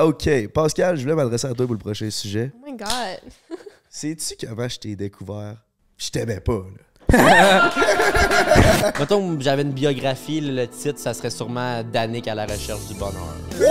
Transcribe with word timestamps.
OK, 0.00 0.48
Pascal, 0.54 0.96
je 0.96 1.02
voulais 1.02 1.14
m'adresser 1.14 1.46
à 1.48 1.52
toi 1.52 1.66
pour 1.66 1.74
le 1.74 1.78
prochain 1.78 2.08
sujet. 2.10 2.50
Oh 2.56 2.64
my 2.64 2.72
god. 2.76 3.20
Sais-tu 3.90 4.36
qu'avant 4.36 4.66
je 4.66 4.78
t'ai 4.78 4.96
découvert, 4.96 5.56
je 5.98 6.08
t'aimais 6.10 6.40
pas, 6.40 6.62
là? 6.64 6.80
Mettons, 8.98 9.38
j'avais 9.38 9.60
une 9.62 9.72
biographie, 9.72 10.40
le 10.40 10.66
titre, 10.66 10.98
ça 10.98 11.12
serait 11.12 11.28
sûrement 11.28 11.82
Danick 11.82 12.26
à 12.26 12.34
la 12.34 12.46
recherche 12.46 12.86
du 12.88 12.94
bonheur. 12.94 13.34
C'est 13.50 13.68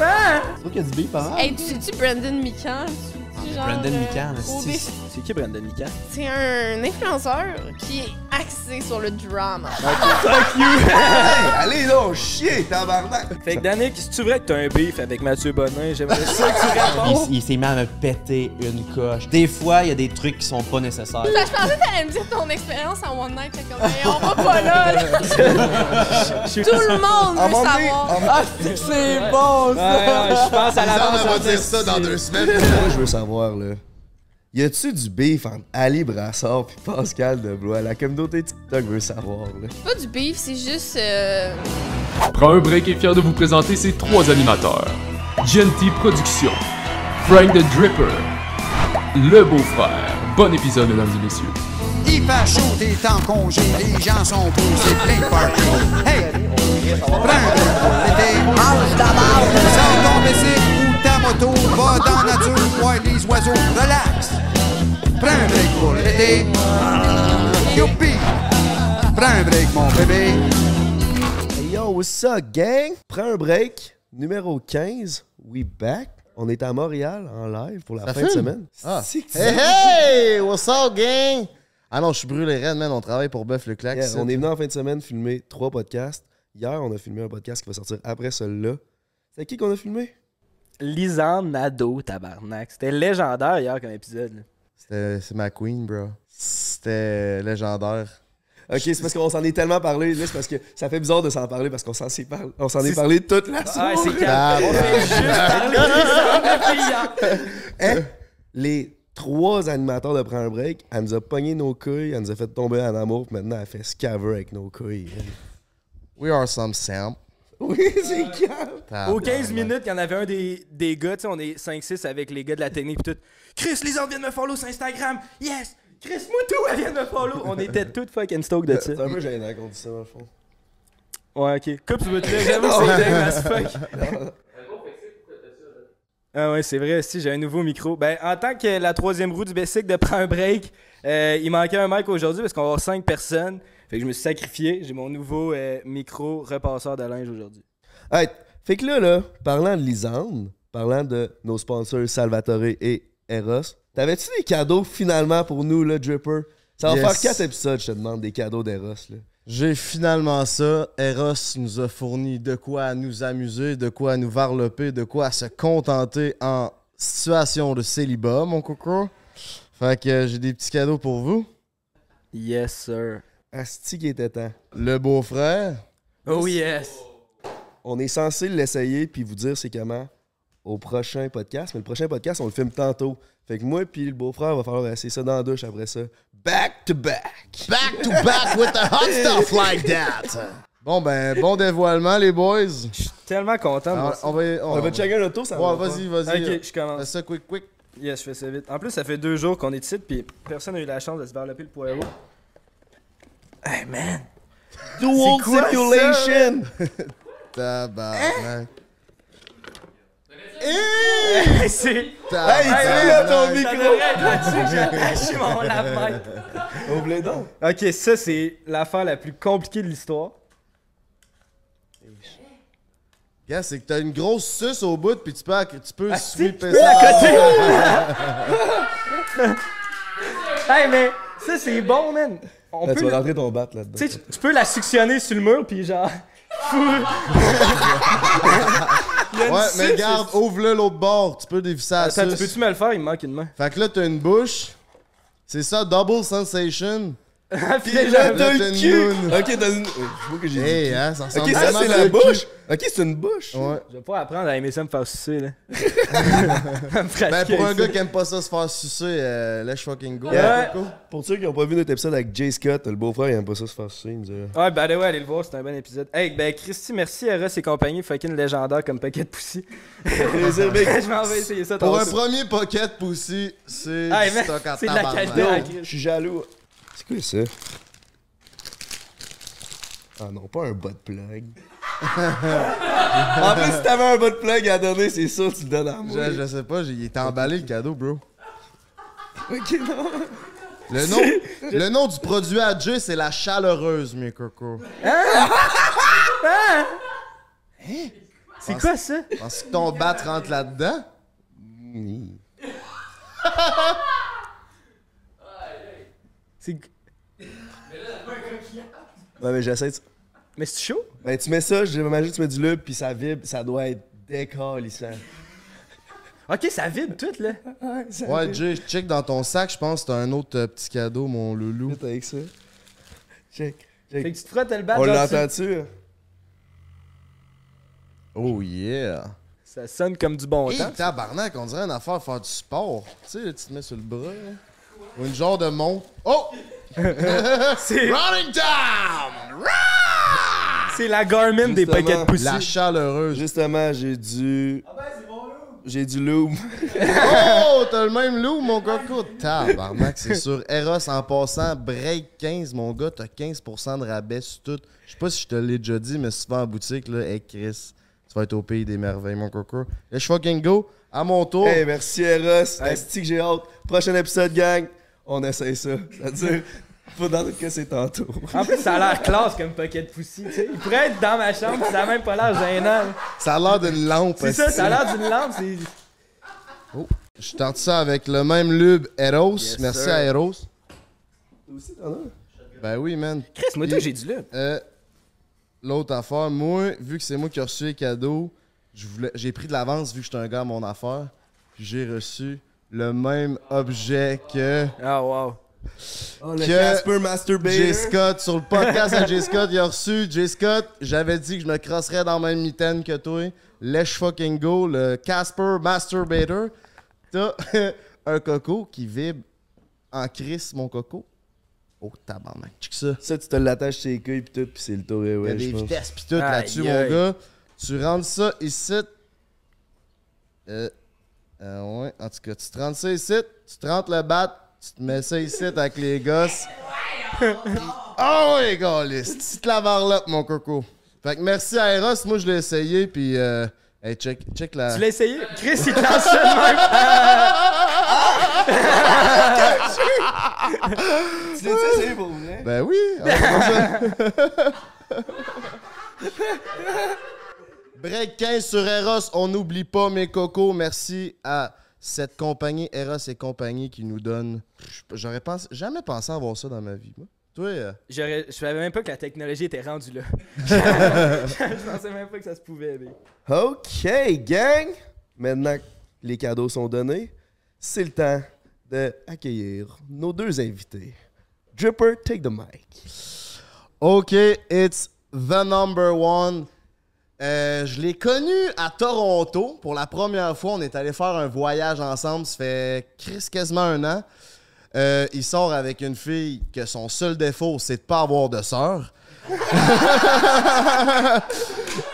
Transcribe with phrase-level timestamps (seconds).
[0.00, 1.32] pas qu'il y a du beef, hein?
[1.38, 2.86] Hey, tu sais-tu Brandon Mikan?
[2.86, 5.86] Tu- genre, Brandon euh, au c'est- C'est qui Brandon Mika?
[6.12, 7.44] C'est un influenceur
[7.78, 9.68] qui est axé sur le drama.
[11.58, 13.26] Allez, là, chier, tabarnak!
[13.44, 16.50] Fait que Danick, si tu vrai que t'as un beef avec Mathieu Bonin, j'aimerais ça
[16.52, 17.26] que tu répondes.
[17.30, 19.28] Il, il s'est mis à me péter une coche.
[19.28, 21.24] Des fois, il y a des trucs qui sont pas nécessaires.
[21.24, 23.52] Là, je pensais que t'allais me dire ton expérience en one night.
[23.54, 24.92] J'étais comme, hey, on va pas là.
[24.92, 25.02] là.
[26.46, 28.18] Tout le monde veut savoir.
[28.28, 31.20] Ah, c'est bon, Ouais, ouais, je pense à l'avance.
[31.26, 32.46] on va dire fait, ça dans deux semaines.
[32.46, 33.74] Moi, je veux savoir, là.
[34.54, 37.82] Y a-tu du beef entre Ali Brassard puis Pascal de Blois?
[37.82, 39.68] La communauté TikTok veut savoir, là.
[39.70, 40.96] C'est pas du beef, c'est juste.
[40.96, 41.54] euh,
[42.32, 44.86] Prends un break est fier de vous présenter ses trois animateurs.
[45.44, 46.50] Genty Productions,
[47.26, 48.10] Frank the Dripper,
[49.16, 50.14] Le Beau-Frère.
[50.36, 51.44] Bon épisode, mesdames et messieurs.
[52.06, 55.62] Il fait chaud, t'es en congé, les gens sont posés plein de parties.
[56.06, 56.24] Hey!
[57.02, 57.36] Prends un break
[58.06, 58.28] l'été.
[59.76, 64.30] Sors ton bicycle ta moto, va dans la nature, voir les oiseaux, relax.
[65.20, 66.46] Prends un break pour l'été.
[67.76, 68.12] Youpi!
[69.16, 70.32] Prends un break, mon bébé.
[71.58, 72.94] Hey yo, what's up, gang?
[73.08, 73.96] Prends un break.
[74.12, 76.10] Numéro 15, we back.
[76.36, 78.66] On est à Montréal en live pour la Ça fin de semaine.
[78.84, 79.02] Ah.
[79.34, 80.40] Hey, hey!
[80.40, 81.46] What's up, gang?
[81.90, 82.92] Ah non, je suis brûlé raide, man.
[82.92, 83.98] On travaille pour Bœuf le Clac.
[83.98, 86.24] Yeah, on est venu en fin de semaine filmer trois podcasts.
[86.54, 88.76] Hier, on a filmé un podcast qui va sortir après celui-là.
[89.34, 90.14] C'est qui qu'on a filmé?
[90.80, 92.70] Lisande Nadeau, tabarnak.
[92.70, 94.44] C'était légendaire hier comme épisode.
[94.76, 96.08] C'était- C'est ma queen, bro.
[96.28, 98.08] C'était légendaire.
[98.70, 100.14] Ok, c'est parce qu'on s'en est tellement parlé.
[100.14, 102.50] Là, c'est parce que ça fait bizarre de s'en parler parce qu'on s'en s'est parlé.
[102.58, 103.96] On s'en est parlé toute la Ah, soirée.
[104.04, 104.28] c'est calme.
[104.30, 107.38] Ah, On fait juste parler.
[107.80, 108.02] Hein?
[108.54, 112.30] Les trois animateurs de Prends un break, elle nous a pogné nos couilles, elle nous
[112.30, 115.08] a fait tomber en amour, puis maintenant elle fait scaver avec nos couilles.
[116.16, 117.16] We are some simp.
[117.60, 119.12] Oui, c'est calme.
[119.12, 121.58] Aux 15 minutes, il y en avait un des, des gars, tu sais, on est
[121.58, 123.18] 5-6 avec les gars de la technique pis tout.
[123.56, 125.18] Chris, les autres viennent me follow sur Instagram.
[125.40, 125.76] Yes!
[126.00, 127.42] Chris, moi tout, elle vient de me follow.
[127.44, 128.94] On était toutes fucking stoked de ça.
[128.94, 130.26] C'est un peu gênant qu'on dit ça, dans le fond.
[131.34, 131.80] Ouais, ok.
[131.86, 134.32] Coupe sur votre j'avoue que c'est dingue as fuck.
[136.34, 137.96] Ah ouais, c'est vrai, si j'ai un nouveau micro.
[137.96, 140.72] Ben, en tant que la troisième roue du bicycle de prendre un break,
[141.04, 143.58] euh, il manquait un mic aujourd'hui parce qu'on va avoir 5 personnes.
[143.88, 144.82] Fait que je me suis sacrifié.
[144.84, 147.64] J'ai mon nouveau euh, micro repasseur de linge aujourd'hui.
[148.12, 148.28] Hey,
[148.64, 153.62] fait que là, là, parlant de Lisande, parlant de nos sponsors Salvatore et Eros,
[153.94, 156.40] t'avais-tu des cadeaux finalement pour nous, là, Dripper?
[156.76, 157.02] Ça va Yes.
[157.02, 159.16] faire quatre épisodes, je te demande, des cadeaux d'Eros, là.
[159.46, 160.88] J'ai finalement ça.
[160.98, 165.46] Eros nous a fourni de quoi nous amuser, de quoi nous varloper, de quoi se
[165.46, 169.08] contenter en situation de célibat, mon coco.
[169.72, 171.46] Fait que euh, j'ai des petits cadeaux pour vous.
[172.34, 173.22] Yes, sir.
[173.52, 174.52] Asti qui était temps.
[174.76, 175.76] Le beau-frère?
[176.26, 176.98] Oh yes!
[177.82, 180.06] On est censé l'essayer puis vous dire c'est comment
[180.64, 181.72] au prochain podcast.
[181.74, 183.16] Mais le prochain podcast, on le filme tantôt.
[183.46, 186.00] Fait que moi puis le beau-frère, va falloir essayer ça dans la douche après ça.
[186.44, 187.32] Back to back.
[187.68, 190.24] Back to back with the hot stuff like that.
[190.82, 192.66] Bon ben, bon dévoilement les boys.
[192.92, 195.76] Je suis tellement content Alors, on va, on, On va checker un auto, ça Ouais,
[195.76, 195.88] va.
[195.88, 196.56] vas-y, vas-y.
[196.56, 197.00] Ok, je commence.
[197.00, 197.64] Fais ça quick, quick.
[197.98, 198.70] Yes, je fais ça vite.
[198.70, 201.18] En plus, ça fait deux jours qu'on est ici, puis personne n'a eu la chance
[201.18, 202.00] de se varloper le poireau.
[203.68, 204.20] Hey man!
[204.98, 205.70] Dual ça?
[205.70, 206.62] simulation.
[207.52, 208.68] Tabarnak.
[210.60, 211.90] Hey, c'est.
[211.90, 213.92] Hey, tu là ton Ça micro.
[214.78, 216.20] attaché mon lave
[216.90, 217.46] Ouvre-les donc.
[217.62, 220.30] Ok, ça, c'est l'affaire la plus compliquée de l'histoire.
[223.48, 226.18] Gars, c'est que t'as une grosse suce au bout, puis tu peux, tu peux Ah,
[226.18, 228.06] sweeper tu peux ça.
[230.68, 232.38] Hey, mais ça, c'est bon, man!
[232.72, 232.98] On Là, peut.
[233.00, 233.98] tu vas la- rentrer ton bat là-dedans.
[233.98, 236.10] Tu sais, tu- tu peux la suctionner sur le mur, puis genre.
[239.32, 241.38] Il y a une Ouais, mais regarde, ouvre-le l'autre bord.
[241.38, 242.38] Tu peux dévisser tu suce.
[242.38, 242.92] peux-tu me le faire?
[242.92, 243.48] Il me manque une main.
[243.56, 244.68] Fait que là, t'as une bouche.
[245.46, 247.14] C'est ça, double sensation.
[247.50, 249.34] Le une cul.
[249.34, 249.82] Ok, t'as une.
[249.86, 249.88] euh,
[250.24, 250.94] Je vois que j'ai Hey, dit.
[250.94, 252.40] hein, ça ressemble Ok, ça c'est à la bouche.
[252.40, 252.46] cul.
[252.70, 253.54] Ok, c'est une bouche.
[253.54, 253.78] Ouais.
[253.90, 255.48] Je vais pas apprendre à aimer ça me faire sucer, là.
[257.30, 260.28] Ben, pour un gars qui aime pas ça se faire sucer, euh, let's fucking go.
[261.10, 263.44] Pour ceux qui n'ont pas vu notre épisode avec Jay Scott, le beau-frère, il aime
[263.46, 264.10] pas ça se faire sucer.
[264.10, 264.32] Il me dit.
[264.54, 266.08] Ouais, ben ouais, allez le voir, c'est un bon épisode.
[266.12, 269.08] Hey, ben Christy, merci Eros et compagnie, fucking légendaire comme de.
[269.08, 270.88] Plaisir, mec.
[271.02, 274.10] je m'en vais essayer ça Pour un premier pocket pussy, c'est
[274.76, 275.42] c'est de la qualité.
[275.42, 275.58] Ah.
[275.82, 276.44] Je suis jaloux.
[277.08, 277.38] Quoi ça?
[280.20, 281.44] Ah non, pas un bot plug.
[282.02, 285.88] En plus, si t'avais un bon plug à donner, c'est sûr que tu le donnes
[285.88, 286.30] à moi.
[286.30, 288.18] Je, je sais pas, il est emballé le cadeau, bro.
[289.50, 290.10] Ok, non.
[290.90, 291.20] Le nom,
[291.70, 294.80] le nom du produit à Jay, c'est la chaleureuse, mes cocos.
[298.60, 299.20] C'est quoi ça?
[299.38, 301.04] Penses que ton bat rentre là-dedans?
[306.58, 306.78] C'est...
[309.40, 309.96] Ouais, mais j'essaie de...
[310.56, 311.04] Mais c'est chaud?
[311.24, 313.88] Ben, tu mets ça, j'imagine que tu mets du lube, puis ça vibre, ça doit
[313.88, 315.10] être décalissant.
[316.48, 317.50] Ok, ça vibre tout, là.
[317.80, 318.54] Ouais, ça Ouais, vibre.
[318.54, 321.54] Jay, check dans ton sac, je pense que t'as un autre euh, petit cadeau, mon
[321.54, 321.90] loulou.
[321.90, 322.38] Vite avec ça.
[323.52, 323.86] Check.
[324.10, 324.32] Fait Check.
[324.32, 325.80] que tu te frottes le bat On genre, l'entend-tu?
[328.34, 329.24] Oh yeah!
[329.64, 330.90] Ça sonne comme du bon Hey, temps.
[330.90, 333.04] tabarnak, on dirait une affaire à faire du sport.
[333.24, 334.50] Tu sais, là, tu te mets sur le bras, là.
[335.18, 336.06] Ou une genre de montre.
[336.24, 336.46] Oh!
[336.96, 339.62] C'est, Running down!
[340.96, 341.96] c'est la Garmin des Justement.
[341.96, 342.44] paquets de poussi.
[342.44, 343.38] La chaleureuse.
[343.38, 344.84] Justement, j'ai du...
[345.84, 346.50] J'ai du lube.
[346.52, 349.22] Oh, t'as le même loup, mon coco.
[349.38, 350.62] Tabarnak, c'est sûr.
[350.68, 354.78] Eros, en passant, break 15, mon gars, t'as 15% de rabais sur tout.
[355.06, 357.08] Je sais pas si je te l'ai déjà dit, mais si tu vas en boutique,
[357.08, 357.94] là, hey Chris,
[358.28, 359.84] tu vas être au pays des merveilles, mon coco.
[360.12, 360.90] Let's fucking go.
[361.10, 361.66] À mon tour.
[361.66, 362.64] Hey, merci Eros.
[363.14, 363.62] Que j'ai hâte.
[363.86, 364.88] Prochain épisode, gang.
[365.30, 365.90] On essaye ça.
[366.10, 366.62] C'est-à-dire,
[367.16, 368.26] faut dans que c'est tantôt.
[368.54, 370.68] En plus, ça a l'air classe comme paquet de poussi, tu sais.
[370.72, 373.12] Il pourrait être dans ma chambre, ça a même pas l'air gênant.
[373.38, 374.36] Ça a l'air d'une lampe.
[374.40, 375.76] C'est ça, ça a l'air d'une lampe, c'est...
[377.38, 379.58] Je tente ça avec le même lube Eros.
[379.58, 380.12] Yes, Merci sir.
[380.14, 380.52] à Eros.
[380.52, 382.80] Toi aussi, t'en as?
[382.82, 383.42] Ben oui, man.
[383.54, 384.36] Chris, moi, toi, j'ai du là.
[384.54, 384.80] Euh,
[385.82, 388.50] L'autre affaire, moi, vu que c'est moi qui ai reçu les cadeaux,
[388.94, 391.28] je voulais- j'ai pris de l'avance vu que j'étais un gars à mon affaire.
[391.74, 392.58] Puis j'ai reçu
[392.90, 395.54] le même objet que Ah, wow.
[396.42, 397.18] Oh, le Que- Casper J.
[397.20, 397.94] Masturbator.
[397.94, 398.40] Scott.
[398.40, 399.40] Sur le podcast à J.
[399.42, 400.48] Scott, il a reçu J.
[400.48, 400.86] Scott.
[401.00, 403.50] J'avais dit que je me crosserais dans la même mitaine que toi.
[403.80, 406.68] Let's fucking go, le Casper Masturbator.
[407.30, 407.54] T'as
[408.26, 409.40] un coco qui vibre
[410.12, 411.24] en crise, mon coco.
[412.00, 412.72] Oh, tabarnak.
[412.80, 413.16] Check ça.
[413.20, 415.34] Ça, tu te l'attaches ses couilles pis tout, pis c'est le tour et Il y
[415.36, 415.82] a ouais, des je pense.
[415.82, 417.34] vitesses pis tout là-dessus, mon gars.
[417.76, 418.94] Tu rentres ça ici.
[420.68, 420.90] Euh,
[421.62, 423.34] euh, ouais, en tout cas, tu te rentres ça ici.
[423.66, 424.54] Tu te rentres le bat.
[424.80, 426.66] Tu te mets ça ici avec les gosses.
[427.42, 430.84] oh ouais, gars, petite lavarlope, mon coco.
[431.22, 432.14] Fait que merci à Eros.
[432.26, 433.66] Moi, je l'ai essayé, puis euh,
[434.02, 434.94] hey, check, check la.
[434.94, 435.40] Tu l'as essayé?
[435.56, 436.78] Chris, il te lance ça de même.
[441.58, 442.62] Tu l'as essayé pour vrai?
[442.64, 442.96] Ben oui.
[448.00, 450.72] Break 15 sur Eros, on n'oublie pas mes cocos.
[450.72, 454.62] Merci à cette compagnie Eros et compagnie qui nous donne.
[455.12, 457.12] J'aurais pensé, jamais pensé avoir ça dans ma vie.
[457.16, 457.26] Moi.
[457.54, 460.22] Toi, euh, J'aurais- Je savais même pas que la technologie était rendue là.
[460.58, 462.98] je pensais même pas que ça se pouvait.
[462.98, 463.56] Mais...
[463.56, 464.88] OK, gang!
[465.36, 465.82] Maintenant que
[466.22, 467.32] les cadeaux sont donnés,
[467.80, 468.40] c'est le temps
[468.88, 471.14] de accueillir nos deux invités.
[471.74, 472.86] Dripper, take the mic.
[474.00, 474.32] OK,
[474.70, 476.66] it's the number one.
[477.40, 480.72] Euh, je l'ai connu à Toronto pour la première fois.
[480.72, 482.44] On est allé faire un voyage ensemble.
[482.46, 483.06] Ça fait
[483.50, 484.24] quasiment un an.
[484.96, 488.62] Euh, il sort avec une fille que son seul défaut, c'est de pas avoir de
[488.62, 489.12] sœur.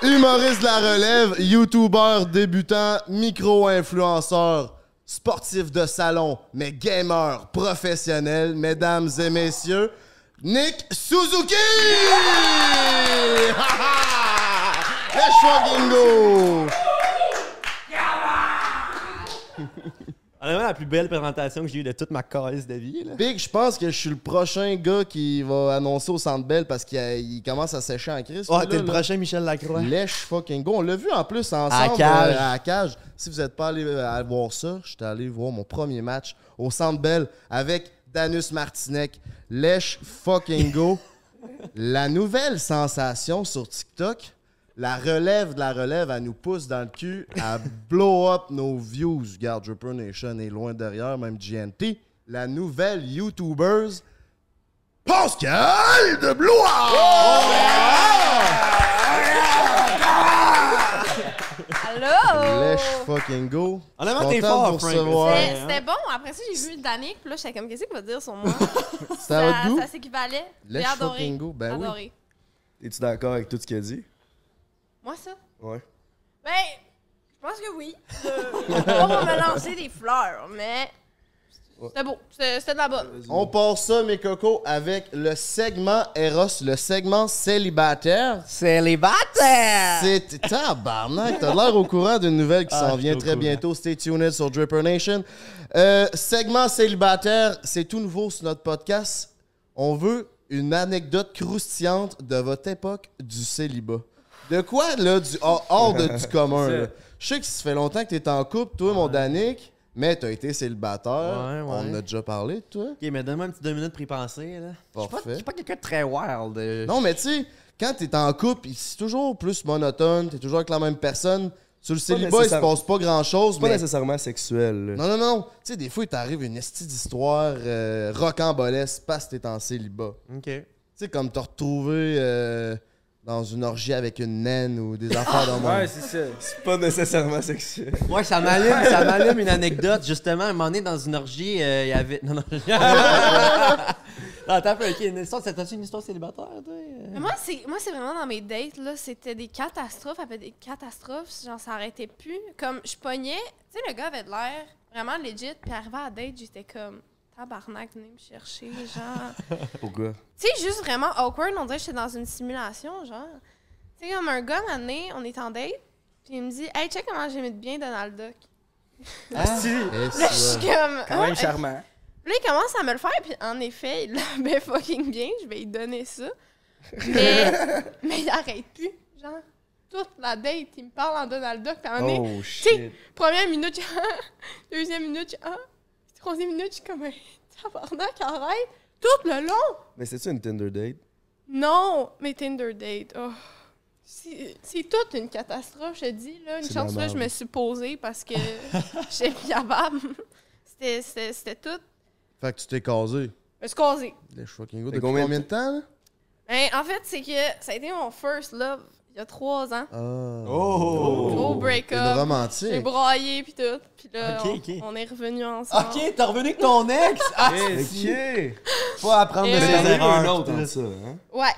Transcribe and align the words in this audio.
Humoriste 0.02 0.60
de 0.60 0.64
la 0.64 0.76
relève, 0.78 1.34
YouTuber 1.38 2.26
débutant, 2.30 2.98
micro-influenceur, 3.08 4.74
sportif 5.06 5.70
de 5.72 5.86
salon, 5.86 6.38
mais 6.52 6.72
gamer 6.72 7.46
professionnel, 7.48 8.54
mesdames 8.54 9.08
et 9.18 9.30
messieurs, 9.30 9.90
Nick 10.42 10.84
Suzuki! 10.90 11.54
Go! 15.14 16.66
Honnêtement, 20.42 20.66
la 20.66 20.74
plus 20.74 20.84
belle 20.84 21.08
présentation 21.08 21.62
que 21.62 21.68
j'ai 21.68 21.78
eue 21.78 21.82
de 21.84 21.92
toute 21.92 22.10
ma 22.10 22.22
calice 22.22 22.66
de 22.66 22.74
vie. 22.74 23.04
Là. 23.04 23.14
Big, 23.14 23.38
je 23.38 23.48
pense 23.48 23.78
que 23.78 23.86
je 23.90 23.96
suis 23.96 24.10
le 24.10 24.16
prochain 24.16 24.74
gars 24.74 25.04
qui 25.04 25.42
va 25.42 25.76
annoncer 25.76 26.10
au 26.10 26.18
Centre 26.18 26.44
Bell 26.46 26.66
parce 26.66 26.84
qu'il 26.84 27.42
commence 27.44 27.72
à 27.74 27.80
sécher 27.80 28.10
en 28.10 28.22
crise. 28.22 28.46
Oh, 28.50 28.58
lui, 28.60 28.68
t'es 28.68 28.78
le 28.78 28.84
là. 28.84 28.92
prochain 28.92 29.16
Michel 29.16 29.44
Lacroix. 29.44 29.80
Lèche 29.82 30.12
fucking 30.12 30.62
go. 30.62 30.72
On 30.76 30.82
l'a 30.82 30.96
vu 30.96 31.10
en 31.12 31.24
plus 31.24 31.50
ensemble 31.52 31.72
À 31.72 31.86
la 31.88 31.96
cage. 31.96 32.36
euh, 32.36 32.52
à 32.52 32.58
cage. 32.58 32.96
Si 33.16 33.30
vous 33.30 33.36
n'êtes 33.40 33.54
pas 33.56 33.68
allé 33.68 33.84
euh, 33.86 34.22
voir 34.28 34.52
ça, 34.52 34.80
j'étais 34.84 35.04
allé 35.06 35.28
voir 35.28 35.50
mon 35.52 35.64
premier 35.64 36.02
match 36.02 36.34
au 36.58 36.70
Centre 36.70 37.00
Bell 37.00 37.26
avec 37.48 37.90
Danus 38.12 38.50
Martinec. 38.52 39.18
Lèche 39.48 39.98
fucking 40.02 40.72
go. 40.72 40.98
la 41.74 42.08
nouvelle 42.08 42.58
sensation 42.60 43.44
sur 43.44 43.66
TikTok, 43.68 44.33
la 44.76 44.96
relève 44.96 45.54
de 45.54 45.60
la 45.60 45.72
relève, 45.72 46.10
elle 46.10 46.24
nous 46.24 46.32
pousse 46.32 46.66
dans 46.66 46.80
le 46.80 46.86
cul 46.86 47.28
à 47.40 47.58
blow 47.88 48.28
up 48.28 48.50
nos 48.50 48.76
views. 48.76 49.22
Regarde, 49.34 49.64
Dripper 49.64 49.94
Nation 49.94 50.38
est 50.38 50.50
loin 50.50 50.74
derrière, 50.74 51.16
même 51.16 51.38
GNT. 51.38 51.96
La 52.26 52.46
nouvelle 52.46 53.06
YouTubers, 53.06 54.00
Pascal 55.04 56.18
de 56.20 56.34
Allô? 61.86 62.60
Lèche 62.60 62.80
fucking 63.06 63.48
go. 63.48 63.80
Honnêtement, 63.98 64.28
t'es 64.28 64.40
fort, 64.40 64.80
Frank. 64.80 64.92
recevoir. 64.92 65.36
C'était 65.36 65.80
bon. 65.82 65.92
Après 66.12 66.32
ça, 66.32 66.42
j'ai 66.52 66.70
vu 66.70 66.76
Danick. 66.80 67.20
Puis 67.20 67.30
là, 67.30 67.36
j'étais 67.36 67.52
comme, 67.52 67.68
qu'est-ce 67.68 67.84
qu'il 67.84 67.94
va 67.94 68.02
dire 68.02 68.20
sur 68.20 68.34
moi? 68.34 68.50
Votre 68.58 69.68
goût? 69.68 69.80
Ça 69.80 69.86
s'équivalait. 69.86 70.46
Adoré. 70.74 71.18
fucking 71.18 71.38
go. 71.38 71.52
Ben 71.52 71.76
oui. 71.76 71.84
adoré. 71.84 72.12
Es-tu 72.82 73.00
d'accord 73.00 73.34
avec 73.34 73.48
tout 73.48 73.56
ce 73.56 73.66
qu'il 73.66 73.76
a 73.76 73.80
dit? 73.80 74.02
Moi, 75.04 75.14
ça? 75.22 75.32
Ouais. 75.60 75.82
Ben, 76.42 76.50
je 77.42 77.46
pense 77.46 77.60
que 77.60 77.76
oui. 77.76 77.94
Euh, 78.24 78.52
on 79.02 79.06
va 79.06 79.24
me 79.24 79.40
lancer 79.54 79.74
des 79.74 79.88
fleurs, 79.90 80.48
mais 80.50 80.90
C'était 81.88 82.04
beau. 82.04 82.16
C'était 82.30 82.72
de 82.72 82.78
la 82.78 82.88
bonne. 82.88 83.22
On 83.28 83.46
part 83.46 83.76
ça, 83.76 84.02
mes 84.02 84.16
cocos, 84.18 84.62
avec 84.64 85.06
le 85.12 85.34
segment 85.34 86.04
Eros, 86.14 86.46
le 86.62 86.74
segment 86.76 87.28
célibataire. 87.28 88.42
Célibataire! 88.46 90.00
C'est 90.00 90.40
tabarnak, 90.40 91.38
t'as 91.40 91.54
l'air 91.54 91.76
au 91.76 91.84
courant 91.84 92.18
d'une 92.18 92.36
nouvelle 92.38 92.66
qui 92.66 92.74
Ah, 92.74 92.88
s'en 92.90 92.96
vient 92.96 93.16
très 93.16 93.36
bientôt. 93.36 93.74
Stay 93.74 93.96
tuned 93.96 94.30
sur 94.30 94.50
Dripper 94.50 94.82
Nation. 94.82 95.22
Euh, 95.76 96.06
segment 96.14 96.68
célibataire, 96.68 97.58
c'est 97.64 97.84
tout 97.84 98.00
nouveau 98.00 98.30
sur 98.30 98.44
notre 98.44 98.62
podcast. 98.62 99.34
On 99.76 99.96
veut 99.96 100.28
une 100.48 100.72
anecdote 100.72 101.32
croustillante 101.34 102.22
de 102.22 102.36
votre 102.36 102.68
époque 102.68 103.10
du 103.20 103.44
célibat. 103.44 104.00
De 104.50 104.60
quoi, 104.60 104.96
là, 104.96 105.20
du, 105.20 105.36
hors, 105.40 105.64
hors 105.68 105.94
de 105.94 106.06
du 106.18 106.26
commun, 106.28 106.68
là? 106.68 106.86
Je 107.18 107.26
sais 107.26 107.40
que 107.40 107.46
ça 107.46 107.62
fait 107.62 107.74
longtemps 107.74 108.04
que 108.04 108.10
t'es 108.14 108.28
en 108.28 108.44
couple, 108.44 108.76
toi, 108.76 108.92
mon 108.92 109.08
Danick, 109.08 109.72
mais 109.96 110.14
t'as 110.16 110.30
été 110.30 110.52
célibataire. 110.52 111.12
Ouais, 111.46 111.60
ouais. 111.60 111.66
On 111.66 111.90
en 111.90 111.94
a 111.94 112.00
déjà 112.02 112.22
parlé, 112.22 112.60
toi. 112.68 112.86
Ok, 112.92 113.08
mais 113.10 113.22
donne-moi 113.22 113.46
un 113.46 113.50
petit 113.50 113.62
deux 113.62 113.72
minutes 113.72 113.92
pour 113.92 114.02
y 114.02 114.06
penser. 114.06 114.58
Là. 114.58 114.68
Je 114.94 115.00
suis 115.00 115.08
pas, 115.08 115.16
Parfait. 115.16 115.30
je 115.30 115.34
suis 115.36 115.44
pas 115.44 115.52
quelqu'un 115.52 115.74
de 115.76 115.80
très 115.80 116.02
wild. 116.02 116.58
euh, 116.58 116.86
Non, 116.86 117.00
mais 117.00 117.14
tu 117.14 117.20
sais, 117.22 117.46
quand 117.80 117.94
t'es 117.96 118.14
en 118.14 118.32
couple, 118.32 118.68
c'est 118.76 118.96
toujours 118.98 119.36
plus 119.38 119.64
monotone, 119.64 120.28
t'es 120.28 120.38
toujours 120.38 120.58
avec 120.58 120.70
la 120.70 120.78
même 120.78 120.96
personne. 120.96 121.50
Sur 121.80 121.94
le 121.94 122.00
célibat, 122.00 122.28
il 122.28 122.32
se 122.32 122.36
nécessaire- 122.38 122.60
passe 122.62 122.82
pas 122.82 122.96
grand-chose, 122.98 123.58
pas 123.58 123.66
mais... 123.66 123.72
nécessairement 123.74 124.16
sexuel. 124.16 124.86
là. 124.86 124.94
Non, 124.96 125.06
non, 125.08 125.18
non. 125.18 125.42
Tu 125.42 125.72
sais, 125.72 125.76
des 125.76 125.90
fois, 125.90 126.04
il 126.04 126.08
t'arrive 126.08 126.42
une 126.42 126.56
estie 126.56 126.86
d'histoire 126.86 127.54
euh, 127.58 128.10
rocambolesque 128.16 129.02
parce 129.06 129.26
que 129.26 129.36
t'es 129.36 129.46
en 129.46 129.60
célibat. 129.60 130.14
Ok. 130.34 130.44
Tu 130.44 130.64
sais, 130.94 131.08
comme 131.08 131.30
te 131.30 131.38
retrouver 131.38 132.16
euh, 132.18 132.74
dans 133.24 133.42
une 133.42 133.64
orgie 133.64 133.94
avec 133.94 134.18
une 134.18 134.42
naine 134.42 134.78
ou 134.78 134.96
des 134.96 135.16
affaires 135.16 135.46
de 135.46 135.52
Ouais, 135.66 135.78
même. 135.78 135.86
c'est 135.88 136.00
ça. 136.00 136.18
C'est 136.38 136.62
pas 136.62 136.76
nécessairement 136.76 137.40
sexuel. 137.40 137.94
Ouais, 138.08 138.22
ça 138.22 138.40
m'allume, 138.40 138.84
ça 138.84 139.04
m'allume 139.04 139.38
une 139.38 139.48
anecdote. 139.48 140.04
Justement, 140.04 140.44
un 140.44 140.52
moment 140.52 140.66
donné, 140.66 140.82
dans 140.82 140.98
une 140.98 141.14
orgie, 141.14 141.62
euh, 141.62 141.84
il 141.84 141.88
y 141.88 141.92
avait. 141.92 142.20
Non, 142.22 142.34
non. 142.34 142.44
non, 144.48 144.60
peu, 144.60 144.90
ok. 144.90 145.00
Une 145.00 145.18
histoire, 145.18 145.42
t'as-tu 145.42 145.74
une 145.74 145.84
histoire 145.84 146.02
célibataire, 146.02 146.48
toi? 146.64 146.74
Mais 147.12 147.20
moi, 147.20 147.32
c'est 147.42 147.62
moi, 147.66 147.78
c'est 147.80 147.90
vraiment 147.92 148.14
dans 148.14 148.26
mes 148.26 148.42
dates, 148.42 148.76
là, 148.76 148.94
c'était 148.94 149.34
des 149.34 149.48
catastrophes 149.48 150.20
après 150.20 150.38
des 150.38 150.52
catastrophes. 150.60 151.30
Genre, 151.44 151.58
ça 151.58 151.72
arrêtait 151.72 152.08
plus. 152.08 152.38
Comme, 152.58 152.80
je 152.84 152.96
pognais. 152.96 153.40
Tu 153.72 153.78
sais, 153.78 153.84
le 153.88 153.94
gars 153.94 154.08
avait 154.08 154.24
de 154.24 154.30
l'air 154.30 154.66
vraiment 154.92 155.16
legit. 155.16 155.54
Puis 155.62 155.72
arrivé 155.72 155.96
à 155.96 156.04
la 156.04 156.10
date, 156.10 156.36
j'étais 156.36 156.64
comme. 156.64 157.00
Tabarnak, 157.36 157.90
venez 157.94 158.10
me 158.10 158.18
chercher, 158.18 158.70
genre. 158.72 159.58
Pourquoi? 159.80 160.12
Tu 160.38 160.46
sais, 160.46 160.62
juste 160.62 160.80
vraiment 160.84 161.10
awkward. 161.16 161.52
On 161.56 161.64
dirait 161.64 161.78
que 161.78 161.84
j'étais 161.84 161.96
dans 161.96 162.08
une 162.08 162.26
simulation, 162.26 163.04
genre. 163.04 163.26
Tu 163.98 164.06
sais, 164.06 164.14
comme 164.14 164.28
un 164.28 164.40
gars, 164.40 164.60
un 164.70 164.78
donné, 164.78 165.10
on 165.14 165.24
est 165.24 165.36
en 165.38 165.50
date. 165.50 165.72
Puis 166.24 166.34
il 166.36 166.42
me 166.42 166.50
dit, 166.50 166.68
hey, 166.74 166.88
check 166.88 167.04
comment 167.06 167.28
j'aimais 167.28 167.50
bien 167.50 167.78
Donald 167.78 168.14
Duck. 168.16 168.36
Asti, 169.34 169.68
Et 169.68 170.18
Là, 170.18 170.28
je 170.30 170.34
suis 170.34 170.60
comme. 170.60 171.04
quand 171.08 171.20
même 171.22 171.32
ah, 171.32 171.34
charmant. 171.34 171.82
Là, 172.26 172.32
il 172.40 172.46
commence 172.46 172.74
à 172.78 172.82
me 172.84 172.92
le 172.92 172.98
faire, 172.98 173.20
puis 173.22 173.34
en 173.40 173.60
effet, 173.60 174.04
il 174.04 174.12
l'aimait 174.14 174.60
fucking 174.60 175.10
bien. 175.10 175.28
Je 175.42 175.48
vais 175.48 175.56
lui 175.56 175.66
donner 175.66 176.04
ça. 176.04 176.28
Mais, 177.08 177.52
mais 178.02 178.20
il 178.20 178.28
arrête 178.30 178.64
plus. 178.74 178.90
Genre, 179.20 179.40
toute 179.90 180.10
la 180.18 180.36
date, 180.36 180.68
il 180.76 180.84
me 180.86 180.90
parle 180.90 181.24
en 181.24 181.26
Donald 181.26 181.62
Duck. 181.62 181.76
Puis 181.82 181.90
à 181.90 181.96
un 181.96 182.00
moment 182.00 182.16
donné, 182.16 182.38
Oh 182.38 182.42
tu 182.42 182.50
sais, 182.50 182.70
shit. 182.76 182.92
première 183.14 183.48
minute, 183.48 183.80
ah, 183.96 184.02
deuxième 184.70 185.02
minute, 185.02 185.36
ah, 185.42 185.56
puis 185.56 185.73
troisième 186.24 186.50
minute, 186.50 186.68
je 186.68 186.74
suis 186.76 186.84
comme 186.84 187.02
un 187.02 187.10
tabarnak, 187.62 188.14
arrête. 188.20 188.68
Tout 189.00 189.28
le 189.28 189.46
long. 189.46 189.76
Mais 189.98 190.06
c'est-tu 190.06 190.30
une 190.30 190.40
Tinder 190.40 190.70
date? 190.70 190.96
Non, 191.48 192.10
mais 192.20 192.32
Tinder 192.32 192.72
date, 192.72 193.12
oh. 193.16 193.30
C'est 194.06 194.82
toute 194.84 195.14
une 195.14 195.28
catastrophe, 195.28 195.96
je 195.96 196.00
te 196.06 196.10
dis. 196.10 196.38
Là. 196.44 196.60
Une 196.60 196.68
chance 196.70 196.94
là, 196.94 197.08
je 197.08 197.16
me 197.16 197.28
suis 197.28 197.46
posée 197.46 197.96
parce 197.96 198.22
que 198.22 198.34
j'étais 199.10 199.30
plus 199.30 199.48
capable. 199.48 200.00
C'était- 200.64 201.54
tout. 201.56 201.80
Fait 202.40 202.52
que 202.52 202.60
tu 202.60 202.66
t'es 202.66 202.80
casé. 202.80 203.30
Je 203.62 203.66
suis 203.68 203.74
causée. 203.74 204.14
Les 204.36 204.44
fucking 204.44 204.84
go. 204.84 204.90
Fait 204.90 204.96
Depuis 204.96 205.00
combien 205.00 205.22
de 205.22 205.24
combien 205.26 205.40
de 205.40 205.44
temps, 205.44 205.72
là? 205.72 205.80
Ben, 206.46 206.68
en 206.78 206.84
fait, 206.84 207.00
c'est 207.04 207.22
que 207.22 207.32
ça 207.60 207.72
a 207.72 207.74
été 207.76 207.90
mon 207.90 208.10
first 208.10 208.52
love 208.52 208.84
il 209.14 209.18
y 209.18 209.20
a 209.20 209.26
trois 209.26 209.72
ans. 209.72 209.86
Ah. 209.92 210.44
Oh! 210.48 211.30
Gros 211.34 211.52
Une 211.54 211.60
break-up. 211.60 212.00
J'ai 212.14 212.20
romantique. 212.20 212.82
braillé 212.82 213.42
puis 213.44 213.52
tout. 213.54 213.78
Puis 213.96 214.10
là, 214.12 214.38
Ok, 214.42 214.46
on, 214.50 214.54
ok. 214.56 214.82
on 214.82 214.96
est 214.96 215.04
revenus 215.08 215.44
ensemble. 215.46 215.86
Ok, 215.94 216.14
t'es 216.16 216.22
revenu 216.24 216.40
avec 216.48 216.58
ton 216.58 216.88
ex? 216.88 217.20
Ah. 217.36 217.50
Ok! 217.52 218.54
faut 218.98 219.10
apprendre 219.10 219.46
de 219.48 219.52
Et 219.52 219.60
ses 219.60 219.90
erreurs. 219.92 220.02
un 220.14 220.26
autre. 220.26 220.64
ça, 220.66 220.80
hein? 220.80 221.16
Ouais. 221.32 221.52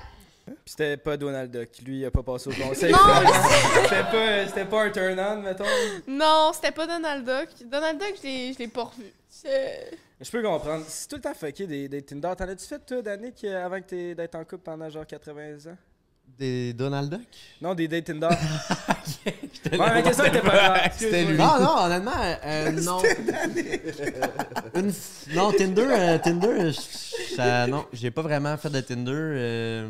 Puis 0.45 0.55
c'était 0.65 0.95
pas 0.97 1.17
Donald 1.17 1.51
Duck. 1.51 1.69
Lui, 1.85 1.99
il 1.99 2.05
a 2.05 2.11
pas 2.11 2.23
passé 2.23 2.49
au 2.49 2.53
conseil. 2.67 2.91
Non. 2.91 2.97
C'était 3.83 4.03
pas, 4.03 4.47
c'était 4.47 4.65
pas 4.65 4.83
un 4.83 4.89
turn-on, 4.91 5.41
mettons. 5.41 5.63
Non, 6.07 6.51
c'était 6.53 6.71
pas 6.71 6.87
Donald 6.87 7.25
Duck. 7.25 7.67
Donald 7.69 7.99
Duck, 7.99 8.13
je 8.21 8.23
l'ai- 8.27 8.53
je 8.53 8.59
l'ai 8.59 8.67
pas 8.67 8.83
revu. 8.83 9.11
C'est- 9.29 9.91
Je 10.21 10.31
peux 10.31 10.41
comprendre. 10.41 10.83
C'est 10.87 11.07
tout 11.09 11.15
le 11.17 11.21
temps 11.21 11.33
fucké 11.33 11.67
des, 11.67 11.87
des 11.89 12.01
Tinder. 12.01 12.31
T'en 12.37 12.47
as-tu 12.47 12.65
fait, 12.65 12.79
toi, 12.79 13.01
Danick, 13.01 13.43
euh, 13.43 13.65
avant 13.65 13.77
que 13.81 13.85
t'aies- 13.87 14.15
d'être 14.15 14.35
en 14.35 14.43
couple 14.45 14.63
pendant 14.63 14.89
genre 14.89 15.05
80 15.05 15.69
ans? 15.71 15.77
Des 16.27 16.73
Donald 16.73 17.09
Duck? 17.09 17.21
Non, 17.61 17.73
des 17.73 17.87
dates 17.87 18.05
Tinder. 18.05 18.27
ouais, 19.25 19.77
la 19.77 20.01
question 20.03 20.25
était 20.25 20.41
pas. 20.41 20.89
C'était 20.95 21.25
lui. 21.25 21.37
Non, 21.37 21.59
non, 21.59 21.75
honnêtement, 21.85 22.11
euh, 22.45 22.71
non. 22.83 23.01
Une 24.75 24.89
f- 24.91 25.33
non, 25.35 25.51
Tinder, 25.51 25.87
euh, 25.89 26.17
Tinder, 26.19 26.47
euh, 26.47 26.71
je- 26.71 27.35
ça- 27.35 27.65
non, 27.67 27.85
j'ai 27.91 28.11
pas 28.11 28.21
vraiment 28.21 28.55
fait 28.57 28.69
de 28.69 28.81
Tinder. 28.81 29.11
euh. 29.13 29.89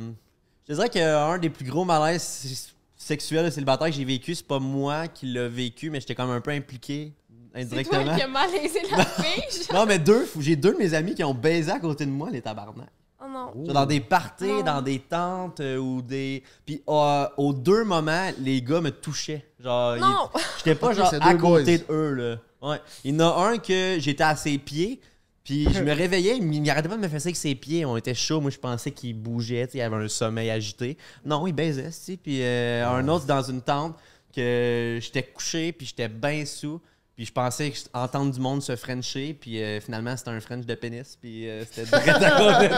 je 0.70 0.74
dirais 0.74 0.90
qu'un 0.90 1.38
des 1.38 1.50
plus 1.50 1.66
gros 1.66 1.84
malaises 1.84 2.22
s- 2.46 2.74
sexuels 2.96 3.46
de 3.46 3.50
célibataire 3.50 3.88
que 3.88 3.94
j'ai 3.94 4.06
vécu, 4.06 4.34
c'est 4.36 4.48
pas 4.48 4.60
moi 4.60 5.08
qui 5.10 5.26
l'ai 5.26 5.50
vécu, 5.50 5.90
mais 5.90 6.00
j'étais 6.00 6.16
quand 6.16 6.28
même 6.28 6.38
un 6.38 6.42
peu 6.42 6.52
impliqué 6.52 7.12
C'est 7.54 7.62
indirectement. 7.64 8.04
toi 8.06 8.16
qui 8.16 8.22
as 8.22 8.28
malaisé 8.28 8.80
la 8.96 9.04
fille. 9.06 9.64
genre? 9.70 9.82
Non, 9.82 9.86
mais 9.86 10.00
deux, 10.00 10.26
j'ai 10.40 10.56
deux 10.56 10.74
de 10.74 10.78
mes 10.78 10.94
amis 10.94 11.14
qui 11.14 11.24
ont 11.26 11.34
baisé 11.34 11.72
à 11.72 11.80
côté 11.80 12.06
de 12.06 12.12
moi, 12.12 12.30
les 12.32 12.42
tabarnak. 12.42 12.88
Oh 13.20 13.26
non. 13.28 13.66
Genre 13.66 13.74
dans 13.74 13.86
des 13.86 14.00
parties, 14.00 14.46
Non. 14.46 14.64
dans 14.64 14.82
des 14.82 15.00
tentes 15.00 15.60
euh, 15.60 15.78
ou 15.78 16.02
des. 16.02 16.44
Puis 16.66 16.84
euh, 16.88 17.28
aux 17.38 17.54
deux 17.54 17.84
moments, 17.84 18.30
les 18.40 18.62
gars 18.62 18.80
me 18.82 18.92
touchaient. 18.92 19.46
Genre, 19.60 19.96
ils- 19.98 20.02
Non. 20.02 20.30
J'étais 20.58 20.76
pas 20.76 20.88
Ok, 20.90 20.94
genre 20.96 21.10
c'est 21.10 21.22
à 21.22 21.34
deux 21.34 21.40
côté 21.40 21.78
boys. 21.80 21.88
de 21.88 21.94
eux, 21.94 22.14
là. 22.14 22.38
Ouais. 22.70 22.78
Il 23.04 23.14
y 23.14 23.18
en 23.18 23.20
a 23.22 23.48
un 23.50 23.58
que 23.58 23.98
j'étais 24.00 24.24
à 24.24 24.36
ses 24.36 24.58
pieds, 24.60 25.00
puis 25.44 25.68
je 25.74 25.82
me 25.84 25.92
réveillais, 25.96 26.38
il 26.38 26.54
il 26.54 26.70
arrêtait 26.70 26.90
pas 26.90 26.96
de 26.98 27.02
me 27.02 27.08
faire 27.08 27.20
ça 27.22 27.28
avec 27.28 27.36
ses 27.38 27.56
pieds. 27.56 27.86
On 27.86 27.98
était 27.98 28.14
chaud, 28.14 28.40
moi 28.42 28.52
je 28.52 28.58
pensais 28.60 28.92
qu'il 28.92 29.16
bougeait, 29.16 29.66
tu 29.66 29.74
sais, 29.74 29.78
il 29.80 29.82
avait 29.82 29.96
un 29.96 30.08
sommeil 30.08 30.50
agité. 30.52 30.96
Non, 31.26 31.46
il 31.48 31.54
baisait, 31.54 31.88
tu 31.88 31.92
sais. 31.94 32.18
Puis 32.18 32.42
euh, 32.44 32.88
un 32.88 33.08
autre 33.08 33.26
dans 33.26 33.42
une 33.42 33.62
tente 33.62 33.96
que 34.36 35.00
j'étais 35.02 35.24
couché, 35.24 35.72
puis 35.72 35.88
j'étais 35.88 36.08
bien 36.08 36.46
sous. 36.46 36.80
Puis 37.18 37.26
je 37.26 37.34
pensais 37.34 37.72
que 37.72 37.78
entendre 37.94 38.32
du 38.32 38.40
monde 38.40 38.62
se 38.62 38.76
frencher, 38.76 39.34
puis 39.34 39.62
euh, 39.62 39.82
finalement 39.82 40.16
c'était 40.16 40.30
un 40.30 40.40
French 40.40 40.66
de 40.68 40.76
pénis, 40.76 41.18
puis 41.20 41.50
euh, 41.50 41.66
c'était 41.66 41.86
direct 41.88 42.22
à 42.22 42.32
côté 42.38 42.70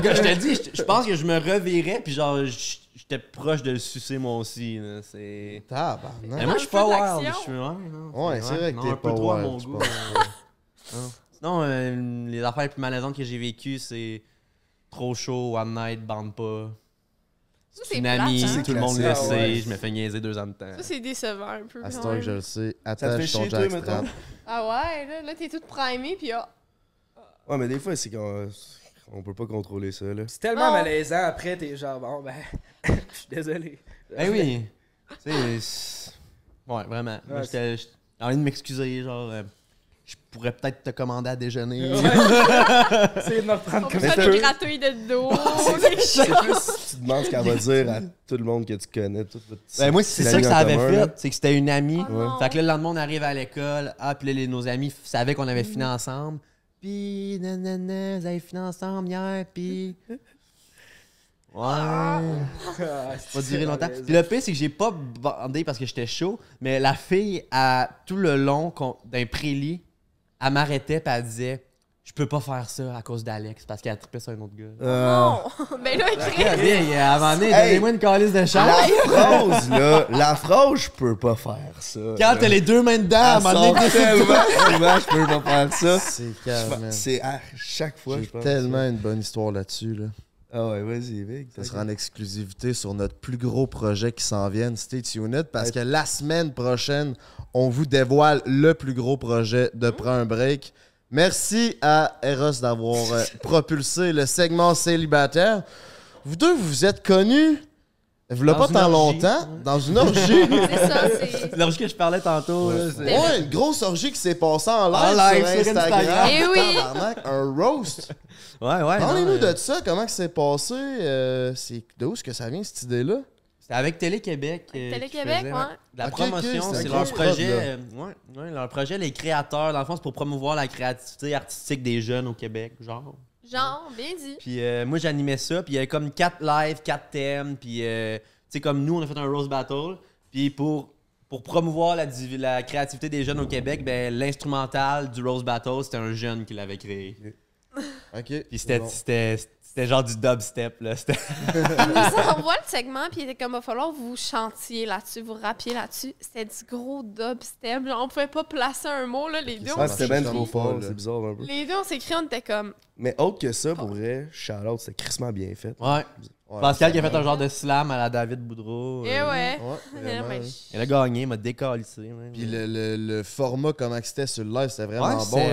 de 0.00 0.14
je 0.14 0.22
te 0.22 0.34
dis, 0.38 0.54
je- 0.54 0.70
je 0.72 0.82
pense 0.82 1.04
que 1.04 1.14
je 1.16 1.24
me 1.26 1.36
revirais, 1.36 2.00
puis 2.02 2.12
genre, 2.12 2.38
j'étais 2.94 3.18
proche 3.18 3.62
de 3.64 3.72
le 3.72 3.78
sucer 3.80 4.18
moi 4.18 4.36
aussi. 4.38 4.80
C'est. 5.02 5.64
Tabarnak. 5.68 6.12
Mais 6.22 6.44
moi, 6.46 6.54
je 6.54 6.58
suis 6.60 6.68
pas 6.68 6.86
wild. 7.18 7.32
Je 7.34 7.38
suis, 7.40 7.50
ouais, 7.52 7.58
non, 7.58 8.28
Ouais, 8.28 8.40
c'est 8.40 8.54
vrai 8.54 8.72
que 8.72 8.80
t'es 8.80 8.88
un 8.88 8.96
peu 8.96 9.08
pas 9.10 9.14
trop 9.14 9.30
à 9.32 9.34
wild, 9.36 9.46
mon 9.48 9.58
je 9.58 9.66
goût. 9.66 9.78
Non. 11.42 11.62
Euh, 11.64 12.26
les 12.28 12.42
affaires 12.42 12.62
les 12.62 12.68
plus 12.70 12.80
malaisantes 12.80 13.16
que 13.16 13.24
j'ai 13.24 13.36
vécues, 13.38 13.78
c'est 13.78 14.22
trop 14.90 15.14
chaud, 15.14 15.56
one 15.58 15.74
night, 15.74 16.06
bande 16.06 16.34
pas. 16.34 16.70
Ça, 17.76 17.82
c'est 17.84 17.94
Tsunami, 17.96 18.40
plate, 18.40 18.56
hein? 18.56 18.62
tout 18.62 18.72
le 18.72 18.80
monde 18.80 18.96
le 18.96 19.14
sait, 19.14 19.20
Ah 19.20 19.28
ouais. 19.28 19.54
je 19.56 19.68
me 19.68 19.76
fais 19.76 19.90
niaiser 19.90 20.18
deux 20.18 20.38
ans 20.38 20.46
de 20.46 20.54
temps. 20.54 20.72
Ça, 20.78 20.82
c'est 20.82 20.98
décevant 20.98 21.48
un 21.50 21.66
peu. 21.66 21.84
À 21.84 21.90
ce 21.90 22.00
temps 22.00 22.14
que 22.14 22.22
je 22.22 22.30
le 22.30 22.40
sais, 22.40 22.74
attache 22.86 23.32
ton 23.32 23.44
jackstrap. 23.50 23.70
mettons? 23.70 24.08
Ah 24.46 24.62
ouais, 24.66 25.06
là, 25.06 25.22
là 25.22 25.34
t'es 25.34 25.50
toute 25.50 25.66
primée, 25.66 26.16
puis 26.16 26.32
ah. 26.32 26.48
Ouais, 27.46 27.58
mais 27.58 27.68
des 27.68 27.78
fois, 27.78 27.94
c'est 27.94 28.08
qu'on 28.08 28.48
on 29.12 29.22
peut 29.22 29.34
pas 29.34 29.44
contrôler 29.44 29.92
ça, 29.92 30.06
là. 30.06 30.22
C'est 30.26 30.38
tellement 30.38 30.68
Non. 30.68 30.72
malaisant 30.72 31.22
après, 31.24 31.54
t'es 31.58 31.76
genre, 31.76 32.00
bon, 32.00 32.22
ben, 32.22 32.34
je 32.84 32.92
suis 33.14 33.28
désolé. 33.28 33.78
Ben 34.16 34.30
oui. 34.30 34.64
Tu 35.22 35.30
sais, 35.60 36.12
ouais, 36.66 36.84
vraiment. 36.84 37.20
Ouais, 37.28 37.42
j'étais 37.44 37.76
j'étais 37.76 37.92
en 38.20 38.28
train 38.28 38.36
de 38.38 38.42
m'excuser, 38.42 39.02
genre, 39.02 39.30
euh, 39.32 39.42
je 40.06 40.14
pourrais 40.30 40.52
peut-être 40.52 40.84
te 40.84 40.90
commander 40.90 41.30
à 41.30 41.36
déjeuner. 41.36 41.90
C'est 43.26 43.42
de 43.42 43.46
me 43.46 43.54
reprendre 43.54 43.88
comme 43.90 44.00
ça. 44.00 44.10
faire 44.12 44.30
des 44.30 44.38
gratouilles 44.38 44.78
de 44.78 45.08
dos. 45.08 45.30
C'est 45.98 46.26
plus, 46.26 46.90
tu 46.90 46.96
demandes 47.02 47.24
ce 47.24 47.30
qu'elle 47.30 47.44
va 47.44 47.54
dire 47.56 47.90
à 47.90 48.00
tout 48.26 48.36
le 48.36 48.44
monde 48.44 48.64
que 48.64 48.74
tu 48.74 48.86
connais. 48.86 49.24
Tout, 49.24 49.40
Ben 49.78 49.90
moi, 49.90 50.04
c'est 50.04 50.22
ça 50.22 50.40
que 50.40 50.46
ça 50.46 50.58
avait 50.58 50.76
commun, 50.76 51.06
fait. 51.06 51.12
C'est 51.16 51.28
que 51.28 51.34
c'était 51.34 51.58
une 51.58 51.68
amie. 51.68 52.04
Oh. 52.08 52.38
Fait 52.38 52.50
que 52.50 52.56
là, 52.56 52.62
le 52.62 52.68
lendemain, 52.68 52.90
on 52.90 52.96
arrive 52.96 53.24
à 53.24 53.34
l'école. 53.34 53.94
Ah, 53.98 54.14
puis 54.14 54.28
là, 54.28 54.34
les- 54.34 54.46
nos 54.46 54.68
amis 54.68 54.94
savaient 55.02 55.34
qu'on 55.34 55.48
avait 55.48 55.64
fini 55.64 55.84
ensemble. 55.84 56.38
Puis, 56.80 57.38
nanana, 57.40 58.20
vous 58.20 58.26
avez 58.26 58.38
fini 58.38 58.60
ensemble 58.60 59.08
hier, 59.08 59.44
puis... 59.52 59.96
Ouais. 61.52 61.64
Ah, 61.64 62.20
pas 63.32 63.42
duré 63.42 63.64
longtemps. 63.64 63.88
Puis 63.88 64.12
le 64.12 64.22
pire, 64.22 64.42
c'est 64.42 64.52
que 64.52 64.58
j'ai 64.58 64.68
pas 64.68 64.90
bandé 64.90 65.64
parce 65.64 65.78
que 65.78 65.86
j'étais 65.86 66.06
chaud, 66.06 66.38
mais 66.60 66.78
la 66.78 66.92
fille, 66.94 67.44
à, 67.50 67.88
tout 68.04 68.16
le 68.16 68.36
long 68.36 68.74
d'un 69.06 69.24
prélit, 69.24 69.80
elle 70.44 70.52
m'arrêtait 70.52 71.00
puis 71.00 71.12
elle 71.14 71.22
disait 71.24 71.62
je 72.04 72.12
peux 72.12 72.26
pas 72.26 72.38
faire 72.38 72.70
ça 72.70 72.96
à 72.96 73.02
cause 73.02 73.24
d'Alex 73.24 73.64
parce 73.66 73.82
qu'elle 73.82 73.94
a 73.94 73.96
trippé 73.96 74.20
sur 74.20 74.30
un 74.30 74.40
autre 74.40 74.54
gars. 74.54 74.64
Euh, 74.80 75.06
Non! 75.24 75.40
ben 75.84 75.98
là, 75.98 76.04
bien, 76.56 76.98
à 77.00 77.16
un 77.16 77.18
moment 77.18 77.34
donné, 77.34 77.46
Hey. 77.50 77.66
donnez-moi 77.70 77.90
une 77.90 77.98
calice 77.98 78.32
de 78.32 78.38
la 78.38 78.46
chance. 78.46 78.90
phrase, 79.06 79.70
là, 79.70 80.06
la 80.10 80.36
phrase, 80.36 80.78
je 80.82 80.90
peux 80.90 81.16
pas 81.16 81.34
faire 81.34 81.72
ça. 81.80 81.98
Quand 82.16 82.36
t'as 82.38 82.46
les 82.46 82.60
deux 82.60 82.80
mains 82.80 82.98
dedans, 82.98 83.16
à 83.20 83.36
un 83.38 83.40
moment 83.40 83.72
donné, 83.72 83.88
tellement, 83.90 84.24
tellement, 84.68 84.98
je 85.00 85.06
peux 85.16 85.26
pas 85.26 85.40
faire 85.40 85.72
ça. 85.72 85.98
C'est 85.98 86.32
calme. 86.44 86.86
C'est 86.92 87.20
à 87.22 87.40
chaque 87.56 87.98
fois, 87.98 88.18
J'ai 88.18 88.26
je 88.26 88.30
pense. 88.30 88.44
tellement 88.44 88.84
une 88.88 88.98
bonne 88.98 89.18
histoire 89.18 89.50
là-dessus. 89.50 89.94
Là. 89.94 90.06
Ah 90.52 90.68
ouais, 90.68 90.82
vas-y, 90.82 91.22
Vic. 91.24 91.48
Ça 91.54 91.64
sera 91.64 91.82
en 91.82 91.88
exclusivité 91.88 92.72
sur 92.72 92.94
notre 92.94 93.14
plus 93.16 93.36
gros 93.36 93.66
projet 93.66 94.12
qui 94.12 94.24
s'en 94.24 94.48
vient, 94.48 94.74
Stay 94.76 95.02
Tuned, 95.02 95.42
parce 95.52 95.70
que 95.70 95.80
la 95.80 96.06
semaine 96.06 96.52
prochaine, 96.52 97.14
on 97.52 97.68
vous 97.68 97.84
dévoile 97.84 98.40
le 98.46 98.72
plus 98.74 98.94
gros 98.94 99.16
projet 99.16 99.70
de 99.74 99.90
Prends 99.90 100.10
un 100.10 100.24
break. 100.24 100.72
Merci 101.10 101.76
à 101.82 102.16
Eros 102.22 102.60
d'avoir 102.62 103.12
euh, 103.12 103.22
propulsé 103.42 104.12
le 104.12 104.24
segment 104.26 104.74
célibataire. 104.74 105.62
Vous 106.24 106.36
deux, 106.36 106.54
vous 106.54 106.66
vous 106.68 106.84
êtes 106.84 107.04
connus, 107.04 107.58
a 108.28 108.34
Dans 108.34 108.54
pas 108.54 108.66
une 108.66 108.72
tant 108.72 108.92
orgie. 108.92 109.14
longtemps, 109.20 109.48
dans 109.64 109.78
une 109.80 109.98
orgie. 109.98 110.16
C'est 110.50 110.88
ça, 110.88 111.00
c'est. 111.20 111.56
Lorsque 111.56 111.78
que 111.78 111.86
je 111.88 111.94
parlais 111.94 112.20
tantôt, 112.20 112.72
là, 112.72 112.90
c'est- 112.96 113.04
Ouais, 113.04 113.40
une 113.40 113.50
grosse 113.50 113.82
orgie 113.82 114.10
qui 114.10 114.18
s'est 114.18 114.34
passée 114.34 114.70
en 114.70 114.88
live, 114.88 115.18
En 115.18 115.32
live 115.32 115.44
sur 115.46 115.52
sur 115.64 115.76
Instagram. 115.76 115.92
Instagram. 115.92 116.28
Eh 116.32 116.46
oui. 116.48 116.76
Un 117.24 117.52
roast. 117.54 118.12
Ouais, 118.60 118.82
ouais. 118.82 118.98
Parlez-nous 118.98 119.42
euh, 119.42 119.52
de 119.52 119.56
ça, 119.58 119.80
comment 119.84 120.04
que 120.04 120.10
c'est 120.10 120.32
passé. 120.32 120.74
euh, 120.74 121.54
c'est 121.54 121.84
d'où 121.98 122.12
est-ce 122.14 122.24
que 122.24 122.32
ça 122.32 122.48
vient 122.48 122.62
cette 122.62 122.82
idée-là? 122.84 123.20
C'était 123.60 123.74
avec 123.74 123.98
Télé-Québec. 123.98 124.68
euh, 124.74 124.90
Télé-Québec, 124.90 125.44
ouais. 125.44 125.52
La 125.96 126.08
promotion, 126.08 126.72
c'est 126.72 126.88
leur 126.88 127.04
prod, 127.04 127.14
projet. 127.14 127.48
euh, 127.50 127.76
ouais, 127.96 128.14
ouais, 128.36 128.50
leur 128.50 128.68
projet, 128.68 128.96
les 128.96 129.10
créateurs. 129.10 129.72
Dans 129.72 129.78
le 129.80 129.84
fond, 129.84 129.96
c'est 129.96 130.02
pour 130.02 130.12
promouvoir 130.12 130.54
la 130.54 130.68
créativité 130.68 131.34
artistique 131.34 131.82
des 131.82 132.00
jeunes 132.00 132.28
au 132.28 132.34
Québec, 132.34 132.74
genre. 132.80 133.16
Genre, 133.50 133.88
bien 133.96 134.14
dit. 134.16 134.36
Puis 134.38 134.60
euh, 134.60 134.86
moi, 134.86 134.98
j'animais 134.98 135.36
ça. 135.36 135.62
Puis 135.62 135.72
il 135.72 135.76
y 135.76 135.78
avait 135.78 135.86
comme 135.86 136.10
quatre 136.12 136.38
lives, 136.42 136.80
quatre 136.82 137.10
thèmes. 137.10 137.56
Puis, 137.56 137.84
euh, 137.84 138.18
tu 138.18 138.24
sais, 138.50 138.60
comme 138.60 138.84
nous, 138.84 138.98
on 138.98 139.02
a 139.02 139.06
fait 139.06 139.18
un 139.18 139.26
Rose 139.26 139.48
Battle. 139.48 139.96
Puis 140.30 140.50
pour, 140.50 140.94
pour 141.28 141.42
promouvoir 141.42 141.96
la, 141.96 142.06
la 142.38 142.62
créativité 142.62 143.08
des 143.08 143.24
jeunes 143.24 143.40
au 143.40 143.46
Québec, 143.46 143.84
ben, 143.84 144.12
l'instrumental 144.14 145.10
du 145.10 145.22
Rose 145.24 145.44
Battle, 145.44 145.82
c'était 145.82 145.96
un 145.96 146.12
jeune 146.12 146.44
qui 146.44 146.54
l'avait 146.54 146.76
créé. 146.76 147.16
Ok. 148.14 148.24
Puis 148.48 148.58
c'était, 148.58 148.78
Bon. 148.78 148.88
c'était, 148.88 149.36
c'était 149.62 149.86
genre 149.86 150.02
du 150.04 150.16
dubstep, 150.16 150.80
là. 150.80 150.94
Il 151.54 151.88
nous 151.88 152.30
envoie 152.30 152.54
le 152.54 152.68
segment, 152.68 153.08
puis 153.10 153.22
il 153.22 153.24
était 153.28 153.34
comme, 153.34 153.52
il 153.52 153.56
va 153.56 153.62
falloir 153.62 153.90
que 153.90 153.96
vous 153.96 154.16
chantiez 154.16 154.86
là-dessus, 154.86 155.22
vous 155.22 155.34
rappiez 155.34 155.74
là-dessus. 155.74 156.14
C'était 156.20 156.44
du 156.44 156.64
gros 156.68 157.02
dubstep. 157.02 157.86
Genre, 157.86 158.02
on 158.02 158.08
pouvait 158.08 158.26
pas 158.26 158.44
placer 158.44 158.88
un 158.88 159.06
mot, 159.06 159.28
là. 159.28 159.40
Les 159.40 159.58
deux, 159.58 159.72
on 159.76 159.80
là. 160.80 160.86
c'est 160.86 160.94
bizarre 160.94 161.24
un 161.24 161.34
peu. 161.34 161.44
Les 161.44 161.66
deux, 161.66 161.74
on 161.78 161.84
s'écrit, 161.84 162.14
on 162.14 162.24
était 162.24 162.42
comme. 162.42 162.72
Mais 162.96 163.14
autre 163.20 163.38
que 163.38 163.52
ça, 163.52 163.74
pour 163.74 163.88
vrai, 163.88 164.28
shout-out, 164.32 164.80
c'était 164.80 164.94
crissement 165.04 165.32
bien 165.32 165.54
fait. 165.54 165.74
Ouais. 165.80 166.04
Ouais, 166.48 166.60
Pascal 166.60 166.92
qui 166.92 166.98
a 167.00 167.02
fait 167.02 167.16
un 167.16 167.22
genre 167.24 167.36
de 167.36 167.48
slam 167.48 167.90
à 167.90 167.96
la 167.96 168.08
David 168.08 168.38
Boudreau. 168.40 169.02
Eh 169.04 169.18
euh, 169.18 169.30
ouais. 169.30 169.58
Ouais, 169.60 169.76
Eh, 169.96 170.00
vraiment, 170.00 170.42
je- 170.42 170.74
Elle 170.76 170.80
a 170.82 170.86
gagné, 170.86 171.22
il 171.22 171.26
m'a 171.26 171.36
décalissé. 171.36 172.02
Puis 172.32 172.46
le, 172.46 172.66
le, 172.66 172.96
le 172.96 173.22
format, 173.24 173.72
comment 173.72 173.98
c'était 174.00 174.28
sur 174.28 174.44
le 174.44 174.50
live, 174.52 174.68
c'était 174.68 174.86
vraiment 174.86 175.08
Ouais, 175.08 175.14
bon. 175.16 175.22
c'est- 175.24 175.36
ouais, 175.48 175.52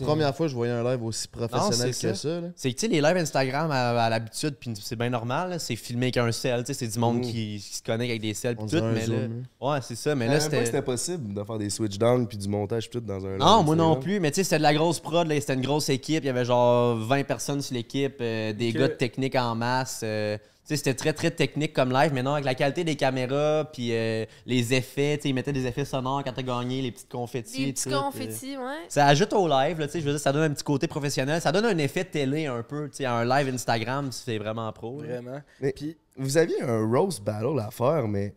la 0.00 0.06
première 0.06 0.34
fois 0.34 0.46
que 0.46 0.50
je 0.50 0.56
voyais 0.56 0.72
un 0.72 0.82
live 0.82 1.04
aussi 1.04 1.28
professionnel 1.28 1.94
que 1.94 2.14
ça. 2.14 2.40
C'est 2.56 2.72
que, 2.72 2.78
tu 2.80 2.86
sais, 2.86 2.88
les 2.90 3.02
lives 3.02 3.18
Instagram, 3.18 3.70
à, 3.70 4.02
à 4.02 4.08
l'habitude, 4.08 4.54
puis 4.58 4.72
c'est 4.82 4.96
bien 4.96 5.10
normal, 5.10 5.50
là, 5.50 5.58
c'est 5.58 5.76
filmé 5.76 6.06
avec 6.06 6.16
un 6.16 6.32
sel, 6.32 6.64
c'est 6.66 6.88
du 6.88 6.98
monde 6.98 7.18
Mm. 7.18 7.20
qui, 7.20 7.62
qui 7.62 7.76
se 7.76 7.82
connecte 7.82 8.08
avec 8.10 8.22
des 8.22 8.32
sels, 8.32 8.56
puis 8.56 8.64
tout, 8.66 8.82
mais 8.82 9.00
là... 9.00 9.06
zoom, 9.06 9.42
Ouais, 9.60 9.78
c'est 9.82 9.94
ça, 9.96 10.14
mais 10.14 10.26
là, 10.26 10.34
là, 10.34 10.40
c'était 10.40 10.64
c'était... 10.64 10.80
possible 10.80 11.34
de 11.34 11.44
faire 11.44 11.58
des 11.58 11.68
switch 11.68 11.98
down 11.98 12.26
puis 12.26 12.38
du 12.38 12.48
montage 12.48 12.88
tout 12.88 13.00
dans 13.00 13.26
un 13.26 13.36
Non, 13.36 13.58
live 13.58 13.66
moi 13.66 13.76
non 13.76 13.96
plus, 13.96 14.20
mais 14.20 14.30
tu 14.30 14.36
sais, 14.36 14.44
c'était 14.44 14.56
de 14.58 14.62
la 14.62 14.72
grosse 14.72 15.00
prod, 15.00 15.30
c'était 15.30 15.52
une 15.52 15.60
grosse 15.60 15.90
équipe, 15.90 16.24
il 16.24 16.28
y 16.28 16.30
avait 16.30 16.46
genre 16.46 16.96
20 16.96 17.24
personnes 17.24 17.60
sur 17.60 17.74
l'équipe, 17.74 18.16
euh, 18.22 18.54
des 18.54 18.72
gars 18.72 18.88
de 18.88 18.94
technique 18.94 19.34
en 19.34 19.54
masse, 19.54 20.00
euh, 20.02 20.38
c'était 20.64 20.94
très, 20.94 21.12
très 21.12 21.30
technique 21.32 21.72
comme 21.72 21.92
live, 21.92 22.12
mais 22.14 22.22
non, 22.22 22.34
avec 22.34 22.44
la 22.44 22.54
qualité 22.54 22.84
des 22.84 22.94
caméras, 22.94 23.64
puis 23.72 23.88
euh, 23.92 24.24
les 24.46 24.72
effets, 24.74 25.16
tu 25.16 25.22
sais, 25.24 25.28
ils 25.30 25.34
mettaient 25.34 25.52
des 25.52 25.66
effets 25.66 25.84
sonores 25.84 26.22
quand 26.24 26.32
t'as 26.32 26.42
gagné, 26.42 26.80
les 26.82 26.92
petites 26.92 27.10
confettis, 27.10 27.66
Des 27.66 27.72
petits 27.72 27.84
tout, 27.88 27.90
euh, 27.94 28.00
confettis, 28.00 28.56
ouais. 28.56 28.84
Ça 28.88 29.06
ajoute 29.06 29.32
au 29.32 29.48
live, 29.48 29.80
là, 29.80 29.86
tu 29.86 29.92
sais, 29.94 30.00
je 30.00 30.04
veux 30.04 30.12
dire, 30.12 30.20
ça 30.20 30.32
donne 30.32 30.50
un 30.50 30.54
petit 30.54 30.62
côté 30.64 30.86
professionnel, 30.86 31.40
ça 31.40 31.50
donne 31.50 31.64
un 31.64 31.78
effet 31.78 32.04
télé 32.04 32.46
un 32.46 32.62
peu, 32.62 32.88
tu 32.88 32.98
sais, 32.98 33.06
un 33.06 33.24
live 33.24 33.52
Instagram, 33.52 34.12
c'est 34.12 34.38
vraiment 34.38 34.70
pro. 34.72 35.00
là. 35.02 35.08
Vraiment. 35.08 35.40
Mais 35.60 35.72
Puis, 35.72 35.96
vous 36.16 36.36
aviez 36.36 36.62
un 36.62 36.86
roast 36.86 37.22
battle 37.24 37.58
à 37.58 37.70
faire, 37.70 38.06
mais 38.06 38.34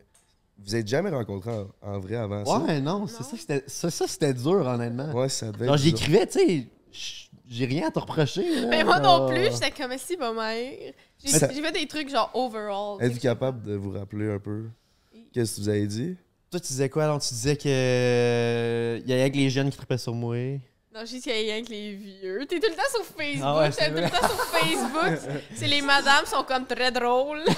vous 0.57 0.75
êtes 0.75 0.87
jamais 0.87 1.09
rencontrés 1.09 1.51
en, 1.51 1.67
en 1.95 1.99
vrai 1.99 2.15
avant 2.15 2.43
ça. 2.45 2.57
Ouais, 2.59 2.79
non, 2.79 3.05
c'est 3.05 3.23
ça, 3.23 3.31
que 3.31 3.37
c'était- 3.37 3.63
ça, 3.67 3.91
ça, 3.91 4.07
c'était 4.07 4.33
dur, 4.33 4.65
honnêtement. 4.65 5.11
Ouais, 5.13 5.29
ça 5.29 5.51
devait 5.51 5.65
Genre, 5.67 5.77
j'écrivais, 5.77 6.25
tu 6.25 6.39
sais, 6.39 6.67
j'ai 7.49 7.65
rien 7.65 7.87
à 7.87 7.91
te 7.91 7.99
reprocher. 7.99 8.61
là. 8.61 8.67
Mais 8.67 8.83
moi 8.83 8.99
non 8.99 9.17
Genre- 9.17 9.29
plus, 9.29 9.51
j'étais 9.51 9.71
comme 9.71 9.97
si, 9.97 10.15
va 10.15 10.31
m'aïr. 10.33 10.93
J'ai 11.23 11.31
ça- 11.31 11.47
fait 11.49 11.71
des 11.71 11.87
trucs 11.87 12.09
genre 12.09 12.29
overall. 12.33 13.01
Êtes-vous 13.01 13.19
capable 13.19 13.61
de 13.63 13.75
vous 13.75 13.91
rappeler 13.91 14.31
un 14.31 14.39
peu 14.39 14.65
qu'est-ce 15.33 15.55
que 15.57 15.61
vous 15.61 15.69
avez 15.69 15.87
dit? 15.87 16.15
Toi, 16.51 16.59
tu 16.59 16.67
disais 16.67 16.87
quoi? 16.89 17.05
Alors, 17.05 17.19
tu 17.19 17.33
disais 17.33 17.55
que. 17.55 17.63
euh, 17.67 18.99
Il 19.03 19.09
y 19.09 19.13
avait 19.13 19.31
que 19.31 19.37
les 19.37 19.49
jeunes 19.49 19.69
qui 19.71 19.77
trippaient 19.77 19.97
sur 19.97 20.13
moi. 20.13 20.35
Non, 20.95 20.99
j'ai 21.05 21.15
dit 21.17 21.21
qu'il 21.21 21.31
y 21.31 21.49
a 21.49 21.55
rien 21.55 21.63
que 21.63 21.71
les 21.71 21.95
vieux. 21.95 22.45
T'es 22.47 22.59
tout 22.59 22.67
le 22.69 22.75
temps 22.75 22.83
sur 22.93 23.03
Facebook. 23.03 23.41
Ah 23.43 23.57
ouais, 23.57 23.69
T'es 23.71 23.89
tout 23.89 23.95
le 23.95 24.09
temps 24.11 24.27
sur 24.27 24.45
Facebook. 24.45 25.31
C'est 25.55 25.65
les 25.67 25.81
madames 25.81 26.25
sont 26.27 26.43
comme 26.43 26.67
très 26.67 26.91
drôles. 26.91 27.43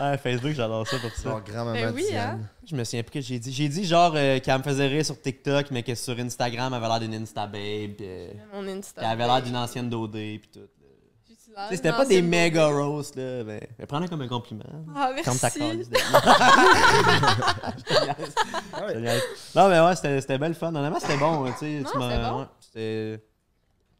Ah, 0.00 0.18
Facebook, 0.18 0.52
j'adore 0.52 0.86
ça 0.86 0.98
pour 0.98 1.10
ça. 1.12 1.30
Genre 1.30 1.40
grand-maman 1.42 1.72
Ben 1.80 1.92
oui, 1.94 2.06
hein. 2.16 2.40
Je 2.68 2.74
me 2.74 2.82
souviens 2.84 3.02
plus 3.04 3.12
que 3.12 3.20
j'ai 3.20 3.38
dit. 3.38 3.52
J'ai 3.52 3.68
dit 3.68 3.84
genre 3.84 4.12
euh, 4.16 4.40
qu'elle 4.40 4.58
me 4.58 4.62
faisait 4.62 4.88
rire 4.88 5.04
sur 5.06 5.20
TikTok, 5.20 5.70
mais 5.70 5.82
que 5.84 5.94
sur 5.94 6.18
Instagram, 6.18 6.72
elle 6.74 6.78
avait 6.82 6.88
l'air 6.88 7.00
d'une 7.00 7.14
Insta 7.22 7.46
babe. 7.46 7.60
euh, 8.00 8.28
Mon 8.52 8.66
Insta. 8.66 9.00
qu'elle 9.02 9.10
avait 9.10 9.24
l'air 9.26 9.42
d'une 9.42 9.56
ancienne 9.56 9.88
d'OD, 9.88 10.12
pis 10.12 10.40
tout. 10.52 10.60
sais, 11.70 11.76
C'était 11.76 11.92
pas 11.92 12.04
des 12.04 12.20
méga 12.22 12.68
beauté. 12.68 12.82
roast, 12.82 13.16
là. 13.16 13.44
Mais, 13.44 13.60
mais 13.78 13.86
prends-le 13.86 14.08
comme 14.08 14.20
un 14.22 14.28
compliment. 14.28 14.64
Ah, 14.96 15.12
Comme 15.24 15.38
ta 15.38 15.48
merci. 15.56 15.88
de- 15.88 15.96
ah 18.72 18.86
ouais. 18.86 19.20
Non, 19.54 19.68
mais 19.68 19.80
ouais, 19.80 19.96
c'était 19.96 20.20
c'était 20.20 20.38
belle 20.38 20.54
fun. 20.54 20.74
Honnêtement, 20.74 21.00
c'était 21.00 21.16
bon. 21.16 21.44
Tu 21.52 21.58
sais, 21.58 21.80
Non, 21.80 21.90
tu 21.90 21.98
m'as- 21.98 22.10
c'était 22.10 22.30
bon. 22.30 22.38
ouais, 22.40 22.46
c'était- 22.60 23.24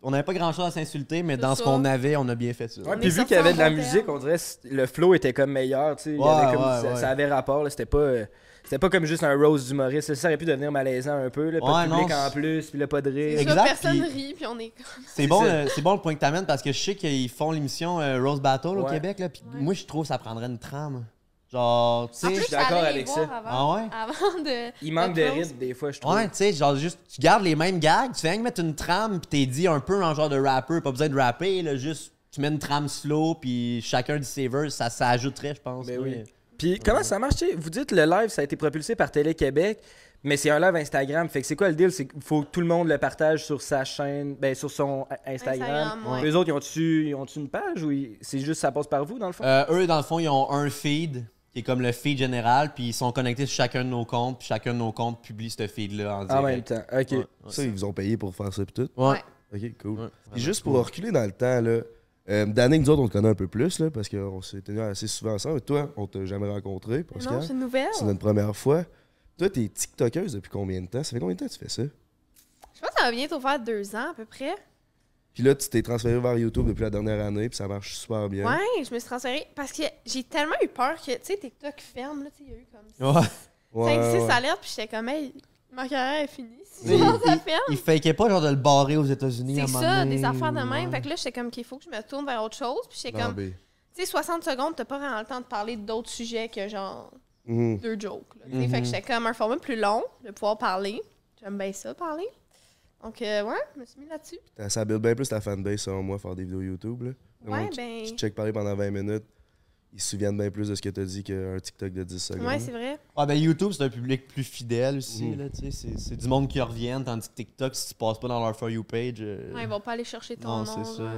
On 0.03 0.11
n'avait 0.11 0.23
pas 0.23 0.35
grand 0.35 0.53
chose 0.53 0.67
à 0.67 0.71
s'insulter, 0.71 1.23
mais 1.23 1.37
dans 1.37 1.55
ce 1.55 1.63
qu'on 1.63 1.85
avait, 1.85 2.17
on 2.17 2.29
a 2.29 2.35
bien 2.35 2.53
fait 2.53 2.69
ça. 2.69 2.81
Ouais, 2.83 2.97
puis 2.97 3.09
vu 3.11 3.25
qu'il 3.25 3.37
y 3.37 3.41
avait 3.41 3.55
de 3.55 3.59
la 3.59 3.71
musique, 3.71 4.09
on 4.09 4.19
dirait 4.19 4.37
que 4.37 4.69
le 4.69 4.87
flow 4.87 5.15
était 5.15 5.33
comme 5.33 5.51
meilleur, 5.51 5.97
tu 5.97 6.03
sais. 6.05 6.11
Il 6.11 6.17
y 6.17 6.19
Ouais, 6.19 6.29
avait 6.29 6.55
comme- 6.57 6.65
ouais, 6.65 6.81
ça, 6.83 6.89
ouais. 6.95 6.97
ça 7.01 7.09
avait 7.11 7.27
rapport, 7.27 7.65
là, 7.65 7.71
c'était 7.71 7.87
pas... 7.87 7.99
euh, 7.99 8.27
C'était 8.67 8.79
pas 8.79 8.91
comme 8.91 9.05
juste 9.05 9.23
un 9.23 9.35
rose 9.37 9.69
d'humoriste. 9.69 10.13
Ça 10.15 10.27
aurait 10.29 10.37
pu 10.37 10.45
devenir 10.45 10.71
malaisant 10.73 11.15
un 11.17 11.31
peu. 11.31 11.51
Là, 11.51 11.61
pas 11.61 11.67
Ouais, 11.83 11.87
de 11.87 11.93
public 11.93 12.09
non, 12.11 12.17
en 12.17 12.31
plus, 12.31 12.67
puis 12.71 12.79
là, 12.79 12.87
pas 12.89 13.01
de 13.01 13.11
rire. 13.11 13.33
C'est 13.37 13.43
Exact, 13.43 13.57
ça, 13.59 13.65
personne 13.65 14.03
puis- 14.11 14.27
rit, 14.27 14.35
puis 14.35 14.47
on 14.47 14.59
est 14.59 14.71
comme. 14.77 15.05
C'est 15.07 15.27
bon, 15.29 15.45
euh, 15.45 15.67
c'est 15.75 15.83
bon 15.83 15.95
le 15.95 16.01
point 16.01 16.15
que 16.15 16.21
t'amènes 16.21 16.47
parce 16.47 16.63
que 16.63 16.73
je 16.73 16.79
sais 16.79 16.95
qu'ils 16.97 17.29
font 17.31 17.53
l'émission 17.53 18.01
euh, 18.01 18.21
Rose 18.21 18.41
Battle 18.41 18.69
au. 18.79 18.85
Québec. 18.85 19.21
Là, 19.21 19.29
puis 19.29 19.43
Ouais. 19.55 19.61
moi, 19.61 19.73
je 19.75 19.85
trouve 19.85 20.03
que 20.03 20.09
ça 20.09 20.19
prendrait 20.19 20.47
une 20.47 20.59
trame. 20.59 21.05
Genre, 21.53 22.11
tu 22.11 22.27
En 22.27 22.29
sais. 22.29 22.35
plus, 22.35 22.43
suis 22.43 22.51
d'accord 22.51 22.83
avec 22.83 23.07
ça. 23.07 23.21
Avant, 23.21 23.41
Ah 23.47 23.75
ouais? 23.77 23.89
Avant 23.93 24.43
de. 24.43 24.73
Il 24.83 24.93
manque 24.93 25.15
de 25.15 25.23
rythme, 25.23 25.59
des 25.59 25.75
fois, 25.75 25.93
je 25.93 26.01
trouve. 26.01 26.13
Ouais, 26.15 26.25
tu 26.29 26.35
sais, 26.35 26.53
genre 26.53 26.75
juste, 26.75 26.99
tu 27.09 27.21
gardes 27.21 27.45
les 27.45 27.55
mêmes 27.55 27.79
gags, 27.79 28.13
tu 28.13 28.21
fais 28.21 28.31
rien 28.31 28.39
que 28.39 28.43
mettre 28.43 28.61
une 28.61 28.75
trame, 28.75 29.21
puis 29.21 29.29
t'es 29.29 29.47
dit 29.47 29.69
un 29.69 29.79
peu 29.79 30.03
en 30.03 30.13
genre 30.13 30.29
de 30.29 30.41
rapper, 30.41 30.81
pas 30.81 30.91
besoin 30.91 31.09
de 31.09 31.15
rapper, 31.17 31.63
là, 31.63 31.77
juste, 31.77 32.13
tu 32.33 32.41
mets 32.41 32.49
une 32.49 32.59
trame 32.59 32.89
slow, 32.89 33.37
puis 33.37 33.81
chacun 33.81 34.19
dit 34.19 34.27
ses 34.27 34.49
verses, 34.49 34.75
ça, 34.75 34.91
ça 34.91 35.09
ajouterait, 35.11 35.55
je 35.55 35.61
pense. 35.61 35.87
Ben 35.87 36.01
oui. 36.03 36.17
Puis 36.59 36.79
comment 36.85 37.03
ça 37.03 37.19
marche? 37.19 37.43
Vous 37.57 37.71
dites 37.71 37.93
le 37.93 38.05
live, 38.05 38.29
ça 38.29 38.41
a 38.43 38.45
été 38.45 38.57
propulsé 38.57 38.95
par 38.97 39.11
Télé-Québec, 39.11 39.81
mais 40.23 40.37
c'est 40.37 40.51
un 40.51 40.59
live 40.59 40.75
Instagram. 40.77 41.29
Fait 41.29 41.41
que 41.41 41.47
c'est 41.47 41.57
quoi 41.57 41.69
le 41.69 41.75
deal? 41.75 41.93
C'est 41.93 42.07
qu'il 42.07 42.23
faut 42.23 42.43
que 42.43 42.47
tout 42.51 42.61
le 42.61 42.67
monde 42.67 42.89
le 42.89 42.99
partage 42.99 43.45
sur 43.45 43.61
sa 43.63 43.85
chaîne, 43.85 44.35
ben 44.37 44.55
sur 44.55 44.71
son 44.71 45.07
Instagram. 45.27 45.63
Instagram, 45.71 46.13
ouais. 46.13 46.23
Les 46.23 46.35
autres, 46.35 46.49
ils 46.49 46.53
ont-tu 46.53 47.09
ils 47.09 47.15
ont-tu 47.15 47.39
une 47.41 47.49
page 47.49 47.83
ou 47.83 47.91
ils- 47.91 48.17
c'est 48.21 48.39
juste 48.41 48.61
ça 48.61 48.73
passe 48.73 48.87
par 48.87 49.05
vous, 49.05 49.19
dans 49.19 49.27
le 49.27 49.33
fond? 49.33 49.45
Euh, 49.45 49.65
eux, 49.71 49.87
dans 49.87 49.97
le 49.99 50.03
fond, 50.03 50.19
ils 50.19 50.29
ont 50.29 50.51
un 50.51 50.69
feed 50.71 51.27
qui 51.53 51.61
est 51.61 51.63
comme 51.63 51.81
le 51.81 51.93
feed 51.93 52.19
général, 52.19 52.73
puis 52.75 52.89
ils 52.89 52.93
sont 52.93 53.13
connectés 53.13 53.47
sur 53.47 53.57
chacun 53.57 53.83
de 53.85 53.89
nos 53.89 54.05
comptes, 54.05 54.39
puis 54.41 54.49
chacun 54.49 54.75
de 54.75 54.79
nos 54.79 54.93
comptes 54.93 55.23
publie 55.23 55.49
ce 55.51 55.67
feed-là 55.67 56.17
en 56.19 56.25
direct. 56.25 56.33
en 56.39 56.43
même 56.43 56.63
temps. 56.63 56.83
OK. 56.93 57.11
Ouais, 57.13 57.17
ouais. 57.19 57.25
Ça, 57.49 57.63
ils 57.65 57.71
vous 57.71 57.85
ont 57.85 57.93
payé 57.93 58.17
pour 58.17 58.35
faire 58.35 58.53
ça 58.53 58.65
pis 58.67 58.73
tout. 58.75 58.89
Ouais. 58.97 59.19
Ok, 59.55 59.61
cool. 59.81 60.01
Ouais, 60.01 60.07
Puis 60.33 60.43
juste 60.43 60.63
pour 60.65 60.75
reculer 60.85 61.13
dans 61.13 61.25
le 61.25 61.31
temps, 61.33 61.61
là, 61.63 61.81
euh, 62.29 62.47
Danny, 62.47 62.79
nous 62.79 62.91
autres, 62.91 63.03
on 63.03 63.09
te 63.09 63.13
connaît 63.13 63.29
un 63.29 63.35
peu 63.35 63.49
plus, 63.49 63.79
là, 63.79 63.91
parce 63.91 64.09
qu'on 64.09 64.43
s'est 64.43 64.61
tenus 64.63 64.81
assez 64.81 65.07
souvent 65.07 65.35
ensemble. 65.35 65.61
Toi, 65.61 65.93
on 65.97 66.07
t'a 66.07 66.25
jamais 66.27 66.49
rencontré, 66.49 67.05
Pascal. 67.05 67.35
Non, 67.35 67.43
c'est 67.43 67.53
une 67.53 67.61
nouvelle. 67.61 67.89
C'est 67.93 68.05
notre 68.05 68.19
première 68.19 68.57
fois. 68.57 68.85
Toi, 69.39 69.51
t'es 69.51 69.69
TikTokeuse 69.69 70.33
depuis 70.33 70.51
combien 70.51 70.81
de 70.81 70.87
temps? 70.87 71.05
Ça 71.05 71.11
fait 71.13 71.21
combien 71.21 71.35
de 71.35 71.41
temps 71.41 71.47
que 71.47 71.53
tu 71.53 71.59
fais 71.59 71.69
ça? 71.69 71.83
Je 71.83 72.81
pense 72.81 72.91
que 72.91 72.97
ça 72.99 73.05
va 73.05 73.11
bientôt 73.11 73.41
faire 73.41 73.61
deux 73.61 73.95
ans 73.95 74.11
à 74.11 74.15
peu 74.15 74.25
près. 74.25 74.55
Puis 75.35 75.43
là, 75.43 75.55
tu 75.55 75.69
t'es 75.69 75.83
transféré 75.83 76.19
vers 76.19 76.39
YouTube 76.39 76.67
depuis 76.67 76.83
la 76.83 76.91
dernière 76.91 77.23
année, 77.25 77.49
puis 77.51 77.57
ça 77.57 77.69
marche 77.69 77.95
super 77.95 78.29
bien. 78.29 78.47
Ouais, 78.49 78.85
je 78.85 78.93
me 78.95 78.99
suis 78.99 79.07
transférée 79.07 79.47
parce 79.55 79.71
que 79.71 79.83
j'ai 80.07 80.25
tellement 80.25 80.55
eu 80.63 80.69
peur 80.69 80.95
que, 80.97 81.13
tu 81.13 81.19
sais, 81.23 81.37
TikTok 81.37 81.75
ferme, 81.79 82.25
là, 82.25 82.31
tu 82.31 82.39
sais, 82.39 82.45
il 82.49 82.53
y 82.53 82.57
a 82.57 82.59
eu 82.59 82.67
comme 82.73 83.15
Ouais. 83.75 83.91
5-6 83.99 84.25
ouais. 84.25 84.33
alertes, 84.33 84.61
puis 84.63 84.71
j'étais 84.75 84.89
comme, 84.89 85.09
hey, 85.11 85.35
ma 85.73 85.89
carrière 85.89 86.25
est 86.25 86.27
finie. 86.29 86.61
Si 86.65 86.99
genre, 86.99 87.19
ça 87.25 87.35
il- 87.35 87.41
ferme. 87.41 88.15
Pas 88.17 88.29
genre 88.29 88.41
de 88.43 88.49
le 88.51 88.57
barrer 88.57 88.97
aux 88.97 89.05
États-Unis 89.05 89.61
à 89.61 89.67
C'est 89.67 89.73
ça, 89.73 90.05
donné, 90.05 90.17
des 90.17 90.25
affaires 90.25 90.53
de 90.53 90.59
même. 90.59 90.71
ouais. 90.71 90.91
Fait 90.91 91.01
que 91.01 91.09
là, 91.09 91.15
j'étais 91.17 91.33
comme 91.33 91.51
qu'il 91.51 91.65
faut 91.65 91.79
que 91.79 91.85
je 91.85 91.91
me 91.91 92.03
tourne 92.03 92.27
vers 92.27 92.43
autre 92.43 92.57
chose. 92.57 92.81
Puis 92.89 92.99
j'étais 93.03 93.19
comme, 93.21 93.35
tu 93.37 93.53
sais, 93.93 94.07
60 94.07 94.45
secondes, 94.45 94.75
t'as 94.77 94.85
pas 94.85 94.99
vraiment 94.99 95.19
le 95.21 95.25
temps 95.27 95.41
de 95.41 95.47
parler 95.47 95.77
d'autres 95.77 96.11
sujets 96.11 96.49
que 96.49 96.69
genre 96.69 97.11
Mhm. 97.47 97.79
deux 97.79 97.99
jokes. 97.99 98.27
Mhm. 98.47 98.69
Fait 98.69 98.81
que 98.81 98.87
j'étais 98.87 99.03
comme 99.03 99.27
un 99.27 99.33
format 99.33 99.57
plus 99.57 99.77
long 99.77 100.03
de 100.25 100.31
pouvoir 100.33 100.59
parler. 100.59 101.01
J'aime 101.41 101.57
bien 101.57 101.73
ça, 101.73 101.95
parler. 101.95 102.27
Donc, 103.03 103.21
euh, 103.23 103.43
ouais, 103.45 103.55
je 103.75 103.81
me 103.81 103.87
suis 103.87 104.01
mis 104.01 104.07
là-dessus. 104.09 104.39
Ça- 104.69 104.85
build 104.85 105.01
bien 105.01 105.15
plus 105.15 105.29
ta 105.29 105.41
fanbase, 105.41 105.81
selon 105.81 106.03
moi, 106.03 106.19
faire 106.19 106.35
des 106.35 106.45
vidéos 106.45 106.61
YouTube. 106.63 107.03
Là. 107.03 107.11
Ouais, 107.47 107.71
ben- 107.77 108.03
qui 108.05 108.17
check 108.17 108.35
parler 108.35 108.53
pendant 108.53 108.75
20 108.75 108.91
minutes, 108.91 109.25
ils 109.97 110.01
se 110.03 110.11
souviennent 110.11 110.37
bien 110.37 110.51
plus 110.51 110.69
de 110.69 110.75
ce 110.75 110.83
que 110.83 110.91
tu 110.91 111.01
as 111.01 111.05
dit 111.07 111.23
qu'un 111.25 111.59
TikTok 111.59 111.91
de 111.93 112.05
10 112.05 112.19
secondes. 112.19 112.47
Ouais, 112.47 112.59
c'est 112.61 112.71
vrai. 112.71 112.99
Ah 113.17 113.25
ben 113.25 113.35
YouTube, 113.35 113.73
c'est 113.73 113.83
un 113.85 113.89
public 113.89 114.29
plus 114.29 114.45
fidèle 114.45 114.99
aussi. 114.99 115.25
Mhm. 115.25 115.39
là, 115.39 115.49
tu 115.49 115.63
sais, 115.63 115.71
c'est, 115.71 115.99
c'est 115.99 116.17
du 116.17 116.29
monde 116.29 116.49
qui 116.49 116.61
reviennent, 116.61 117.03
tandis 117.03 117.27
que 117.29 117.35
TikTok, 117.35 117.75
si 117.75 117.89
tu 117.89 117.95
passes 117.95 118.21
pas 118.21 118.29
dans 118.29 118.39
leur 118.39 118.55
For 118.55 118.69
You 118.69 118.85
page. 118.85 119.15
euh, 119.21 119.55
Ouais, 119.55 119.63
ils 119.63 119.69
vont 119.69 119.81
pas 119.81 119.93
aller 119.93 120.05
chercher 120.05 120.37
ton 120.37 120.49
Non, 120.49 120.65
nom. 120.65 120.85
c'est 120.85 120.97
ça. 120.99 121.13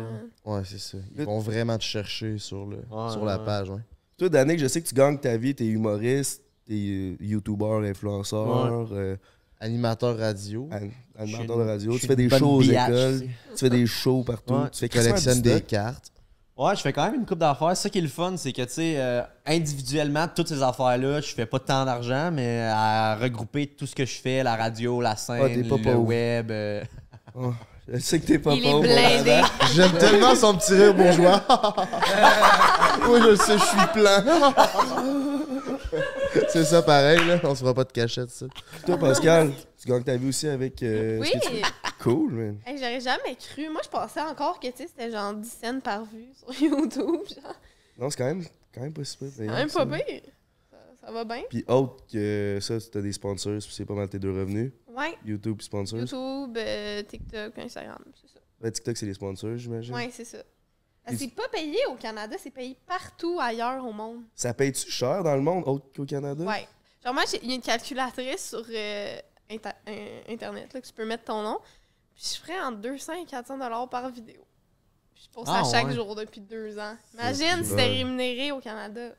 Ouais, 0.45 0.63
c'est 0.65 0.79
ça. 0.79 0.99
Ils 1.19 1.25
vont 1.25 1.41
vraiment 1.41 1.77
te 1.77 1.83
chercher 1.83 2.39
sur, 2.39 2.67
le, 2.67 2.77
Ouais, 2.77 3.11
sur 3.11 3.25
la 3.25 3.37
ouais. 3.39 3.45
page, 3.45 3.69
ouais. 3.69 3.81
Toi, 4.17 4.29
Danick, 4.29 4.61
je 4.61 4.69
sais 4.69 4.81
que 4.81 4.89
tu 4.89 4.95
gagnes 4.95 5.19
ta 5.19 5.37
vie, 5.37 5.55
t'es 5.57 5.67
humoriste, 5.67 6.43
t'es 6.65 6.75
euh, 6.75 7.17
YouTuber, 7.21 7.89
influenceur, 7.89 8.89
euh, 8.93 9.17
Animateur 9.61 10.17
radio. 10.17 10.69
an- 10.73 10.89
animateur 11.21 11.59
de 11.59 11.63
radio, 11.65 11.93
je 11.95 11.99
tu 11.99 12.07
fais 12.07 12.15
des 12.15 12.29
shows 12.29 12.47
aux 12.47 12.63
écoles, 12.63 13.23
tu 13.23 13.57
fais 13.57 13.71
des 13.71 13.87
shows 13.87 14.23
partout, 14.23 14.55
Ouais. 14.55 14.71
tu 14.71 14.79
fais 14.79 14.89
quasiment 14.89 15.41
des 15.43 15.61
cartes. 15.63 16.13
Ouais, 16.59 16.75
je 16.75 16.81
fais 16.81 16.93
quand 16.93 17.05
même 17.05 17.15
une 17.21 17.25
coupe 17.27 17.39
d'affaires. 17.39 17.77
Ça 17.77 17.89
qui 17.89 17.99
est 17.99 18.03
le 18.03 18.09
fun, 18.09 18.35
c'est 18.37 18.53
que, 18.53 18.63
tu 18.63 18.69
sais, 18.73 18.95
euh, 18.99 19.23
individuellement, 19.47 20.27
toutes 20.35 20.49
ces 20.49 20.61
affaires-là, 20.61 21.21
je 21.21 21.33
fais 21.33 21.47
pas 21.47 21.61
tant 21.61 21.85
d'argent, 21.85 22.31
mais 22.33 22.69
à 22.69 23.15
regrouper 23.15 23.69
tout 23.69 23.87
ce 23.87 23.95
que 23.95 24.05
je 24.05 24.19
fais, 24.21 24.43
la 24.43 24.57
radio, 24.57 25.01
la 25.01 25.15
scène, 25.15 25.41
Ah, 25.41 25.77
le 25.91 25.95
web. 25.97 26.51
euh, 26.51 26.83
Oh, 27.37 27.53
je 27.87 27.99
sais 28.01 28.19
que 28.19 28.27
t'es 28.27 28.39
pas 28.41 28.55
Il 28.55 28.67
est 28.67 28.71
pauvre. 28.73 28.83
blindé. 28.83 29.41
J'aime 29.73 29.93
tellement 29.93 30.35
son 30.35 30.57
petit 30.57 30.75
rire 30.75 30.95
bourgeois. 30.95 31.41
oui, 33.09 33.21
je 33.23 33.29
le 33.29 33.37
sais, 33.37 33.57
je 33.57 33.65
suis 33.65 33.87
plein. 33.95 34.25
c'est 36.49 36.65
ça 36.65 36.83
pareil, 36.83 37.21
là. 37.25 37.39
On 37.45 37.55
se 37.55 37.61
fera 37.61 37.73
pas 37.75 37.85
de 37.85 37.93
cachette, 37.93 38.31
ça. 38.31 38.47
Toi, 38.85 38.99
Pascal, 38.99 39.53
tu 39.81 39.89
gagnes 39.89 40.03
ta 40.03 40.17
vie 40.17 40.29
aussi 40.31 40.49
avec. 40.49 40.83
euh, 40.83 41.19
Oui, 41.21 41.31
Cool, 42.01 42.33
man. 42.33 42.59
Hey, 42.67 42.77
j'aurais 42.79 43.01
jamais 43.01 43.37
cru. 43.37 43.69
Moi, 43.71 43.81
je 43.85 43.89
pensais 43.89 44.21
encore 44.21 44.61
que 44.61 44.69
c'était 44.75 45.11
genre 45.11 45.35
10 45.35 45.49
cents 45.51 45.81
par 45.81 46.05
vue 46.05 46.29
sur 46.37 46.53
YouTube. 46.63 47.21
Genre. 47.29 47.55
Non, 47.99 48.11
c'est 48.11 48.17
quand 48.19 48.27
même, 48.27 48.45
quand 48.75 48.81
même 48.83 48.93
pas 48.93 49.05
si 49.05 49.17
pire. 49.17 49.29
C'est 49.37 49.47
quand 49.47 49.53
même 49.55 49.71
pas 49.71 49.87
pire. 49.87 50.23
Ça, 50.71 50.77
ça 51.07 51.13
va 51.13 51.25
bien. 51.25 51.43
Puis 51.51 51.65
autre 51.69 52.05
que 52.11 52.59
ça, 52.61 52.79
tu 52.81 52.99
as 52.99 53.03
des 53.03 53.13
sponsors, 53.13 53.59
puis 53.59 53.69
c'est 53.73 53.85
pas 53.85 53.95
mal 53.95 54.09
tes 54.09 54.19
deux 54.19 54.31
revenus. 54.31 54.73
Ouais. 54.89 55.17
YouTube 55.25 55.57
puis 55.57 55.65
sponsors. 55.67 55.99
YouTube, 56.01 56.57
euh, 56.57 57.03
TikTok, 57.03 57.59
Instagram, 57.59 57.99
c'est 58.21 58.29
ça. 58.33 58.41
Ouais, 58.63 58.71
TikTok, 58.73 58.97
c'est 58.97 59.07
les 59.07 59.15
sponsors, 59.15 59.57
j'imagine. 59.57 59.95
Ouais, 59.95 60.11
c'est 60.13 60.25
ça. 60.25 60.39
Ah, 61.05 61.11
Puis- 61.11 61.19
C'est 61.19 61.35
pas 61.35 61.49
payé 61.49 61.79
au 61.91 61.95
Canada, 61.95 62.37
c'est 62.39 62.51
payé 62.51 62.77
partout 62.87 63.39
ailleurs 63.41 63.85
au 63.87 63.93
monde. 63.93 64.23
Ça 64.35 64.53
paye-tu 64.55 64.91
cher 64.91 65.23
dans 65.23 65.35
le 65.35 65.41
monde, 65.43 65.65
autre 65.67 65.87
qu'au 65.97 66.05
Canada? 66.05 66.45
Ouais. 66.45 66.67
Genre, 67.05 67.15
moi, 67.15 67.23
il 67.43 67.49
y 67.49 67.53
a 67.53 67.55
une 67.55 67.63
calculatrice 67.63 68.49
sur 68.51 68.65
euh, 68.69 69.17
Inter- 69.51 69.71
euh, 69.89 70.21
Internet 70.29 70.75
là, 70.75 70.81
que 70.81 70.87
tu 70.87 70.93
peux 70.93 71.07
mettre 71.07 71.25
ton 71.25 71.43
nom. 71.43 71.59
Puis 72.21 72.33
je 72.35 72.41
ferais 72.41 72.61
entre 72.61 72.79
200 72.79 73.13
et 73.23 73.25
400 73.27 73.59
dollars 73.59 73.89
par 73.89 74.11
vidéo. 74.11 74.41
Puis 75.15 75.25
je 75.29 75.35
pose 75.35 75.47
ça 75.47 75.63
Ah, 75.65 75.71
chaque 75.71 75.87
ouais. 75.87 75.95
jour 75.95 76.15
depuis 76.17 76.41
deux 76.41 76.77
ans. 76.79 76.97
Imagine 77.15 77.63
si 77.63 77.71
c'était 77.71 77.87
rémunéré 77.87 78.51
au 78.53 78.59
Canada. 78.61 79.11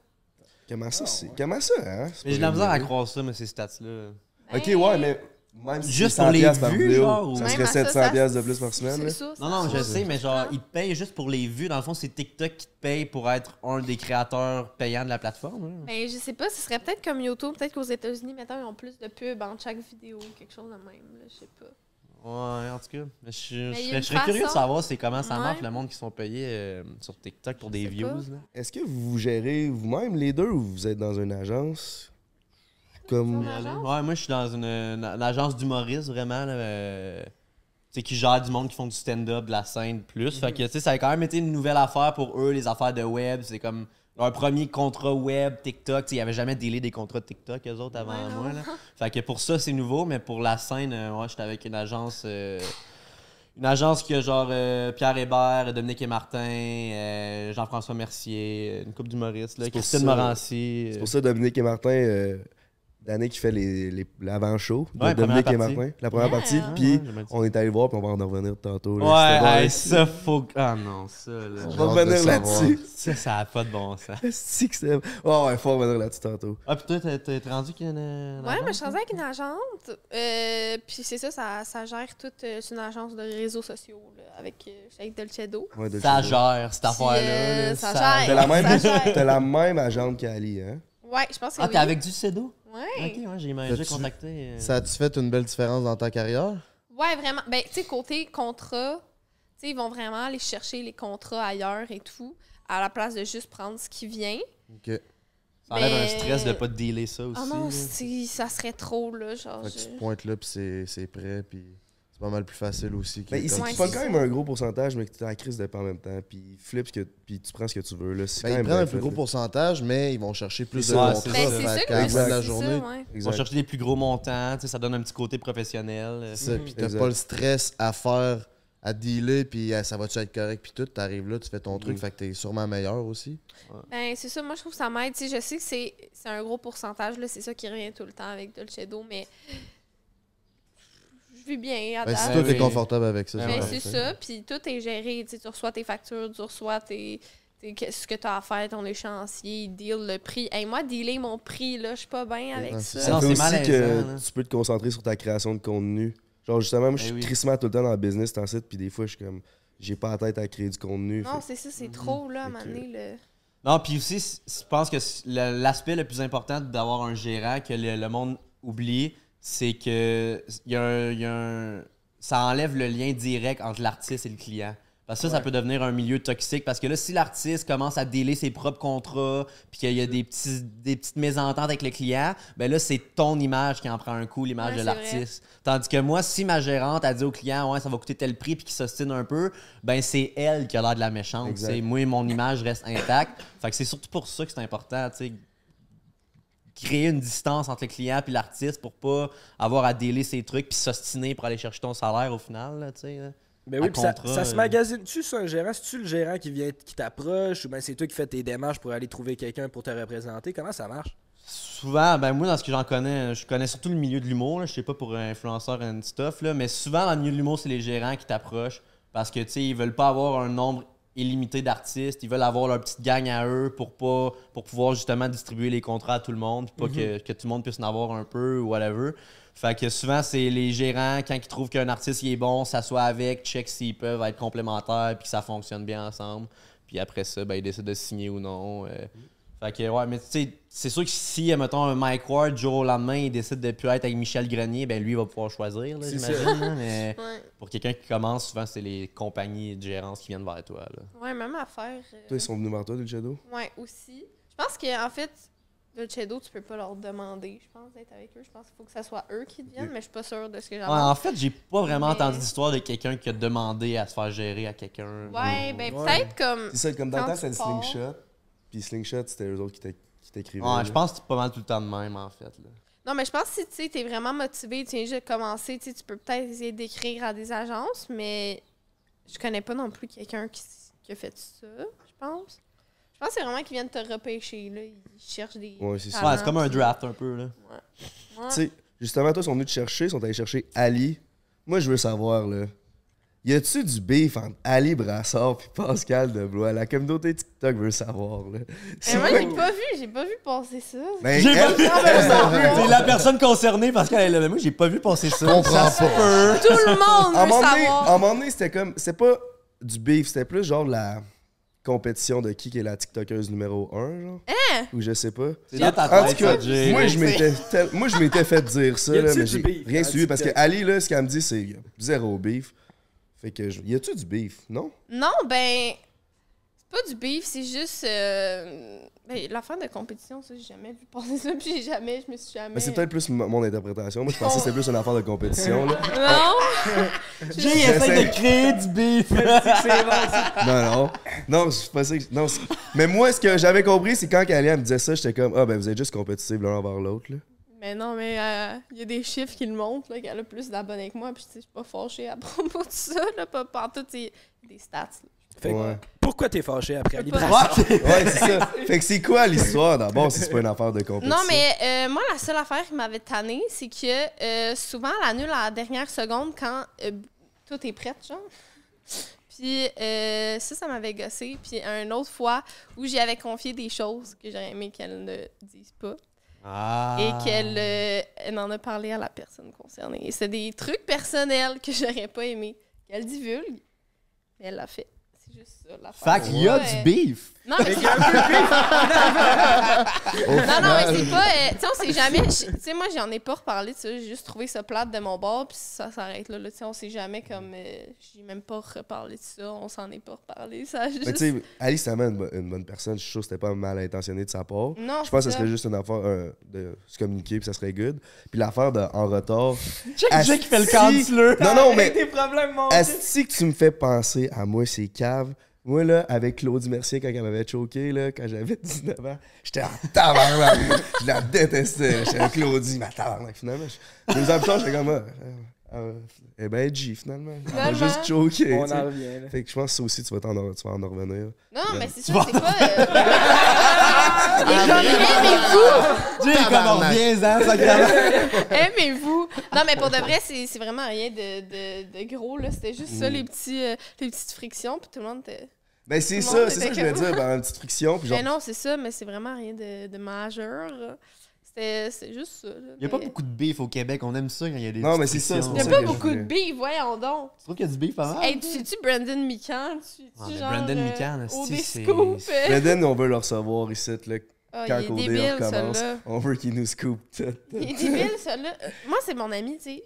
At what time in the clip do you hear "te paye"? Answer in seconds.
12.67-13.05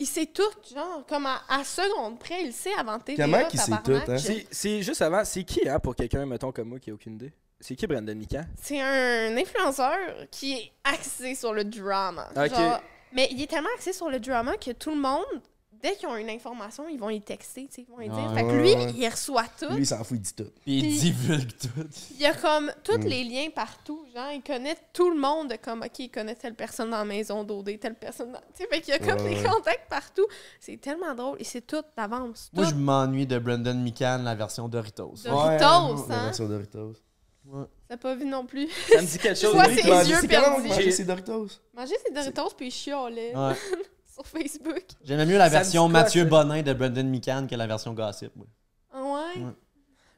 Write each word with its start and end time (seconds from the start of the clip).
Il 0.00 0.06
sait 0.06 0.26
tout, 0.26 0.42
genre, 0.72 1.04
comme 1.08 1.26
à, 1.26 1.42
à 1.48 1.64
seconde 1.64 2.18
près, 2.20 2.44
il 2.44 2.52
sait 2.52 2.72
avant 2.78 2.98
TVA, 3.00 3.24
Comment 3.24 3.44
qu'il 3.48 3.58
sait 3.60 3.72
tout, 3.84 3.92
hein? 3.92 4.18
C'est- 4.18 4.46
C'est 4.50 4.82
juste 4.82 5.02
avant, 5.02 5.24
c'est 5.24 5.42
qui, 5.44 5.68
hein, 5.68 5.80
pour 5.80 5.96
quelqu'un, 5.96 6.24
mettons, 6.24 6.52
comme 6.52 6.68
moi, 6.68 6.78
qui 6.78 6.90
a 6.90 6.94
aucune 6.94 7.14
idée? 7.14 7.32
C'est 7.60 7.74
qui 7.74 7.86
Brandon 7.88 8.14
Mikan? 8.14 8.42
C'est 8.62 8.80
un 8.80 9.36
influenceur 9.36 9.96
qui 10.30 10.52
est 10.54 10.72
axé 10.84 11.34
sur 11.34 11.52
le 11.52 11.64
drama. 11.64 12.28
Ok. 12.36 12.50
Genre, 12.54 12.80
mais 13.12 13.28
il 13.32 13.42
est 13.42 13.48
tellement 13.48 13.68
axé 13.74 13.92
sur 13.92 14.08
le 14.08 14.20
drama 14.20 14.56
que 14.56 14.70
tout 14.70 14.90
le 14.90 15.00
monde 15.00 15.24
dès 15.82 15.94
qu'ils 15.96 16.08
ont 16.08 16.16
une 16.16 16.30
information, 16.30 16.88
ils 16.88 16.98
vont 16.98 17.10
y 17.10 17.20
texter, 17.20 17.66
tu 17.68 17.74
sais, 17.74 17.86
ils 17.88 17.90
vont 17.94 18.00
y 18.00 18.08
dire. 18.08 18.16
Ouais, 18.30 18.34
fait 18.34 18.42
que 18.42 18.48
ouais, 18.48 18.62
lui, 18.62 18.74
ouais. 18.74 18.92
il 18.96 19.08
reçoit 19.08 19.44
tout. 19.58 19.68
Lui, 19.70 19.82
il 19.82 19.86
s'en 19.86 20.02
fout, 20.04 20.16
il 20.16 20.20
dit 20.20 20.34
tout. 20.34 20.50
Puis 20.64 20.78
il 20.78 20.98
divulgue 20.98 21.50
tout. 21.58 21.84
Il 22.12 22.20
y 22.20 22.26
a 22.26 22.34
comme 22.34 22.72
tous 22.82 22.98
Mm. 22.98 23.04
les 23.06 23.24
liens 23.24 23.48
partout. 23.54 24.04
Genre, 24.14 24.30
il 24.32 24.42
connaît 24.42 24.76
tout 24.92 25.10
le 25.10 25.18
monde. 25.18 25.50
de 25.50 25.56
Comme, 25.56 25.82
OK, 25.82 25.98
il 25.98 26.10
connaît 26.10 26.34
telle 26.34 26.54
personne 26.54 26.90
dans 26.90 26.98
la 26.98 27.04
maison 27.04 27.44
d'OD, 27.44 27.78
telle 27.80 27.94
personne 27.94 28.32
dans. 28.32 28.40
Tu 28.54 28.62
sais, 28.62 28.66
fait 28.68 28.80
qu'il 28.80 28.90
y 28.94 28.96
a 28.96 28.98
comme 28.98 29.24
Ouais, 29.24 29.34
des 29.34 29.42
ouais. 29.42 29.48
contacts 29.48 29.88
partout. 29.88 30.26
C'est 30.60 30.80
tellement 30.80 31.14
drôle. 31.14 31.36
Et 31.40 31.44
c'est 31.44 31.66
tout 31.66 31.82
d'avance. 31.96 32.50
Moi, 32.52 32.64
je 32.64 32.74
m'ennuie 32.74 33.26
de 33.26 33.38
Brendan 33.38 33.80
Mikan, 33.82 34.18
la 34.24 34.34
version 34.34 34.68
Doritos. 34.68 35.14
Doritos, 35.24 36.06
La 36.08 36.14
hein? 36.16 36.24
version 36.26 36.48
Doritos. 36.48 36.94
T'as 37.88 37.96
pas 37.96 38.14
vu 38.14 38.26
non 38.26 38.44
plus. 38.44 38.68
Ça 38.90 39.00
me 39.00 39.06
dit 39.06 39.18
quelque 39.18 39.36
chose. 39.40 39.54
vois 39.54 39.66
Lui, 39.68 39.80
ses 39.80 40.10
yeux 40.10 40.28
perdus. 40.28 40.68
manger 40.68 40.90
ses 40.90 41.04
Doritos? 41.04 41.48
Manger 41.74 41.94
ses 42.06 42.12
Doritos, 42.12 42.50
puis 42.56 42.66
il 42.66 42.70
chialait 42.70 43.34
Ouais. 43.34 43.54
sur 44.18 44.26
Facebook. 44.26 44.84
J'aimais 45.04 45.26
mieux 45.26 45.38
la 45.38 45.44
Ça 45.48 45.50
me 45.58 45.62
version 45.62 45.86
dit 45.86 45.92
quoi, 45.92 46.02
Mathieu 46.02 46.22
ça? 46.24 46.28
Bonin 46.28 46.62
de 46.62 46.72
Brendan 46.72 47.08
Mikan 47.08 47.46
que 47.46 47.54
la 47.54 47.66
version 47.66 47.92
Gossip. 47.94 48.32
Ah 48.92 49.02
ouais? 49.02 49.42
Ouais. 49.42 49.52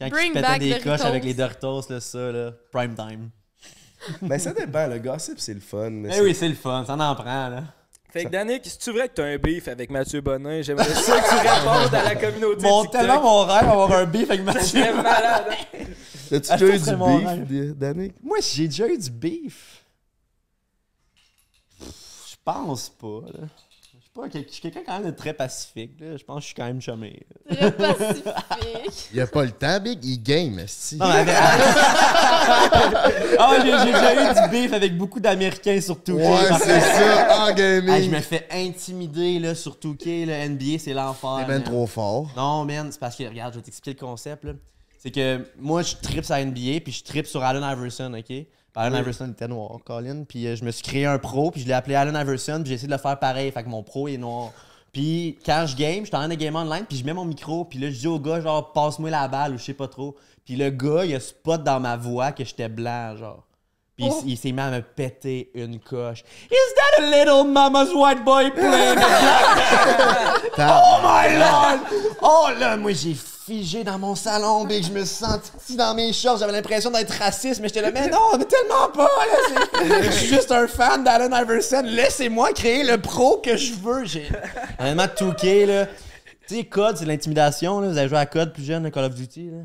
Quand 0.01 0.09
Bring 0.09 0.27
il 0.29 0.33
pétait 0.33 0.41
back 0.47 0.61
des 0.61 0.69
Doritos. 0.71 0.91
coches 0.91 1.01
avec 1.03 1.25
les 1.25 1.35
Doritos, 1.35 1.83
là, 1.91 2.01
ça, 2.01 2.33
là, 2.33 2.53
prime 2.73 2.95
time. 2.95 3.31
Ben, 4.23 4.39
ça 4.39 4.53
dépend. 4.55 4.87
Le 4.87 4.99
gossip, 4.99 5.39
c'est 5.39 5.53
le 5.53 5.61
fun. 5.61 5.91
mais 5.91 6.09
Eh 6.11 6.13
c'est- 6.15 6.21
oui, 6.23 6.35
c'est 6.35 6.49
le 6.49 6.55
fun, 6.55 6.85
ça 6.87 6.95
en 6.95 7.15
prend, 7.15 7.49
là. 7.49 7.65
Fait 8.11 8.25
que 8.25 8.31
Danick, 8.31 8.65
si 8.65 8.77
tu 8.79 8.91
vrai 8.93 9.09
que 9.09 9.15
t'as 9.15 9.25
un 9.25 9.37
beef 9.37 9.69
avec 9.69 9.89
Mathieu 9.91 10.21
Bonin, 10.21 10.63
j'aimerais 10.63 10.85
ça 10.95 11.21
que 11.21 11.29
tu 11.29 11.35
répondes 11.49 11.95
à 11.95 12.03
la 12.03 12.17
communauté 12.17 12.63
Mon, 12.67 12.83
TikTok. 12.83 13.01
tellement 13.01 13.23
mon 13.23 13.45
rêve 13.45 13.67
d'avoir 13.67 13.93
un 13.93 14.05
beef 14.07 14.29
avec 14.31 14.43
Mathieu. 14.43 14.83
C'est 14.83 14.93
malade. 14.95 15.45
hein? 15.51 15.85
T'as-tu 16.31 16.47
Ah, 16.51 16.57
déjà 16.57 16.79
ça 16.79 16.91
eu 16.91 16.95
du 16.95 16.97
mon 16.97 17.19
beef, 17.19 17.29
rêve. 17.29 17.75
Danick? 17.79 18.15
Moi, 18.23 18.39
j'ai 18.41 18.67
déjà 18.67 18.89
eu 18.89 18.99
du 18.99 19.11
beef. 19.11 19.85
Je 21.81 22.37
pense 22.45 22.89
pas, 22.89 23.21
là. 23.33 23.47
Je 24.13 24.21
suis 24.21 24.29
pas 24.29 24.29
quel- 24.33 24.45
je 24.49 24.53
suis 24.53 24.61
quelqu'un 24.63 24.81
quand 24.85 24.99
même 25.01 25.11
de 25.13 25.17
très 25.17 25.33
pacifique, 25.33 25.93
là. 26.01 26.17
Je 26.17 26.25
pense 26.25 26.37
que 26.39 26.41
je 26.43 26.47
suis 26.47 26.55
quand 26.57 26.65
même 26.65 26.81
chumé. 26.81 27.25
là. 27.49 27.71
Très 27.71 27.95
pacifique. 27.95 28.25
Il 29.15 29.21
a 29.21 29.27
pas 29.29 29.45
le 29.45 29.53
temps, 29.53 29.79
Big. 29.81 30.05
Il 30.05 30.19
game, 30.21 30.59
esti. 30.59 30.97
Non, 30.97 31.07
mais 31.09 31.19
avec- 31.21 31.35
Ah, 33.39 33.57
j'ai 33.63 33.71
j'ai 33.71 33.93
déjà 33.93 34.15
eu 34.15 34.35
du 34.35 34.49
beef 34.51 34.73
avec 34.73 34.97
beaucoup 34.99 35.21
d'Américains 35.21 35.81
sur 35.81 35.97
2K. 35.97 36.13
Ouais, 36.17 36.59
c'est 36.59 36.81
ça, 36.81 37.45
en 37.47 37.55
gaming. 37.55 37.91
Hey, 37.95 38.05
je 38.05 38.11
me 38.11 38.21
fais 38.21 38.47
intimider 38.51 39.39
là, 39.39 39.55
sur 39.55 39.77
2K, 39.77 40.27
là, 40.27 40.45
NBA, 40.49 40.79
c'est 40.79 40.93
l'enfer. 40.93 41.39
T'es 41.41 41.53
ben 41.53 41.63
trop 41.63 41.87
fort. 41.87 42.31
Non, 42.37 42.65
man, 42.65 42.89
c'est 42.91 42.99
parce 43.01 43.17
que, 43.17 43.25
regarde, 43.25 43.53
je 43.55 43.59
vais 43.59 43.65
t'expliquer 43.65 43.99
le 44.01 44.07
concept. 44.07 44.45
là. 44.45 44.53
C'est 44.99 45.11
que 45.13 45.47
moi, 45.59 45.83
je 45.83 45.95
tripe 45.97 46.25
sur 46.25 46.35
la 46.35 46.45
NBA, 46.45 46.81
puis 46.83 46.93
je 46.93 47.03
tripe 47.05 47.27
sur 47.27 47.43
Allen 47.43 47.63
Iverson, 47.63 48.13
OK? 48.13 48.35
Puis 48.73 48.83
Allen 48.85 49.01
Iverson 49.01 49.31
était 49.31 49.49
noir, 49.49 49.79
Colin. 49.85 50.25
Puis 50.25 50.47
euh, 50.47 50.57
je 50.57 50.65
me 50.65 50.71
suis 50.71 50.83
créé 50.83 51.07
un 51.07 51.19
pro, 51.19 51.51
puis 51.51 51.61
je 51.61 51.67
l'ai 51.67 51.73
appelé 51.73 51.95
Allen 51.95 52.15
Iverson, 52.15 52.61
puis 52.61 52.69
j'ai 52.69 52.75
essayé 52.75 52.89
de 52.89 52.93
le 52.93 52.99
faire 52.99 53.19
pareil. 53.19 53.51
Fait 53.51 53.63
que 53.63 53.69
mon 53.69 53.83
pro 53.83 54.09
est 54.09 54.17
noir. 54.17 54.53
Puis 54.93 55.39
quand 55.45 55.67
je 55.67 55.77
game, 55.77 56.01
je 56.01 56.07
suis 56.07 56.17
en 56.17 56.21
train 56.21 56.29
de 56.29 56.35
game 56.35 56.57
online, 56.57 56.85
puis 56.89 56.99
je 56.99 57.05
mets 57.05 57.13
mon 57.13 57.25
micro, 57.25 57.65
puis 57.65 57.79
là, 57.79 57.91
je 57.91 57.99
dis 57.99 58.07
au 58.09 58.19
gars, 58.19 58.41
genre, 58.41 58.73
passe-moi 58.73 59.11
la 59.11 59.29
balle, 59.29 59.55
ou 59.55 59.59
je 59.59 59.65
sais 59.65 59.75
pas 59.75 59.89
trop. 59.89 60.17
Puis 60.45 60.57
le 60.57 60.71
gars, 60.71 61.05
il 61.05 61.15
a 61.15 61.21
spot 61.21 61.63
dans 61.63 61.79
ma 61.79 61.97
voix 61.97 62.33
que 62.33 62.45
j'étais 62.45 62.69
blanc, 62.69 63.17
genre. 63.17 63.45
Puis 64.01 64.33
il 64.33 64.37
s'est 64.39 64.53
mis 64.53 64.61
à 64.61 64.71
me 64.71 64.81
péter 64.81 65.51
une 65.55 65.79
coche. 65.81 66.23
Is 66.51 66.75
that 66.77 67.03
a 67.03 67.07
little 67.11 67.45
mama's 67.51 67.93
white 67.95 68.25
boy 68.25 68.51
playing? 68.51 68.99
Oh 70.59 71.01
my 71.03 71.37
lord! 71.39 71.81
Oh 72.23 72.49
là, 72.59 72.77
moi 72.77 72.93
j'ai 72.93 73.15
figé 73.15 73.83
dans 73.85 73.99
mon 73.99 74.15
salon, 74.15 74.65
big. 74.65 74.85
Je 74.85 74.93
me 74.93 75.05
suis 75.05 75.25
senti 75.25 75.77
dans 75.77 75.95
mes 75.95 76.13
shorts. 76.13 76.39
J'avais 76.39 76.53
l'impression 76.53 76.91
d'être 76.91 77.11
raciste, 77.19 77.61
mais 77.61 77.69
j'étais 77.69 77.83
là, 77.83 77.91
mais 77.93 78.09
non, 78.09 78.37
mais 78.39 78.45
tellement 78.45 78.89
pas. 78.95 79.09
Je 80.05 80.11
suis 80.11 80.29
juste 80.29 80.53
un 80.53 80.67
fan 80.69 81.03
d'Allen 81.05 81.33
Iverson. 81.33 81.83
Laissez-moi 81.85 82.53
créer 82.53 82.85
le 82.85 82.99
pro 83.01 83.39
que 83.39 83.57
je 83.57 83.75
veux. 83.75 84.05
J'ai 84.05 84.29
vraiment 84.79 85.09
touqué, 85.09 85.67
là. 85.67 85.87
Tu 86.47 86.57
sais, 86.57 86.65
Code, 86.65 86.97
c'est 86.97 87.05
l'intimidation. 87.07 87.81
là. 87.81 87.89
Vous 87.89 87.99
avez 87.99 88.09
joué 88.09 88.19
à 88.19 88.27
Code 88.27 88.53
plus 88.53 88.65
jeune, 88.65 88.85
à 88.87 88.91
Call 88.91 89.05
of 89.05 89.15
Duty. 89.15 89.51
Là? 89.51 89.59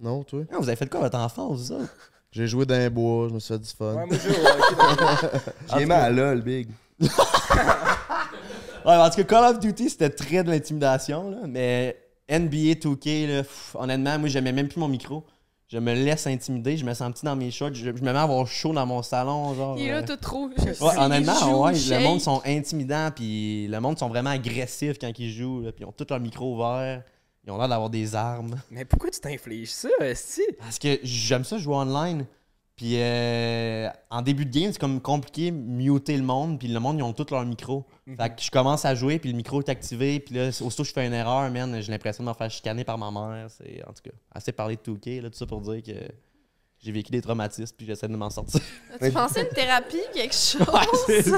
Non, 0.00 0.22
toi? 0.22 0.42
Ah, 0.52 0.56
vous 0.58 0.68
avez 0.68 0.76
fait 0.76 0.88
quoi 0.88 1.00
votre 1.00 1.18
enfance, 1.18 1.64
ça? 1.68 1.74
J'ai 2.38 2.46
joué 2.46 2.64
dans 2.64 2.78
les 2.78 2.88
bois, 2.88 3.26
je 3.28 3.34
me 3.34 3.40
suis 3.40 3.52
fait 3.52 3.58
du 3.58 3.68
fun. 3.68 3.94
Ouais, 3.94 4.06
moi. 4.06 4.16
J'ai 5.74 5.82
aimé 5.82 5.94
à 5.94 6.08
LOL, 6.08 6.40
big. 6.40 6.68
Ouais, 8.86 8.94
en 8.94 9.10
tout 9.10 9.16
cas, 9.16 9.24
Call 9.24 9.44
of 9.44 9.58
Duty, 9.58 9.90
c'était 9.90 10.08
très 10.08 10.42
de 10.42 10.50
l'intimidation, 10.50 11.30
là. 11.30 11.38
Mais 11.46 11.94
NBA 12.30 12.74
2K, 12.80 13.26
là, 13.26 13.42
pff, 13.42 13.76
honnêtement, 13.78 14.18
moi, 14.18 14.28
j'aimais 14.30 14.52
même 14.52 14.68
plus 14.68 14.80
mon 14.80 14.88
micro. 14.88 15.24
Je 15.66 15.78
me 15.78 15.92
laisse 15.92 16.26
intimider, 16.26 16.76
je 16.78 16.86
me 16.86 16.94
sens 16.94 17.12
petit 17.12 17.26
dans 17.26 17.36
mes 17.36 17.50
shorts, 17.50 17.74
je, 17.74 17.84
je 17.84 17.90
me 17.90 18.12
mets 18.12 18.18
à 18.18 18.22
avoir 18.22 18.46
chaud 18.46 18.72
dans 18.72 18.86
mon 18.86 19.02
salon, 19.02 19.52
genre. 19.54 19.76
Il 19.78 19.88
est 19.88 19.90
là 19.90 19.98
euh, 19.98 20.16
tout 20.16 20.30
rouge. 20.30 20.52
Ouais, 20.80 20.98
honnêtement, 20.98 21.60
ouais, 21.64 21.72
le 21.72 22.02
monde 22.02 22.20
sont 22.20 22.40
intimidants, 22.46 23.10
puis 23.14 23.66
le 23.68 23.78
monde 23.80 23.98
sont 23.98 24.08
vraiment 24.08 24.30
agressifs 24.30 24.98
quand 24.98 25.10
ils 25.18 25.32
jouent, 25.32 25.60
là, 25.62 25.72
puis 25.72 25.84
ils 25.84 25.86
ont 25.86 25.92
tout 25.92 26.06
leur 26.08 26.20
micro 26.20 26.54
ouvert, 26.54 27.02
ils 27.48 27.50
ont 27.50 27.56
l'air 27.56 27.68
d'avoir 27.68 27.88
des 27.88 28.14
armes. 28.14 28.60
Mais 28.70 28.84
pourquoi 28.84 29.10
tu 29.10 29.20
t'infliges 29.20 29.70
ça, 29.70 29.88
Esti? 30.00 30.42
Parce 30.58 30.78
que 30.78 30.98
j'aime 31.02 31.44
ça 31.44 31.56
jouer 31.56 31.76
online. 31.76 32.26
Puis 32.76 32.92
euh, 32.96 33.88
en 34.10 34.22
début 34.22 34.44
de 34.44 34.56
game, 34.56 34.70
c'est 34.70 34.78
comme 34.78 35.00
compliqué 35.00 35.50
muter 35.50 36.16
le 36.16 36.22
monde, 36.22 36.60
puis 36.60 36.68
le 36.68 36.78
monde 36.78 36.98
ils 36.98 37.02
ont 37.02 37.12
tous 37.12 37.30
leur 37.32 37.44
micro. 37.44 37.84
Fait 38.06 38.28
que 38.28 38.40
je 38.40 38.50
commence 38.50 38.84
à 38.84 38.94
jouer, 38.94 39.18
puis 39.18 39.30
le 39.30 39.36
micro 39.36 39.60
est 39.60 39.68
activé, 39.68 40.20
puis 40.20 40.36
là, 40.36 40.48
aussitôt 40.48 40.82
que 40.84 40.88
je 40.88 40.92
fais 40.92 41.04
une 41.04 41.12
erreur, 41.12 41.50
man, 41.50 41.80
j'ai 41.80 41.90
l'impression 41.90 42.22
de 42.22 42.28
me 42.28 42.34
faire 42.34 42.50
chicaner 42.50 42.84
par 42.84 42.96
ma 42.96 43.10
mère. 43.10 43.48
C'est 43.50 43.82
en 43.84 43.92
tout 43.92 44.02
cas 44.04 44.16
assez 44.30 44.52
parler 44.52 44.76
de 44.76 44.92
2K, 44.92 45.22
là, 45.22 45.30
tout 45.30 45.36
ça 45.36 45.46
pour 45.46 45.60
dire 45.62 45.82
que 45.82 46.08
j'ai 46.80 46.92
vécu 46.92 47.10
des 47.10 47.20
traumatismes, 47.20 47.74
puis 47.76 47.86
j'essaie 47.86 48.06
de 48.06 48.14
m'en 48.14 48.30
sortir. 48.30 48.60
Tu 49.02 49.10
pensais 49.10 49.40
une 49.42 49.48
thérapie, 49.48 49.96
quelque 50.14 50.34
chose? 50.34 51.32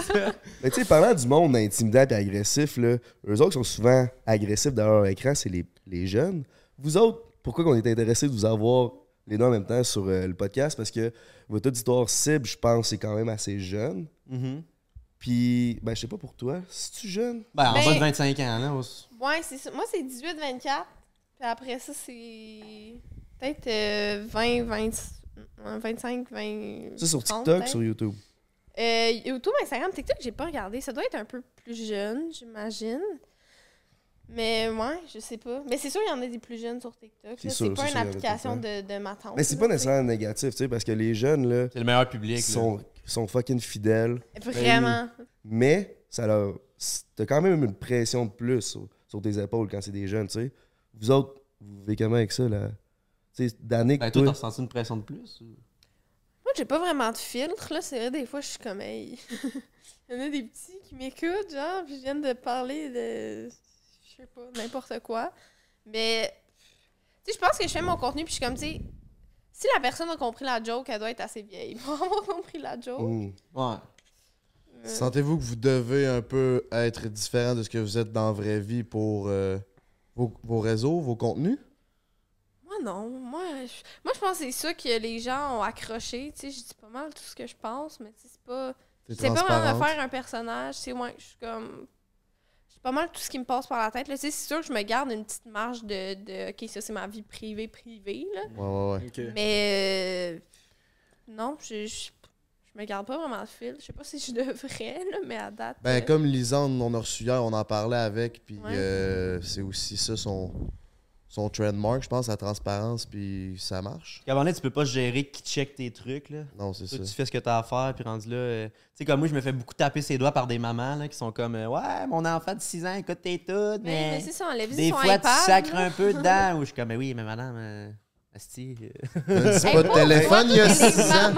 Mais 0.63 0.69
tu 0.69 0.81
sais, 0.81 0.85
parlant 0.85 1.15
du 1.15 1.27
monde 1.27 1.57
intimidant 1.57 2.05
et 2.07 2.15
agressif, 2.15 2.77
là, 2.77 2.97
eux 3.27 3.41
autres 3.41 3.55
sont 3.55 3.65
souvent 3.65 4.07
agressifs 4.27 4.75
derrière 4.75 4.95
leur 4.97 5.07
écran, 5.07 5.35
c'est 5.35 5.49
les, 5.49 5.65
les 5.91 6.07
jeunes. 6.07 6.45
Vous 6.79 6.97
autres, 6.97 7.23
pourquoi 7.43 7.65
on 7.67 7.75
est 7.75 7.87
intéressé 7.87 8.27
de 8.27 8.33
vous 8.33 8.45
avoir 8.45 8.93
les 9.27 9.37
deux 9.39 9.45
en 9.45 9.51
même 9.51 9.67
temps 9.67 9.85
sur 9.85 10.07
euh, 10.07 10.27
le 10.27 10.35
podcast? 10.35 10.77
Parce 10.77 10.91
que 10.91 11.13
votre 11.49 11.69
auditoire 11.69 12.09
cible, 12.09 12.47
je 12.47 12.57
pense, 12.57 12.89
c'est 12.89 12.99
quand 12.99 13.15
même 13.15 13.29
assez 13.29 13.59
jeune. 13.59 14.07
Mhm. 14.29 14.63
Puis, 15.19 15.79
ben, 15.83 15.95
je 15.95 16.01
sais 16.01 16.07
pas 16.09 16.17
pour 16.17 16.33
toi, 16.35 16.61
si 16.71 16.93
tu 16.93 17.09
jeune? 17.09 17.45
Ben, 17.55 17.71
en 17.71 17.75
Ben- 17.75 17.85
bas 17.85 17.95
de 17.95 17.99
25 18.01 18.39
ans, 18.41 18.59
là. 18.59 18.73
aussi. 18.73 19.07
Ouais, 19.21 19.41
c'est 19.43 19.59
ça. 19.59 19.71
Moi, 19.71 19.85
c'est 19.91 20.03
18-24. 20.03 20.87
Puis 21.39 21.49
après 21.49 21.79
ça, 21.79 21.93
c'est 21.95 22.95
peut-être 23.39 23.67
euh, 23.67 24.25
20, 24.29 24.63
20, 24.65 24.91
euh, 25.67 25.79
25, 25.79 26.31
20. 26.31 26.97
Ça 26.99 27.07
sur 27.07 27.23
30, 27.23 27.45
TikTok, 27.45 27.69
sur 27.69 27.83
YouTube. 27.83 28.13
Euh, 28.79 29.11
YouTube, 29.27 29.53
Instagram, 29.63 29.91
TikTok, 29.93 30.17
j'ai 30.21 30.33
pas 30.33 30.47
regardé. 30.47 30.81
Ça 30.81 30.93
doit 30.93 31.05
être 31.05 31.17
un 31.17 31.25
peu 31.27 31.43
plus 31.57 31.87
jeune, 31.87 32.33
j'imagine. 32.33 33.01
Mais 34.33 34.69
ouais, 34.71 34.99
je 35.13 35.19
sais 35.19 35.37
pas. 35.39 35.63
Mais 35.69 35.77
c'est 35.77 35.91
sûr, 35.91 36.01
il 36.07 36.11
y 36.11 36.13
en 36.13 36.23
a 36.23 36.27
des 36.27 36.39
plus 36.39 36.61
jeunes 36.61 36.81
sur 36.81 36.95
TikTok. 36.97 37.33
C'est 37.39 37.51
sûr, 37.51 37.67
C'est 37.67 37.75
pas 37.75 37.83
c'est 37.87 37.93
une 37.93 37.99
sûr, 37.99 38.09
application 38.09 38.57
de, 38.57 38.81
de 38.83 38.99
ma 38.99 39.17
tante. 39.17 39.35
Mais 39.37 39.43
c'est 39.45 39.55
là, 39.57 39.61
pas 39.61 39.69
nécessairement 39.69 40.09
négatif, 40.09 40.51
tu 40.51 40.57
sais, 40.59 40.69
parce 40.69 40.85
que 40.85 40.93
les 40.93 41.15
jeunes, 41.15 41.49
là, 41.49 41.69
C'est 41.73 41.79
le 41.81 41.85
meilleur 41.85 42.09
public. 42.09 42.37
là. 42.37 42.43
sont, 42.43 42.81
sont 43.05 43.27
fucking 43.27 43.61
fidèles. 43.61 44.21
Vraiment. 44.43 45.09
Mais 45.45 45.97
ça 46.09 46.27
leur. 46.27 46.59
T'as 47.17 47.27
quand 47.27 47.43
même 47.43 47.63
une 47.63 47.75
pression 47.75 48.25
de 48.27 48.31
plus 48.31 48.63
sur, 48.63 48.89
sur 49.07 49.21
tes 49.21 49.39
épaules 49.39 49.69
quand 49.69 49.81
c'est 49.83 49.91
des 49.91 50.07
jeunes, 50.07 50.29
tu 50.29 50.35
sais. 50.41 50.53
Vous 50.95 51.11
autres, 51.11 51.41
vous 51.61 51.81
vivez 51.81 51.97
comment 51.97 52.17
avec 52.17 52.33
ça, 52.33 52.49
là? 52.49 52.69
Tu 53.37 53.49
sais, 53.49 53.57
Danick, 53.61 54.01
Ben, 54.01 54.11
toi, 54.11 54.23
toi, 54.23 54.33
t'as 54.33 54.37
ressenti 54.39 54.61
une 54.63 54.69
pression 54.69 54.97
de 54.97 55.03
plus? 55.03 55.41
ou? 55.43 55.45
Moi, 56.45 56.53
j'ai 56.57 56.65
pas 56.65 56.79
vraiment 56.79 57.13
de 57.13 57.17
filtre, 57.19 57.73
là. 57.73 57.81
C'est 57.83 57.99
vrai, 57.99 58.11
des 58.11 58.27
fois, 58.27 58.41
je 58.41 58.47
suis 58.49 58.59
comme, 58.59 58.81
hey. 58.81 59.19
Il 60.09 60.17
y 60.17 60.19
en 60.21 60.25
a 60.27 60.29
des 60.31 60.43
petits 60.43 60.73
qui 60.89 60.95
m'écoutent, 60.97 61.53
genre, 61.53 61.85
puis 61.87 61.97
je 61.97 62.01
viens 62.03 62.15
de 62.17 62.33
parler 62.33 62.89
de. 62.89 63.49
Je 64.21 64.27
sais 64.27 64.31
pas, 64.35 64.61
n'importe 64.61 65.01
quoi. 65.01 65.33
Mais. 65.87 66.31
Tu 67.25 67.33
sais, 67.33 67.39
je 67.39 67.47
pense 67.47 67.57
que 67.57 67.65
je 67.67 67.73
fais 67.73 67.83
mon 67.83 67.97
contenu, 67.97 68.25
puis 68.25 68.35
je 68.35 68.37
suis 68.37 68.45
comme, 68.45 68.55
tu 68.55 68.61
sais. 68.61 68.81
Si 69.53 69.67
la 69.75 69.81
personne 69.81 70.09
a 70.11 70.17
compris 70.17 70.45
la 70.45 70.63
joke, 70.63 70.89
elle 70.89 70.99
doit 70.99 71.11
être 71.11 71.21
assez 71.21 71.43
vieille 71.43 71.75
pour 71.77 71.95
avoir 72.03 72.23
compris 72.23 72.59
la 72.59 72.79
joke. 72.81 73.01
Ouais. 73.01 73.33
Euh, 73.55 73.79
Sentez-vous 74.85 75.37
que 75.37 75.43
vous 75.43 75.57
devez 75.57 76.07
un 76.07 76.23
peu 76.23 76.67
être 76.73 77.09
différent 77.09 77.55
de 77.55 77.63
ce 77.63 77.69
que 77.69 77.79
vous 77.79 77.99
êtes 77.99 78.13
dans 78.13 78.27
la 78.27 78.33
vraie 78.33 78.61
vie 78.61 78.83
pour 78.83 79.29
euh, 79.29 79.59
vos, 80.17 80.33
vos 80.43 80.61
réseaux, 80.61 81.01
vos 81.01 81.17
contenus? 81.17 81.59
Moi, 82.65 82.77
non. 82.83 83.09
Moi, 83.11 83.43
je, 83.67 83.83
moi, 84.05 84.13
je 84.15 84.21
pense 84.21 84.39
que 84.39 84.45
c'est 84.45 84.53
ça 84.53 84.73
que 84.75 84.99
les 84.99 85.19
gens 85.19 85.59
ont 85.59 85.63
accroché. 85.63 86.33
Tu 86.33 86.41
sais, 86.41 86.51
je 86.51 86.65
dis 86.67 86.75
pas 86.81 86.89
mal 86.89 87.13
tout 87.13 87.23
ce 87.23 87.35
que 87.35 87.47
je 87.47 87.57
pense, 87.57 88.01
mais 88.01 88.13
tu 88.13 88.23
sais, 88.23 88.29
c'est 88.33 88.43
pas. 88.43 88.75
C'est 89.09 89.29
pas 89.29 89.43
vraiment 89.43 89.85
faire 89.85 90.01
un 90.01 90.09
personnage. 90.09 90.75
C'est 90.77 90.93
ouais, 90.93 91.15
je 91.19 91.25
suis 91.25 91.39
comme. 91.39 91.87
C'est 92.81 92.85
pas 92.85 92.93
mal 92.93 93.11
tout 93.13 93.21
ce 93.21 93.29
qui 93.29 93.39
me 93.39 93.45
passe 93.45 93.67
par 93.67 93.79
la 93.79 93.91
tête. 93.91 94.09
là. 94.09 94.15
Tu 94.15 94.23
sais, 94.23 94.31
C'est 94.31 94.47
sûr 94.47 94.61
que 94.61 94.67
je 94.67 94.73
me 94.73 94.81
garde 94.81 95.13
une 95.13 95.23
petite 95.23 95.45
marge 95.45 95.85
de, 95.85 96.15
de 96.15 96.49
OK, 96.49 96.67
ça, 96.67 96.81
c'est 96.81 96.95
ma 96.95 97.07
vie 97.07 97.21
privée, 97.21 97.69
privée. 97.69 98.27
Là. 98.35 98.41
Ouais, 98.57 99.01
ouais, 99.05 99.11
ouais. 99.19 99.33
Mais. 99.35 100.39
euh, 100.39 100.39
non, 101.29 101.59
je, 101.61 101.85
je, 101.87 102.09
je 102.73 102.81
me 102.81 102.85
garde 102.87 103.07
pas 103.07 103.19
vraiment 103.19 103.43
de 103.43 103.47
fil. 103.49 103.77
Je 103.79 103.85
sais 103.85 103.93
pas 103.93 104.03
si 104.03 104.19
je 104.19 104.33
devrais, 104.33 105.05
là, 105.13 105.19
mais 105.27 105.37
à 105.37 105.51
date. 105.51 105.77
Ben, 105.83 106.01
euh, 106.03 106.07
comme 106.07 106.25
Lisande, 106.25 106.81
on 106.81 106.95
a 106.95 106.99
reçu 107.01 107.25
hier, 107.25 107.45
on 107.45 107.53
en 107.53 107.65
parlait 107.67 107.99
avec, 107.99 108.47
puis 108.47 108.57
Ouais. 108.57 108.73
euh, 108.75 109.43
c'est 109.43 109.61
aussi 109.61 109.99
ça 109.99 110.17
son, 110.17 110.51
son 111.33 111.49
trademark, 111.49 112.03
je 112.03 112.09
pense, 112.09 112.27
la 112.27 112.37
transparence, 112.37 113.07
puis 113.07 113.55
ça 113.57 113.81
marche. 113.81 114.21
À 114.27 114.33
un 114.33 114.35
moment 114.35 114.45
donné, 114.45 114.53
tu 114.55 114.61
peux 114.61 114.69
pas 114.71 114.85
gérer 114.85 115.23
qui 115.25 115.43
check 115.45 115.77
tes 115.77 115.89
trucs, 115.93 116.29
là. 116.29 116.41
Non, 116.59 116.73
c'est 116.73 116.89
ça. 116.89 116.99
tu 116.99 117.07
fais 117.07 117.25
ce 117.25 117.31
que 117.31 117.39
t'as 117.39 117.59
à 117.59 117.63
faire, 117.63 117.93
puis 117.95 118.03
rendu 118.03 118.29
là. 118.29 118.37
euh, 118.37 118.69
Tu 118.69 118.75
sais, 118.97 119.05
comme 119.05 119.21
moi, 119.21 119.29
je 119.29 119.35
me 119.37 119.41
fais 119.41 119.53
beaucoup 119.53 119.73
taper 119.75 120.03
ses 120.03 120.19
doigts 120.19 120.33
par 120.33 120.49
des 120.49 120.59
mamans, 120.59 120.97
là, 120.97 121.07
qui 121.07 121.17
sont 121.17 121.31
comme, 121.31 121.55
euh, 121.55 121.69
ouais, 121.69 122.07
mon 122.09 122.25
enfant 122.25 122.55
de 122.57 122.61
6 122.61 122.85
ans, 122.85 122.95
écoute 122.95 123.21
tes 123.23 123.39
toutes, 123.39 123.47
Mais, 123.55 123.79
mais. 123.85 124.11
mais 124.11 124.21
c'est 124.21 124.33
ça, 124.33 124.47
on 124.53 124.57
l'a 124.57 124.67
vu 124.67 124.75
des 124.75 124.91
fois, 124.91 125.05
iPad, 125.05 125.23
tu 125.23 125.29
sacres 125.47 125.77
un 125.77 125.91
peu 125.91 126.13
dedans. 126.13 126.55
Ou 126.57 126.61
je 126.63 126.65
suis 126.67 126.75
comme, 126.75 126.89
mais 126.89 126.97
oui, 126.97 127.15
mais 127.15 127.23
madame, 127.23 127.55
euh, 127.57 127.91
asti, 128.35 128.77
Hey, 129.29 129.73
pas 129.73 129.83
de 129.83 129.93
téléphone, 129.93 130.47
il 130.51 130.57
y 130.57 130.61
a 130.61 130.67
toi, 130.67 130.75
t'es 130.77 130.91
6 130.93 131.01
ans. 131.13 131.35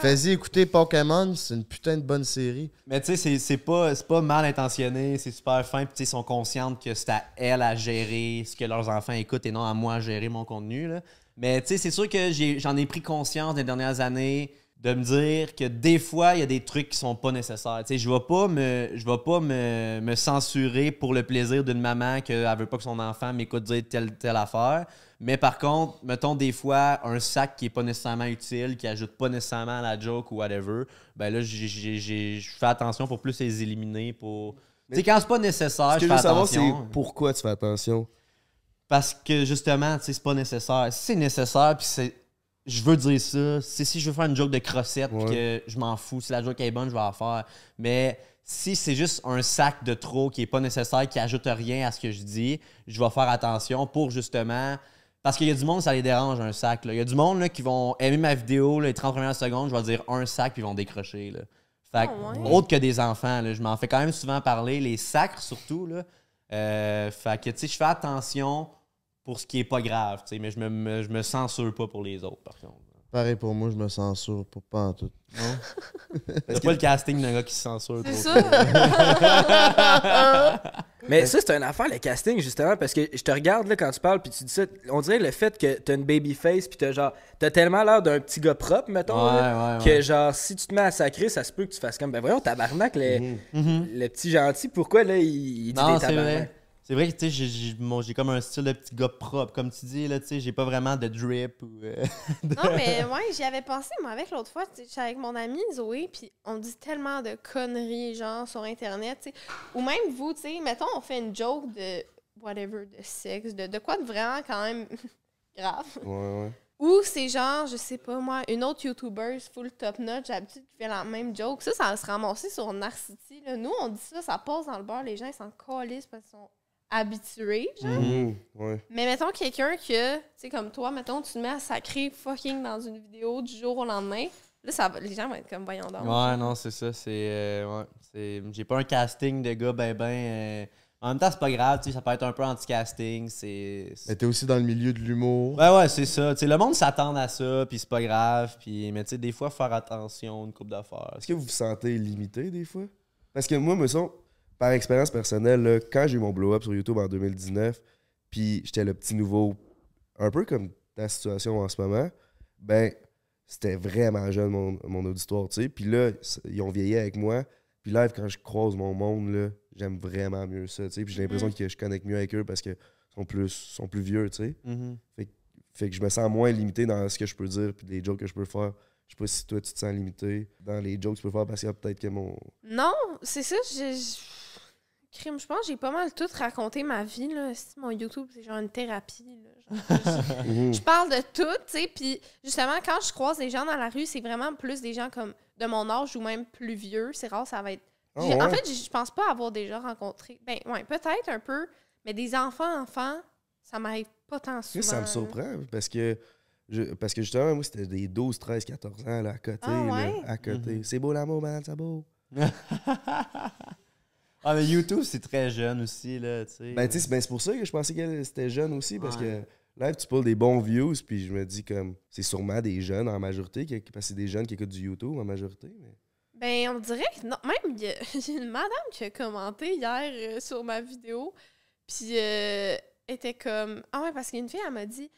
Fais-y 0.00 0.30
écouter 0.32 0.66
Pokémon, 0.66 1.34
c'est 1.34 1.54
une 1.54 1.64
putain 1.64 1.96
de 1.96 2.02
bonne 2.02 2.24
série. 2.24 2.70
Mais 2.86 3.00
tu 3.00 3.06
sais, 3.06 3.16
c'est- 3.16 3.38
c'est 3.38 3.56
pas, 3.56 3.94
c'est 3.94 4.06
pas 4.06 4.20
mal 4.20 4.44
intentionné, 4.44 5.16
c'est 5.18 5.30
super 5.30 5.64
fin. 5.66 5.84
Puis 5.86 5.94
tu 5.94 5.98
sais, 5.98 6.04
ils 6.04 6.06
sont 6.12 6.22
conscientes 6.22 6.82
que 6.82 6.92
c'est 6.94 7.10
à 7.10 7.24
elles 7.36 7.62
à 7.62 7.74
gérer 7.74 8.44
ce 8.46 8.54
que 8.54 8.64
leurs 8.64 8.88
enfants 8.88 9.12
écoutent 9.14 9.46
et 9.46 9.52
non 9.52 9.64
à 9.64 9.72
moi 9.74 9.94
à 9.94 10.00
gérer 10.00 10.28
mon 10.28 10.44
contenu. 10.44 10.88
Là. 10.88 11.00
Mais 11.38 11.60
tu 11.62 11.68
sais, 11.68 11.78
c'est 11.78 11.90
sûr 11.90 12.08
que 12.08 12.30
j'en 12.58 12.76
ai, 12.76 12.86
pris 12.86 13.00
conscience 13.02 13.54
des 13.54 13.64
dernières 13.64 14.00
années 14.00 14.52
de 14.82 14.92
me 14.94 15.02
dire 15.02 15.54
que 15.54 15.64
des 15.64 15.98
fois, 15.98 16.34
il 16.34 16.40
y 16.40 16.42
a 16.42 16.46
des 16.46 16.64
trucs 16.64 16.90
qui 16.90 16.98
sont 16.98 17.14
pas 17.14 17.32
nécessaires. 17.32 17.78
Tu 17.80 17.94
sais, 17.94 17.98
je 17.98 18.10
vais 18.10 18.20
pas 18.20 18.46
me, 18.46 18.90
je 18.94 19.04
vais 19.06 19.18
pas 19.18 19.40
me, 19.40 20.00
me 20.00 20.14
censurer 20.14 20.90
pour 20.92 21.14
le 21.14 21.22
plaisir 21.22 21.64
d'une 21.64 21.80
maman 21.80 22.20
qu'elle 22.20 22.46
veut 22.58 22.66
pas 22.66 22.76
que 22.76 22.82
son 22.82 22.98
enfant 22.98 23.32
m'écoute 23.32 23.64
dire 23.64 23.82
telle 23.88 24.16
telle 24.16 24.36
affaire. 24.36 24.84
Mais 25.18 25.38
par 25.38 25.58
contre, 25.58 25.98
mettons 26.04 26.34
des 26.34 26.52
fois 26.52 27.00
un 27.04 27.18
sac 27.20 27.56
qui 27.56 27.66
est 27.66 27.70
pas 27.70 27.82
nécessairement 27.82 28.26
utile, 28.26 28.76
qui 28.76 28.86
ajoute 28.86 29.12
pas 29.12 29.30
nécessairement 29.30 29.78
à 29.78 29.82
la 29.82 29.98
joke 29.98 30.30
ou 30.30 30.36
whatever, 30.36 30.84
ben 31.16 31.32
là, 31.32 31.40
je 31.40 32.38
fais 32.58 32.66
attention 32.66 33.06
pour 33.06 33.20
plus 33.20 33.40
les 33.40 33.62
éliminer. 33.62 34.12
Pour... 34.12 34.56
Tu 34.90 34.96
sais, 34.96 35.02
quand 35.02 35.16
c'est 35.18 35.26
pas 35.28 35.38
nécessaire, 35.38 35.94
Ce 35.94 36.00
je 36.00 36.00
que 36.00 36.06
fais 36.06 36.08
je 36.08 36.12
veux 36.16 36.18
savoir, 36.22 36.46
c'est 36.46 36.58
attention. 36.58 36.88
pourquoi 36.92 37.32
tu 37.32 37.40
fais 37.40 37.48
attention. 37.48 38.06
Parce 38.88 39.14
que 39.14 39.46
justement, 39.46 39.96
tu 39.96 40.04
sais, 40.04 40.12
c'est 40.12 40.22
pas 40.22 40.34
nécessaire. 40.34 40.92
Si 40.92 41.04
c'est 41.06 41.16
nécessaire, 41.16 41.74
puis 41.76 41.86
c'est. 41.86 42.14
Je 42.66 42.82
veux 42.82 42.96
dire 42.96 43.20
ça. 43.20 43.60
C'est 43.60 43.84
si 43.84 44.00
je 44.00 44.10
veux 44.10 44.14
faire 44.14 44.24
une 44.26 44.36
joke 44.36 44.50
de 44.50 44.58
crossette, 44.58 45.10
puis 45.10 45.24
que 45.26 45.62
je 45.66 45.78
m'en 45.78 45.96
fous. 45.96 46.20
Si 46.20 46.32
la 46.32 46.42
joke 46.42 46.60
est 46.60 46.70
bonne, 46.70 46.88
je 46.88 46.94
vais 46.94 47.00
la 47.00 47.12
faire. 47.12 47.44
Mais 47.78 48.18
si 48.42 48.74
c'est 48.76 48.94
juste 48.94 49.20
un 49.24 49.40
sac 49.42 49.84
de 49.84 49.94
trop 49.94 50.30
qui 50.30 50.42
est 50.42 50.46
pas 50.46 50.60
nécessaire, 50.60 51.08
qui 51.08 51.18
ajoute 51.18 51.46
rien 51.46 51.86
à 51.86 51.92
ce 51.92 52.00
que 52.00 52.10
je 52.10 52.22
dis, 52.22 52.60
je 52.86 53.02
vais 53.02 53.10
faire 53.10 53.28
attention 53.28 53.86
pour 53.86 54.10
justement. 54.10 54.76
Parce 55.22 55.36
qu'il 55.36 55.48
y 55.48 55.50
a 55.50 55.54
du 55.54 55.64
monde, 55.64 55.82
ça 55.82 55.92
les 55.92 56.02
dérange, 56.02 56.40
un 56.40 56.52
sac. 56.52 56.84
là. 56.84 56.92
Il 56.92 56.96
y 56.96 57.00
a 57.00 57.04
du 57.04 57.16
monde 57.16 57.40
là, 57.40 57.48
qui 57.48 57.62
vont 57.62 57.96
aimer 57.98 58.16
ma 58.16 58.34
vidéo, 58.34 58.78
là, 58.80 58.86
les 58.88 58.94
30 58.94 59.14
premières 59.14 59.34
secondes, 59.34 59.70
je 59.70 59.74
vais 59.74 59.82
dire 59.82 60.02
un 60.06 60.24
sac, 60.24 60.52
puis 60.52 60.62
ils 60.62 60.64
vont 60.64 60.74
décrocher. 60.74 61.32
Là. 61.32 61.40
Fait 61.90 62.06
que, 62.06 62.12
Ah 62.12 62.38
ouais? 62.38 62.50
autre 62.52 62.68
que 62.68 62.76
des 62.76 63.00
enfants, 63.00 63.42
là, 63.42 63.52
je 63.52 63.60
m'en 63.62 63.76
fais 63.76 63.88
quand 63.88 63.98
même 63.98 64.12
souvent 64.12 64.40
parler, 64.40 64.78
les 64.80 64.96
sacres 64.96 65.42
surtout. 65.42 65.86
Là. 65.86 66.04
Euh, 66.52 67.10
fait 67.10 67.42
que, 67.42 67.50
tu 67.50 67.58
sais, 67.58 67.66
je 67.66 67.76
fais 67.76 67.84
attention 67.84 68.68
pour 69.26 69.38
ce 69.38 69.46
qui 69.46 69.58
est 69.58 69.64
pas 69.64 69.82
grave, 69.82 70.20
tu 70.26 70.34
sais, 70.34 70.38
mais 70.38 70.50
je 70.50 70.58
me, 70.58 70.70
me- 70.70 71.02
je 71.02 71.10
me 71.10 71.20
censure 71.20 71.74
pas 71.74 71.86
pour 71.86 72.02
les 72.02 72.24
autres, 72.24 72.40
par 72.42 72.56
contre. 72.58 72.72
Pareil 73.12 73.36
pour 73.36 73.54
moi, 73.54 73.70
je 73.70 73.76
me 73.76 73.88
censure 73.88 74.44
pour 74.46 74.62
pas 74.62 74.80
en 74.80 74.92
tout. 74.92 75.10
C'est 76.48 76.62
pas 76.62 76.72
le 76.72 76.76
casting 76.76 77.20
d'un 77.20 77.32
gars 77.32 77.42
qui 77.42 77.54
se 77.54 77.62
censure. 77.62 78.02
C'est 78.04 78.30
trop. 78.30 78.40
ça. 78.40 78.62
Mais 81.08 81.24
ça, 81.24 81.38
c'est 81.40 81.56
une 81.56 81.62
affaire, 81.62 81.86
le 81.88 81.98
casting, 81.98 82.40
justement, 82.40 82.76
parce 82.76 82.92
que 82.92 83.02
je 83.12 83.22
te 83.22 83.30
regarde 83.30 83.68
là, 83.68 83.76
quand 83.76 83.92
tu 83.92 84.00
parles, 84.00 84.20
puis 84.20 84.32
tu 84.32 84.42
dis 84.42 84.52
ça. 84.52 84.62
On 84.90 85.00
dirait 85.00 85.20
le 85.20 85.30
fait 85.30 85.56
que 85.56 85.78
t'as 85.78 85.94
une 85.94 86.02
baby 86.02 86.34
face, 86.34 86.66
puis 86.66 86.76
t'as 86.76 86.90
genre. 86.90 87.12
T'as 87.38 87.52
tellement 87.52 87.84
l'air 87.84 88.02
d'un 88.02 88.18
petit 88.18 88.40
gars 88.40 88.56
propre, 88.56 88.90
mettons, 88.90 89.14
Ouais, 89.24 89.40
là, 89.40 89.78
ouais, 89.78 89.84
que 89.84 89.90
ouais. 89.90 90.02
genre, 90.02 90.34
si 90.34 90.56
tu 90.56 90.66
te 90.66 90.74
mets 90.74 90.80
à 90.80 90.90
sacrer, 90.90 91.28
ça 91.28 91.44
se 91.44 91.52
peut 91.52 91.64
que 91.64 91.72
tu 91.72 91.78
fasses 91.78 91.96
comme. 91.96 92.10
Ben 92.10 92.20
voyons, 92.20 92.40
tabarnak, 92.40 92.96
le, 92.96 93.36
Mhm. 93.52 93.86
le 93.94 94.08
petit 94.08 94.32
gentil, 94.32 94.66
pourquoi 94.66 95.04
là, 95.04 95.16
il, 95.16 95.68
il 95.68 95.72
dit 95.74 95.80
Non, 95.80 95.94
des 95.94 96.00
tabarnak? 96.00 96.50
C'est 96.86 96.94
vrai 96.94 97.08
que 97.10 97.16
tu 97.16 97.28
sais, 97.28 97.48
j'ai- 97.48 98.14
comme 98.14 98.30
un 98.30 98.40
style 98.40 98.62
de 98.62 98.72
petit 98.72 98.94
gars 98.94 99.08
propre, 99.08 99.52
comme 99.52 99.72
tu 99.72 99.86
dis, 99.86 100.06
là, 100.06 100.20
tu 100.20 100.26
sais, 100.28 100.38
j'ai 100.40 100.52
pas 100.52 100.64
vraiment 100.64 100.94
de 100.96 101.08
drip 101.08 101.60
ou. 101.64 101.80
euh, 101.82 101.96
Non, 102.44 102.70
mais 102.76 103.02
ouais, 103.02 103.32
j'y 103.34 103.42
avais 103.42 103.60
pensé, 103.62 103.90
moi, 104.02 104.12
avec 104.12 104.30
l'autre 104.30 104.52
fois, 104.52 104.64
tu 104.66 104.76
sais, 104.76 104.84
j'étais 104.88 105.00
avec 105.00 105.18
mon 105.18 105.34
amie 105.34 105.58
Zoé, 105.74 106.08
puis 106.12 106.30
on 106.44 106.58
dit 106.58 106.76
tellement 106.76 107.22
de 107.22 107.36
conneries, 107.52 108.14
genre, 108.14 108.46
sur 108.46 108.62
Internet, 108.62 109.18
tu 109.20 109.30
sais. 109.30 109.34
Ou 109.74 109.80
même 109.82 110.14
vous, 110.14 110.32
tu 110.32 110.42
sais, 110.42 110.60
mettons, 110.60 110.86
on 110.94 111.00
fait 111.00 111.18
une 111.18 111.34
joke 111.34 111.72
de 111.72 112.04
whatever, 112.40 112.86
de 112.86 113.02
sexe, 113.02 113.52
de, 113.52 113.66
de 113.66 113.78
quoi 113.80 113.96
de 113.96 114.04
vraiment 114.04 114.40
quand 114.46 114.62
même 114.62 114.86
grave. 115.56 115.86
Ouais, 116.04 116.42
ouais. 116.44 116.52
Ou 116.78 117.00
c'est 117.02 117.28
genre, 117.28 117.66
je 117.66 117.76
sais 117.78 117.98
pas 117.98 118.20
moi, 118.20 118.42
une 118.48 118.62
autre 118.62 118.84
YouTuber 118.86 119.38
full 119.52 119.72
top 119.72 119.98
notch, 119.98 120.28
d'habitude, 120.28 120.62
qui 120.70 120.76
fait 120.76 120.86
la 120.88 121.02
même 121.02 121.34
joke. 121.34 121.62
Ça, 121.62 121.72
ça 121.72 121.84
va 121.90 121.96
se 121.96 122.06
ramasser 122.06 122.48
sur 122.48 122.72
Narcity, 122.72 123.40
là. 123.44 123.56
Nous, 123.56 123.72
on 123.80 123.88
dit 123.88 123.98
ça, 124.00 124.22
ça 124.22 124.38
passe 124.38 124.66
dans 124.66 124.78
le 124.78 124.84
bar, 124.84 125.02
les 125.02 125.16
gens, 125.16 125.26
ils 125.26 125.32
s'en 125.34 125.50
calissent 125.50 126.06
parce 126.06 126.22
qu'ils 126.22 126.30
sont 126.30 126.48
habitués, 126.90 127.68
genre. 127.82 127.90
Mhm, 128.00 128.34
ouais. 128.54 128.84
Mais 128.90 129.04
mettons 129.06 129.30
quelqu'un 129.30 129.76
que, 129.76 130.16
tu 130.16 130.22
sais, 130.36 130.48
comme 130.48 130.70
toi, 130.70 130.90
mettons, 130.90 131.20
tu 131.22 131.32
te 131.32 131.38
mets 131.38 131.48
à 131.48 131.58
sacrer 131.58 132.10
fucking 132.10 132.62
dans 132.62 132.80
une 132.80 132.98
vidéo 132.98 133.42
du 133.42 133.54
jour 133.56 133.76
au 133.78 133.84
lendemain. 133.84 134.26
Là, 134.64 134.72
ça 134.72 134.88
va, 134.88 134.98
les 135.00 135.14
gens 135.14 135.28
vont 135.28 135.34
être 135.36 135.48
comme, 135.48 135.64
voyons 135.64 135.86
donc. 135.86 136.02
Ouais, 136.02 136.36
non, 136.36 136.54
c'est 136.54 136.70
ça. 136.70 136.92
C'est. 136.92 137.10
euh, 137.10 137.78
ouais, 137.80 137.84
c'est- 138.12 138.42
J'ai 138.52 138.64
pas 138.64 138.78
un 138.78 138.84
casting 138.84 139.42
de 139.42 139.52
gars 139.52 139.72
ben 139.72 139.94
ben. 139.94 140.04
euh, 140.06 140.66
En 141.02 141.08
même 141.08 141.18
temps, 141.18 141.30
c'est 141.30 141.38
pas 141.38 141.50
grave, 141.50 141.78
tu 141.80 141.90
sais, 141.90 141.92
ça 141.92 142.00
peut 142.00 142.10
être 142.10 142.22
un 142.22 142.32
peu 142.32 142.42
anti-casting. 142.42 143.28
C'est. 143.28 143.92
c'est- 143.94 144.08
Mais 144.08 144.16
t'es 144.16 144.26
aussi 144.26 144.46
dans 144.46 144.56
le 144.56 144.62
milieu 144.62 144.92
de 144.94 144.98
l'humour. 144.98 145.56
Ouais, 145.58 145.68
ouais, 145.76 145.88
c'est 145.88 146.06
ça. 146.06 146.34
Tu 146.34 146.40
sais, 146.40 146.46
le 146.46 146.56
monde 146.56 146.74
s'attend 146.74 147.14
à 147.14 147.28
ça, 147.28 147.66
puis 147.68 147.78
c'est 147.78 147.88
pas 147.88 148.02
grave. 148.02 148.56
Puis, 148.58 148.90
mais 148.92 149.04
tu 149.04 149.10
sais, 149.10 149.18
des 149.18 149.30
fois, 149.30 149.50
faire 149.50 149.72
attention, 149.72 150.46
une 150.46 150.52
coupe 150.54 150.70
d'affaires. 150.70 151.14
Est-ce 151.16 151.26
que 151.26 151.32
vous 151.34 151.42
vous 151.42 151.48
sentez 151.48 151.96
limité 151.98 152.50
des 152.50 152.64
fois? 152.64 152.84
Parce 153.34 153.46
que 153.46 153.54
moi, 153.56 153.76
me 153.76 153.86
sens, 153.86 154.10
par 154.58 154.72
expérience 154.72 155.10
personnelle, 155.10 155.62
là, 155.62 155.80
quand 155.80 156.06
j'ai 156.06 156.16
eu 156.16 156.20
mon 156.20 156.32
blow-up 156.32 156.62
sur 156.62 156.74
YouTube 156.74 156.98
en 156.98 157.08
2019, 157.08 157.80
puis 158.30 158.62
j'étais 158.64 158.84
le 158.84 158.94
petit 158.94 159.14
nouveau, 159.14 159.54
un 160.18 160.30
peu 160.30 160.44
comme 160.44 160.70
ta 160.94 161.08
situation 161.08 161.60
en 161.60 161.68
ce 161.68 161.80
moment, 161.80 162.10
ben, 162.58 162.92
c'était 163.46 163.76
vraiment 163.76 164.30
jeune 164.32 164.50
mon, 164.50 164.78
mon 164.84 165.04
auditoire, 165.04 165.48
tu 165.48 165.62
sais. 165.62 165.68
Puis 165.68 165.84
là, 165.84 166.10
ils 166.44 166.62
ont 166.62 166.70
vieilli 166.70 166.96
avec 166.96 167.16
moi. 167.16 167.44
Puis 167.82 167.92
live, 167.92 168.12
quand 168.14 168.28
je 168.28 168.38
croise 168.38 168.74
mon 168.74 168.94
monde, 168.94 169.32
là, 169.32 169.50
j'aime 169.76 169.98
vraiment 169.98 170.46
mieux 170.46 170.66
ça, 170.66 170.84
tu 170.84 170.90
sais. 170.90 171.04
Puis 171.04 171.14
j'ai 171.14 171.22
l'impression 171.22 171.50
que 171.50 171.68
je 171.68 171.76
connecte 171.76 172.04
mieux 172.04 172.16
avec 172.16 172.34
eux 172.34 172.44
parce 172.44 172.60
qu'ils 172.60 172.76
sont 173.14 173.24
plus, 173.24 173.50
sont 173.50 173.86
plus 173.86 174.00
vieux, 174.00 174.28
tu 174.30 174.36
sais. 174.36 174.54
Mhm. 174.64 174.98
Fait 175.72 175.90
que 175.90 175.94
je 175.94 176.02
me 176.02 176.08
sens 176.08 176.30
moins 176.30 176.50
limité 176.50 176.86
dans 176.86 177.06
ce 177.08 177.18
que 177.18 177.26
je 177.26 177.36
peux 177.36 177.46
dire 177.46 177.74
puis 177.74 177.86
les 177.86 178.02
jokes 178.02 178.18
que 178.18 178.26
je 178.26 178.32
peux 178.32 178.46
faire. 178.46 178.72
Je 179.06 179.12
sais 179.12 179.18
pas 179.18 179.26
si 179.26 179.46
toi 179.46 179.60
tu 179.60 179.72
te 179.74 179.78
sens 179.78 179.92
limité 179.92 180.48
dans 180.58 180.80
les 180.80 180.98
jokes 181.00 181.16
que 181.16 181.20
tu 181.20 181.22
peux 181.22 181.30
faire 181.30 181.46
parce 181.46 181.60
qu'il 181.60 181.66
y 181.66 181.70
a 181.70 181.74
peut-être 181.74 182.00
que 182.00 182.08
mon. 182.08 182.34
Non, 182.64 182.94
c'est 183.22 183.42
ça, 183.42 183.56
je. 183.70 184.16
Je- 185.16 185.20
Crime, 185.20 185.40
je 185.40 185.46
pense 185.46 185.60
que 185.60 185.66
j'ai 185.68 185.76
pas 185.76 185.90
mal 185.90 186.12
tout 186.12 186.26
raconté 186.34 186.82
ma 186.82 187.04
vie, 187.04 187.32
là. 187.34 187.54
Si 187.54 187.78
mon 187.78 187.90
YouTube, 187.90 188.26
c'est 188.32 188.42
genre 188.42 188.58
une 188.58 188.68
thérapie, 188.68 189.38
là. 189.44 189.50
Genre, 189.76 189.80
je- 190.46 190.72
je 190.72 190.80
parle 190.82 191.10
de 191.10 191.20
tout, 191.32 191.42
tu 191.66 191.78
sais. 191.78 191.90
Puis 191.94 192.20
justement, 192.44 192.78
quand 192.84 193.00
je 193.06 193.12
croise 193.12 193.38
des 193.38 193.50
gens 193.50 193.64
dans 193.64 193.76
la 193.76 193.88
rue, 193.88 194.06
c'est 194.06 194.20
vraiment 194.20 194.54
plus 194.54 194.80
des 194.80 194.92
gens 194.94 195.10
comme 195.10 195.34
de 195.58 195.66
mon 195.66 195.88
âge 195.90 196.14
ou 196.16 196.20
même 196.20 196.44
plus 196.44 196.74
vieux. 196.74 197.10
C'est 197.14 197.28
rare, 197.28 197.46
ça 197.46 197.62
va 197.62 197.72
être. 197.72 197.82
Ah 198.14 198.22
En 198.46 198.48
fait, 198.50 198.64
je 198.66 198.88
pense 198.88 199.10
pas 199.10 199.30
avoir 199.30 199.50
déjà 199.52 199.78
rencontré. 199.78 200.38
Ben, 200.46 200.58
ouais, 200.66 200.84
peut-être 200.84 201.28
un 201.28 201.38
peu, 201.40 201.66
mais 202.04 202.14
des 202.14 202.34
enfants, 202.34 202.80
enfants, 202.82 203.16
ça 203.62 203.78
m'arrive 203.78 204.06
pas 204.28 204.40
tant 204.40 204.62
souvent. 204.62 204.82
Ça 204.82 205.00
me 205.02 205.06
surprend 205.06 205.58
parce 205.70 205.88
que 205.88 206.16
je- 206.68 206.94
parce 206.94 207.12
que 207.12 207.20
justement, 207.22 207.54
moi, 207.54 207.62
c'était 207.62 207.86
des 207.86 208.08
12, 208.08 208.38
13, 208.38 208.64
14 208.64 209.02
ans 209.06 209.22
là, 209.22 209.30
à 209.30 209.38
côté. 209.38 209.58
Ah 209.62 209.84
là, 209.84 210.12
à 210.26 210.36
côté. 210.38 210.76
Mhm. 210.76 210.84
C'est 210.84 210.98
beau 210.98 211.12
l'amour, 211.12 211.42
madame, 211.42 211.62
c'est 211.64 211.76
beau. 211.76 212.04
ah, 214.46 214.54
mais 214.54 214.64
YouTube, 214.64 215.02
c'est 215.02 215.20
très 215.20 215.50
jeune 215.50 215.80
aussi, 215.82 216.18
là, 216.18 216.44
tu 216.44 216.52
sais. 216.52 216.72
Ben, 216.72 216.86
tu 216.86 216.94
sais, 216.94 217.00
c'est 217.00 217.10
ben, 217.10 217.20
c'est 217.20 217.28
pour 217.28 217.40
ça 217.40 217.52
que 217.56 217.64
je 217.64 217.72
pensais 217.72 217.94
qu'elle 217.94 218.24
c'était 218.24 218.48
jeune 218.48 218.72
aussi 218.74 218.98
parce 218.98 219.16
Ouais. 219.16 219.44
que 219.76 219.84
live, 219.84 219.96
tu 219.96 220.06
pulls 220.06 220.24
des 220.24 220.34
bons 220.34 220.60
views, 220.60 220.94
puis 221.06 221.26
je 221.26 221.32
me 221.32 221.44
dis 221.44 221.64
comme 221.64 221.96
c'est 222.08 222.22
sûrement 222.22 222.60
des 222.60 222.80
jeunes 222.80 223.08
en 223.08 223.18
majorité, 223.18 223.66
qui, 223.66 223.80
parce 223.80 224.06
que 224.06 224.08
c'est 224.08 224.14
des 224.14 224.28
jeunes 224.28 224.46
qui 224.46 224.54
écoutent 224.54 224.68
du 224.68 224.84
YouTube 224.86 225.18
en 225.18 225.24
majorité. 225.24 225.68
Mais... 225.80 225.96
Ben, 226.34 226.76
on 226.76 226.78
dirait 226.78 227.02
que 227.20 227.26
non. 227.26 227.36
Même, 227.44 227.76
il 227.76 227.82
y 227.82 227.88
a 227.88 227.94
il 228.14 228.34
y 228.34 228.38
a 228.38 228.42
une 228.42 228.50
madame 228.50 228.70
qui 228.92 229.04
a 229.04 229.10
commenté 229.10 229.74
hier 229.74 230.36
euh, 230.36 230.40
sur 230.40 230.62
ma 230.62 230.80
vidéo. 230.80 231.34
Puis, 231.86 232.18
euh, 232.18 232.76
était 233.08 233.34
comme. 233.34 233.82
Ah 233.92 234.02
ouais, 234.02 234.12
parce 234.12 234.30
qu'une 234.30 234.48
fille, 234.48 234.60
elle 234.66 234.72
m'a 234.72 234.86
dit. 234.86 235.10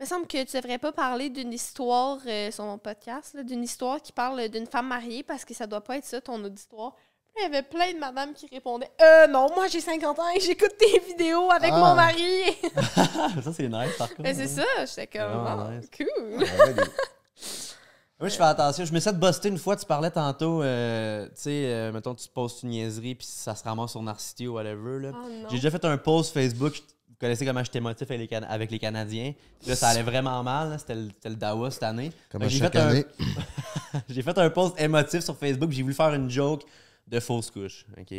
Il 0.00 0.02
me 0.02 0.06
semble 0.06 0.26
que 0.26 0.42
tu 0.44 0.56
devrais 0.56 0.78
pas 0.78 0.92
parler 0.92 1.30
d'une 1.30 1.52
histoire 1.52 2.18
euh, 2.26 2.50
sur 2.50 2.64
mon 2.64 2.78
podcast, 2.78 3.34
là, 3.34 3.44
d'une 3.44 3.62
histoire 3.62 4.02
qui 4.02 4.12
parle 4.12 4.48
d'une 4.48 4.66
femme 4.66 4.88
mariée 4.88 5.22
parce 5.22 5.44
que 5.44 5.54
ça 5.54 5.68
doit 5.68 5.82
pas 5.82 5.96
être 5.98 6.04
ça, 6.04 6.20
ton 6.20 6.42
auditoire. 6.44 6.96
Il 7.36 7.42
y 7.42 7.46
avait 7.46 7.62
plein 7.62 7.92
de 7.92 7.98
madames 7.98 8.32
qui 8.32 8.46
répondaient 8.46 8.90
Euh, 9.02 9.26
non, 9.26 9.48
moi 9.54 9.66
j'ai 9.68 9.80
50 9.80 10.18
ans 10.18 10.28
et 10.36 10.40
j'écoute 10.40 10.72
tes 10.78 11.00
vidéos 11.00 11.50
avec 11.50 11.70
Ah. 11.72 11.78
mon 11.78 11.94
mari. 11.94 12.44
ça, 13.42 13.52
c'est 13.52 13.68
nice, 13.68 13.96
par 13.98 14.08
contre. 14.08 14.22
Ben, 14.22 14.34
c'est 14.34 14.46
ça, 14.46 14.62
j'étais 14.86 15.06
comme. 15.18 15.44
Ah, 15.46 15.66
Ah, 15.68 15.70
nice. 15.72 15.88
cool. 15.96 16.38
Ouais, 16.38 16.74
des- 16.74 16.82
Moi, 18.20 18.28
je 18.28 18.36
fais 18.36 18.44
attention. 18.44 18.84
Je 18.84 18.92
me 18.92 19.00
suis 19.00 19.10
fait 19.10 19.18
buster 19.18 19.48
une 19.48 19.58
fois. 19.58 19.74
Tu 19.76 19.84
parlais 19.84 20.10
tantôt, 20.10 20.62
euh, 20.62 21.26
tu 21.26 21.32
sais, 21.34 21.50
euh, 21.66 21.92
mettons, 21.92 22.14
tu 22.14 22.28
postes 22.28 22.62
une 22.62 22.68
niaiserie, 22.70 23.16
puis 23.16 23.26
ça 23.28 23.56
se 23.56 23.64
ramasse 23.64 23.90
sur 23.90 24.02
Narcity 24.02 24.46
ou 24.46 24.54
whatever. 24.54 25.00
là. 25.00 25.10
Oh 25.12 25.28
non. 25.28 25.48
J'ai 25.50 25.56
déjà 25.56 25.70
fait 25.72 25.84
un 25.84 25.98
post 25.98 26.32
Facebook. 26.32 26.74
Vous 27.08 27.16
connaissez 27.20 27.44
comment 27.44 27.64
j'étais 27.64 27.80
motif 27.80 28.08
avec 28.08 28.20
les, 28.20 28.28
Can- 28.28 28.46
avec 28.48 28.70
les 28.70 28.78
Canadiens. 28.78 29.34
Puis 29.60 29.68
là, 29.70 29.74
ça 29.76 29.88
allait 29.88 30.02
vraiment 30.04 30.42
mal. 30.44 30.70
là. 30.70 30.78
C'était 30.78 30.94
le, 30.94 31.08
c'était 31.08 31.28
le 31.30 31.34
Dawa 31.36 31.70
cette 31.72 31.82
année. 31.82 32.12
Comme 32.30 32.40
Fait 32.42 32.46
à 32.46 32.48
que 32.48 32.54
j'ai 32.54 32.60
chaque 32.60 32.72
fait 32.72 32.78
un- 32.78 32.88
année? 32.88 33.04
J'ai 34.08 34.22
fait 34.22 34.38
un 34.38 34.50
post 34.50 34.80
émotif 34.80 35.22
sur 35.24 35.36
Facebook. 35.36 35.70
J'ai 35.72 35.82
voulu 35.82 35.94
faire 35.94 36.14
une 36.14 36.30
joke 36.30 36.62
de 37.06 37.20
fausse 37.20 37.50
couche. 37.50 37.84
OK? 37.98 38.14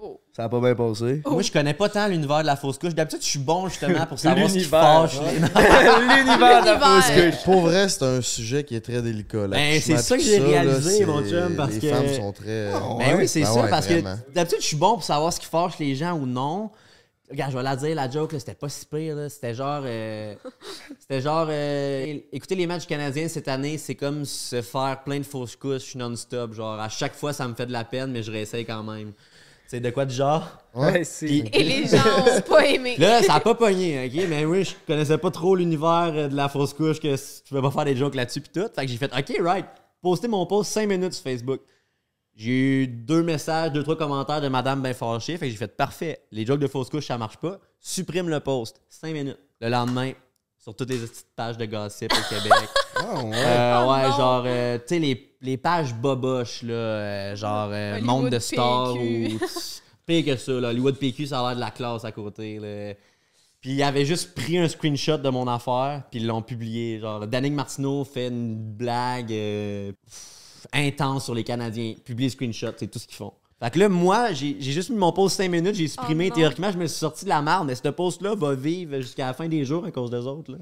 Oh. 0.00 0.20
Ça 0.36 0.44
a 0.44 0.48
pas 0.48 0.60
bien 0.60 0.76
passé. 0.76 1.22
Moi, 1.26 1.42
je 1.42 1.50
connais 1.50 1.74
pas 1.74 1.88
tant 1.88 2.06
l'univers 2.06 2.42
de 2.42 2.46
la 2.46 2.54
fausse 2.54 2.78
couche. 2.78 2.94
D'habitude, 2.94 3.20
je 3.20 3.26
suis 3.26 3.38
bon 3.40 3.68
justement 3.68 4.06
pour 4.06 4.16
savoir 4.20 4.48
ce 4.48 4.54
qui 4.54 4.60
fâche. 4.60 5.18
ouais. 5.18 5.40
L'univers 6.16 6.62
de 6.62 6.66
la 6.66 6.78
fausse 6.78 7.10
couche. 7.10 7.44
pour 7.44 7.60
vrai, 7.62 7.88
c'est 7.88 8.04
un 8.04 8.20
sujet 8.20 8.62
qui 8.62 8.76
est 8.76 8.80
très 8.80 9.02
délicat. 9.02 9.48
Ben, 9.48 9.80
c'est 9.80 9.96
ça 9.98 10.16
que 10.16 10.22
j'ai 10.22 10.38
là, 10.38 10.46
réalisé, 10.46 10.98
c'est- 10.98 11.04
mon 11.06 11.22
chum, 11.28 11.56
parce 11.56 11.72
les 11.72 11.80
que- 11.80 11.88
femmes 11.90 12.08
sont 12.14 12.32
très. 12.32 12.70
Ah, 12.72 12.80
Ben 12.98 13.16
oui, 13.16 13.26
c'est 13.26 13.40
Ben 13.40 13.46
ça, 13.46 13.62
ouais, 13.62 13.70
parce 13.70 13.86
vraiment. 13.86 14.16
que 14.16 14.32
d'habitude, 14.34 14.60
je 14.60 14.66
suis 14.66 14.76
bon 14.76 14.94
pour 14.94 15.02
savoir 15.04 15.32
ce 15.32 15.40
qui 15.40 15.46
fâche 15.46 15.78
les 15.80 15.94
gens 15.96 16.12
ou 16.16 16.26
non. 16.26 16.70
Regarde, 17.30 17.52
je 17.52 17.56
vais 17.58 17.62
la 17.62 17.76
dire, 17.76 17.94
la 17.94 18.10
joke, 18.10 18.32
là, 18.32 18.38
c'était 18.38 18.54
pas 18.54 18.68
si 18.68 18.86
pire. 18.86 19.14
là. 19.16 19.28
C'était 19.28 19.54
genre. 19.54 19.82
euh, 19.84 20.34
c'était 20.98 21.20
genre. 21.20 21.46
euh, 21.50 22.16
écouter 22.32 22.54
les 22.54 22.66
matchs 22.66 22.86
canadiens 22.86 23.28
cette 23.28 23.48
année, 23.48 23.76
c'est 23.78 23.94
comme 23.94 24.24
se 24.24 24.62
faire 24.62 25.02
plein 25.04 25.18
de 25.18 25.24
fausses 25.24 25.56
couches 25.56 25.94
non-stop. 25.94 26.54
Genre, 26.54 26.80
à 26.80 26.88
chaque 26.88 27.14
fois, 27.14 27.32
ça 27.32 27.46
me 27.46 27.54
fait 27.54 27.66
de 27.66 27.72
la 27.72 27.84
peine, 27.84 28.10
mais 28.12 28.22
je 28.22 28.30
réessaye 28.30 28.64
quand 28.64 28.82
même. 28.82 29.12
C'est 29.66 29.80
de 29.80 29.90
quoi 29.90 30.06
de 30.06 30.10
genre? 30.10 30.48
Ouais, 30.74 31.04
c'est. 31.04 31.26
Et 31.28 31.62
les 31.62 31.86
gens 31.86 31.98
ont 31.98 32.40
pas 32.48 32.64
aimé. 32.66 32.96
Là, 32.96 33.22
ça 33.22 33.34
a 33.34 33.40
pas 33.40 33.54
pogné, 33.56 34.06
ok? 34.06 34.26
Mais 34.28 34.46
oui, 34.46 34.64
je 34.64 34.72
connaissais 34.86 35.18
pas 35.18 35.30
trop 35.30 35.54
l'univers 35.54 36.10
euh, 36.14 36.28
de 36.28 36.34
la 36.34 36.48
fausse 36.48 36.72
couche, 36.72 36.98
que 36.98 37.14
tu 37.14 37.50
peux 37.52 37.60
pas 37.60 37.70
faire 37.70 37.84
des 37.84 37.94
jokes 37.94 38.14
là-dessus 38.14 38.40
pis 38.40 38.48
tout. 38.48 38.66
Fait 38.74 38.86
que 38.86 38.90
j'ai 38.90 38.96
fait, 38.96 39.12
ok, 39.14 39.36
right, 39.44 39.66
poster 40.00 40.28
mon 40.28 40.46
post 40.46 40.72
5 40.72 40.88
minutes 40.88 41.12
sur 41.12 41.22
Facebook. 41.24 41.60
J'ai 42.38 42.82
eu 42.82 42.86
deux 42.86 43.24
messages, 43.24 43.72
deux, 43.72 43.82
trois 43.82 43.96
commentaires 43.96 44.40
de 44.40 44.46
madame 44.46 44.80
bien 44.80 44.94
fâchée. 44.94 45.36
Fait 45.36 45.46
que 45.46 45.50
j'ai 45.50 45.58
fait, 45.58 45.76
parfait, 45.76 46.20
les 46.30 46.46
jokes 46.46 46.60
de 46.60 46.68
fausse 46.68 46.88
couche, 46.88 47.06
ça 47.08 47.18
marche 47.18 47.36
pas. 47.38 47.58
Supprime 47.80 48.28
le 48.28 48.38
post. 48.38 48.80
5 48.88 49.12
minutes. 49.12 49.38
Le 49.60 49.68
lendemain, 49.68 50.12
sur 50.56 50.76
toutes 50.76 50.90
les 50.90 50.98
petites 50.98 51.26
pages 51.34 51.58
de 51.58 51.66
gossip 51.66 52.12
au 52.12 52.34
Québec. 52.34 52.52
Ah, 53.00 53.22
ouais. 53.22 53.30
Euh, 53.36 53.84
Oh 53.86 53.92
ouais, 53.92 54.08
non. 54.08 54.16
genre, 54.16 54.42
euh, 54.46 54.78
tu 54.78 54.84
sais, 54.88 54.98
les, 54.98 55.34
les 55.40 55.56
pages 55.56 55.94
boboches, 55.94 56.62
là, 56.64 56.72
euh, 56.72 57.36
genre 57.36 57.68
euh, 57.72 58.00
Monde 58.00 58.28
de 58.30 58.38
Star 58.40 58.94
PQ. 58.94 59.34
ou. 59.34 59.38
Pire 60.06 60.24
que 60.24 60.36
ça, 60.36 60.52
là. 60.52 60.68
Hollywood 60.70 60.96
PQ, 60.96 61.26
ça 61.28 61.40
a 61.40 61.46
l'air 61.48 61.54
de 61.56 61.60
la 61.60 61.70
classe 61.70 62.04
à 62.04 62.10
côté, 62.10 62.58
là. 62.58 62.94
Puis 63.60 63.72
ils 63.74 63.82
avaient 63.84 64.04
juste 64.04 64.34
pris 64.34 64.58
un 64.58 64.66
screenshot 64.68 65.18
de 65.18 65.28
mon 65.28 65.46
affaire, 65.46 66.02
puis 66.10 66.18
ils 66.20 66.26
l'ont 66.26 66.42
publié. 66.42 66.98
Genre, 66.98 67.24
Danick 67.28 67.52
Martineau 67.52 68.02
fait 68.04 68.28
une 68.28 68.56
blague 68.56 69.32
euh, 69.32 69.92
pff, 69.92 70.37
intense 70.72 71.24
sur 71.24 71.34
les 71.34 71.44
Canadiens. 71.44 71.94
Publie 72.04 72.30
screenshot, 72.30 72.72
c'est 72.76 72.90
tout 72.90 72.98
ce 72.98 73.06
qu'ils 73.06 73.16
font. 73.16 73.32
Fait 73.60 73.70
que 73.70 73.78
là, 73.78 73.88
moi, 73.88 74.32
j'ai 74.32 74.60
juste 74.60 74.90
mis 74.90 74.96
mon 74.96 75.12
post 75.12 75.36
5 75.36 75.50
minutes, 75.50 75.74
j'ai 75.74 75.88
supprimé. 75.88 76.28
Oh. 76.30 76.34
Théoriquement, 76.34 76.70
je 76.70 76.78
me 76.78 76.86
suis 76.86 76.98
sorti 76.98 77.24
de 77.24 77.30
la 77.30 77.42
merde, 77.42 77.66
mais 77.66 77.74
ce 77.74 77.88
post-là 77.88 78.34
va 78.36 78.54
vivre 78.54 79.00
jusqu'à 79.00 79.26
la 79.26 79.34
fin 79.34 79.48
des 79.48 79.64
jours 79.64 79.84
à 79.84 79.90
cause 79.90 80.10
des 80.10 80.18
autres, 80.18 80.52
là. 80.52 80.58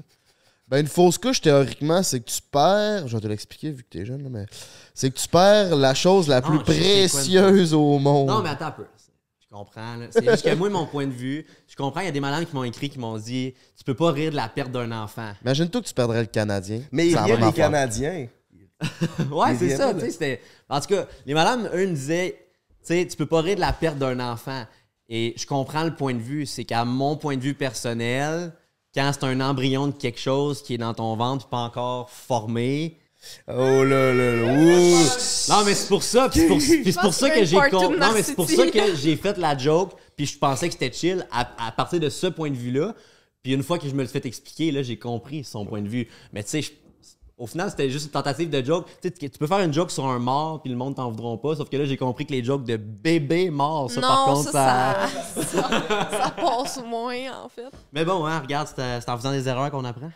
Ben, 0.67 0.79
une 0.81 0.87
fausse 0.87 1.17
couche, 1.17 1.39
théoriquement, 1.39 2.03
c'est 2.03 2.19
que 2.19 2.29
tu 2.29 2.41
perds. 2.51 3.07
Je 3.07 3.15
vais 3.15 3.21
te 3.21 3.27
l'expliquer 3.27 3.71
vu 3.71 3.83
que 3.83 3.89
t'es 3.89 4.05
jeune, 4.05 4.23
là, 4.23 4.29
mais. 4.29 4.45
C'est 4.93 5.09
que 5.11 5.17
tu 5.17 5.27
perds 5.29 5.77
la 5.77 5.93
chose 5.93 6.27
la 6.27 6.41
plus 6.41 6.57
quoi 6.57 6.65
précieuse 6.65 7.73
au 7.73 7.97
monde. 7.99 8.27
Non, 8.27 8.41
mais 8.41 8.49
attends 8.49 8.65
un 8.65 8.71
peu. 8.71 8.85
Je 9.39 9.55
comprends. 9.55 9.95
C'est 10.09 10.29
juste 10.29 10.43
que 10.43 10.53
moi, 10.55 10.69
mon 10.69 10.85
point 10.85 11.07
de 11.07 11.13
vue, 11.13 11.45
je 11.69 11.75
comprends, 11.75 12.01
il 12.01 12.07
y 12.07 12.09
a 12.09 12.11
des 12.11 12.19
malades 12.19 12.45
qui 12.49 12.53
m'ont 12.53 12.65
écrit, 12.65 12.89
qui 12.89 12.99
m'ont 12.99 13.17
dit 13.17 13.53
Tu 13.77 13.83
peux 13.85 13.93
pas 13.93 14.11
rire 14.11 14.31
de 14.31 14.35
la 14.35 14.49
perte 14.49 14.71
d'un 14.71 14.91
enfant. 14.91 15.31
Imagine-toi 15.41 15.81
que 15.81 15.87
tu 15.87 15.93
perdrais 15.93 16.19
le 16.19 16.27
Canadien. 16.27 16.81
Mais 16.91 17.07
il 17.07 17.13
y 17.13 17.15
a 17.15 17.37
des. 17.37 17.53
Canadiens. 17.53 18.27
Ouais, 19.31 19.55
c'est 19.57 19.75
ça. 19.77 19.93
tu 19.93 19.99
sais, 19.99 20.05
là. 20.05 20.11
c'était- 20.11 20.41
En 20.69 20.79
tout 20.81 20.87
cas, 20.87 21.07
les 21.25 21.33
madames, 21.33 21.69
eux, 21.73 21.87
me 21.87 21.93
disaient 21.93 22.37
Tu 22.85 22.93
sais, 22.93 23.05
tu 23.07 23.17
peux 23.17 23.25
pas 23.25 23.41
rire 23.41 23.55
de 23.55 23.61
la 23.61 23.73
perte 23.73 23.97
d'un 23.97 24.19
enfant. 24.19 24.63
Et 25.09 25.33
je 25.37 25.45
comprends 25.45 25.83
le 25.83 25.93
point 25.95 26.13
de 26.13 26.21
vue. 26.21 26.45
C'est 26.45 26.63
qu'à 26.63 26.85
mon 26.85 27.15
point 27.17 27.35
de 27.37 27.41
vue 27.41 27.53
personnel, 27.53 28.53
quand 28.93 29.11
c'est 29.13 29.25
un 29.25 29.41
embryon 29.41 29.87
de 29.87 29.91
quelque 29.93 30.19
chose 30.19 30.61
qui 30.61 30.73
est 30.75 30.77
dans 30.77 30.93
ton 30.93 31.15
ventre, 31.17 31.47
pas 31.47 31.57
encore 31.59 32.09
formé. 32.09 32.97
Oh 33.47 33.83
là 33.83 34.13
là 34.13 34.35
là. 34.35 34.53
Ouh. 34.53 35.49
Non, 35.49 35.65
mais 35.65 35.73
c'est 35.75 35.87
pour 35.87 36.03
ça. 36.03 36.29
puis 36.29 36.39
c'est 36.39 36.47
pour, 36.47 36.57
puis 36.57 36.83
c'est 36.85 36.93
pour 36.93 37.01
pense 37.03 37.17
ça 37.17 37.29
que 37.29 37.43
j'ai 37.45 37.57
con- 37.71 37.91
Non, 37.97 38.11
mais 38.13 38.23
c'est 38.23 38.35
pour 38.35 38.49
ça 38.49 38.67
que 38.67 38.95
j'ai 38.95 39.15
fait 39.17 39.37
la 39.37 39.57
joke. 39.57 39.91
Puis 40.15 40.25
je 40.27 40.37
pensais 40.37 40.67
que 40.67 40.73
c'était 40.73 40.91
chill 40.93 41.25
à, 41.31 41.67
à 41.67 41.71
partir 41.71 41.99
de 41.99 42.09
ce 42.09 42.27
point 42.27 42.49
de 42.49 42.55
vue-là. 42.55 42.95
Puis 43.43 43.53
une 43.53 43.63
fois 43.63 43.79
que 43.79 43.87
je 43.89 43.93
me 43.93 44.01
le 44.01 44.07
fait 44.07 44.25
expliquer, 44.25 44.71
là, 44.71 44.81
j'ai 44.81 44.97
compris 44.97 45.43
son 45.43 45.65
point 45.65 45.81
de 45.81 45.87
vue. 45.89 46.07
Mais 46.31 46.43
tu 46.43 46.49
sais, 46.51 46.61
je- 46.61 46.71
au 47.37 47.45
final, 47.47 47.69
c'était 47.69 47.89
juste 47.89 48.05
une 48.05 48.11
tentative 48.11 48.49
de 48.49 48.63
joke. 48.65 48.87
Tu 49.01 49.09
sais, 49.09 49.11
tu 49.11 49.29
tu 49.29 49.37
peux 49.37 49.47
faire 49.47 49.59
une 49.59 49.73
joke 49.73 49.91
sur 49.91 50.05
un 50.07 50.19
mort, 50.19 50.61
puis 50.61 50.71
le 50.71 50.77
monde 50.77 50.95
t'en 50.95 51.09
voudront 51.11 51.37
pas. 51.37 51.55
Sauf 51.55 51.69
que 51.69 51.77
là, 51.77 51.85
j'ai 51.85 51.97
compris 51.97 52.25
que 52.25 52.31
les 52.31 52.43
jokes 52.43 52.63
de 52.63 52.77
bébé 52.77 53.49
mort, 53.51 53.91
ça, 53.91 54.01
non, 54.01 54.07
par 54.07 54.25
contre, 54.25 54.51
ça, 54.51 54.95
ça... 55.35 55.41
ça, 55.43 55.61
ça, 55.61 56.09
ça 56.11 56.31
passe 56.31 56.81
moins, 56.83 57.43
en 57.43 57.47
fait. 57.49 57.67
Mais 57.93 58.03
bon, 58.03 58.25
hein, 58.25 58.39
regarde, 58.39 58.67
c'est 58.75 59.01
c'est 59.01 59.09
en 59.09 59.17
faisant 59.17 59.31
des 59.31 59.47
erreurs 59.47 59.69
qu'on 59.71 59.85
apprend. 59.85 60.09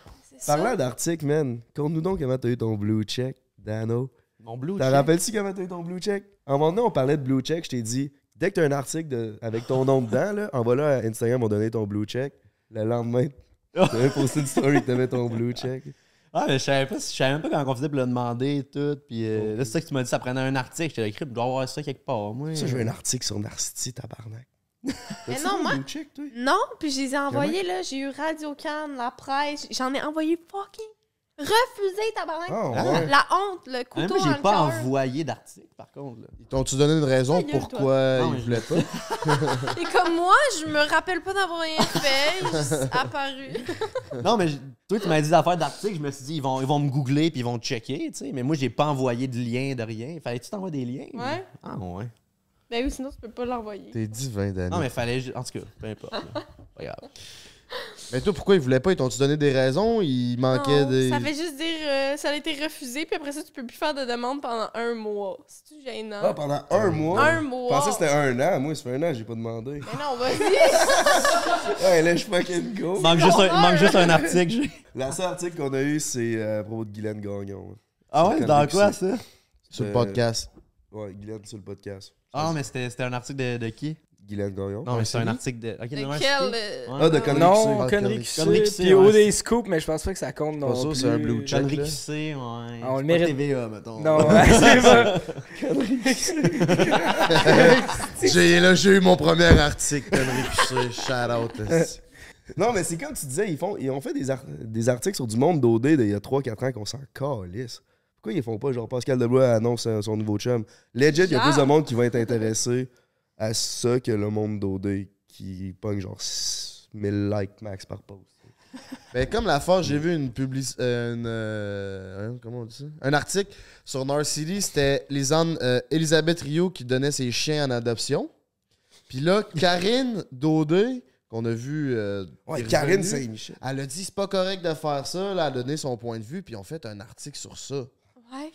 Parlant 0.47 0.75
d'articles, 0.75 1.25
man, 1.25 1.59
conte-nous 1.75 2.01
donc 2.01 2.19
comment 2.19 2.37
t'as 2.37 2.49
eu 2.49 2.57
ton 2.57 2.73
blue 2.75 3.03
check, 3.03 3.37
Dano. 3.59 4.09
Mon 4.39 4.57
blue 4.57 4.77
T'en 4.79 4.85
check? 4.85 4.93
rappelles-tu 4.93 5.31
comment 5.31 5.53
t'as 5.53 5.61
eu 5.61 5.67
ton 5.67 5.83
blue 5.83 5.99
check? 5.99 6.23
En 6.47 6.55
un 6.55 6.57
moment 6.57 6.71
donné, 6.71 6.81
on 6.87 6.89
parlait 6.91 7.15
de 7.17 7.21
blue 7.21 7.41
check, 7.41 7.63
je 7.65 7.69
t'ai 7.69 7.83
dit, 7.83 8.11
dès 8.35 8.49
que 8.49 8.55
t'as 8.55 8.65
un 8.65 8.71
article 8.71 9.07
de- 9.07 9.37
avec 9.43 9.67
ton 9.67 9.85
nom 9.85 10.01
dedans, 10.01 10.33
là, 10.33 10.49
envoie-le 10.53 10.83
à 10.83 10.95
Instagram, 11.05 11.43
on 11.43 11.47
donné 11.47 11.69
ton 11.69 11.85
blue 11.85 12.05
check. 12.05 12.33
Le 12.71 12.83
lendemain, 12.83 13.27
t'avais 13.75 14.09
posté 14.09 14.39
une 14.39 14.47
story 14.47 14.81
que 14.81 14.87
t'avais 14.87 15.07
ton 15.07 15.27
blue 15.27 15.53
check. 15.53 15.83
Ah, 16.33 16.45
mais 16.47 16.53
je 16.59 16.63
savais 16.63 16.85
pas, 16.85 16.95
je 16.95 16.99
savais 17.01 17.33
même 17.33 17.41
pas 17.41 17.49
quand 17.49 17.63
on 17.69 17.75
faisait 17.75 17.89
pour 17.89 17.97
le 17.97 18.05
demander 18.05 18.57
et 18.59 18.63
tout. 18.63 18.97
Puis 19.07 19.25
euh, 19.25 19.57
là, 19.57 19.65
c'est 19.65 19.71
ça 19.71 19.81
que 19.81 19.87
tu 19.87 19.93
m'as 19.93 20.03
dit, 20.03 20.09
ça 20.09 20.17
prenait 20.19 20.39
un 20.39 20.55
article. 20.55 20.89
J'étais 20.95 21.09
écrit, 21.09 21.25
je 21.27 21.33
dois 21.33 21.43
avoir 21.43 21.67
ça 21.67 21.83
quelque 21.83 22.05
part. 22.05 22.33
Moi, 22.33 22.55
Ça, 22.55 22.67
je 22.67 22.75
veux 22.75 22.81
un 22.81 22.87
article 22.87 23.25
sur 23.25 23.37
Narcity, 23.39 23.91
tabarnak. 23.93 24.47
Mais 25.27 25.39
non, 25.43 25.61
moi- 25.61 25.75
blue 25.75 25.83
check, 25.83 26.13
toi? 26.13 26.23
Non, 26.35 26.57
puis 26.79 26.89
je 26.89 27.01
les 27.01 27.13
ai 27.13 27.17
envoyés, 27.17 27.63
là. 27.63 27.81
J'ai 27.81 27.97
eu 27.99 28.09
Radio 28.09 28.55
Can, 28.55 28.87
la 28.97 29.11
presse. 29.11 29.67
J'en 29.71 29.93
ai 29.93 30.01
envoyé 30.01 30.37
fucking 30.49 30.85
refusé, 31.39 32.01
tabarnak. 32.15 32.49
Ah, 32.51 32.83
ouais. 32.91 33.07
La 33.07 33.25
honte, 33.31 33.65
le 33.67 33.77
Ah, 33.79 33.83
couteau 33.85 34.15
moi, 34.15 34.25
dans 34.25 34.31
j'ai 34.35 34.41
pas 34.41 34.51
cœur. 34.51 34.61
envoyé 34.61 35.23
d'article, 35.23 35.67
par 35.75 35.91
contre. 35.91 36.21
là. 36.21 36.27
Ils 36.39 36.45
T'ont-tu 36.45 36.75
donné 36.75 36.93
une 36.93 37.03
raison 37.03 37.41
pourquoi 37.43 38.19
Non, 38.19 38.33
ils 38.33 38.39
je- 38.39 38.43
voulaient 38.43 38.61
pas? 38.61 38.75
Et 39.81 39.83
comme 39.85 40.15
moi, 40.15 40.35
je 40.59 40.67
me 40.67 40.89
rappelle 40.89 41.21
pas 41.23 41.33
d'avoir 41.33 41.61
rien 41.61 41.81
fait. 41.81 42.45
juste 42.45 42.87
apparu. 42.91 43.53
non, 44.23 44.37
mais 44.37 44.47
toi, 44.87 44.99
tu 44.99 45.07
m'as 45.07 45.21
dit 45.21 45.27
des 45.29 45.33
affaires 45.33 45.57
d'articles. 45.57 45.95
Je 45.95 46.01
me 46.01 46.11
suis 46.11 46.25
dit, 46.25 46.35
ils 46.35 46.41
vont, 46.41 46.61
ils 46.61 46.67
vont 46.67 46.79
me 46.79 46.89
googler 46.89 47.31
puis 47.31 47.39
ils 47.39 47.45
vont 47.45 47.57
checker, 47.57 48.11
tu 48.11 48.17
sais. 48.25 48.31
Mais 48.33 48.43
moi, 48.43 48.55
j'ai 48.55 48.69
pas 48.69 48.85
envoyé 48.87 49.27
de 49.27 49.37
lien, 49.37 49.73
de 49.75 49.83
rien. 49.83 50.17
Fallait-tu 50.23 50.49
t'envoyer 50.49 50.85
des 50.85 50.91
liens? 50.91 51.07
Ouais. 51.13 51.45
Ah, 51.63 51.77
ouais. 51.77 52.07
Ben 52.69 52.85
oui, 52.85 52.91
sinon 52.91 53.09
tu 53.09 53.17
peux 53.17 53.29
pas 53.31 53.43
l'envoyer. 53.45 53.91
T'es 53.91 54.07
divin, 54.07 54.51
Danny. 54.51 54.69
Non, 54.69 54.77
mais 54.79 54.89
fallait. 54.89 55.19
ju- 55.19 55.33
En 55.35 55.43
tout 55.43 55.51
cas, 55.59 55.65
peu 55.79 55.87
importe. 55.87 56.13
là. 56.13 56.41
Pas 56.75 56.83
grave. 56.85 57.09
Mais 58.13 58.19
toi, 58.21 58.33
pourquoi 58.33 58.55
ils 58.55 58.61
voulaient 58.61 58.79
pas? 58.79 58.91
Ils 58.91 58.95
t'ont-tu 58.97 59.17
donné 59.19 59.37
des 59.37 59.51
raisons? 59.51 60.01
Il 60.01 60.37
manquait 60.37 60.83
Non, 60.83 60.89
des. 60.89 61.09
Ça 61.09 61.19
fait 61.19 61.33
juste 61.33 61.55
dire 61.55 61.65
euh, 61.87 62.17
ça 62.17 62.29
a 62.31 62.35
été 62.35 62.53
refusé, 62.61 63.05
puis 63.05 63.15
après 63.15 63.31
ça, 63.31 63.41
tu 63.41 63.51
peux 63.51 63.65
plus 63.65 63.77
faire 63.77 63.93
de 63.93 64.03
demande 64.05 64.41
pendant 64.41 64.67
un 64.73 64.93
mois. 64.95 65.37
C'est-tu 65.47 65.81
gênant? 65.83 66.19
Ah, 66.21 66.33
pendant 66.33 66.61
un 66.69 66.89
mois? 66.91 67.21
Un 67.23 67.39
Je 67.41 67.45
mois. 67.45 67.69
pensais 67.69 67.89
que 67.91 67.93
c'était 67.95 68.09
un 68.11 68.37
an. 68.39 68.59
Moi, 68.59 68.75
ça 68.75 68.83
fait 68.83 68.95
un 68.95 69.03
an, 69.03 69.13
j'ai 69.13 69.23
pas 69.23 69.35
demandé. 69.35 69.79
Mais 69.79 70.03
non, 70.03 70.15
vas-y! 70.17 70.39
Ouais, 71.83 72.01
là, 72.01 72.15
je 72.15 72.25
fucking 72.25 72.73
go. 72.79 72.95
Il 72.97 73.01
manque, 73.01 73.19
juste 73.19 73.39
un, 73.39 73.45
il 73.47 73.61
manque 73.61 73.75
juste 73.77 73.95
un 73.95 74.09
article. 74.09 74.49
j'ai- 74.49 74.71
La 74.95 75.11
seule 75.11 75.25
article 75.27 75.57
qu'on 75.57 75.73
a 75.73 75.81
eu, 75.81 75.99
c'est 75.99 76.35
euh, 76.35 76.59
à 76.59 76.63
propos 76.63 76.85
de 76.85 76.91
Guylaine 76.91 77.21
Gagnon. 77.21 77.75
Ah 78.11 78.27
ouais? 78.29 78.41
Dans 78.41 78.67
quoi, 78.67 78.91
ça? 78.91 79.07
Sur 79.69 79.85
le 79.85 79.89
Euh, 79.89 79.93
podcast. 79.93 80.51
Ouais, 80.91 81.13
Guylaine 81.13 81.45
sur 81.45 81.57
le 81.57 81.63
podcast. 81.63 82.13
Ah, 82.33 82.51
mais 82.53 82.63
c'était 82.63 82.89
c'était 82.89 83.03
un 83.03 83.13
article 83.13 83.39
de, 83.39 83.57
de 83.57 83.69
qui? 83.69 83.97
Guylaine 84.27 84.53
Gagnon. 84.55 84.83
Non, 84.85 84.97
mais 84.97 85.05
c'est 85.05 85.17
un 85.17 85.27
article 85.27 85.59
de. 85.59 85.71
Ok, 85.73 85.89
De 85.89 85.95
quel. 85.95 86.05
euh, 86.05 86.87
Ouais. 86.87 86.99
Ah, 87.01 87.09
de 87.09 87.19
conneries 87.19 87.39
Non, 87.39 87.87
conneries 87.87 88.19
QC. 88.19 88.41
Conneries 88.43 88.63
QC, 88.63 88.83
Puis 88.83 88.93
ouais, 88.93 89.11
des 89.11 89.31
scoops, 89.31 89.67
mais 89.69 89.79
je 89.79 89.85
pense 89.85 90.03
pas 90.03 90.13
que 90.13 90.19
ça 90.19 90.31
compte 90.31 90.57
non 90.57 90.85
plus. 90.87 90.95
c'est 90.95 91.09
un 91.09 91.17
blue 91.17 91.45
check. 91.45 91.63
Là. 91.75 91.83
QC, 91.83 92.09
ouais. 92.09 92.33
Ah, 92.35 92.87
on 92.91 92.95
le 92.97 93.01
pas 93.01 93.03
mérite. 93.03 93.37
TVA, 93.37 93.67
mettons. 93.67 93.99
Non, 93.99 94.17
ouais, 94.29 94.45
c'est 94.47 94.81
ça. 94.81 95.15
J'ai 98.23 98.59
là, 98.59 98.75
j'ai 98.75 98.91
eu 98.91 98.99
mon 98.99 99.15
premier 99.17 99.45
article, 99.59 100.09
poussée. 100.09 100.91
Shout 101.01 101.31
out. 101.31 101.51
Non, 102.57 102.73
mais 102.73 102.83
c'est 102.83 102.97
comme 102.97 103.13
tu 103.13 103.25
disais, 103.25 103.49
ils, 103.49 103.57
font, 103.57 103.77
ils 103.77 103.89
ont 103.91 104.01
fait 104.01 104.13
des, 104.13 104.29
ar- 104.29 104.43
des 104.47 104.89
articles 104.89 105.15
sur 105.15 105.27
du 105.27 105.37
monde 105.37 105.59
d'OD 105.61 105.87
d'il 105.87 106.09
y 106.09 106.13
a 106.13 106.19
3-4 106.19 106.65
ans 106.67 106.71
qu'on 106.71 106.85
s'en 106.85 106.99
calisse. 107.13 107.81
Pourquoi 108.15 108.33
ils 108.37 108.43
font 108.43 108.57
pas, 108.59 108.71
genre, 108.71 108.87
Pascal 108.87 109.17
Debois 109.17 109.51
annonce 109.53 109.87
euh, 109.87 110.01
son 110.01 110.15
nouveau 110.17 110.37
chum? 110.37 110.63
Legit, 110.93 111.23
il 111.23 111.31
y 111.31 111.35
a 111.35 111.39
Genre. 111.39 111.49
plus 111.51 111.57
de 111.61 111.65
monde 111.65 111.85
qui 111.85 111.95
va 111.95 112.05
être 112.05 112.15
intéressé 112.17 112.89
à 113.41 113.53
ça 113.53 113.99
que 113.99 114.11
le 114.11 114.29
monde 114.29 114.59
d'OD 114.59 115.07
qui 115.27 115.73
pogne 115.81 115.99
genre 115.99 116.17
1000 116.93 117.29
likes 117.29 117.61
max 117.61 117.85
par 117.85 118.01
post. 118.03 118.21
Ben, 119.13 119.27
comme 119.29 119.45
la 119.45 119.59
fois, 119.59 119.81
j'ai 119.81 119.97
vu 119.97 120.15
une 120.15 120.31
public... 120.31 120.65
euh, 120.79 121.13
une, 121.15 121.25
euh, 121.27 122.37
comment 122.41 122.61
on 122.61 122.65
dit 122.65 122.75
ça? 122.77 122.85
Un 123.01 123.11
article 123.11 123.53
sur 123.83 124.05
North 124.05 124.23
City, 124.23 124.61
c'était 124.61 125.05
Lisanne 125.09 125.57
euh, 125.61 125.81
Elisabeth 125.91 126.39
Rio 126.39 126.69
qui 126.69 126.85
donnait 126.85 127.11
ses 127.11 127.29
chiens 127.33 127.65
en 127.67 127.71
adoption. 127.71 128.29
Puis 129.09 129.19
là, 129.19 129.43
Karine 129.59 130.23
Daudé, 130.31 131.03
qu'on 131.27 131.43
a 131.43 131.51
vu. 131.51 131.93
euh, 131.93 132.25
Ouais, 132.47 132.63
Karine 132.63 133.01
revenue, 133.01 133.07
Saint-Michel. 133.25 133.57
Elle 133.61 133.79
a 133.81 133.85
dit 133.85 134.05
c'est 134.05 134.15
pas 134.15 134.27
correct 134.27 134.63
de 134.63 134.73
faire 134.73 135.05
ça. 135.05 135.33
Là, 135.33 135.47
elle 135.47 135.59
a 135.59 135.63
donné 135.63 135.75
son 135.75 135.97
point 135.97 136.17
de 136.19 136.23
vue, 136.23 136.41
puis 136.41 136.55
on 136.55 136.63
fait 136.63 136.85
un 136.85 137.01
article 137.01 137.37
sur 137.37 137.57
ça. 137.57 137.75
Ouais. 138.31 138.51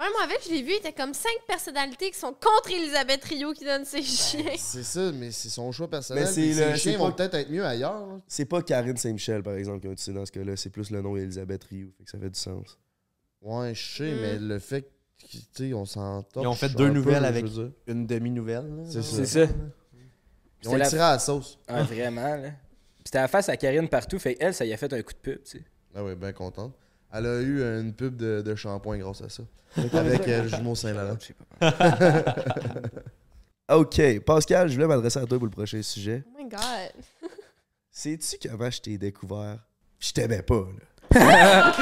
Ouais, 0.00 0.06
moi, 0.10 0.22
avec, 0.24 0.40
je 0.44 0.50
l'ai 0.50 0.62
vu, 0.62 0.70
il 0.72 0.76
était 0.78 0.92
comme 0.92 1.14
cinq 1.14 1.36
personnalités 1.46 2.10
qui 2.10 2.18
sont 2.18 2.32
contre 2.32 2.68
Elisabeth 2.70 3.22
Rio 3.24 3.52
qui 3.52 3.64
donne 3.64 3.84
ses 3.84 4.02
chiens. 4.02 4.42
C'est 4.58 4.82
ça, 4.82 5.12
mais 5.12 5.30
c'est 5.30 5.48
son 5.48 5.70
choix 5.70 5.88
personnel. 5.88 6.24
Mais 6.24 6.30
c'est 6.30 6.40
puis 6.40 6.48
le- 6.50 6.54
ses 6.54 6.70
c'est 6.72 6.76
chiens 6.78 6.92
pas- 6.98 7.04
vont 7.04 7.12
peut-être 7.12 7.34
être 7.34 7.48
mieux 7.50 7.64
ailleurs. 7.64 8.04
là. 8.06 8.20
C'est 8.26 8.44
pas 8.44 8.60
Karine 8.62 8.96
Saint-Michel, 8.96 9.44
par 9.44 9.54
exemple, 9.54 9.80
qui 9.80 9.86
a 9.86 9.92
utilisé 9.92 10.12
dans 10.12 10.26
ce 10.26 10.32
cas-là. 10.32 10.56
C'est 10.56 10.70
plus 10.70 10.90
le 10.90 11.00
nom 11.00 11.16
Elisabeth 11.16 11.62
Rioux. 11.64 11.92
Fait 11.96 12.04
que 12.04 12.10
ça 12.10 12.18
fait 12.18 12.30
du 12.30 12.38
sens. 12.38 12.76
Ouais, 13.40 13.72
je 13.74 13.96
sais, 13.98 14.10
Mm. 14.12 14.20
mais 14.20 14.38
le 14.40 14.58
fait 14.58 14.82
que, 14.82 14.88
tu 15.30 15.38
sais, 15.52 15.74
on 15.74 15.84
s'entend. 15.84 16.42
Ils 16.42 16.46
ont 16.48 16.54
fait 16.54 16.70
deux 16.70 16.88
nouvelles 16.90 17.24
avec- 17.24 17.46
Une 17.86 18.04
demi-nouvelle. 18.06 18.66
là, 18.76 18.82
C'est 18.86 18.94
genre. 18.94 19.04
ça. 19.04 19.16
C'est 19.26 19.46
ça. 19.46 19.52
Ils 20.62 20.68
ont 20.68 20.72
C'est 20.72 20.78
la- 20.78 20.88
tiré 20.88 21.02
à 21.02 21.12
la 21.12 21.18
sauce. 21.20 21.58
Ah, 21.68 21.82
vraiment, 21.84 22.34
là. 22.36 22.48
Puis 22.50 23.04
c'était 23.04 23.18
la 23.18 23.28
face 23.28 23.48
à 23.48 23.56
Karine 23.56 23.88
partout, 23.88 24.18
fait 24.18 24.36
elle, 24.40 24.54
ça 24.54 24.64
y 24.64 24.72
a 24.72 24.76
fait 24.76 24.92
un 24.92 25.02
coup 25.02 25.12
de 25.12 25.18
pub, 25.18 25.42
tu 25.44 25.58
sais. 25.58 25.64
Ah 25.94 26.02
oui, 26.02 26.16
bien 26.16 26.32
contente. 26.32 26.74
Elle 27.16 27.26
a 27.26 27.40
eu 27.40 27.62
une 27.80 27.92
pub 27.92 28.16
de, 28.16 28.42
de 28.42 28.54
shampoing 28.56 28.98
grâce 28.98 29.22
à 29.22 29.28
ça. 29.28 29.44
Avec 29.98 30.26
euh, 30.26 30.42
le 30.42 30.48
jumeau 30.48 30.74
Saint-Laurent. 30.74 31.16
Je 31.20 31.26
sais 31.26 31.34
pas. 31.60 31.74
Ok, 33.66 34.20
Pascal, 34.26 34.68
je 34.68 34.74
voulais 34.74 34.86
m'adresser 34.86 35.18
à 35.20 35.24
toi 35.24 35.38
pour 35.38 35.46
le 35.46 35.50
prochain 35.50 35.80
sujet. 35.80 36.22
Oh 36.26 36.36
my 36.36 36.50
god. 36.50 36.60
Sais-tu 37.90 38.36
qu'avant 38.36 38.70
je 38.70 38.78
t'ai 38.78 38.98
découvert, 38.98 39.58
je 39.98 40.12
t'aimais 40.12 40.42
pas, 40.42 40.66
là. 40.66 41.72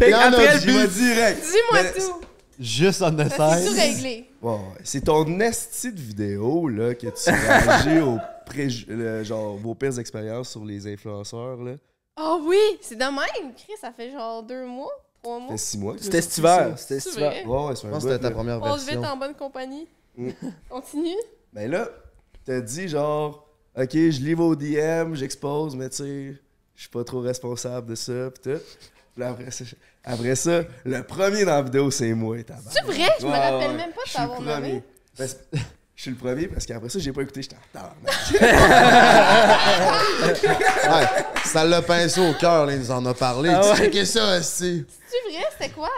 Ouais, 0.00 0.14
en 0.14 0.18
a 0.18 0.26
après 0.28 0.64
le 0.64 0.72
m'as 0.72 0.86
direct. 0.86 1.42
Dis-moi 1.42 1.84
tout. 1.94 2.26
Juste 2.58 3.02
on 3.02 3.12
the 3.12 3.28
Ça, 3.28 3.58
C'est 3.58 3.66
tout 3.66 3.76
réglé. 3.76 4.30
Ouais, 4.40 4.52
ouais. 4.52 4.58
c'est 4.84 5.04
ton 5.04 5.38
esti 5.38 5.92
de 5.92 6.00
vidéo, 6.00 6.68
là, 6.68 6.94
que 6.94 7.08
tu 7.08 7.30
réagis 7.30 8.00
aux 8.00 8.18
genre, 9.24 9.58
vos 9.58 9.74
pires 9.74 9.98
expériences 9.98 10.48
sur 10.48 10.64
les 10.64 10.90
influenceurs, 10.90 11.62
là. 11.62 11.74
Oh 12.20 12.40
oui, 12.44 12.58
c'est 12.80 12.96
de 12.96 13.04
même. 13.04 13.54
Chris, 13.54 13.72
ça 13.80 13.92
fait 13.92 14.10
genre 14.10 14.42
deux 14.42 14.64
mois, 14.66 14.90
trois 15.22 15.38
mois. 15.38 15.50
fait 15.52 15.58
six 15.58 15.78
mois. 15.78 15.94
C'était 15.98 16.20
cet 16.22 16.38
hiver, 16.38 16.78
c'était 16.78 17.00
C'est 17.00 17.10
cet 17.10 17.18
hiver. 17.18 17.30
vrai? 17.30 17.44
Ouais, 17.44 17.76
Je 17.76 17.88
pense 17.88 18.04
que 18.04 18.10
c'était 18.10 18.22
ta 18.22 18.30
première 18.30 18.62
On 18.62 18.74
se 18.76 18.80
vite 18.80 18.94
version. 18.94 19.12
en 19.12 19.16
bonne 19.16 19.34
compagnie. 19.34 19.86
Mm. 20.16 20.30
Continue. 20.68 21.16
Ben 21.52 21.70
là, 21.70 21.88
t'as 22.44 22.60
dit 22.60 22.88
genre, 22.88 23.46
ok, 23.76 23.90
je 23.92 24.20
lis 24.20 24.34
vos 24.34 24.54
DM, 24.56 25.14
j'expose, 25.14 25.76
mais 25.76 25.88
tu 25.90 25.96
sais, 25.96 26.34
je 26.74 26.80
suis 26.80 26.90
pas 26.90 27.04
trop 27.04 27.20
responsable 27.20 27.88
de 27.90 27.94
ça, 27.94 28.30
pis 28.30 28.40
tout. 28.40 28.58
Puis 29.14 29.20
là, 29.22 29.30
après 29.30 29.50
ça, 29.50 29.64
après 30.04 30.34
ça, 30.36 30.62
le 30.84 31.02
premier 31.02 31.44
dans 31.44 31.52
la 31.56 31.62
vidéo, 31.62 31.90
c'est 31.90 32.12
moi. 32.14 32.36
C'est 32.70 32.82
vrai? 32.84 33.08
Je 33.20 33.26
me 33.26 33.30
rappelle 33.30 33.70
ouais. 33.70 33.76
même 33.76 33.92
pas 33.92 34.02
de 34.06 34.12
t'avoir 34.12 34.38
premier. 34.38 34.54
nommé. 34.54 34.82
Ben, 35.18 35.28
Je 35.98 36.02
suis 36.02 36.10
le 36.12 36.16
premier 36.16 36.46
parce 36.46 36.64
qu'après 36.64 36.88
ça, 36.88 37.00
j'ai 37.00 37.12
pas 37.12 37.22
écouté, 37.22 37.42
j'étais 37.42 37.56
en 37.56 37.72
tabarnak. 37.72 38.14
Ouais, 40.88 41.06
ça 41.44 41.64
l'a 41.64 41.82
pincé 41.82 42.20
au 42.20 42.32
cœur, 42.34 42.66
là, 42.66 42.72
il 42.74 42.78
nous 42.78 42.90
en 42.92 43.04
a 43.04 43.14
parlé. 43.14 43.50
Ah 43.52 43.60
Tu 43.62 43.68
ouais. 43.70 43.76
checkais 43.76 44.04
ça 44.04 44.38
aussi. 44.38 44.86
C'est 45.08 45.32
vrai? 45.32 45.44
C'était 45.58 45.72
quoi? 45.74 45.90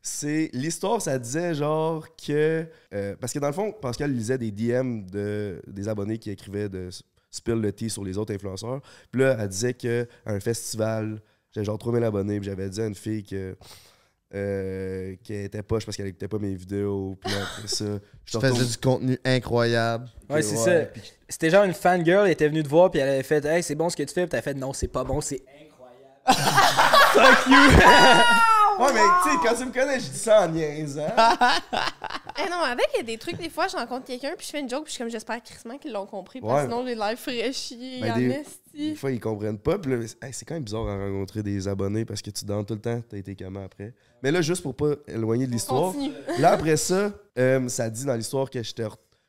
C'est 0.00 0.48
l'histoire, 0.54 1.02
ça 1.02 1.18
disait 1.18 1.52
genre 1.54 2.06
que. 2.16 2.66
euh, 2.94 3.14
parce 3.20 3.34
que 3.34 3.38
dans 3.38 3.48
le 3.48 3.52
fond, 3.52 3.72
Pascal 3.72 4.10
lisait 4.10 4.38
des 4.38 4.50
DM 4.50 5.02
de, 5.04 5.60
des 5.66 5.86
abonnés 5.86 6.16
qui 6.18 6.30
écrivaient 6.30 6.70
de 6.70 6.88
spill 7.30 7.56
le 7.56 7.72
tea 7.72 7.90
sur 7.90 8.04
les 8.04 8.16
autres 8.16 8.34
influenceurs. 8.34 8.80
Puis 9.12 9.20
là, 9.20 9.36
elle 9.38 9.48
disait 9.48 9.74
qu'à 9.74 10.04
un 10.24 10.40
festival, 10.40 11.20
j'avais 11.52 11.66
genre 11.66 11.76
3000 11.78 12.02
abonnés, 12.04 12.40
puis 12.40 12.48
j'avais 12.48 12.70
dit 12.70 12.80
à 12.80 12.86
une 12.86 12.94
fille 12.94 13.22
que. 13.22 13.54
Euh, 14.36 15.14
qu'elle 15.24 15.46
était 15.46 15.62
poche 15.62 15.86
parce 15.86 15.96
qu'elle 15.96 16.08
écoutait 16.08 16.28
pas 16.28 16.38
mes 16.38 16.54
vidéos. 16.54 17.16
Puis 17.22 17.32
là, 17.32 17.38
après 17.42 17.68
ça, 17.68 17.84
je 18.24 18.32
Je 18.32 18.38
faisais 18.38 18.64
du 18.66 18.76
contenu 18.76 19.18
incroyable. 19.24 20.08
Ouais, 20.28 20.42
c'est 20.42 20.56
Ouais, 20.58 20.64
ça. 20.84 20.86
puis- 20.86 21.02
C'était 21.28 21.48
genre 21.50 21.64
une 21.64 21.72
fangirl, 21.74 22.26
elle 22.26 22.32
était 22.32 22.48
venue 22.48 22.62
te 22.62 22.68
voir, 22.68 22.90
puis 22.90 23.00
elle 23.00 23.08
avait 23.08 23.22
fait 23.22 23.44
Hey, 23.44 23.62
c'est 23.62 23.74
bon 23.74 23.88
ce 23.88 23.96
que 23.96 24.02
tu 24.02 24.12
fais, 24.12 24.22
puis 24.22 24.30
t'as 24.30 24.42
fait 24.42 24.54
Non, 24.54 24.72
c'est 24.72 24.88
pas 24.88 25.04
bon, 25.04 25.20
c'est 25.20 25.42
incroyable. 25.62 26.36
Fuck 27.12 27.46
you! 27.46 27.56
Ouais, 28.78 28.92
mais 28.92 29.00
tu 29.24 29.30
sais, 29.30 29.36
quand 29.42 29.54
tu 29.54 29.64
me 29.64 29.72
connais, 29.72 29.98
je 29.98 30.10
dis 30.10 30.18
ça 30.18 30.42
en 30.44 30.48
niaisant. 30.48 31.06
Eh 32.38 32.50
non, 32.50 32.58
avec, 32.60 32.84
il 32.92 32.98
y 32.98 33.00
a 33.00 33.02
des 33.04 33.16
trucs, 33.16 33.38
des 33.38 33.48
fois, 33.48 33.66
je 33.68 33.74
rencontre 33.76 34.04
quelqu'un, 34.04 34.32
puis 34.36 34.44
je 34.44 34.50
fais 34.50 34.60
une 34.60 34.68
joke, 34.68 34.84
puis 34.84 34.90
je 34.90 34.96
suis 34.96 35.02
comme, 35.02 35.10
j'espère 35.10 35.42
crissement 35.42 35.78
qu'ils 35.78 35.92
l'ont 35.94 36.04
compris, 36.04 36.42
parce 36.42 36.52
Ouais. 36.52 36.66
que 36.68 36.70
sinon, 36.74 36.86
j'ai 36.86 36.94
l'air 36.94 37.18
fraîchier, 37.18 38.00
Ben, 38.02 38.12
en 38.12 38.16
des-. 38.18 38.42
Des 38.74 38.94
fois, 38.94 39.10
ils 39.10 39.18
comprennent 39.20 39.58
pas. 39.58 39.78
Puis 39.78 39.90
là, 39.90 39.96
hey, 40.22 40.32
c'est 40.34 40.44
quand 40.44 40.52
même 40.52 40.62
bizarre 40.64 40.86
à 40.88 40.96
rencontrer 40.98 41.42
des 41.42 41.66
abonnés 41.66 42.04
parce 42.04 42.20
que 42.20 42.28
tu 42.28 42.44
danses 42.44 42.66
tout 42.66 42.74
le 42.74 42.80
temps, 42.82 43.00
t'as 43.08 43.16
été 43.16 43.34
comment 43.34 43.64
après? 43.64 43.94
Mais 44.22 44.30
là, 44.30 44.40
juste 44.40 44.62
pour 44.62 44.74
pas 44.74 44.94
éloigner 45.06 45.46
de 45.46 45.52
l'histoire, 45.52 45.92
là, 46.38 46.52
après 46.52 46.76
ça, 46.76 47.12
euh, 47.38 47.68
ça 47.68 47.90
dit 47.90 48.04
dans 48.04 48.14
l'histoire 48.14 48.50
que 48.50 48.62
je 48.62 48.72
te 48.74 48.82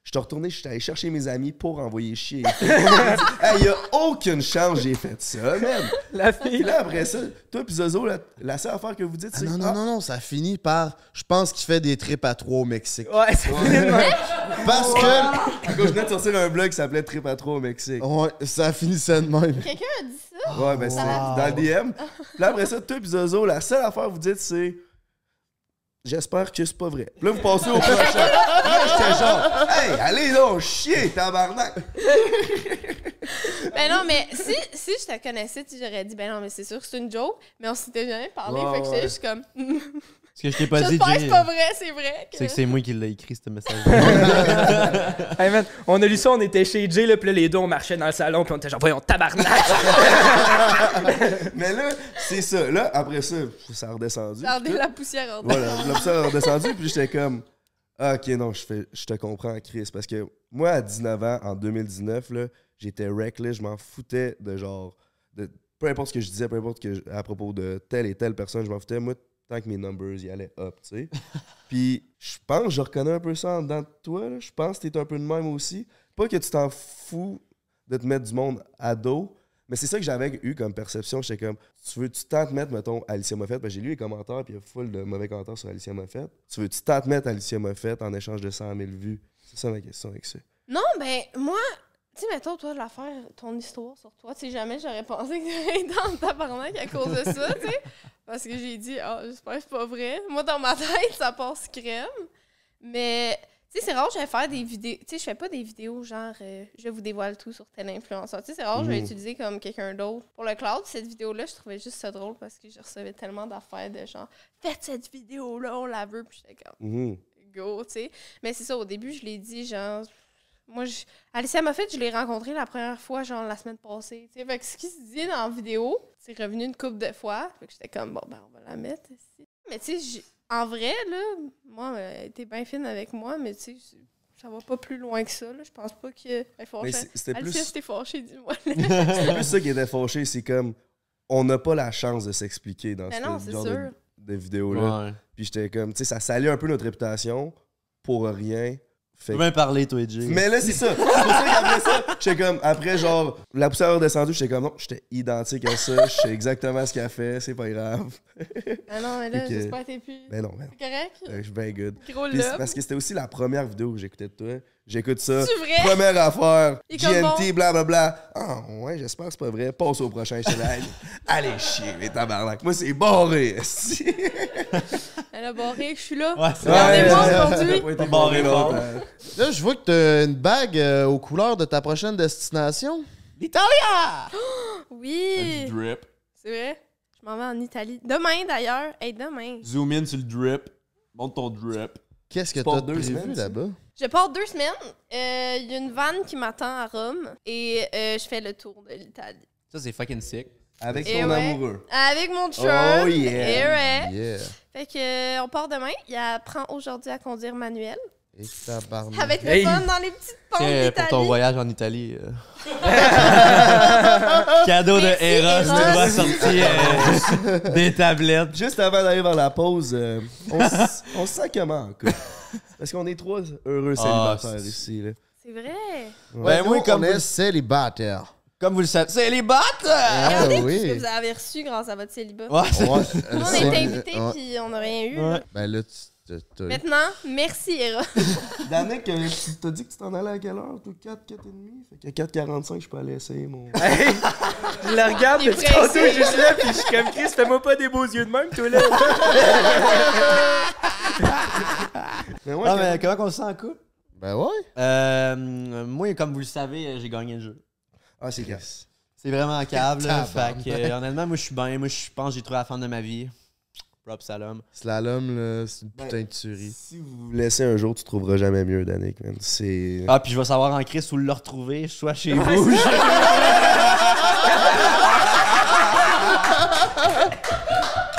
je 0.08 0.12
suis 0.14 0.20
retourné, 0.20 0.50
je 0.50 0.56
suis 0.60 0.68
allé 0.70 0.80
chercher 0.80 1.10
mes 1.10 1.28
amis 1.28 1.52
pour 1.52 1.80
envoyer 1.80 2.16
chier. 2.16 2.42
Il 2.62 3.62
n'y 3.62 3.68
a 3.68 3.76
aucune 3.92 4.42
chance 4.42 4.80
j'ai 4.80 4.96
fait 4.96 5.22
ça, 5.22 5.38
man. 5.58 5.84
La 6.14 6.32
Puis 6.32 6.50
fille. 6.50 6.64
là, 6.64 6.80
après 6.80 7.04
ça, 7.04 7.18
toi 7.52 7.66
puis 7.66 7.76
Zozo, 7.76 8.06
la, 8.06 8.18
la 8.42 8.58
seule 8.58 8.74
affaire 8.74 8.96
que 8.96 9.04
vous 9.04 9.18
dites, 9.18 9.32
Ah, 9.34 9.38
c'est 9.40 9.46
non, 9.48 9.58
non, 9.58 9.66
Ah, 9.68 9.74
non, 9.74 9.86
non, 9.86 10.00
ça 10.00 10.18
finit 10.22 10.58
par. 10.58 10.96
Je 11.12 11.24
pense 11.28 11.52
qu'il 11.52 11.66
fait 11.66 11.82
des 11.82 11.98
trips 11.98 12.24
à 12.24 12.36
trois 12.36 12.60
au 12.60 12.64
Mexique. 12.64 13.10
Ouais, 13.14 13.36
c'est 13.36 13.50
finalement. 13.54 13.98
Parce 14.66 14.94
que. 14.94 15.76
cause 15.76 15.88
je 15.88 15.92
venais 15.92 16.04
de 16.06 16.10
sortir 16.10 16.36
un 16.38 16.48
blog 16.48 16.70
qui 16.70 16.78
s'appelait 16.78 17.04
Trip 17.04 17.26
à 17.26 17.36
trois 17.36 17.56
au 17.56 17.60
Mexique. 17.60 18.02
Ouais, 18.06 18.30
ça 18.46 18.72
finissait 18.72 19.22
de 19.22 19.28
même. 19.28 19.56
Quelqu'un 19.60 19.86
a 20.00 20.04
dit 20.04 20.18
ça? 20.32 20.58
Ouais, 20.58 20.78
ben 20.78 20.90
c'est 20.90 20.96
dans 20.96 21.46
le 21.48 21.52
DM. 21.52 21.92
Puis 21.92 22.40
là, 22.40 22.48
après 22.48 22.66
ça, 22.66 22.80
toi 22.80 22.98
pis 23.02 23.10
Zozo, 23.10 23.46
la 23.46 23.60
seule 23.60 23.84
affaire 23.84 24.06
que 24.06 24.12
vous 24.12 24.20
dites, 24.20 24.40
c'est 24.40 24.74
J'espère 26.06 26.52
que 26.52 26.64
c'est 26.64 26.78
pas 26.78 26.88
vrai. 26.90 27.08
Puis 27.20 27.26
là, 27.28 27.32
vous 27.34 27.42
passez 27.42 27.70
au 27.70 27.80
prochain. 27.80 27.94
là, 28.16 28.88
j'étais 28.88 29.20
genre 29.20 29.70
Hey, 29.70 30.00
allez 30.00 30.32
donc, 30.34 30.62
chier, 30.62 31.10
tabarnak! 31.10 31.74
Ben 33.76 33.90
non, 33.92 34.04
mais 34.08 34.26
si, 34.32 34.56
si 34.74 34.92
je 35.00 35.06
te 35.06 35.22
connaissais, 35.22 35.66
tu 35.66 35.76
j'aurais 35.78 36.06
dit, 36.06 36.16
ben 36.16 36.32
non, 36.32 36.40
mais 36.40 36.50
c'est 36.50 36.64
sûr 36.64 36.80
que 36.80 36.86
c'est 36.86 36.98
une 36.98 37.12
joke, 37.12 37.38
mais 37.60 37.68
on 37.68 37.76
s'était 37.76 38.08
jamais 38.08 38.30
parlé, 38.34 38.62
Ouais, 38.62 38.76
fait 38.78 38.82
que 38.84 38.88
ouais. 38.88 39.02
juste 39.02 39.22
comme, 39.22 39.44
Ce 40.38 40.44
que 40.44 40.52
je 40.52 40.58
t'ai 40.58 40.68
pas 40.68 40.82
dit, 40.82 40.90
j'espère 40.92 41.16
que 41.16 41.22
c'est 41.22 41.28
pas 41.30 41.44
vrai, 41.44 41.56
c'est 41.74 41.90
vrai. 41.92 42.28
c'est 42.32 42.46
que 42.46 42.52
c'est 42.52 42.66
moi 42.68 42.80
qui 42.80 42.94
l'ai 42.94 43.10
écrit, 43.10 43.36
ce 43.36 43.50
message. 43.50 43.74
Hey 45.40 45.50
man, 45.50 45.66
on 45.88 46.00
a 46.00 46.06
lu 46.06 46.16
ça, 46.16 46.30
on 46.30 46.40
était 46.42 46.64
chez 46.64 46.88
Jay, 46.88 47.08
là, 47.08 47.18
puis 47.18 47.26
là, 47.26 47.34
les 47.34 47.50
deux, 47.50 47.58
on 47.58 47.66
marchait 47.66 47.98
dans 47.98 48.06
le 48.06 48.12
salon, 48.12 48.44
puis 48.44 48.54
on 48.54 48.58
était 48.58 48.70
genre, 48.70 48.80
voyons, 48.80 49.00
tabarnak! 49.00 49.48
Mais 51.56 51.74
là, 51.74 51.90
c'est 52.20 52.44
ça. 52.44 52.70
Là, 52.70 52.92
après 52.94 53.24
ça, 53.24 53.36
ça 53.74 53.90
a 53.90 53.94
redescendu. 53.94 54.44
Gardez 54.44 54.74
la 54.74 54.90
poussière 54.90 55.40
en 55.40 55.44
Voilà, 55.44 55.74
là, 55.88 56.00
ça 56.00 56.20
a 56.20 56.24
redescendu, 56.28 56.76
puis 56.76 56.88
j'étais 56.88 57.08
comme 57.08 57.42
ah, 57.98 58.14
ok, 58.14 58.28
non, 58.36 58.54
je, 58.54 58.64
fais, 58.64 58.86
je 58.94 59.06
te 59.06 59.16
comprends, 59.16 59.60
Chris. 59.60 59.90
Parce 59.92 60.06
que 60.06 60.24
moi, 60.52 60.70
à 60.70 60.82
19 60.84 61.24
ans, 61.24 61.40
en 61.42 61.56
2019, 61.56 62.30
là, 62.30 62.46
j'étais 62.78 63.08
reckless, 63.08 63.58
je 63.58 63.64
m'en 63.64 63.76
foutais 63.76 64.38
de 64.40 64.56
genre. 64.56 64.96
De, 65.34 65.50
peu 65.80 65.88
importe 65.88 66.10
ce 66.10 66.14
que 66.14 66.22
je 66.22 66.30
disais, 66.30 66.48
peu 66.48 66.58
importe 66.58 66.80
que 66.80 66.94
je- 66.94 67.02
à 67.12 67.24
propos 67.24 67.54
de 67.54 67.82
telle 67.90 68.06
et 68.06 68.14
telle 68.14 68.36
personne, 68.36 68.64
je 68.66 68.70
m'en 68.70 68.80
foutais. 68.80 69.00
Moi, 69.00 69.16
tant 69.48 69.62
que 69.62 69.70
mes 69.70 69.78
numbers 69.78 70.24
y 70.24 70.30
allaient 70.30 70.54
up, 70.60 70.76
tu 70.82 70.90
sais. 70.90 71.10
Puis 71.70 72.04
je 72.20 72.38
pense 72.46 72.64
que 72.66 72.70
je 72.70 72.82
reconnais 72.82 73.12
un 73.12 73.20
peu 73.20 73.36
ça 73.36 73.58
en 73.58 73.62
dedans 73.62 73.82
de 73.82 73.88
toi. 74.04 74.40
Je 74.40 74.52
pense 74.52 74.80
que 74.80 74.88
t'es 74.88 74.98
un 74.98 75.06
peu 75.06 75.18
de 75.18 75.24
même 75.24 75.48
aussi. 75.48 75.88
Pas 76.16 76.28
que 76.28 76.38
tu 76.38 76.50
t'en 76.50 76.70
fous 76.70 77.42
de 77.88 77.98
te 77.98 78.06
mettre 78.06 78.26
du 78.26 78.34
monde 78.34 78.64
à 78.78 78.96
dos, 78.96 79.36
mais 79.70 79.76
c'est 79.76 79.88
ça 79.88 79.98
que 79.98 80.04
j'avais 80.04 80.40
eu 80.44 80.56
comme 80.56 80.74
perception. 80.74 81.22
J'étais 81.22 81.46
comme, 81.46 81.58
tu 81.84 82.00
veux-tu 82.00 82.26
tant 82.26 82.46
te 82.46 82.54
mettre, 82.54 82.72
mettons, 82.72 83.04
Alicia 83.08 83.36
Moffett? 83.36 83.62
Que 83.62 83.70
j'ai 83.70 83.82
lu 83.82 83.90
les 83.90 83.98
commentaires, 83.98 84.44
puis 84.44 84.54
il 84.54 84.58
y 84.58 84.60
a 84.60 84.62
full 84.62 84.92
de 84.92 85.04
mauvais 85.04 85.28
commentaires 85.28 85.58
sur 85.58 85.70
Alicia 85.70 85.94
Moffett. 85.94 86.30
Tu 86.50 86.62
veux-tu 86.62 86.82
tant 86.82 87.02
te 87.02 87.10
mettre 87.10 87.28
Alicia 87.28 87.60
Moffett 87.60 88.02
en 88.02 88.14
échange 88.14 88.42
de 88.42 88.50
100 88.50 88.76
000 88.78 88.92
vues? 88.92 89.22
C'est 89.40 89.58
ça 89.58 89.70
ma 89.70 89.82
question 89.82 90.10
avec 90.10 90.26
ça. 90.26 90.40
Non, 90.68 90.82
ben, 91.00 91.22
moi, 91.38 91.60
tu 92.18 92.26
sais, 92.26 92.34
mettons, 92.34 92.58
toi, 92.58 92.74
l'affaire, 92.74 93.24
ton 93.36 93.56
histoire 93.58 93.98
sur 93.98 94.12
toi, 94.16 94.34
tu 94.34 94.42
sais, 94.42 94.50
jamais 94.52 94.80
j'aurais 94.80 95.04
pensé 95.04 95.40
que 95.40 95.70
été 95.80 95.84
dans 95.94 96.12
le 96.12 96.18
tabarnak 96.18 96.78
à 96.78 96.88
cause 96.88 97.12
de 97.14 97.24
ça, 97.24 97.54
tu 97.54 97.68
sais. 97.68 97.82
Parce 98.26 98.44
que 98.44 98.58
j'ai 98.58 98.78
dit, 98.78 99.00
ah, 99.00 99.22
j'espère 99.24 99.56
que 99.56 99.62
c'est 99.62 99.70
pas 99.70 99.86
vrai. 99.86 100.22
Moi, 100.30 100.44
dans 100.44 100.60
ma 100.60 100.76
tête, 100.76 101.14
ça 101.14 101.32
passe 101.32 101.68
crème. 101.70 102.08
Mais, 102.82 103.40
tu 103.72 103.80
sais, 103.80 103.86
c'est 103.86 103.94
rare, 103.94 104.10
je 104.14 104.20
vais 104.20 104.28
faire 104.28 104.48
des 104.48 104.64
vidéos. 104.64 104.98
Tu 105.00 105.06
sais, 105.08 105.18
je 105.18 105.24
fais 105.24 105.36
pas 105.36 105.50
des 105.50 105.64
vidéos 105.64 106.04
genre, 106.04 106.34
euh, 106.42 106.66
je 106.78 106.90
vous 106.90 107.02
dévoile 107.02 107.38
tout 107.38 107.52
sur 107.54 107.66
tel 107.68 107.90
influenceur. 107.90 108.42
Tu 108.42 108.48
sais, 108.48 108.56
c'est 108.56 108.64
rare, 108.66 108.84
je 108.84 108.90
vais 108.90 108.98
Mhm. 109.00 109.06
utiliser 109.06 109.36
comme 109.36 109.60
quelqu'un 109.60 109.94
d'autre. 109.94 110.26
Pour 110.36 110.44
le 110.44 110.56
cloud, 110.56 110.82
cette 110.86 111.08
vidéo-là, 111.08 111.46
je 111.46 111.56
trouvais 111.56 111.80
juste 111.80 111.98
ça 111.98 112.12
drôle 112.12 112.36
parce 112.36 112.60
que 112.60 112.70
je 112.70 112.80
recevais 112.80 113.14
tellement 113.14 113.48
d'affaires 113.48 113.90
de 113.90 114.06
genre, 114.06 114.28
faites 114.62 114.84
cette 114.84 115.12
vidéo-là, 115.12 115.78
on 115.78 115.86
la 115.86 116.06
veut. 116.06 116.24
Puis 116.24 116.42
j'étais 116.42 116.62
comme, 116.64 116.76
Mhm. 116.88 117.18
go, 117.54 117.84
tu 117.86 117.92
sais. 117.94 118.12
Mais 118.44 118.54
c'est 118.54 118.64
ça, 118.66 118.78
au 118.78 118.86
début, 118.86 119.12
je 119.14 119.24
l'ai 119.24 119.38
dit, 119.38 119.66
genre. 119.66 120.04
Moi, 120.68 120.86
je... 120.86 121.04
Alicia 121.34 121.62
m'a 121.62 121.74
fait, 121.74 121.92
je 121.92 121.98
l'ai 121.98 122.10
rencontrée 122.10 122.54
la 122.54 122.66
première 122.66 123.00
fois, 123.00 123.24
genre 123.24 123.44
la 123.44 123.56
semaine 123.56 123.78
passée. 123.78 124.30
Tu 124.34 124.40
sais, 124.40 124.46
fait 124.46 124.60
que 124.60 124.66
ce 124.66 124.78
qui 124.78 124.88
se 124.88 125.02
dit 125.02 125.26
dans 125.26 125.48
la 125.48 125.50
vidéo, 125.50 125.98
c'est 126.20 126.38
revenu 126.38 126.66
une 126.66 126.76
couple 126.76 126.98
de 126.98 127.12
fois. 127.14 127.50
Fait 127.60 127.68
que 127.68 127.74
j'étais 127.74 127.88
comme, 127.88 128.14
bon, 128.14 128.22
ben, 128.28 128.42
on 128.48 128.58
va 128.58 128.60
la 128.70 128.76
mettre 128.76 129.10
ici. 129.12 129.48
Mais 129.70 129.80
tu 129.80 130.00
sais, 130.00 130.24
en 130.50 130.66
vrai, 130.66 130.94
là, 131.10 131.22
moi, 131.66 131.98
elle 132.00 132.28
était 132.28 132.46
bien 132.46 132.66
fine 132.66 132.86
avec 132.86 133.14
moi, 133.14 133.38
mais 133.38 133.56
tu 133.56 133.78
sais, 133.80 133.98
ça 134.42 134.50
va 134.50 134.60
pas 134.60 134.78
plus 134.78 134.98
loin 134.98 135.24
que 135.24 135.32
ça, 135.32 135.52
là. 135.52 135.64
Je 135.64 135.72
pense 135.72 135.94
pas 135.94 136.12
que. 136.12 136.46
C'était 137.14 137.36
Alicia, 137.36 137.62
plus, 137.62 137.68
c'était 137.68 137.82
fâchée, 137.82 138.22
dis-moi. 138.22 138.54
c'était 138.64 139.34
plus 139.34 139.44
ça 139.44 139.60
qui 139.60 139.70
était 139.70 139.88
fâché. 139.88 140.26
C'est 140.26 140.44
comme, 140.44 140.74
on 141.30 141.44
n'a 141.44 141.58
pas 141.58 141.76
la 141.76 141.92
chance 141.92 142.26
de 142.26 142.32
s'expliquer 142.32 142.96
dans 142.96 143.08
Mais 143.08 143.18
ce 143.18 143.22
non, 143.22 143.40
genre 143.40 143.64
de, 143.64 143.70
sûr. 143.70 143.92
de 144.18 144.36
vidéos-là. 144.36 145.06
Ouais. 145.06 145.14
Puis 145.36 145.46
j'étais 145.46 145.70
comme, 145.70 145.94
tu 145.94 146.00
sais, 146.00 146.06
ça 146.06 146.20
salit 146.20 146.50
un 146.50 146.58
peu 146.58 146.68
notre 146.68 146.84
réputation 146.86 147.54
pour 148.04 148.26
rien. 148.28 148.78
Fait 149.20 149.34
Tu 149.34 149.38
que- 149.40 149.44
peux 149.44 149.44
bien 149.46 149.52
parler, 149.52 149.86
toi, 149.88 150.00
Jay? 150.08 150.28
Mais 150.28 150.48
là, 150.48 150.62
c'est 150.62 150.72
ça. 150.74 150.90
C'est 150.90 150.96
pour 151.04 151.12
ça 151.12 151.44
qu'après 151.44 151.80
ça, 151.80 152.04
j'étais 152.20 152.44
comme, 152.44 152.60
après, 152.62 152.98
genre, 153.00 153.38
la 153.54 153.70
poussière 153.70 153.90
est 153.96 154.00
descendue, 154.00 154.32
j'étais 154.34 154.48
comme, 154.54 154.64
non, 154.66 154.74
j'étais 154.78 155.02
identique 155.12 155.66
à 155.68 155.76
ça, 155.76 156.06
je 156.06 156.12
sais 156.14 156.30
exactement 156.34 156.86
ce 156.86 156.94
qu'elle 156.94 157.10
fait, 157.10 157.40
c'est 157.42 157.56
pas 157.56 157.68
grave. 157.70 158.06
Ah 158.90 159.02
non, 159.02 159.20
mais 159.20 159.30
là, 159.32 159.40
que- 159.42 159.50
j'espère 159.50 159.82
que 159.82 159.86
t'es 159.88 160.00
plus. 160.00 160.14
Ben 160.30 160.42
non, 160.44 160.50
ben 160.58 160.66
non. 160.66 160.72
C'est 160.80 160.86
correct? 160.86 161.12
Euh, 161.30 161.38
Je 161.38 161.42
suis 161.44 161.52
bien 161.52 161.72
good. 161.72 161.96
Gros 162.10 162.28
Puis 162.30 162.40
parce 162.58 162.74
que 162.74 162.82
c'était 162.82 162.96
aussi 162.96 163.14
la 163.14 163.28
première 163.28 163.66
vidéo 163.66 163.92
que 163.94 163.98
j'écoutais 163.98 164.28
de 164.28 164.34
toi. 164.34 164.48
J'écoute 164.86 165.20
ça. 165.20 165.46
C'est 165.46 165.56
vrai? 165.58 165.74
Première 165.84 166.18
affaire, 166.22 166.80
GNT, 166.90 167.52
blablabla. 167.52 168.32
Ah, 168.36 168.60
ouais, 168.80 168.98
j'espère 168.98 169.26
que 169.26 169.32
c'est 169.34 169.40
pas 169.40 169.50
vrai. 169.50 169.74
Passe 169.74 170.00
au 170.00 170.10
prochain. 170.10 170.40
Allez, 170.46 170.84
allez 171.28 171.60
chier, 171.60 171.94
les 172.00 172.08
tabarnak. 172.10 172.64
Moi, 172.64 172.74
c'est 172.74 172.94
barré. 172.94 173.58
Elle 175.40 175.46
a 175.46 175.54
barré, 175.54 175.94
je 175.96 176.02
suis 176.02 176.16
là. 176.16 176.34
Ouais, 176.36 176.50
c'est 176.60 176.68
Regardez-moi 176.68 177.20
Ouais, 177.28 177.56
aujourd'hui. 177.86 178.08
Barré. 178.10 178.42
Là, 178.42 179.52
je 179.52 179.62
vois 179.62 179.76
que 179.76 179.82
t'as 179.84 180.26
une 180.26 180.34
bague 180.34 180.80
euh, 180.80 181.06
aux 181.06 181.20
couleurs 181.20 181.56
de 181.56 181.64
ta 181.66 181.80
prochaine 181.80 182.18
destination. 182.18 183.04
L'Italia! 183.40 184.30
Oui, 184.90 185.66
Drip. 185.70 186.00
c'est 186.34 186.50
vrai. 186.50 186.82
Je 187.22 187.26
m'en 187.30 187.38
vais 187.38 187.44
en 187.44 187.60
Italie. 187.62 188.00
Demain, 188.04 188.46
d'ailleurs. 188.48 188.94
Hey, 189.00 189.14
demain. 189.14 189.60
Zoom 189.64 189.92
in 189.92 190.06
sur 190.06 190.18
le 190.18 190.24
drip. 190.24 190.70
Monte 191.14 191.36
ton 191.36 191.50
drip. 191.50 191.92
Qu'est-ce 192.30 192.54
que 192.54 192.62
t'as 192.62 192.82
deux 192.82 192.94
prévu 192.94 193.34
là-bas? 193.34 193.68
Je 194.00 194.06
pars 194.08 194.30
deux 194.32 194.46
semaines. 194.48 194.72
Euh, 195.14 195.58
Il 195.60 195.70
y 195.72 195.76
a 195.76 195.78
une 195.78 195.92
vanne 195.92 196.24
qui 196.26 196.36
m'attend 196.36 196.66
à 196.66 196.88
Rome. 196.88 197.30
Et 197.46 197.84
euh, 197.94 198.18
je 198.18 198.28
fais 198.28 198.42
le 198.42 198.54
tour 198.54 198.82
de 198.90 198.96
l'Italie. 198.96 199.48
Ça, 199.72 199.80
c'est 199.80 199.92
fucking 199.92 200.22
sick. 200.22 200.48
Avec 200.82 201.08
Et 201.10 201.22
ton 201.22 201.30
ouais. 201.30 201.36
amoureux. 201.36 201.86
Avec 201.92 202.30
mon 202.32 202.52
chum. 202.52 202.66
Oh, 202.66 203.08
yeah. 203.08 203.50
Et 203.50 203.66
ouais. 203.66 204.10
Yeah. 204.12 204.38
Fait 204.74 204.86
que, 204.86 204.98
euh, 205.40 205.44
on 205.44 205.48
part 205.48 205.68
demain. 205.68 205.90
Il 206.08 206.16
apprend 206.16 206.66
aujourd'hui 206.70 207.12
à 207.12 207.18
conduire 207.18 207.56
manuel. 207.56 207.98
Et 208.40 208.44
tabarnak. 208.66 209.20
Avec 209.20 209.42
le 209.42 209.50
Hey. 209.50 209.64
fun 209.64 209.82
dans 209.82 209.98
les 210.00 210.12
petites 210.12 210.38
pentes 210.52 210.60
Tiens, 210.62 210.92
pour 210.96 211.08
ton 211.08 211.24
voyage 211.24 211.58
en 211.58 211.68
Italie. 211.68 212.16
euh. 212.22 212.30
Cadeau 214.68 215.00
de 215.00 215.08
Eros, 215.20 215.64
tu 215.64 215.94
dois 215.94 216.10
sortir 216.10 216.68
euh, 217.48 217.60
des 217.74 217.94
tablettes. 217.96 218.56
Juste 218.56 218.80
avant 218.80 219.02
d'aller 219.02 219.22
vers 219.24 219.34
la 219.34 219.50
pause, 219.50 219.92
euh, 219.94 220.22
on, 220.52 220.60
s- 220.60 221.04
on 221.16 221.26
se 221.26 221.34
sent 221.42 221.50
comment, 221.54 221.82
en 221.86 221.88
couple? 221.94 222.14
Parce 222.78 222.92
qu'on 222.92 223.08
est 223.08 223.18
trois 223.18 223.42
heureux 223.66 223.96
Ah, 223.98 224.38
célibataires 224.42 224.68
ici. 224.68 225.04
C'est 225.44 225.52
vrai. 225.52 225.74
Ouais, 226.36 226.62
moi, 226.64 226.78
nous, 226.78 226.84
comme 226.84 227.02
on 227.02 227.08
est 227.08 227.20
célibataire. 227.20 228.34
Comme 228.60 228.74
vous 228.74 228.82
le 228.82 228.86
savez, 228.88 229.10
c'est 229.10 229.30
les 229.30 229.42
bottes! 229.42 229.58
Ah 229.86 230.28
Regardez 230.30 230.60
oui. 230.62 230.74
tout 230.76 230.82
ce 230.88 230.94
que 230.94 231.00
vous 231.00 231.06
avez 231.06 231.32
reçu 231.34 231.64
grâce 231.64 231.90
à 231.90 231.96
votre 231.96 232.12
célibat. 232.12 232.48
Ouais, 232.52 232.62
c'est- 232.72 232.84
Ouais, 232.88 233.00
Nous, 233.34 233.42
on 233.46 233.54
était 233.54 233.78
invités 233.78 234.20
ouais. 234.20 234.32
puis 234.34 234.56
on 234.60 234.70
n'a 234.70 234.80
rien 234.80 235.04
eu. 235.06 235.18
Ouais. 235.18 235.30
là. 235.32 235.40
Ben 235.54 235.68
là, 235.72 235.84
tu 235.84 235.92
Maintenant, 236.60 237.08
merci, 237.26 237.80
Eros. 237.80 238.02
Danick, 238.70 239.08
euh, 239.08 239.30
tu 239.30 239.56
t'as 239.62 239.72
dit 239.72 239.86
que 239.86 239.92
tu 239.92 239.98
t'en 239.98 240.14
allais 240.14 240.32
à 240.32 240.40
quelle 240.40 240.58
heure? 240.58 240.76
Toi, 240.84 240.92
4, 241.02 241.26
4 241.26 241.40
et 241.48 241.52
demi? 241.54 241.72
Fait 242.04 242.12
qu'à 242.12 242.26
4h45, 242.26 242.82
je 242.82 242.90
peux 242.90 242.98
aller 242.98 243.14
essayer 243.14 243.48
mon... 243.48 243.68
Hey, 243.76 244.14
je 244.90 244.94
la 244.94 245.08
regarde 245.16 245.42
Il 245.42 245.48
est 245.48 245.52
depuis 245.54 245.68
tantôt, 245.68 245.88
pressé. 245.88 246.12
juste 246.12 246.38
là, 246.38 246.54
puis 246.56 246.68
je 246.68 246.74
suis 246.74 246.92
comme 246.94 247.10
Chris, 247.12 247.30
fais-moi 247.30 247.62
pas 247.62 247.78
des 247.78 247.88
beaux 247.88 248.04
yeux 248.04 248.26
de 248.26 248.30
même, 248.32 248.50
toi 248.50 248.68
là. 248.68 248.82
Mais 252.46 252.54
ouais, 252.54 252.68
Ah, 252.70 252.76
mais 252.76 253.00
comment 253.00 253.26
on 253.26 253.30
se 253.30 253.38
sent 253.38 253.44
en 253.44 253.54
couple? 253.54 253.78
Ben 254.20 254.36
ouais. 254.36 254.48
Euh, 254.78 255.86
moi, 255.86 256.14
comme 256.14 256.34
vous 256.34 256.40
le 256.40 256.46
savez, 256.46 256.88
euh, 256.88 257.00
j'ai 257.00 257.10
gagné 257.10 257.36
le 257.36 257.40
jeu. 257.42 257.62
Ah, 258.22 258.32
c'est 258.32 258.44
grave. 258.44 258.62
C'est 259.16 259.32
vraiment 259.32 259.64
câble. 259.66 260.06
là. 260.06 260.26
Fait 260.26 260.56
que, 260.64 260.70
euh, 260.70 260.98
honnêtement, 260.98 261.28
moi, 261.28 261.36
je 261.38 261.42
suis 261.42 261.56
bien. 261.56 261.78
Moi, 261.78 261.88
je 261.88 262.10
pense 262.16 262.30
que 262.30 262.36
j'ai 262.36 262.42
trouvé 262.42 262.58
la 262.58 262.66
femme 262.66 262.82
de 262.82 262.88
ma 262.88 263.02
vie. 263.02 263.30
L'homme. 264.40 264.62
Slalom, 264.72 265.36
là, 265.36 265.68
c'est 265.68 265.82
une 265.82 265.92
Ben, 265.98 266.06
putain 266.06 266.22
de 266.22 266.28
tuerie. 266.28 266.72
Si 266.74 266.98
vous 266.98 267.26
vous 267.28 267.32
laissez 267.34 267.66
un 267.66 267.76
jour, 267.76 267.94
tu 267.94 268.06
trouveras 268.06 268.38
jamais 268.38 268.64
mieux, 268.64 268.86
Danick, 268.86 269.20
man. 269.22 269.36
C'est... 269.42 270.06
Ah, 270.08 270.22
puis 270.22 270.32
je 270.32 270.40
vais 270.40 270.46
savoir 270.46 270.74
en 270.74 270.82
Christ 270.84 271.12
où 271.12 271.18
le 271.18 271.30
retrouver, 271.30 271.90
soit 271.90 272.14
chez 272.14 272.32
vous. 272.32 272.72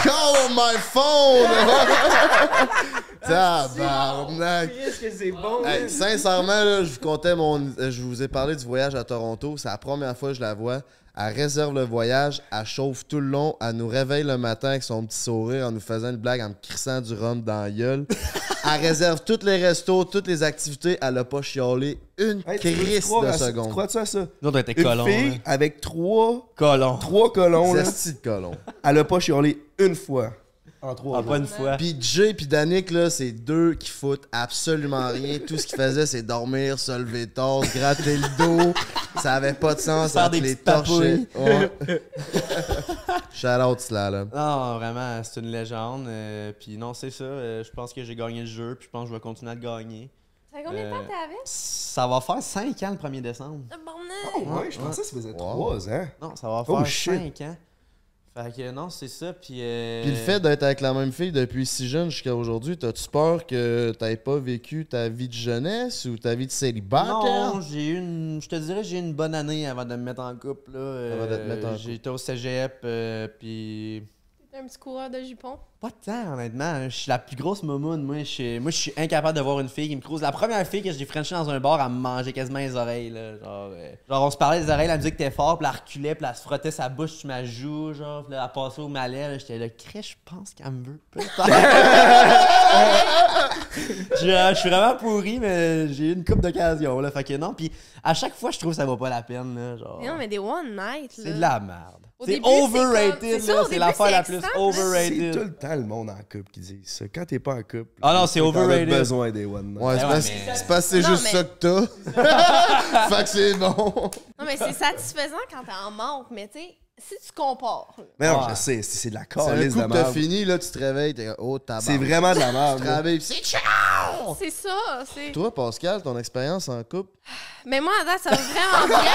Call 0.03 0.35
on 0.47 0.55
my 0.55 0.77
phone! 0.79 1.49
Tabarnak! 3.29 4.71
Qu'est-ce 4.75 5.01
que 5.01 5.11
c'est 5.11 5.31
bon, 5.33 5.65
Hey, 5.65 5.89
sincèrement, 5.89 6.65
là, 6.65 6.85
je 6.85 6.91
vous 6.93 7.01
comptais 7.01 7.35
mon. 7.37 7.61
euh, 7.79 7.91
Je 7.91 8.03
vous 8.03 8.23
ai 8.23 8.29
parlé 8.29 8.57
du 8.57 8.65
voyage 8.65 8.95
à 8.95 9.05
Toronto. 9.05 9.57
C'est 9.57 9.69
la 9.69 9.79
première 9.79 10.17
fois 10.17 10.31
que 10.31 10.35
je 10.37 10.41
la 10.41 10.55
vois. 10.55 10.81
Elle 11.21 11.35
réserve 11.35 11.75
le 11.75 11.83
voyage, 11.83 12.41
elle 12.53 12.65
chauffe 12.65 13.05
tout 13.09 13.19
le 13.19 13.27
long, 13.27 13.57
elle 13.61 13.73
nous 13.75 13.89
réveille 13.89 14.23
le 14.23 14.39
matin 14.39 14.69
avec 14.69 14.85
son 14.85 15.05
petit 15.05 15.19
sourire 15.19 15.67
en 15.67 15.73
nous 15.73 15.81
faisant 15.81 16.11
une 16.11 16.17
blague, 16.17 16.41
en 16.41 16.51
me 16.51 16.55
crissant 16.63 17.01
du 17.01 17.13
rhum 17.13 17.43
dans 17.43 17.63
la 17.63 17.71
gueule. 17.73 18.07
elle 18.73 18.81
réserve 18.81 19.23
tous 19.25 19.45
les 19.45 19.57
restos, 19.57 20.05
toutes 20.05 20.29
les 20.29 20.45
activités, 20.45 20.97
elle 21.03 21.19
a 21.19 21.25
pas 21.25 21.43
chiolé 21.43 21.99
une 22.19 22.41
Hey, 22.47 22.61
crise 22.61 23.11
de 23.11 23.27
à 23.27 23.33
ça- 23.33 23.47
Tu 23.47 23.51
seconde. 23.53 23.71
crois-tu 23.71 23.99
à 23.99 24.07
ça? 24.07 24.27
Nous, 24.41 24.49
on 24.49 24.57
était 24.57 24.71
Une 24.77 24.85
colons. 24.85 25.05
fille 25.07 25.31
là. 25.31 25.37
avec 25.47 25.81
trois, 25.81 26.53
Colons. 26.55 26.99
trois 26.99 27.33
colons, 27.33 27.75
là, 27.75 27.83
Zesti 27.83 28.13
de 28.13 28.19
colon. 28.19 28.53
elle 28.85 28.99
a 28.99 29.03
pas 29.05 29.19
chiolé 29.19 29.61
une 29.81 29.97
fois 29.97 30.31
en 30.83 30.95
trois 30.95 31.19
Ah, 31.19 31.23
pas 31.23 31.37
une 31.39 31.47
fois. 31.47 31.77
Puis 31.77 31.97
Jay 32.01 32.35
puis 32.35 32.47
Danick, 32.47 32.91
là, 32.91 33.11
c'est 33.11 33.33
deux 33.33 33.75
qui 33.75 33.91
foutent 33.91 34.29
absolument 34.33 35.09
rien. 35.09 35.39
Tout 35.39 35.57
ce 35.59 35.67
qu'ils 35.67 35.77
faisaient, 35.77 36.07
c'est 36.07 36.23
dormir, 36.23 36.79
se 36.79 36.93
lever 36.93 37.27
tard, 37.27 37.65
se 37.65 37.77
gratter 37.79 38.17
le 38.17 38.37
dos. 38.39 38.73
Ça 39.21 39.35
avait 39.35 39.55
pas 39.55 39.75
de 39.75 39.81
sens. 39.81 40.13
Faire 40.13 40.31
des 40.31 40.41
les 40.41 40.57
torcher. 40.57 41.27
Ouais. 41.35 41.71
Shout 43.33 43.47
out 43.63 43.81
Slalom. 43.81 44.31
Non, 44.35 44.77
vraiment, 44.79 45.21
c'est 45.23 45.41
une 45.41 45.51
légende. 45.51 46.07
euh, 46.09 46.53
puis 46.59 46.77
non, 46.77 46.95
c'est 46.95 47.11
ça. 47.11 47.25
euh, 47.25 47.65
je 47.65 47.71
pense 47.71 47.93
que 47.93 48.03
j'ai 48.05 48.15
gagné 48.17 48.41
le 48.41 48.47
jeu, 48.47 48.75
puis 48.79 48.87
je 48.87 48.91
pense 48.91 49.05
que 49.05 49.09
je 49.11 49.15
vais 49.15 49.21
continuer 49.21 49.53
à 49.53 49.55
le 49.55 49.61
gagner. 49.61 50.11
Ça 50.53 50.59
fait 50.59 50.65
combien 50.65 50.85
de 50.87 50.91
temps 50.91 50.97
Euh, 50.97 51.07
t'es 51.07 51.25
avec? 51.25 51.39
Ça 51.45 52.07
va 52.07 52.21
faire 52.21 52.43
5 52.43 52.83
ans 52.85 52.91
le 53.03 53.09
1er 53.09 53.21
décembre. 53.21 53.61
Ah, 53.71 53.77
bon, 53.85 53.93
Oh, 54.37 54.41
non. 54.47 54.57
ouais, 54.61 54.71
je 54.71 54.79
pensais 54.79 55.03
que 55.03 55.07
ça 55.09 55.15
faisait 55.17 55.31
Wow. 55.31 55.37
trois 55.37 55.89
ans. 55.89 56.07
Non, 56.23 56.37
ça 56.37 56.49
va 56.49 56.65
Oh, 56.67 56.77
faire 56.77 56.87
shit. 56.87 57.13
5 57.15 57.41
ans. 57.43 57.57
Fait 58.45 58.63
que 58.63 58.71
non, 58.71 58.89
c'est 58.91 59.09
ça. 59.09 59.33
Puis. 59.33 59.59
euh, 59.61 60.03
Puis 60.03 60.11
le 60.13 60.17
fait 60.17 60.39
d'être 60.41 60.63
avec 60.63 60.81
la 60.81 60.95
même 60.95 61.11
fille 61.13 61.33
depuis 61.33 61.67
si 61.67 61.89
jeune 61.89 62.11
jusqu'à 62.11 62.35
aujourd'hui, 62.37 62.77
t'as-tu 62.77 63.09
peur 63.09 63.47
que 63.47 63.93
t'aies 63.99 64.17
pas 64.17 64.39
vécu 64.39 64.87
ta 64.87 65.09
vie 65.09 65.29
de 65.29 65.33
jeunesse 65.33 66.05
ou 66.05 66.17
ta 66.19 66.35
vie 66.35 66.47
de 66.47 66.53
célibataire? 66.53 67.55
Non, 67.55 67.61
j'ai 67.61 67.89
eu 67.89 67.99
une. 67.99 68.41
Je 68.43 68.49
te 68.49 68.57
dirais, 68.57 68.85
j'ai 68.85 68.97
eu 68.97 69.01
une 69.01 69.15
bonne 69.15 69.35
année 69.35 69.67
avant 69.67 69.85
de 69.85 69.97
me 69.97 70.03
mettre 70.03 70.21
en 70.23 70.35
couple. 70.37 70.73
Là. 70.73 71.15
Avant 71.15 71.31
de 71.31 71.37
te 71.37 71.49
mettre 71.49 71.67
en 71.67 71.73
Euh, 71.73 71.77
J'ai 71.77 71.95
été 71.95 72.09
au 72.11 72.19
cégep, 72.19 72.75
euh, 72.85 73.27
puis. 73.39 74.03
T'es 74.59 74.65
un 74.65 74.67
petit 74.67 74.79
coureur 74.79 75.09
de 75.09 75.23
jupons. 75.23 75.57
Pas 75.81 75.91
tant, 76.05 76.33
honnêtement. 76.33 76.83
Je 76.89 76.97
suis 76.97 77.09
la 77.09 77.21
plus 77.21 77.37
grosse 77.37 77.63
momoune. 77.63 78.03
Moi, 78.03 78.19
je 78.21 78.25
suis, 78.25 78.59
moi, 78.59 78.73
je 78.73 78.77
suis 78.77 78.93
incapable 78.97 79.39
de 79.39 79.43
voir 79.43 79.61
une 79.61 79.69
fille 79.69 79.89
qui 79.89 79.95
me 79.95 80.01
crouse. 80.01 80.21
La 80.21 80.33
première 80.33 80.67
fille 80.67 80.83
que 80.83 80.91
j'ai 80.91 81.05
frenché 81.05 81.37
dans 81.37 81.49
un 81.49 81.61
bar, 81.61 81.81
elle 81.81 81.93
me 81.93 82.01
mangeait 82.01 82.33
quasiment 82.33 82.59
les 82.59 82.75
oreilles. 82.75 83.11
Là. 83.11 83.39
Genre, 83.39 83.71
euh, 83.73 83.93
genre, 84.09 84.25
on 84.25 84.31
se 84.33 84.37
parlait 84.37 84.61
des 84.61 84.69
oreilles, 84.69 84.89
la 84.89 84.97
musique 84.97 85.15
était 85.15 85.31
fort, 85.31 85.59
puis 85.59 85.69
elle 85.69 85.77
reculait, 85.77 86.17
puis 86.17 86.27
elle 86.29 86.35
se 86.35 86.43
frottait 86.43 86.73
sa 86.73 86.89
bouche 86.89 87.13
sur 87.13 87.29
ma 87.29 87.45
joue, 87.45 87.93
genre, 87.95 88.25
puis 88.25 88.33
là, 88.33 88.47
elle 88.47 88.53
passait 88.53 88.83
au 88.83 88.89
malais. 88.89 89.39
J'étais 89.39 89.59
là, 89.59 89.69
crèche, 89.69 90.19
je 90.19 90.35
pense 90.35 90.55
qu'elle 90.55 90.73
me 90.73 90.85
veut. 90.85 91.01
je, 94.21 94.29
euh, 94.29 94.55
je 94.55 94.59
suis 94.59 94.71
vraiment 94.71 94.97
pourri, 94.97 95.39
mais 95.39 95.87
j'ai 95.93 96.07
eu 96.07 96.15
une 96.15 96.25
coupe 96.25 96.41
d'occasion. 96.41 97.01
Fait 97.13 97.23
que 97.23 97.37
non, 97.37 97.55
puis 97.55 97.71
à 98.03 98.13
chaque 98.13 98.35
fois, 98.35 98.51
je 98.51 98.59
trouve 98.59 98.73
que 98.73 98.77
ça 98.77 98.85
vaut 98.85 98.97
pas 98.97 99.09
la 99.09 99.23
peine. 99.23 99.55
Là, 99.55 99.77
genre, 99.77 99.99
Mais 100.01 100.09
non, 100.09 100.17
mais 100.17 100.27
des 100.27 100.41
one 100.41 100.75
night, 100.75 101.13
c'est 101.15 101.35
de 101.35 101.41
la 101.41 101.61
merde. 101.61 102.08
C'est 102.25 102.41
overrated, 102.43 103.41
c'est 103.41 103.79
l'affaire 103.79 104.11
la 104.11 104.23
plus 104.25 104.37
mais 104.37 104.43
C'est 104.53 104.59
overrated. 104.59 105.33
tout 105.35 105.39
le 105.39 105.55
temps 105.55 105.75
le 105.77 105.85
monde 105.85 106.11
en 106.11 106.17
couple 106.17 106.51
qui 106.53 106.61
dit 106.61 106.81
ça. 106.85 107.05
Quand 107.15 107.25
t'es 107.25 107.39
pas 107.39 107.55
en 107.55 107.63
couple, 107.63 107.87
Ah 108.03 108.13
non, 108.13 108.27
c'est 108.27 108.41
t'en 108.41 108.47
as 108.47 108.49
overrated. 108.49 108.89
besoin 108.89 109.31
des 109.31 109.45
one 109.47 109.75
night. 109.75 109.81
Ouais, 109.83 109.97
c'est 109.99 110.05
Ouais, 110.05 110.11
parce, 110.11 110.29
mais- 110.29 110.55
c'est 110.57 110.67
parce 110.67 110.81
que 110.81 110.91
c'est 110.91 111.03
juste 111.03 111.25
mais- 111.25 111.31
ça 111.31 111.45
que 111.45 111.59
t'as. 111.61 111.87
fait 113.17 113.23
que 113.23 113.29
c'est 113.29 113.55
bon. 113.55 114.11
Non, 114.39 114.45
mais 114.45 114.57
c'est 114.57 114.73
satisfaisant 114.73 115.37
quand 115.49 115.63
t'es 115.65 115.73
en 115.87 115.91
manque, 115.93 116.27
mais 116.33 116.49
tu 116.49 116.59
sais, 116.59 116.77
si 116.99 117.15
tu 117.25 117.33
compares, 117.33 117.95
là, 117.99 118.05
Mais 118.19 118.29
non, 118.29 118.39
Ouais. 118.39 118.47
je 118.51 118.55
sais, 118.55 118.83
c'est 118.83 118.99
c'est 118.99 119.11
de 119.11 119.15
la 119.15 119.25
calice 119.25 119.75
de 119.75 119.83
coup 119.83 119.89
que 119.89 119.93
t'as 119.93 120.13
fini, 120.13 120.45
là, 120.45 120.59
tu 120.59 120.69
te 120.71 120.79
réveilles, 120.79 121.15
t'es 121.15 121.31
oh, 121.39 121.59
tabac. 121.59 121.81
C'est 121.83 121.97
vraiment 121.99 122.35
de 122.35 122.39
la 122.39 122.53
merde. 122.53 122.79
Tu 122.79 122.83
te 122.85 122.89
là. 122.89 122.97
réveilles, 122.97 123.21
c'est 123.21 123.43
ciao! 123.45 124.37
c'est 124.39 124.51
ça, 124.51 125.05
c'est... 125.15 125.33
Toi, 125.33 125.55
Pascal, 125.55 126.03
ton 126.03 126.17
expérience 126.19 126.69
en 126.69 126.83
couple? 126.85 127.11
Mais 127.65 127.81
moi, 127.81 127.93
à 128.01 128.05
date, 128.05 128.21
ça 128.23 128.31
va 128.31 128.37
vraiment 128.37 128.87
bien. 128.89 129.11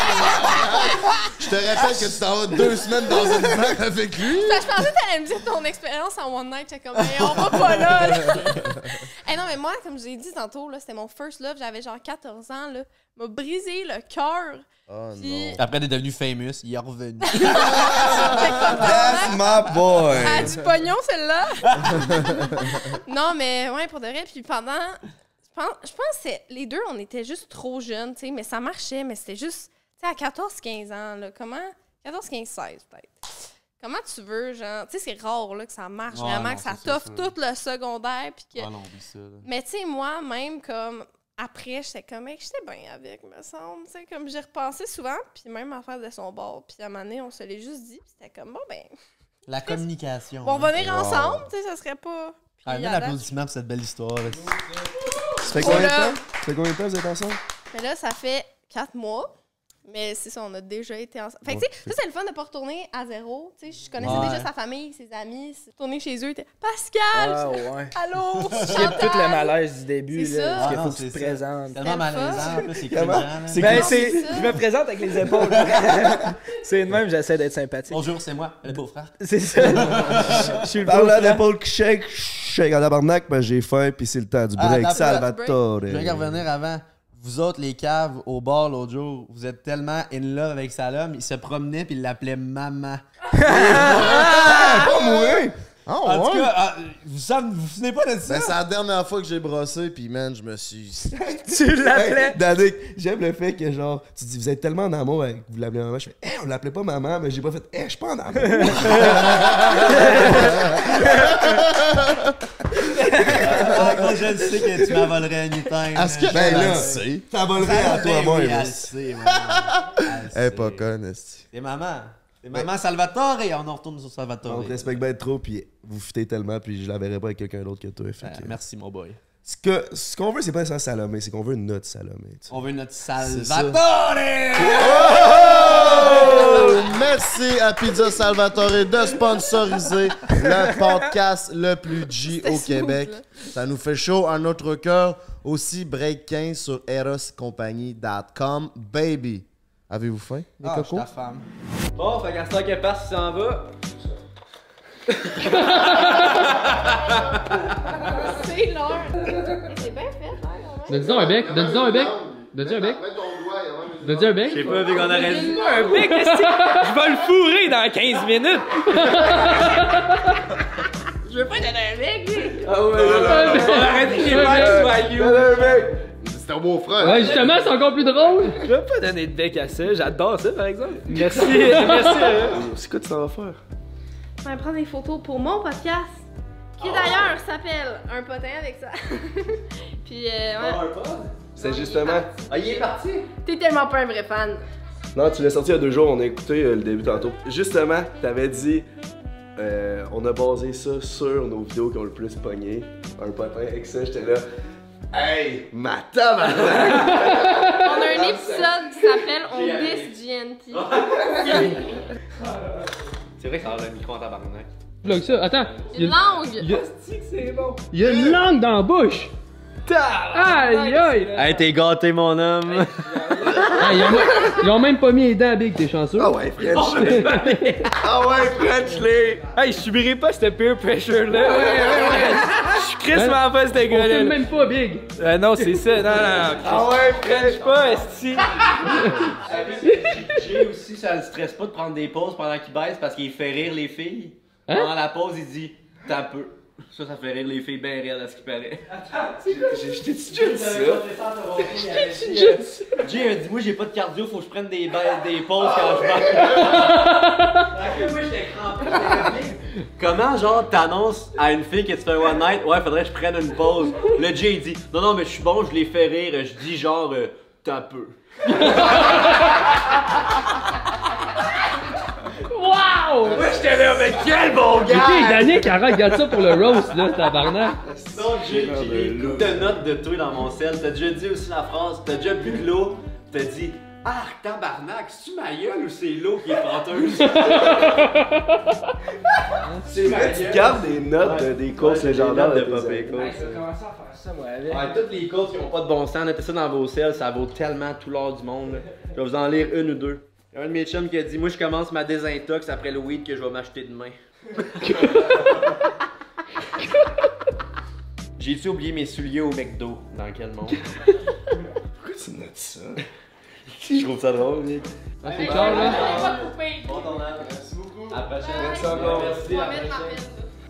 Je 1.39 1.49
te 1.49 1.55
rappelle 1.55 1.97
que 1.97 2.13
tu 2.13 2.19
t'en 2.19 2.35
vas 2.35 2.47
deux 2.47 2.75
semaines 2.75 3.07
dans 3.07 3.25
une 3.25 3.41
vague 3.41 3.81
avec 3.81 4.17
lui. 4.17 4.41
Ça, 4.49 4.59
je 4.61 4.67
pensais 4.67 4.91
que 4.91 4.99
t'allais 4.99 5.19
me 5.21 5.25
dire 5.25 5.43
ton 5.43 5.63
expérience 5.63 6.17
en 6.17 6.35
one 6.35 6.49
night. 6.49 6.67
J'étais 6.69 6.87
comme, 6.87 6.97
hey, 6.97 7.21
on 7.21 7.33
va 7.33 7.49
pas 7.49 7.75
là. 7.75 8.07
là. 8.07 8.17
hey, 9.27 9.37
non, 9.37 9.43
mais 9.47 9.57
moi, 9.57 9.71
comme 9.83 9.97
je 9.97 10.05
l'ai 10.05 10.17
dit 10.17 10.31
tantôt, 10.33 10.69
là, 10.69 10.79
c'était 10.79 10.93
mon 10.93 11.07
first 11.07 11.39
love. 11.39 11.55
J'avais 11.57 11.81
genre 11.81 12.01
14 12.01 12.51
ans. 12.51 12.71
Là. 12.71 12.83
m'a 13.17 13.27
brisé 13.27 13.85
le 13.85 14.01
cœur. 14.07 14.59
Oh 14.87 15.11
Puis- 15.19 15.51
non. 15.51 15.55
Après, 15.59 15.79
t'es 15.79 15.87
devenu 15.87 16.11
famous, 16.11 16.51
il 16.63 16.73
est 16.73 16.77
revenu. 16.77 17.17
That's 18.23 19.31
my 19.31 19.73
boy. 19.73 20.17
Ah, 20.27 20.43
du 20.43 20.57
pognon, 20.57 20.95
celle-là! 21.09 21.47
non, 23.07 23.33
mais 23.35 23.69
ouais, 23.69 23.87
pour 23.87 23.99
de 23.99 24.07
vrai. 24.07 24.23
Puis 24.31 24.41
pendant. 24.41 24.71
Je 25.03 25.61
pense, 25.61 25.73
je 25.83 25.89
pense 25.89 25.97
que 25.97 26.21
c'est- 26.23 26.45
les 26.49 26.65
deux, 26.65 26.81
on 26.89 26.97
était 26.97 27.23
juste 27.23 27.47
trop 27.49 27.79
jeunes, 27.79 28.13
tu 28.15 28.21
sais, 28.27 28.31
mais 28.31 28.43
ça 28.43 28.59
marchait, 28.59 29.03
mais 29.03 29.15
c'était 29.15 29.35
juste. 29.35 29.71
Tu 30.01 30.07
sais, 30.09 30.11
à 30.11 30.13
14-15 30.29 30.91
ans, 30.91 31.15
là, 31.15 31.31
comment? 31.31 31.55
14, 32.03 32.27
15, 32.27 32.47
16, 32.47 32.83
peut-être. 32.89 33.09
Comment 33.81 33.99
tu 34.13 34.21
veux, 34.21 34.53
genre. 34.53 34.87
Tu 34.87 34.97
sais, 34.97 35.03
c'est 35.15 35.21
rare, 35.21 35.53
là, 35.55 35.65
que 35.65 35.71
ça 35.73 35.87
marche 35.89 36.19
Ouais, 36.19 36.25
vraiment, 36.29 36.49
non, 36.49 36.55
que 36.55 36.61
ça 36.61 36.75
t'offre 36.83 37.09
tout 37.15 37.33
le 37.37 37.53
secondaire, 37.55 38.31
puis 38.35 38.45
que. 38.53 38.65
Ah 38.65 38.69
non, 38.69 38.79
oublie 38.79 38.99
ça. 39.01 39.19
là. 39.19 39.37
Mais 39.45 39.61
tu 39.61 39.69
sais, 39.71 39.85
moi, 39.85 40.21
même 40.21 40.59
comme 40.61 41.05
après, 41.37 41.81
j'étais 41.83 42.03
comme, 42.03 42.25
mec, 42.25 42.41
j'étais 42.41 42.63
bien 42.65 42.91
avec, 42.93 43.23
me 43.23 43.41
semble. 43.41 43.85
Tu 43.85 43.91
sais, 43.91 44.05
comme 44.05 44.27
j'ai 44.29 44.39
repensé 44.39 44.85
souvent, 44.85 45.17
puis 45.33 45.49
même 45.49 45.73
en 45.73 45.81
faire 45.81 45.99
de 45.99 46.09
son 46.09 46.31
bord. 46.31 46.63
Puis 46.67 46.77
à 46.81 46.85
un 46.85 46.89
moment 46.89 47.03
donné, 47.03 47.21
on 47.21 47.31
se 47.31 47.43
l'est 47.43 47.59
juste 47.59 47.83
dit, 47.85 47.99
puis 47.99 48.11
c'était 48.19 48.29
comme, 48.29 48.53
bon, 48.53 48.59
ben, 48.69 48.83
La 49.47 49.61
communication. 49.61 50.43
on 50.47 50.57
va 50.57 50.71
venir 50.71 50.93
ensemble, 50.93 51.45
tu 51.49 51.57
sais, 51.57 51.63
ça 51.63 51.75
serait 51.75 51.95
pas. 51.95 52.33
Puis 52.55 52.63
Ah, 52.65 52.77
l'applaudissement 52.77 53.41
pour 53.41 53.49
cette 53.51 53.67
belle 53.67 53.81
histoire. 53.81 54.17
Ça 54.17 55.53
fait 55.53 55.61
combien 55.61 55.81
de 55.81 55.87
temps? 55.87 56.21
Ça 56.33 56.39
fait 56.39 56.55
combien 56.55 56.71
de 56.71 56.77
temps 56.77 56.87
vous 56.87 56.95
êtes 56.95 57.05
ensemble? 57.05 57.33
Mais 57.73 57.81
là, 57.81 57.95
ça 57.95 58.11
fait 58.11 58.45
quatre 58.69 58.95
mois. 58.95 59.42
Mais 59.91 60.13
c'est 60.15 60.29
ça, 60.29 60.41
on 60.49 60.53
a 60.53 60.61
déjà 60.61 60.97
été 60.97 61.19
ensemble. 61.19 61.39
Fait 61.45 61.55
que, 61.55 61.59
tu 61.59 61.65
sais, 61.65 61.71
ça, 61.89 61.93
c'est 61.99 62.05
le 62.05 62.11
fun 62.13 62.23
de 62.23 62.33
pas 62.33 62.43
retourner 62.43 62.87
à 62.93 63.05
zéro. 63.05 63.51
Tu 63.59 63.71
sais, 63.71 63.85
je 63.85 63.91
connaissais 63.91 64.13
Ouais. 64.17 64.29
déjà 64.29 64.41
sa 64.41 64.53
famille, 64.53 64.93
ses 64.93 65.09
amis. 65.13 65.55
Retourner 65.73 65.99
chez 65.99 66.15
eux, 66.25 66.33
t'es 66.33 66.45
Pascal! 66.61 67.01
Ah 67.35 67.49
ouais. 67.49 67.89
Allô! 68.01 68.49
J'ai 68.67 68.85
tout 69.07 69.17
le 69.17 69.29
malaise 69.29 69.79
du 69.79 69.85
début, 69.85 70.25
C'est 70.25 70.37
là. 70.37 70.55
Parce 70.55 70.67
qu'il 70.69 70.77
Ah 70.77 70.81
faut 70.83 70.87
non, 70.87 70.93
que 70.93 70.97
tu 71.01 71.09
te 71.09 71.17
présentes. 71.19 71.67
C'est 71.67 71.73
tellement 71.73 71.97
malaisant, 71.97 72.41
c'est 72.73 73.61
Ben, 73.61 73.75
cool. 73.81 73.83
ça. 73.83 73.95
Je 74.41 74.47
me 74.47 74.51
présente 74.53 74.81
avec 74.87 74.99
les 75.01 75.17
épaules. 75.17 75.49
c'est 76.63 76.85
de 76.85 76.89
même, 76.91 77.09
j'essaie 77.09 77.37
d'être 77.37 77.51
sympathique. 77.53 77.91
Bonjour, 77.93 78.21
c'est 78.21 78.33
moi, 78.33 78.53
le 78.63 78.71
beau-frère. 78.71 79.11
C'est 79.21 79.39
ça. 79.41 79.61
Je 80.63 80.67
suis 80.69 80.79
le 80.79 80.85
Parlant 80.85 81.03
beau-frère. 81.03 81.21
d'épaule 81.33 81.59
qui 81.59 81.69
shake, 81.69 82.03
shake 82.09 82.73
en 82.73 82.79
tabarnak, 82.79 83.25
ben 83.29 83.41
j'ai 83.41 83.61
faim, 83.61 83.91
puis 83.91 84.07
c'est 84.07 84.19
le 84.21 84.27
temps 84.29 84.47
du 84.47 84.55
Ah, 84.57 84.69
break. 84.69 84.91
Salvatore. 84.91 85.81
Je 85.81 85.87
vais 85.97 86.09
revenir 86.11 86.47
avant. 86.49 86.79
Vous 87.25 87.39
autres, 87.39 87.61
les 87.61 87.73
caves, 87.73 88.21
au 88.25 88.41
bar 88.41 88.67
l'autre 88.69 88.91
jour, 88.91 89.25
vous 89.29 89.45
êtes 89.45 89.63
tellement 89.63 90.01
in 90.13 90.19
love 90.19 90.51
avec 90.51 90.73
Salom, 90.73 91.13
il 91.15 91.21
se 91.21 91.35
promenait 91.35 91.85
puis 91.85 91.95
il 91.95 92.01
l'appelait 92.01 92.35
maman. 92.35 92.97
Ah, 93.45 94.85
pas 94.85 94.99
mourir! 95.05 95.51
Ah 95.85 95.97
En 96.01 96.29
tout 96.29 96.37
ouais? 96.37 96.43
cas, 96.43 96.53
ah, 96.55 96.75
vous 97.05 97.19
savez- 97.19 97.47
vous 97.51 97.61
vous 97.61 97.67
souvenez 97.67 97.91
pas 97.91 98.05
de 98.05 98.17
ça? 98.19 98.35
Ben, 98.35 98.41
c'est 98.45 98.51
la 98.51 98.63
dernière 98.63 99.07
fois 99.07 99.21
que 99.21 99.27
j'ai 99.27 99.39
brossé, 99.39 99.89
puis 99.89 100.07
man, 100.09 100.33
je 100.35 100.41
me 100.41 100.55
suis. 100.57 100.91
Tu 101.57 101.75
l'appelais? 101.75 102.27
Hey, 102.27 102.33
Danick, 102.37 102.73
j'aime 102.97 103.19
le 103.19 103.33
fait 103.33 103.53
que 103.53 103.69
genre, 103.71 104.01
tu 104.15 104.23
dis, 104.25 104.37
vous 104.37 104.49
êtes 104.49 104.61
tellement 104.61 104.85
en 104.85 104.93
amour 104.93 105.23
avec 105.23 105.43
vous 105.49 105.57
l'appelez 105.59 105.83
maman. 105.83 105.99
Je 105.99 106.05
fais, 106.05 106.15
eh, 106.23 106.27
on 106.43 106.47
l'appelait 106.47 106.71
pas 106.71 106.83
maman, 106.83 107.19
mais 107.21 107.31
j'ai 107.31 107.41
pas 107.41 107.51
fait, 107.51 107.63
eh, 107.73 107.83
je 107.83 107.89
suis 107.89 107.97
pas 107.97 108.13
en 108.15 108.19
amour. 108.19 108.33
Ah, 113.15 114.15
je 114.15 114.25
le 114.25 114.37
sais 114.37 114.59
que 114.59 114.85
tu 114.85 114.93
m'avolerais 114.93 115.41
anytime. 115.41 115.97
Est-ce 115.97 116.17
que 116.19 116.33
Ben 116.33 116.53
là, 116.53 117.45
volerait 117.45 117.83
à 117.85 117.97
toi, 117.99 118.21
moi. 118.23 118.37
oui, 118.39 118.47
elle 118.49 118.59
le 118.59 118.65
sait, 118.65 119.13
maman. 119.15 119.31
Elle 120.35 120.43
est 120.45 120.51
pas 120.51 120.71
conne, 120.71 121.05
esti. 121.05 121.45
C'est 121.53 121.61
maman. 121.61 122.01
C'est 122.43 122.49
maman 122.49 122.77
Salvatore. 122.77 123.37
On 123.53 123.67
en 123.67 123.75
retourne 123.75 123.99
sur 123.99 124.11
Salvatore. 124.11 124.59
On 124.59 124.63
te 124.63 124.69
respecte 124.69 124.99
bien 124.99 125.13
trop, 125.13 125.39
puis 125.39 125.63
vous 125.83 125.99
foutez 125.99 126.25
tellement, 126.25 126.59
puis 126.59 126.83
je 126.83 126.89
la 126.89 126.97
verrai 126.97 127.19
pas 127.19 127.27
avec 127.27 127.37
quelqu'un 127.37 127.63
d'autre 127.63 127.81
que 127.81 127.87
toi. 127.87 128.07
Ah, 128.23 128.29
que- 128.29 128.47
merci, 128.47 128.75
mon 128.77 128.89
boy. 128.91 129.11
Ce 129.45 129.57
que- 129.57 129.85
ce 129.93 130.15
qu'on 130.15 130.31
veut, 130.31 130.41
c'est 130.41 130.53
pas 130.53 130.63
ça 130.65 130.79
Salomé, 130.79 131.19
c'est 131.19 131.29
qu'on 131.29 131.43
veut 131.43 131.55
notre 131.55 131.85
Salomé. 131.85 132.15
tu 132.41 132.47
sais. 132.47 132.49
On 132.51 132.61
veut 132.61 132.71
notre. 132.71 132.93
Salvatore! 132.93 134.15
Oh! 136.15 136.79
Merci 136.99 137.59
à 137.59 137.73
Pizza 137.73 138.09
Salvatore 138.11 138.69
de 138.85 139.05
sponsoriser 139.05 140.09
le 140.29 140.77
podcast 140.77 141.51
le 141.53 141.75
plus 141.75 142.05
G 142.09 142.41
au 142.45 142.49
smooth, 142.55 142.65
Québec. 142.65 143.09
là. 143.11 143.17
Ça 143.53 143.65
nous 143.65 143.77
fait 143.77 143.95
chaud 143.95 144.27
à 144.27 144.37
notre 144.39 144.75
cœur. 144.75 145.17
Aussi, 145.43 145.83
Break 145.85 146.25
15 146.25 146.57
sur 146.57 146.81
eroscompagnie.com. 146.87 148.69
Baby, 148.75 149.43
avez-vous 149.89 150.17
faim, 150.17 150.43
les 150.59 150.69
Ah, 150.69 150.75
je 150.77 150.83
suis 150.83 150.89
cocos? 150.91 150.97
ta 151.01 151.05
femme. 151.05 151.39
Bon, 151.95 152.19
fait 152.19 152.33
qu'à 152.33 152.45
ce 152.45 152.49
temps 152.51 152.63
que 152.63 152.75
passe, 152.81 153.07
il 153.11 153.15
s'en 153.15 153.31
va. 153.33 153.65
C'est 158.43 158.71
l'heure! 158.71 159.03
C'est 159.75 159.91
bien 159.91 160.03
fait, 160.11 160.29
hein, 160.43 160.99
donc 161.07 161.19
un 161.21 161.27
bec, 161.27 161.53
donne-y 161.53 161.73
donc 161.73 161.87
un 161.87 161.91
bec. 161.91 162.07
Donne-y 162.53 162.75
un 162.75 162.81
bec. 162.81 162.95
Un 164.07 164.31
bec. 164.33 164.51
J'ai 164.53 164.63
pas 164.63 164.83
vu 164.83 164.95
qu'on 164.95 165.05
aurait 165.05 165.33
dit 165.33 165.57
un 165.59 165.81
bec. 165.89 166.11
Je 166.11 166.93
vais 166.93 167.09
le 167.09 167.15
fourrer 167.25 167.67
dans 167.69 167.89
15 167.91 168.25
minutes? 168.27 168.61
Je 171.33 171.39
veux 171.39 171.45
pas 171.45 171.55
donner 171.55 171.93
un 171.93 171.97
mec, 171.97 172.29
lui! 172.29 172.43
Ah 172.67 172.85
ouais, 172.85 172.93
on 172.93 172.95
j'ai 172.95 172.99
pas 174.35 174.55
que 174.55 174.61
tu 174.61 174.67
sois 174.83 174.99
you. 175.09 175.23
C'est 176.25 176.51
un 176.51 176.57
beau 176.57 176.77
frère. 176.77 177.07
Ouais, 177.07 177.21
justement, 177.21 177.55
c'est 177.59 177.69
encore 177.69 177.93
plus 177.93 178.03
drôle. 178.03 178.51
Je 178.61 178.67
vais 178.67 178.85
pas 178.85 178.99
donner 179.01 179.25
de 179.25 179.31
bec 179.31 179.57
à 179.57 179.67
ça. 179.67 179.95
J'adore 179.95 180.39
ça, 180.39 180.51
par 180.51 180.67
exemple. 180.67 180.93
Merci. 181.07 181.39
Merci. 181.87 182.19
C'est 182.75 182.87
quoi 182.91 182.99
tu 182.99 183.09
t'en 183.09 183.21
vas 183.25 183.29
faire? 183.29 183.55
Je 184.43 184.49
vais 184.49 184.57
prendre 184.57 184.75
des 184.75 184.85
photos 184.85 185.19
pour 185.23 185.39
mon 185.39 185.59
podcast. 185.63 186.21
Qui 186.79 186.89
d'ailleurs 186.89 187.39
s'appelle 187.47 187.99
Un 188.13 188.21
potin 188.21 188.49
avec 188.61 188.77
ça. 188.79 188.91
Puis, 190.05 190.27
euh, 190.27 190.59
ouais. 190.59 190.71
C'est 191.55 191.73
justement. 191.73 192.21
Ah, 192.51 192.57
il 192.57 192.69
est 192.69 192.79
parti? 192.79 193.09
T'es 193.45 193.57
tellement 193.57 193.87
pas 193.87 193.99
un 193.99 194.05
vrai 194.05 194.23
fan. 194.23 194.57
Non, 195.15 195.29
tu 195.29 195.43
l'as 195.43 195.49
sorti 195.51 195.69
il 195.71 195.75
y 195.75 195.77
a 195.77 195.79
deux 195.81 195.91
jours, 195.91 196.09
on 196.09 196.19
a 196.19 196.25
écouté 196.25 196.63
euh, 196.63 196.75
le 196.75 196.81
début 196.83 197.03
tantôt. 197.03 197.31
Justement, 197.47 198.01
t'avais 198.21 198.47
dit, 198.47 198.83
euh, 199.59 200.03
on 200.11 200.25
a 200.25 200.33
basé 200.33 200.73
ça 200.73 200.99
sur 201.01 201.47
nos 201.47 201.59
vidéos 201.61 201.91
qui 201.91 201.97
ont 201.99 202.03
le 202.03 202.09
plus 202.09 202.35
pogné. 202.35 202.81
Un 203.23 203.29
potin 203.31 203.61
avec 203.61 203.85
ça, 203.85 204.03
j'étais 204.03 204.21
là. 204.25 204.39
Hey, 205.13 205.67
ma 205.71 205.97
tabarnak! 206.11 206.55
On 206.57 208.01
a 208.01 208.19
un 208.19 208.23
épisode 208.29 208.89
qui 208.91 208.99
s'appelle 209.05 209.43
On 209.53 209.59
diss 209.59 210.25
GNT. 210.25 210.73
C'est 213.37 213.47
vrai 213.49 213.57
que 213.59 213.63
ça 213.63 213.71
a 213.73 213.77
le 213.77 213.95
micro 213.95 214.13
en 214.13 214.19
tabarnak. 214.19 214.65
Plug 215.03 215.21
ça. 215.21 215.43
Attends. 215.43 215.65
Une 215.99 216.05
langue! 216.09 216.47
il 216.53 216.71
y 216.71 216.73
a- 216.73 216.77
il 217.91 217.99
y 217.99 218.05
a 218.05 218.11
une 218.11 218.31
langue 218.31 218.59
dans 218.61 218.77
la 218.77 218.81
bouche. 218.81 219.29
Aïe, 219.91 220.95
aïe. 220.95 221.27
Hey, 221.37 221.55
t'es 221.55 221.73
gâté, 221.73 222.11
mon 222.13 222.37
homme. 222.39 222.71
Hey, 222.71 222.85
ils, 223.97 224.03
ont, 224.03 224.19
ils 224.63 224.69
ont 224.69 224.79
même 224.79 224.97
pas 224.97 225.11
mis 225.11 225.27
les 225.27 225.35
dents 225.35 225.55
big, 225.55 225.75
t'es 225.75 225.87
chanceux. 225.87 226.19
Ah 226.21 226.31
ouais, 226.31 226.51
French! 226.51 226.75
ah 228.03 228.27
ouais, 228.27 228.45
French, 228.57 229.01
les! 229.01 229.41
Hey, 229.57 229.71
je 229.73 229.77
subirai 229.77 230.15
pas 230.15 230.31
ce 230.31 230.45
peer 230.47 230.77
pressure-là. 230.77 231.41
Ouais, 231.41 231.57
ouais, 231.57 231.57
ouais. 231.57 232.35
Je 232.75 232.81
suis 232.87 232.97
crissement 232.97 233.51
pas 233.51 233.67
ce 233.67 233.71
On 233.71 233.77
filme 233.77 233.91
gars-là. 233.91 234.23
même 234.23 234.45
pas 234.45 234.65
big. 234.65 234.99
Euh, 235.21 235.37
non, 235.37 235.55
c'est 235.55 235.75
ça. 235.75 235.97
Non, 235.97 236.03
non, 236.03 236.09
non. 236.11 236.59
Ah 236.65 236.89
ouais, 236.89 237.13
French 237.21 237.59
pas, 237.59 237.91
esti. 237.91 238.35
J'ai 240.47 240.67
aussi, 240.67 240.95
ça 240.95 241.15
le 241.15 241.21
stresse 241.21 241.53
pas 241.53 241.65
de 241.65 241.71
prendre 241.71 241.93
des 241.93 242.07
pauses 242.07 242.35
pendant 242.37 242.57
qu'il 242.59 242.73
baisse 242.73 242.97
parce 242.99 243.15
qu'il 243.15 243.31
fait 243.31 243.51
rire 243.51 243.73
les 243.73 243.87
filles. 243.87 244.31
Hein? 244.67 244.75
Pendant 244.77 244.95
la 244.95 245.09
pause, 245.09 245.33
il 245.37 245.45
dit 245.45 245.71
T'as 246.07 246.23
peu. 246.23 246.45
Ça, 246.91 247.05
ça 247.05 247.15
fait 247.15 247.31
rire 247.31 247.47
les 247.47 247.61
filles 247.61 247.77
bien 247.77 248.01
rire 248.01 248.17
à 248.23 248.27
ce 248.27 248.35
qui 248.35 248.41
paraît. 248.43 248.79
J'ai 249.45 249.93
jeté 249.93 250.13
déjà 250.13 250.45
dit 250.51 250.57
ça? 250.57 250.69
J'ai 253.07 253.29
a 253.29 253.35
dit 253.35 253.49
Moi, 253.49 253.59
j'ai 253.61 253.73
pas 253.73 253.85
de 253.85 253.91
cardio, 253.91 254.25
faut 254.27 254.37
que 254.37 254.43
je 254.43 254.49
prenne 254.49 254.67
des, 254.69 254.89
pauses 255.47 255.69
quand 255.75 255.97
je 255.97 256.01
baisse. 256.01 256.35
Moi, 258.11 258.21
j'étais 258.23 258.47
crampé. 258.55 258.85
Comment, 259.99 260.37
genre, 260.37 260.69
t'annonces 260.69 261.31
à 261.37 261.51
une 261.51 261.63
fille 261.63 261.85
que 261.85 261.93
tu 261.93 262.01
fais 262.01 262.11
un 262.11 262.17
one 262.17 262.39
night 262.39 262.63
Ouais, 262.65 262.81
faudrait 262.81 263.01
que 263.03 263.09
je 263.09 263.13
prenne 263.13 263.35
une 263.35 263.55
pause. 263.55 263.93
Le 264.19 264.35
Jay, 264.35 264.55
il 264.55 264.61
dit 264.61 264.77
Non, 264.93 265.01
non, 265.01 265.13
mais 265.13 265.23
je 265.23 265.29
suis 265.29 265.43
bon, 265.43 265.65
je 265.65 265.73
les 265.73 265.85
fais 265.85 266.07
rire. 266.07 266.45
Je 266.45 266.53
dis 266.63 266.77
genre 266.77 267.13
euh, 267.13 267.27
T'as 267.63 267.81
peu. 267.81 268.07
Wow! 273.13 273.27
Moi, 273.27 273.37
j'étais 273.53 273.77
là, 273.77 273.93
mais 273.99 274.11
quel 274.25 274.53
bon 274.55 274.79
Ok, 274.81 274.87
Danick, 275.29 275.67
arrête, 275.67 275.93
regarde 275.95 276.15
ça 276.17 276.27
pour 276.27 276.41
le 276.41 276.53
roast, 276.53 276.95
là, 276.95 277.09
tabarnak. 277.09 277.71
Non, 278.17 278.23
j'ai 278.49 278.65
des 278.65 279.15
coups 279.23 279.37
de 279.37 279.59
notes 279.59 279.83
de 279.83 279.93
toi 279.95 280.15
dans 280.17 280.31
mon 280.31 280.49
sel. 280.49 280.79
T'as 280.81 280.89
déjà 280.91 281.11
dit 281.11 281.29
aussi 281.29 281.49
la 281.49 281.63
phrase, 281.63 282.01
t'as 282.05 282.15
déjà 282.15 282.33
bu 282.33 282.51
de 282.51 282.65
l'eau, 282.65 282.97
t'as 283.31 283.43
dit 283.43 283.71
Ah, 284.05 284.23
tabarnak, 284.41 285.05
c'est-tu 285.09 285.35
ma 285.35 285.51
gueule 285.55 285.85
ou 285.85 285.89
c'est 285.89 286.09
l'eau 286.21 286.39
qui 286.43 286.51
est 286.51 286.55
panteuse? 286.61 287.17
C'est 289.85 290.07
vrai, 290.07 290.33
tu 290.35 290.51
gardes 290.53 290.81
des 290.85 290.99
notes 290.99 291.41
de- 291.43 291.53
des 291.53 291.71
courses 291.71 292.03
légendaires 292.03 292.53
de 292.53 292.59
Hey, 292.59 292.65
je 292.69 292.87
vais 292.87 293.03
commencer 293.03 293.31
à 293.39 293.93
faire 293.93 294.13
ça, 294.13 294.31
moi, 294.35 294.47
avec? 294.57 294.73
Ouais, 294.73 294.93
toutes 295.01 295.11
les 295.11 295.27
courses 295.27 295.51
qui 295.51 295.57
ont 295.59 295.69
pas 295.69 295.81
de 295.81 295.87
bon 295.87 296.05
sens, 296.07 296.25
mettez 296.25 296.41
ça 296.41 296.51
dans 296.53 296.69
vos 296.69 296.87
selles, 296.87 297.13
ça 297.13 297.31
vaut 297.31 297.45
tellement 297.45 297.93
tout 297.99 298.09
l'or 298.09 298.35
du 298.37 298.43
monde. 298.43 298.73
là. 298.73 298.79
Je 299.15 299.21
vais 299.21 299.27
vous 299.29 299.35
en 299.35 299.47
lire 299.47 299.67
une 299.73 299.91
ou 299.91 299.95
deux. 299.95 300.19
Il 300.53 300.59
y 300.59 300.61
a 300.61 300.65
un 300.65 300.67
de 300.67 300.73
mes 300.73 300.85
chums 300.85 301.09
qui 301.09 301.17
a 301.17 301.23
dit 301.23 301.39
Moi, 301.39 301.49
je 301.49 301.57
commence 301.57 301.91
ma 301.91 302.03
désintox 302.03 302.69
après 302.69 302.91
le 302.91 302.99
weed 302.99 303.25
que 303.25 303.35
je 303.35 303.41
vais 303.43 303.49
m'acheter 303.49 303.85
demain. 303.85 304.11
J'ai-tu 308.39 308.67
oublié 308.67 308.91
mes 308.91 309.07
souliers 309.07 309.41
au 309.41 309.49
McDo? 309.49 309.97
Dans 310.15 310.31
quel 310.31 310.51
monde? 310.51 310.69
Pourquoi 311.05 312.13
tu 312.23 312.31
notes 312.31 312.49
ça? 312.53 312.81
Je 313.79 314.03
trouve 314.03 314.19
ça 314.19 314.31
drôle, 314.31 314.63
Nick. 314.65 314.83
Ah, 315.23 315.31
c'est 315.35 315.47
clair, 315.47 315.75
là. 315.75 316.39
Bon 316.87 317.01
tournage. 317.01 317.39
Merci 317.49 317.75
beaucoup. 317.75 318.13
À 318.13 318.17
la 318.17 318.23
prochaine. 318.23 318.55
Merci 318.61 318.85
encore. 318.85 319.23
À 319.23 319.29
la 319.29 319.31
prochaine. 319.31 319.89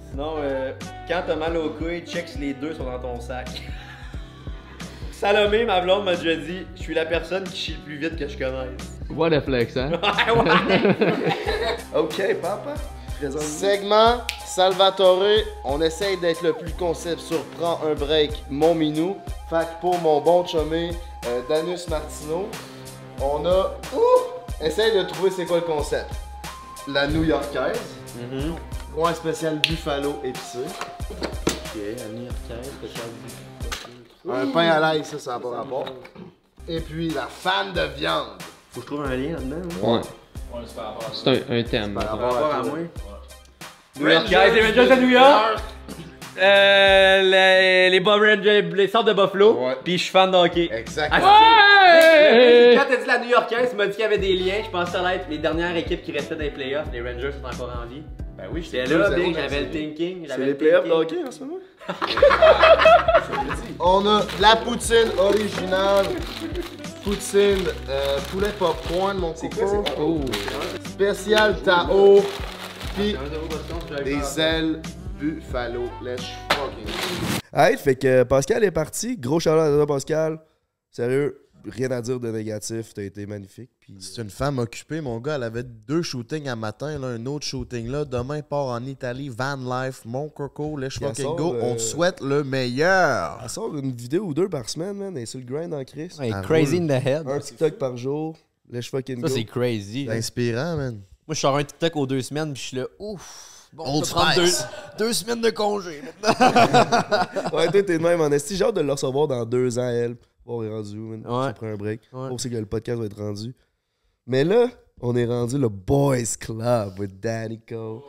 Sinon, 0.09 0.35
euh, 0.37 0.71
quand 1.09 1.23
t'as 1.27 1.35
mal 1.35 1.57
aux 1.57 1.71
couilles, 1.71 2.05
check 2.05 2.29
si 2.29 2.37
les 2.37 2.53
deux 2.53 2.73
sont 2.73 2.85
dans 2.85 2.99
ton 2.99 3.19
sac. 3.19 3.49
Salomé, 5.11 5.65
ma 5.65 5.81
blonde, 5.81 6.05
m'a 6.05 6.15
déjà 6.15 6.35
dit 6.37 6.65
Je 6.77 6.81
suis 6.81 6.93
la 6.93 7.05
personne 7.05 7.43
qui 7.43 7.57
chie 7.57 7.73
le 7.73 7.79
plus 7.83 7.97
vite 7.97 8.15
que 8.15 8.29
je 8.29 8.37
connaisse. 8.37 9.02
What 9.09 9.33
a 9.33 9.41
flex, 9.41 9.75
hein? 9.77 9.91
Ouais, 10.01 10.31
ouais. 10.31 11.77
Ok, 11.95 12.35
papa. 12.41 12.73
Segment 13.39 14.21
Salvatore, 14.45 15.43
on 15.63 15.81
essaye 15.81 16.17
d'être 16.17 16.41
le 16.41 16.51
plus 16.53 16.71
concept 16.73 17.21
sur 17.21 17.41
Prends 17.57 17.79
un 17.89 17.93
break, 17.93 18.43
mon 18.49 18.75
minou. 18.75 19.15
Fait 19.49 19.61
que 19.65 19.81
pour 19.81 19.97
mon 19.99 20.19
bon 20.19 20.45
chumé, 20.45 20.91
euh, 21.27 21.41
Danus 21.47 21.87
Martino, 21.87 22.49
on 23.21 23.45
a. 23.45 23.77
Ouh! 23.95 24.61
Essaye 24.65 24.97
de 24.97 25.03
trouver 25.03 25.31
c'est 25.31 25.45
quoi 25.45 25.57
le 25.57 25.63
concept. 25.63 26.09
La 26.87 27.07
New-Yorkaise, 27.07 27.79
Mhm. 28.17 28.55
coin 28.93 29.13
spécial 29.13 29.59
buffalo 29.59 30.15
épicé. 30.23 30.59
Ok, 31.09 31.79
Annie 32.05 32.27
Arcade, 32.27 32.67
Un 34.29 34.47
pain 34.51 34.67
à 34.69 34.79
l'ail, 34.79 35.05
ça, 35.05 35.17
ça 35.19 35.31
n'a 35.33 35.39
pas 35.39 35.49
rapport. 35.49 35.85
Et 36.67 36.79
puis 36.81 37.09
la 37.09 37.27
fan 37.27 37.71
de 37.73 37.81
viande. 37.97 38.37
Faut 38.73 38.81
que 38.81 38.87
je 38.87 38.91
trouve 38.91 39.05
un 39.05 39.15
lien 39.15 39.33
là-dedans. 39.33 39.91
Ouais. 39.93 40.01
C'est 41.13 41.29
un, 41.29 41.57
un 41.57 41.63
thème. 41.63 41.93
Par 41.93 42.09
rapport 42.09 42.53
à 42.53 42.63
moi. 42.63 42.79
New 43.99 44.07
York 44.09 44.25
Guys, 44.27 44.51
les 44.55 44.61
Rangers 44.61 44.95
de 44.95 45.01
New 45.01 45.09
York. 45.09 45.59
Euh, 46.39 47.21
les, 47.21 47.89
les, 47.91 47.99
Bob 47.99 48.21
Rangers, 48.21 48.63
les 48.63 48.87
sortes 48.87 49.05
de 49.07 49.13
Buffalo. 49.13 49.53
Ouais. 49.53 49.77
Puis 49.83 49.99
je 49.99 50.03
suis 50.03 50.11
fan 50.11 50.31
de 50.31 50.37
hockey. 50.37 50.67
Exactement. 50.73 51.23
Ouais! 51.23 52.75
Quand 52.75 52.85
t'as 52.89 52.97
dit 52.97 53.05
la 53.07 53.19
New 53.19 53.29
Yorkaise, 53.29 53.69
tu 53.69 53.75
m'as 53.75 53.85
dit 53.85 53.91
qu'il 53.91 54.01
y 54.01 54.05
avait 54.05 54.17
des 54.17 54.33
liens. 54.35 54.61
Je 54.65 54.69
pensais 54.71 54.85
que 54.85 54.97
ça 54.97 55.05
allait 55.07 55.17
être 55.17 55.29
les 55.29 55.37
dernières 55.37 55.75
équipes 55.75 56.01
qui 56.01 56.11
restaient 56.11 56.33
dans 56.35 56.41
les 56.41 56.49
playoffs. 56.49 56.87
Les 56.91 57.01
Rangers 57.01 57.31
sont 57.33 57.45
encore 57.45 57.83
en 57.83 57.85
vie. 57.87 58.01
Ben 58.35 58.45
oui, 58.51 58.63
J'étais 58.63 58.85
là, 58.87 59.11
j'avais 59.11 59.61
le 59.61 59.69
thinking. 59.69 60.25
C'est 60.27 60.37
les 60.39 60.45
le 60.47 60.57
playoffs 60.57 60.85
de 60.85 60.91
hockey 60.91 61.17
en 61.27 61.31
ce 61.31 61.39
moment? 61.41 61.59
On 63.79 64.07
a 64.07 64.21
la 64.39 64.55
poutine 64.55 65.11
originale. 65.19 66.07
Poutine, 67.03 67.67
euh, 67.89 68.17
poulet 68.31 68.53
popcorn, 68.57 69.17
mon 69.17 69.33
coco. 69.33 69.83
Oh. 69.99 70.21
Spécial 70.85 71.61
Tao. 71.61 72.21
Puis 72.95 73.15
des 74.05 74.39
ailes 74.39 74.81
buffalo. 75.19 75.83
Let's 76.01 76.23
fucking. 76.49 76.87
Hey, 77.53 77.77
fait 77.77 77.95
que 77.95 78.23
Pascal 78.23 78.63
est 78.63 78.71
parti. 78.71 79.17
Gros 79.17 79.39
shout 79.39 79.49
à 79.49 79.67
toi, 79.67 79.85
Pascal. 79.85 80.39
Sérieux, 80.91 81.42
rien 81.65 81.91
à 81.91 82.01
dire 82.01 82.19
de 82.19 82.29
négatif. 82.29 82.93
T'as 82.93 83.03
été 83.03 83.25
magnifique. 83.25 83.69
Puis... 83.79 83.95
C'est 83.99 84.21
une 84.21 84.29
femme 84.29 84.59
occupée, 84.59 85.01
mon 85.01 85.19
gars. 85.19 85.35
Elle 85.35 85.43
avait 85.43 85.63
deux 85.63 86.01
shootings 86.01 86.47
à 86.47 86.55
matin, 86.55 86.97
là, 86.99 87.07
un 87.07 87.25
autre 87.25 87.45
shooting 87.45 87.89
là. 87.89 88.05
Demain, 88.05 88.41
part 88.41 88.67
en 88.67 88.83
Italie, 88.85 89.29
van 89.29 89.55
life, 89.55 90.03
mon 90.05 90.29
coco, 90.29 90.79
sort, 90.89 91.35
go. 91.35 91.55
On 91.61 91.73
euh, 91.73 91.75
te 91.75 91.81
souhaite 91.81 92.21
le 92.21 92.43
meilleur. 92.43 93.39
Elle 93.43 93.49
sort 93.49 93.75
une 93.77 93.91
vidéo 93.91 94.25
ou 94.25 94.33
deux 94.33 94.49
par 94.49 94.69
semaine, 94.69 94.97
man. 94.97 95.15
Elle 95.15 95.23
est 95.23 95.27
sur 95.27 95.39
le 95.39 95.45
grind 95.45 95.73
en 95.73 95.83
Chris. 95.83 96.11
Ouais, 96.19 96.31
Ah, 96.33 96.41
crazy 96.41 96.77
in 96.77 96.87
the 96.87 97.05
head. 97.05 97.27
Un 97.27 97.39
TikTok 97.39 97.77
par 97.77 97.97
jour. 97.97 98.37
Let's 98.71 98.87
fucking 98.87 99.21
Ça, 99.21 99.27
go. 99.27 99.33
c'est 99.33 99.45
crazy. 99.45 100.05
C'est 100.07 100.17
inspirant, 100.17 100.77
man. 100.77 101.01
Moi, 101.27 101.35
je 101.35 101.39
sors 101.39 101.55
un 101.57 101.63
TikTok 101.63 101.95
aux 101.95 102.07
deux 102.07 102.21
semaines, 102.21 102.53
puis 102.53 102.61
je 102.61 102.67
suis 102.67 102.77
là, 102.77 102.87
ouf. 102.99 103.69
Bon, 103.73 103.85
Old 103.85 104.03
on 104.05 104.07
prendre 104.07 104.35
deux, 104.35 104.51
deux 104.99 105.13
semaines 105.13 105.41
de 105.41 105.49
congé. 105.49 106.01
Ouais, 107.53 107.67
toi, 107.69 107.83
t'es 107.83 107.97
de 107.97 107.97
même 107.97 108.21
en 108.21 108.31
esti. 108.31 108.55
J'ai 108.55 108.65
hâte 108.65 108.75
de 108.75 108.81
le 108.81 108.91
recevoir 108.91 109.27
dans 109.27 109.45
deux 109.45 109.79
ans, 109.79 109.89
elle. 109.89 110.15
Bon, 110.45 110.59
on 110.59 110.63
est 110.63 110.69
rendu 110.69 110.97
où, 110.97 111.09
man? 111.09 111.25
Ouais. 111.25 111.47
J'ai 111.47 111.53
pris 111.53 111.67
un 111.67 111.75
break. 111.75 112.01
Ouais. 112.11 112.27
Pour 112.27 112.33
aussi 112.33 112.49
que 112.49 112.55
le 112.55 112.65
podcast 112.65 112.99
va 112.99 113.05
être 113.05 113.17
rendu. 113.17 113.55
Mais 114.27 114.43
là, 114.43 114.67
on 115.01 115.15
est 115.15 115.25
rendu 115.25 115.57
le 115.57 115.69
Boys 115.69 116.37
Club 116.39 116.99
with 116.99 117.19
Danico 117.19 118.03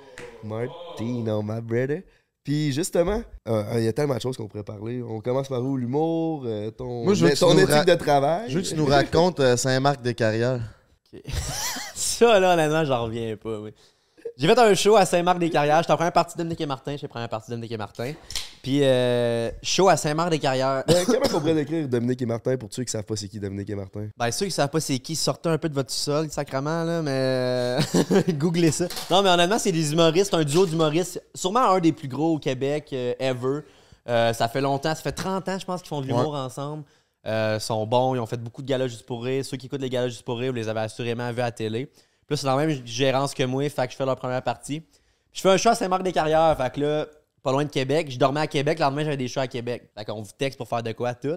Martino, 0.44 1.42
my 1.42 1.60
brother. 1.60 2.02
Puis 2.44 2.72
justement, 2.72 3.22
euh, 3.48 3.64
il 3.76 3.84
y 3.84 3.88
a 3.88 3.92
tellement 3.92 4.16
de 4.16 4.20
choses 4.20 4.36
qu'on 4.36 4.46
pourrait 4.46 4.64
parler. 4.64 5.02
On 5.02 5.20
commence 5.20 5.48
par 5.48 5.62
où? 5.62 5.76
L'humour, 5.78 6.42
euh, 6.44 6.70
ton, 6.70 7.04
Moi, 7.04 7.14
je 7.14 7.26
ton 7.38 7.56
éthique 7.56 7.86
de 7.86 7.94
travail. 7.94 8.50
Je 8.50 8.56
veux 8.56 8.62
que 8.62 8.68
tu 8.68 8.74
nous 8.74 8.84
racontes 8.84 9.40
euh, 9.40 9.56
Saint-Marc-des-Carrières. 9.56 10.60
Ça, 11.94 12.38
là, 12.38 12.52
honnêtement, 12.52 12.84
j'en 12.84 13.04
reviens 13.04 13.36
pas. 13.36 13.60
oui. 13.60 13.70
J'ai 14.36 14.48
fait 14.48 14.58
un 14.58 14.74
show 14.74 14.96
à 14.96 15.06
Saint-Marc-des-Carrières. 15.06 15.78
J'étais 15.82 15.92
en 15.92 15.96
première 15.96 16.12
partie 16.12 16.34
de 16.34 16.38
Dominique 16.38 16.60
et 16.60 16.66
Martin. 16.66 16.92
J'étais 16.92 17.06
en 17.06 17.08
première 17.08 17.28
partie 17.28 17.50
de 17.50 17.54
Dominique 17.54 17.72
et 17.72 17.78
Martin. 17.78 18.12
Puis, 18.64 18.82
euh, 18.82 19.50
show 19.62 19.90
à 19.90 19.96
Saint-Marc-des-Carrières. 19.98 20.84
Euh, 20.88 21.04
comment 21.04 21.20
on 21.34 21.40
pourrait 21.40 21.54
décrire 21.54 21.86
Dominique 21.86 22.22
et 22.22 22.26
Martin 22.26 22.56
pour 22.56 22.70
ceux 22.72 22.82
qui 22.82 22.90
savent 22.90 23.04
pas 23.04 23.14
c'est 23.14 23.28
qui 23.28 23.38
Dominique 23.38 23.68
et 23.68 23.74
Martin? 23.74 24.08
Ben, 24.16 24.30
ceux 24.30 24.46
qui 24.46 24.52
savent 24.52 24.70
pas 24.70 24.80
c'est 24.80 24.98
qui, 25.00 25.16
sortez 25.16 25.50
un 25.50 25.58
peu 25.58 25.68
de 25.68 25.74
votre 25.74 25.90
sol, 25.90 26.30
sacrement, 26.30 26.82
là, 26.82 27.02
mais. 27.02 27.76
Googlez 28.32 28.70
ça. 28.70 28.86
Non, 29.10 29.22
mais 29.22 29.28
honnêtement, 29.28 29.58
c'est 29.58 29.70
des 29.70 29.92
humoristes, 29.92 30.32
un 30.32 30.44
duo 30.44 30.64
d'humoristes. 30.64 31.22
Sûrement 31.34 31.72
un 31.72 31.78
des 31.78 31.92
plus 31.92 32.08
gros 32.08 32.36
au 32.36 32.38
Québec, 32.38 32.88
euh, 32.94 33.12
ever. 33.18 33.60
Euh, 34.08 34.32
ça 34.32 34.48
fait 34.48 34.62
longtemps, 34.62 34.94
ça 34.94 35.02
fait 35.02 35.12
30 35.12 35.46
ans, 35.46 35.58
je 35.58 35.66
pense, 35.66 35.82
qu'ils 35.82 35.90
font 35.90 36.00
de 36.00 36.06
l'humour 36.06 36.34
ensemble. 36.34 36.84
Euh, 37.26 37.58
ils 37.58 37.62
sont 37.62 37.86
bons, 37.86 38.14
ils 38.14 38.18
ont 38.18 38.26
fait 38.26 38.42
beaucoup 38.42 38.62
de 38.62 38.66
galas 38.66 38.88
juste 38.88 39.04
pour 39.04 39.24
rire. 39.24 39.44
Ceux 39.44 39.58
qui 39.58 39.66
écoutent 39.66 39.82
les 39.82 39.90
galas 39.90 40.08
juste 40.08 40.22
pour 40.22 40.38
rire, 40.38 40.52
vous 40.52 40.56
les 40.56 40.70
avez 40.70 40.80
assurément 40.80 41.30
vus 41.32 41.42
à 41.42 41.44
la 41.44 41.52
télé. 41.52 41.90
Là, 42.30 42.36
c'est 42.38 42.46
dans 42.46 42.56
la 42.56 42.66
même 42.66 42.86
gérance 42.86 43.34
que 43.34 43.42
moi, 43.42 43.68
fait 43.68 43.86
que 43.86 43.92
je 43.92 43.96
fais 43.98 44.06
leur 44.06 44.16
première 44.16 44.42
partie. 44.42 44.82
Je 45.34 45.42
fais 45.42 45.50
un 45.50 45.58
show 45.58 45.68
à 45.68 45.74
Saint-Marc-des-Carrières, 45.74 46.56
fait 46.56 46.72
que 46.72 46.80
là, 46.80 47.06
pas 47.44 47.52
loin 47.52 47.64
de 47.64 47.70
Québec. 47.70 48.10
Je 48.10 48.18
dormais 48.18 48.40
à 48.40 48.46
Québec, 48.48 48.78
le 48.80 48.84
lendemain, 48.86 49.04
j'avais 49.04 49.16
des 49.16 49.28
shows 49.28 49.40
à 49.40 49.46
Québec. 49.46 49.90
Fait 49.96 50.04
qu'on 50.04 50.22
vous 50.22 50.32
texte 50.36 50.56
pour 50.58 50.66
faire 50.68 50.82
de 50.82 50.90
quoi, 50.92 51.14
tout. 51.14 51.36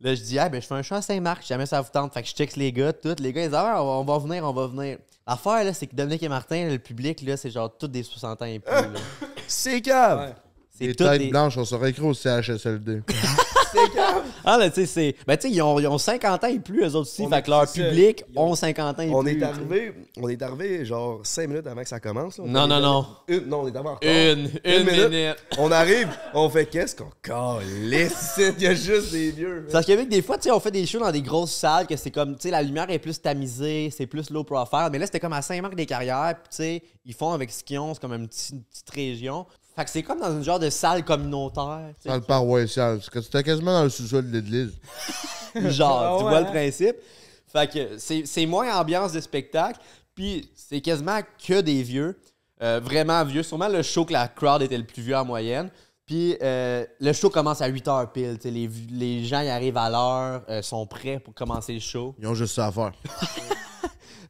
Là, 0.00 0.14
je 0.16 0.22
dis, 0.22 0.38
ah, 0.38 0.48
ben, 0.48 0.60
je 0.60 0.66
fais 0.66 0.74
un 0.74 0.82
show 0.82 0.96
à 0.96 1.02
Saint-Marc, 1.02 1.46
jamais 1.46 1.66
ça 1.66 1.80
vous 1.80 1.90
tente. 1.92 2.12
Fait 2.12 2.22
que 2.22 2.28
je 2.28 2.34
texte 2.34 2.56
les 2.56 2.72
gars, 2.72 2.92
tout. 2.92 3.14
Les 3.20 3.32
gars, 3.32 3.42
ils 3.42 3.48
disent, 3.48 3.54
ah, 3.54 3.84
on 3.84 4.02
va, 4.02 4.18
venir, 4.18 4.42
on 4.44 4.52
va 4.52 4.66
venir. 4.66 4.98
L'affaire, 5.28 5.62
là, 5.62 5.72
c'est 5.72 5.86
que 5.86 5.94
Dominique 5.94 6.22
et 6.24 6.28
Martin, 6.28 6.68
le 6.68 6.78
public, 6.78 7.22
là, 7.22 7.36
c'est 7.36 7.50
genre 7.50 7.70
tous 7.76 7.86
des 7.86 8.02
60 8.02 8.42
ans 8.42 8.46
et 8.46 8.58
plus. 8.58 8.72
là. 8.72 8.88
C'est 9.46 9.82
cave! 9.82 10.34
C'est 10.70 10.86
Les 10.86 10.94
têtes 10.94 11.18
des. 11.20 11.28
blanches, 11.28 11.58
on 11.58 11.64
serait 11.66 11.90
écrit 11.90 12.02
au 12.02 12.14
CHSLD. 12.14 13.02
Ah, 14.44 14.58
là, 14.58 14.68
tu 14.70 14.80
sais, 14.80 14.86
c'est. 14.86 15.16
Ben, 15.26 15.36
tu 15.36 15.48
sais, 15.48 15.54
ils 15.54 15.62
ont, 15.62 15.78
ils 15.78 15.86
ont 15.86 15.98
50 15.98 16.44
ans 16.44 16.46
et 16.48 16.58
plus, 16.58 16.80
eux 16.82 16.86
autres 16.96 16.98
aussi. 17.00 17.22
On 17.22 17.28
fait 17.30 17.42
que 17.42 17.50
leur 17.50 17.68
ça. 17.68 17.82
public 17.82 18.24
ont- 18.36 18.50
ont 18.50 18.54
50 18.54 18.98
ans 18.98 19.02
et 19.02 19.10
On 19.14 19.22
plus. 19.22 19.38
est 19.38 19.42
arrivé, 19.42 19.94
on 20.16 20.28
est 20.28 20.42
arrivé 20.42 20.84
genre 20.84 21.20
5 21.22 21.48
minutes 21.48 21.66
avant 21.66 21.82
que 21.82 21.88
ça 21.88 22.00
commence. 22.00 22.38
là. 22.38 22.44
Non, 22.46 22.66
non, 22.66 22.74
arrivé- 22.74 22.82
non. 22.82 23.06
Une, 23.28 23.46
non, 23.48 23.60
on 23.62 23.68
est 23.68 23.76
en 23.76 23.82
retard. 23.82 23.98
Une, 24.02 24.50
une, 24.64 24.84
minute. 24.84 25.08
minute. 25.10 25.36
On 25.58 25.70
arrive, 25.70 26.08
on 26.34 26.48
fait 26.50 26.66
qu'est-ce 26.66 26.96
qu'on 26.96 27.10
calisse? 27.22 28.40
Il 28.58 28.62
y 28.62 28.66
a 28.66 28.74
juste 28.74 29.12
des 29.12 29.30
vieux. 29.30 29.66
Parce 29.70 29.86
qu'avec 29.86 30.08
des 30.08 30.22
fois, 30.22 30.36
tu 30.36 30.44
sais, 30.44 30.50
on 30.50 30.60
fait 30.60 30.70
des 30.70 30.86
shows 30.86 30.98
dans 31.00 31.12
des 31.12 31.22
grosses 31.22 31.52
salles 31.52 31.86
que 31.86 31.96
c'est 31.96 32.10
comme, 32.10 32.34
tu 32.36 32.42
sais, 32.42 32.50
la 32.50 32.62
lumière 32.62 32.90
est 32.90 32.98
plus 32.98 33.20
tamisée, 33.20 33.90
c'est 33.96 34.06
plus 34.06 34.30
low 34.30 34.44
profile. 34.44 34.88
Mais 34.90 34.98
là, 34.98 35.06
c'était 35.06 35.20
comme 35.20 35.32
à 35.32 35.42
Saint-Marc-des-Carrières, 35.42 36.34
puis 36.42 36.50
tu 36.50 36.56
sais, 36.56 36.82
ils 37.04 37.14
font 37.14 37.32
avec 37.32 37.50
ce 37.50 37.62
qu'ils 37.64 37.78
ont, 37.78 37.94
c'est 37.94 38.00
comme 38.00 38.12
une 38.14 38.28
petite, 38.28 38.50
une 38.52 38.62
petite 38.64 38.90
région. 38.90 39.46
Fait 39.74 39.84
que 39.84 39.90
c'est 39.90 40.02
comme 40.02 40.20
dans 40.20 40.30
une 40.32 40.42
genre 40.44 40.58
de 40.58 40.68
salle 40.70 41.04
communautaire. 41.04 41.80
tu 41.94 42.02
sais. 42.02 42.08
Dans 42.10 42.16
le 42.16 42.20
paroissial. 42.20 42.96
Parce 42.98 43.08
que 43.10 43.20
c'était 43.20 43.42
quasiment 43.42 43.72
dans 43.72 43.84
le 43.84 43.90
sous-sol 43.90 44.30
de 44.30 44.38
l'église. 44.38 44.72
Genre, 45.54 46.02
Ah 46.02 46.16
tu 46.18 46.24
vois 46.24 46.40
le 46.40 46.46
principe? 46.46 46.96
Fait 47.46 47.70
que 47.70 47.98
c'est 47.98 48.24
c'est 48.26 48.46
moins 48.46 48.74
ambiance 48.78 49.12
de 49.12 49.20
spectacle, 49.20 49.78
puis 50.14 50.48
c'est 50.54 50.80
quasiment 50.80 51.20
que 51.46 51.60
des 51.60 51.82
vieux, 51.82 52.18
euh, 52.62 52.80
vraiment 52.82 53.22
vieux. 53.24 53.42
Sûrement 53.42 53.68
le 53.68 53.82
show 53.82 54.04
que 54.06 54.12
la 54.14 54.28
crowd 54.28 54.62
était 54.62 54.78
le 54.78 54.84
plus 54.84 55.02
vieux 55.02 55.16
en 55.16 55.24
moyenne. 55.26 55.68
Puis 56.06 56.36
euh, 56.42 56.84
le 57.00 57.12
show 57.12 57.28
commence 57.30 57.60
à 57.60 57.70
8h 57.70 58.12
pile. 58.12 58.36
tu 58.36 58.42
sais, 58.42 58.50
Les, 58.50 58.68
les 58.90 59.24
gens 59.24 59.40
y 59.40 59.48
arrivent 59.48 59.76
à 59.76 59.88
l'heure, 59.90 60.42
euh, 60.48 60.60
sont 60.62 60.86
prêts 60.86 61.18
pour 61.18 61.32
commencer 61.34 61.72
le 61.74 61.80
show. 61.80 62.14
Ils 62.18 62.26
ont 62.26 62.34
juste 62.34 62.54
ça 62.54 62.66
à 62.66 62.72
faire. 62.72 62.92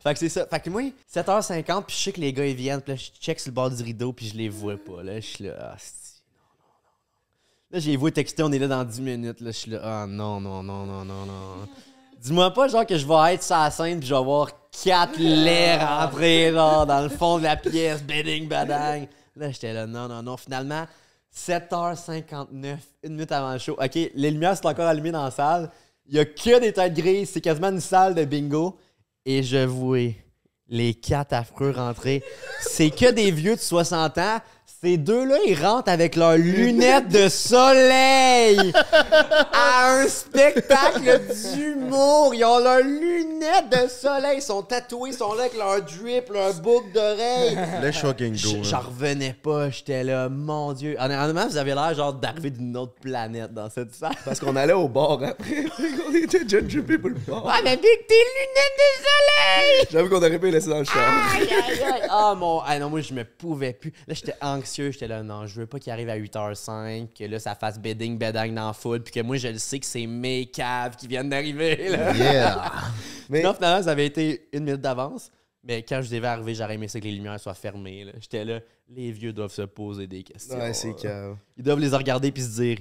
Fait 0.02 0.14
que 0.14 0.18
c'est 0.18 0.28
ça. 0.28 0.46
Fait 0.46 0.60
que 0.60 0.68
moi, 0.68 0.82
7h50, 1.14 1.84
puis 1.84 1.96
je 1.96 2.02
sais 2.02 2.12
que 2.12 2.20
les 2.20 2.32
gars 2.32 2.46
ils 2.46 2.56
viennent, 2.56 2.80
puis 2.80 2.92
là, 2.92 2.96
je 2.96 3.20
check 3.20 3.38
sur 3.38 3.50
le 3.50 3.54
bord 3.54 3.70
du 3.70 3.82
rideau, 3.82 4.12
puis 4.12 4.28
je 4.28 4.34
les 4.36 4.48
vois 4.48 4.76
pas. 4.76 5.02
Là, 5.02 5.20
je 5.20 5.26
suis 5.26 5.44
là, 5.44 5.54
ah. 5.60 5.76
Là, 7.70 7.78
j'ai 7.78 7.96
vu 7.96 8.12
texter, 8.12 8.42
on 8.42 8.52
est 8.52 8.58
là 8.58 8.68
dans 8.68 8.84
10 8.84 9.00
minutes. 9.00 9.40
Là, 9.40 9.50
je 9.50 9.56
suis 9.56 9.70
là, 9.70 9.80
ah, 9.82 10.06
non, 10.06 10.40
non, 10.40 10.62
non, 10.62 10.84
non, 10.84 11.04
non, 11.04 11.24
non. 11.24 11.68
Dis-moi 12.20 12.52
pas, 12.52 12.68
genre, 12.68 12.84
que 12.84 12.98
je 12.98 13.06
vais 13.06 13.34
être 13.34 13.42
sur 13.42 13.56
la 13.56 13.70
scène, 13.70 13.98
puis 13.98 14.08
je 14.08 14.14
vais 14.14 14.22
voir 14.22 14.50
quatre 14.84 15.18
laits 15.18 15.80
rentrer, 15.80 16.52
genre, 16.52 16.84
dans 16.84 17.00
le 17.02 17.08
fond 17.08 17.38
de 17.38 17.44
la 17.44 17.56
pièce, 17.56 18.02
bedding, 18.02 18.48
badang. 18.48 19.06
Là, 19.36 19.50
j'étais 19.50 19.72
là, 19.72 19.86
non, 19.86 20.08
non, 20.08 20.22
non. 20.22 20.36
Finalement, 20.36 20.86
7h59, 21.34 22.76
une 23.04 23.12
minute 23.12 23.32
avant 23.32 23.52
le 23.52 23.58
show. 23.58 23.72
OK, 23.72 23.94
les 23.94 24.30
lumières 24.30 24.56
sont 24.56 24.66
encore 24.66 24.86
allumées 24.86 25.12
dans 25.12 25.24
la 25.24 25.30
salle. 25.30 25.70
Il 26.06 26.16
y 26.16 26.18
a 26.18 26.24
que 26.24 26.60
des 26.60 26.72
têtes 26.72 26.94
grises. 26.94 27.30
C'est 27.30 27.40
quasiment 27.40 27.70
une 27.70 27.80
salle 27.80 28.14
de 28.14 28.24
bingo. 28.24 28.76
Et 29.24 29.42
je 29.42 29.64
vois 29.64 30.14
les 30.68 30.94
quatre 30.94 31.32
affreux 31.32 31.70
rentrer. 31.70 32.22
C'est 32.60 32.90
que 32.90 33.10
des 33.10 33.30
vieux 33.30 33.56
de 33.56 33.60
60 33.60 34.18
ans. 34.18 34.38
Ces 34.66 34.96
deux-là, 34.96 35.36
ils 35.46 35.54
rentrent 35.54 35.90
avec 35.90 36.16
leurs 36.16 36.36
lunettes 36.36 37.08
de 37.08 37.28
soleil 37.28 38.72
à 39.52 39.92
un 39.92 40.08
spectacle 40.08 41.20
d'humour. 41.54 42.34
Ils 42.34 42.44
ont 42.44 42.58
leurs 42.58 42.80
lunettes 42.80 43.70
de 43.70 43.88
soleil. 43.88 44.38
Ils 44.38 44.42
sont 44.42 44.62
tatoués, 44.62 45.10
ils 45.10 45.16
sont 45.16 45.34
là 45.34 45.42
avec 45.42 45.56
leur 45.56 45.82
drip, 45.82 46.30
leur 46.32 46.52
boucle 46.54 46.90
d'oreille. 46.92 47.56
Let's 47.80 47.98
fucking 47.98 48.34
J- 48.34 48.56
go. 48.56 48.64
J'en 48.64 48.78
hein. 48.78 48.82
revenais 48.86 49.36
pas. 49.40 49.70
J'étais 49.70 50.02
là, 50.02 50.28
mon 50.28 50.72
Dieu. 50.72 50.96
Honnêtement, 50.98 51.46
vous 51.46 51.56
avez 51.56 51.74
l'air 51.74 51.94
genre 51.94 52.12
d'arriver 52.12 52.50
d'une 52.50 52.76
autre 52.76 52.94
planète 53.00 53.54
dans 53.54 53.70
cette 53.70 53.94
salle. 53.94 54.16
Parce 54.24 54.40
qu'on 54.40 54.56
allait 54.56 54.72
au 54.72 54.88
bar 54.88 55.22
après. 55.22 55.64
on 56.08 56.14
était 56.14 56.42
déjà 56.44 56.66
jumpé 56.66 56.98
pour 56.98 57.10
le 57.10 57.16
bar. 57.24 57.44
Ouais, 57.44 57.62
mais 57.62 57.76
Big, 57.76 57.84
tes 58.08 58.14
lunettes 58.14 58.78
de 58.78 58.98
soleil! 58.98 59.86
J'avoue 59.92 60.08
qu'on 60.08 60.16
aurait 60.16 60.38
pu 60.40 60.46
les 60.46 60.52
laisser 60.52 60.70
dans 60.70 60.78
le 60.80 60.84
char. 60.84 61.08
Aïe, 61.36 61.42
aïe, 61.42 61.82
aïe. 61.84 62.08
Ah, 62.10 62.34
mon. 62.36 62.60
Ah 62.66 62.78
non, 62.80 62.90
moi, 62.90 63.00
je 63.00 63.14
me 63.14 63.24
pouvais 63.24 63.72
plus. 63.74 63.92
Là, 64.08 64.14
j'étais 64.14 64.34
anxieux. 64.52 64.90
J'étais 64.90 65.08
là, 65.08 65.22
non, 65.22 65.46
je 65.46 65.60
veux 65.60 65.66
pas 65.66 65.78
qu'il 65.78 65.92
arrive 65.92 66.08
à 66.08 66.18
8h05, 66.18 67.08
que 67.16 67.24
là, 67.24 67.38
ça 67.38 67.54
fasse 67.54 67.78
bedding, 67.78 68.18
bedang 68.18 68.52
dans 68.54 68.68
la 68.68 68.72
foule, 68.72 69.02
puis 69.02 69.12
que 69.12 69.20
moi, 69.20 69.36
je 69.36 69.48
le 69.48 69.58
sais 69.58 69.78
que 69.78 69.86
c'est 69.86 70.06
mes 70.06 70.46
caves 70.46 70.96
qui 70.96 71.06
viennent 71.08 71.28
d'arriver, 71.28 71.88
là. 71.88 72.14
Yeah! 72.16 72.72
Mais 73.28 73.42
Non, 73.42 73.54
finalement, 73.54 73.82
ça 73.82 73.90
avait 73.90 74.06
été 74.06 74.48
une 74.52 74.64
minute 74.64 74.80
d'avance. 74.80 75.30
Mais 75.64 75.82
quand 75.82 76.02
je 76.02 76.10
devais 76.10 76.26
arriver, 76.26 76.54
j'aurais 76.54 76.74
aimé 76.74 76.88
ça 76.88 76.98
que 76.98 77.04
les 77.04 77.12
lumières 77.12 77.38
soient 77.38 77.54
fermées. 77.54 78.04
là. 78.04 78.12
J'étais 78.20 78.44
là, 78.44 78.60
les 78.88 79.12
vieux 79.12 79.32
doivent 79.32 79.52
se 79.52 79.62
poser 79.62 80.06
des 80.08 80.22
questions. 80.24 80.58
ouais, 80.58 80.74
c'est. 80.74 80.94
Ils 81.56 81.62
doivent 81.62 81.78
les 81.78 81.88
regarder 81.88 82.32
puis 82.32 82.42
se 82.42 82.60
dire 82.60 82.78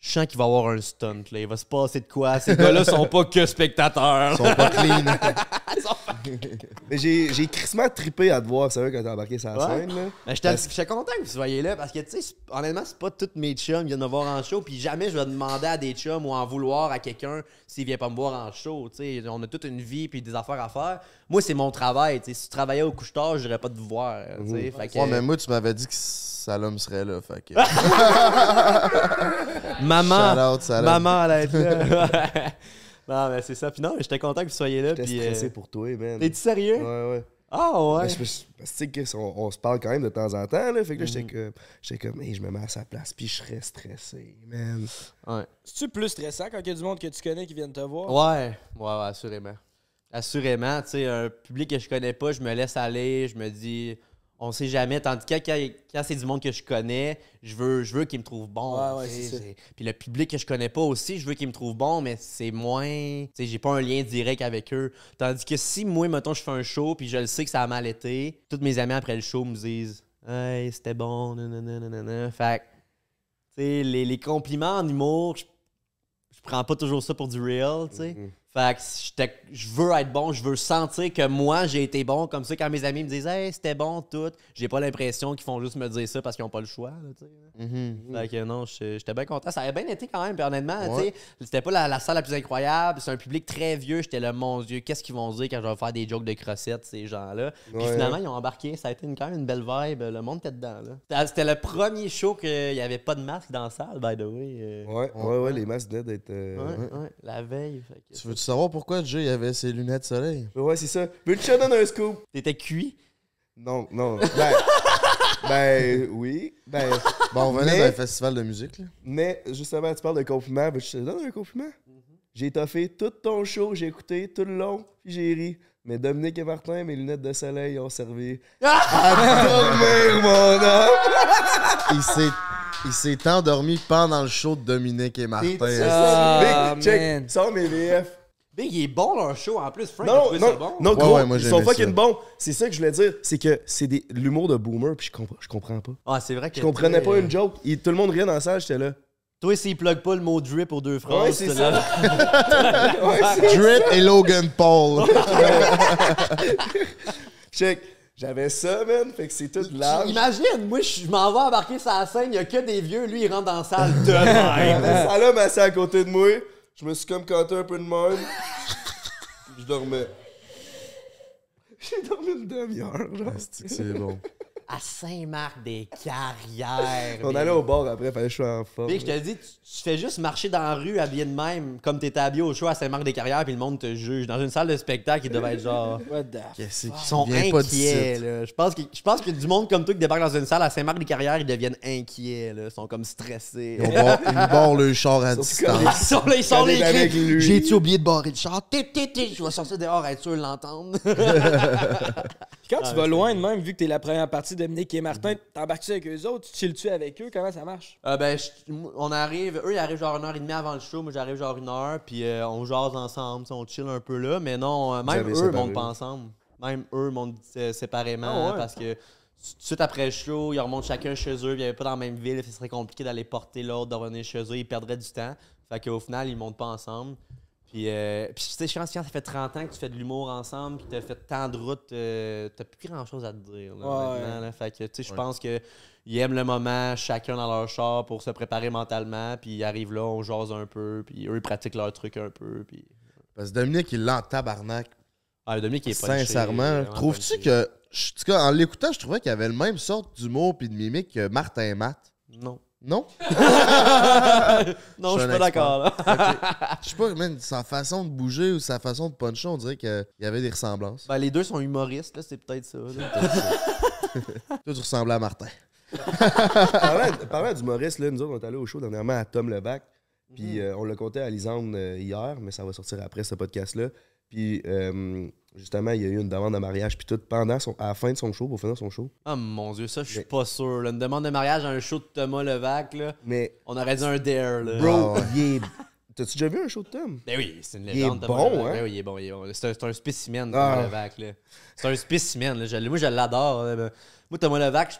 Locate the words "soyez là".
11.30-11.76, 34.54-34.90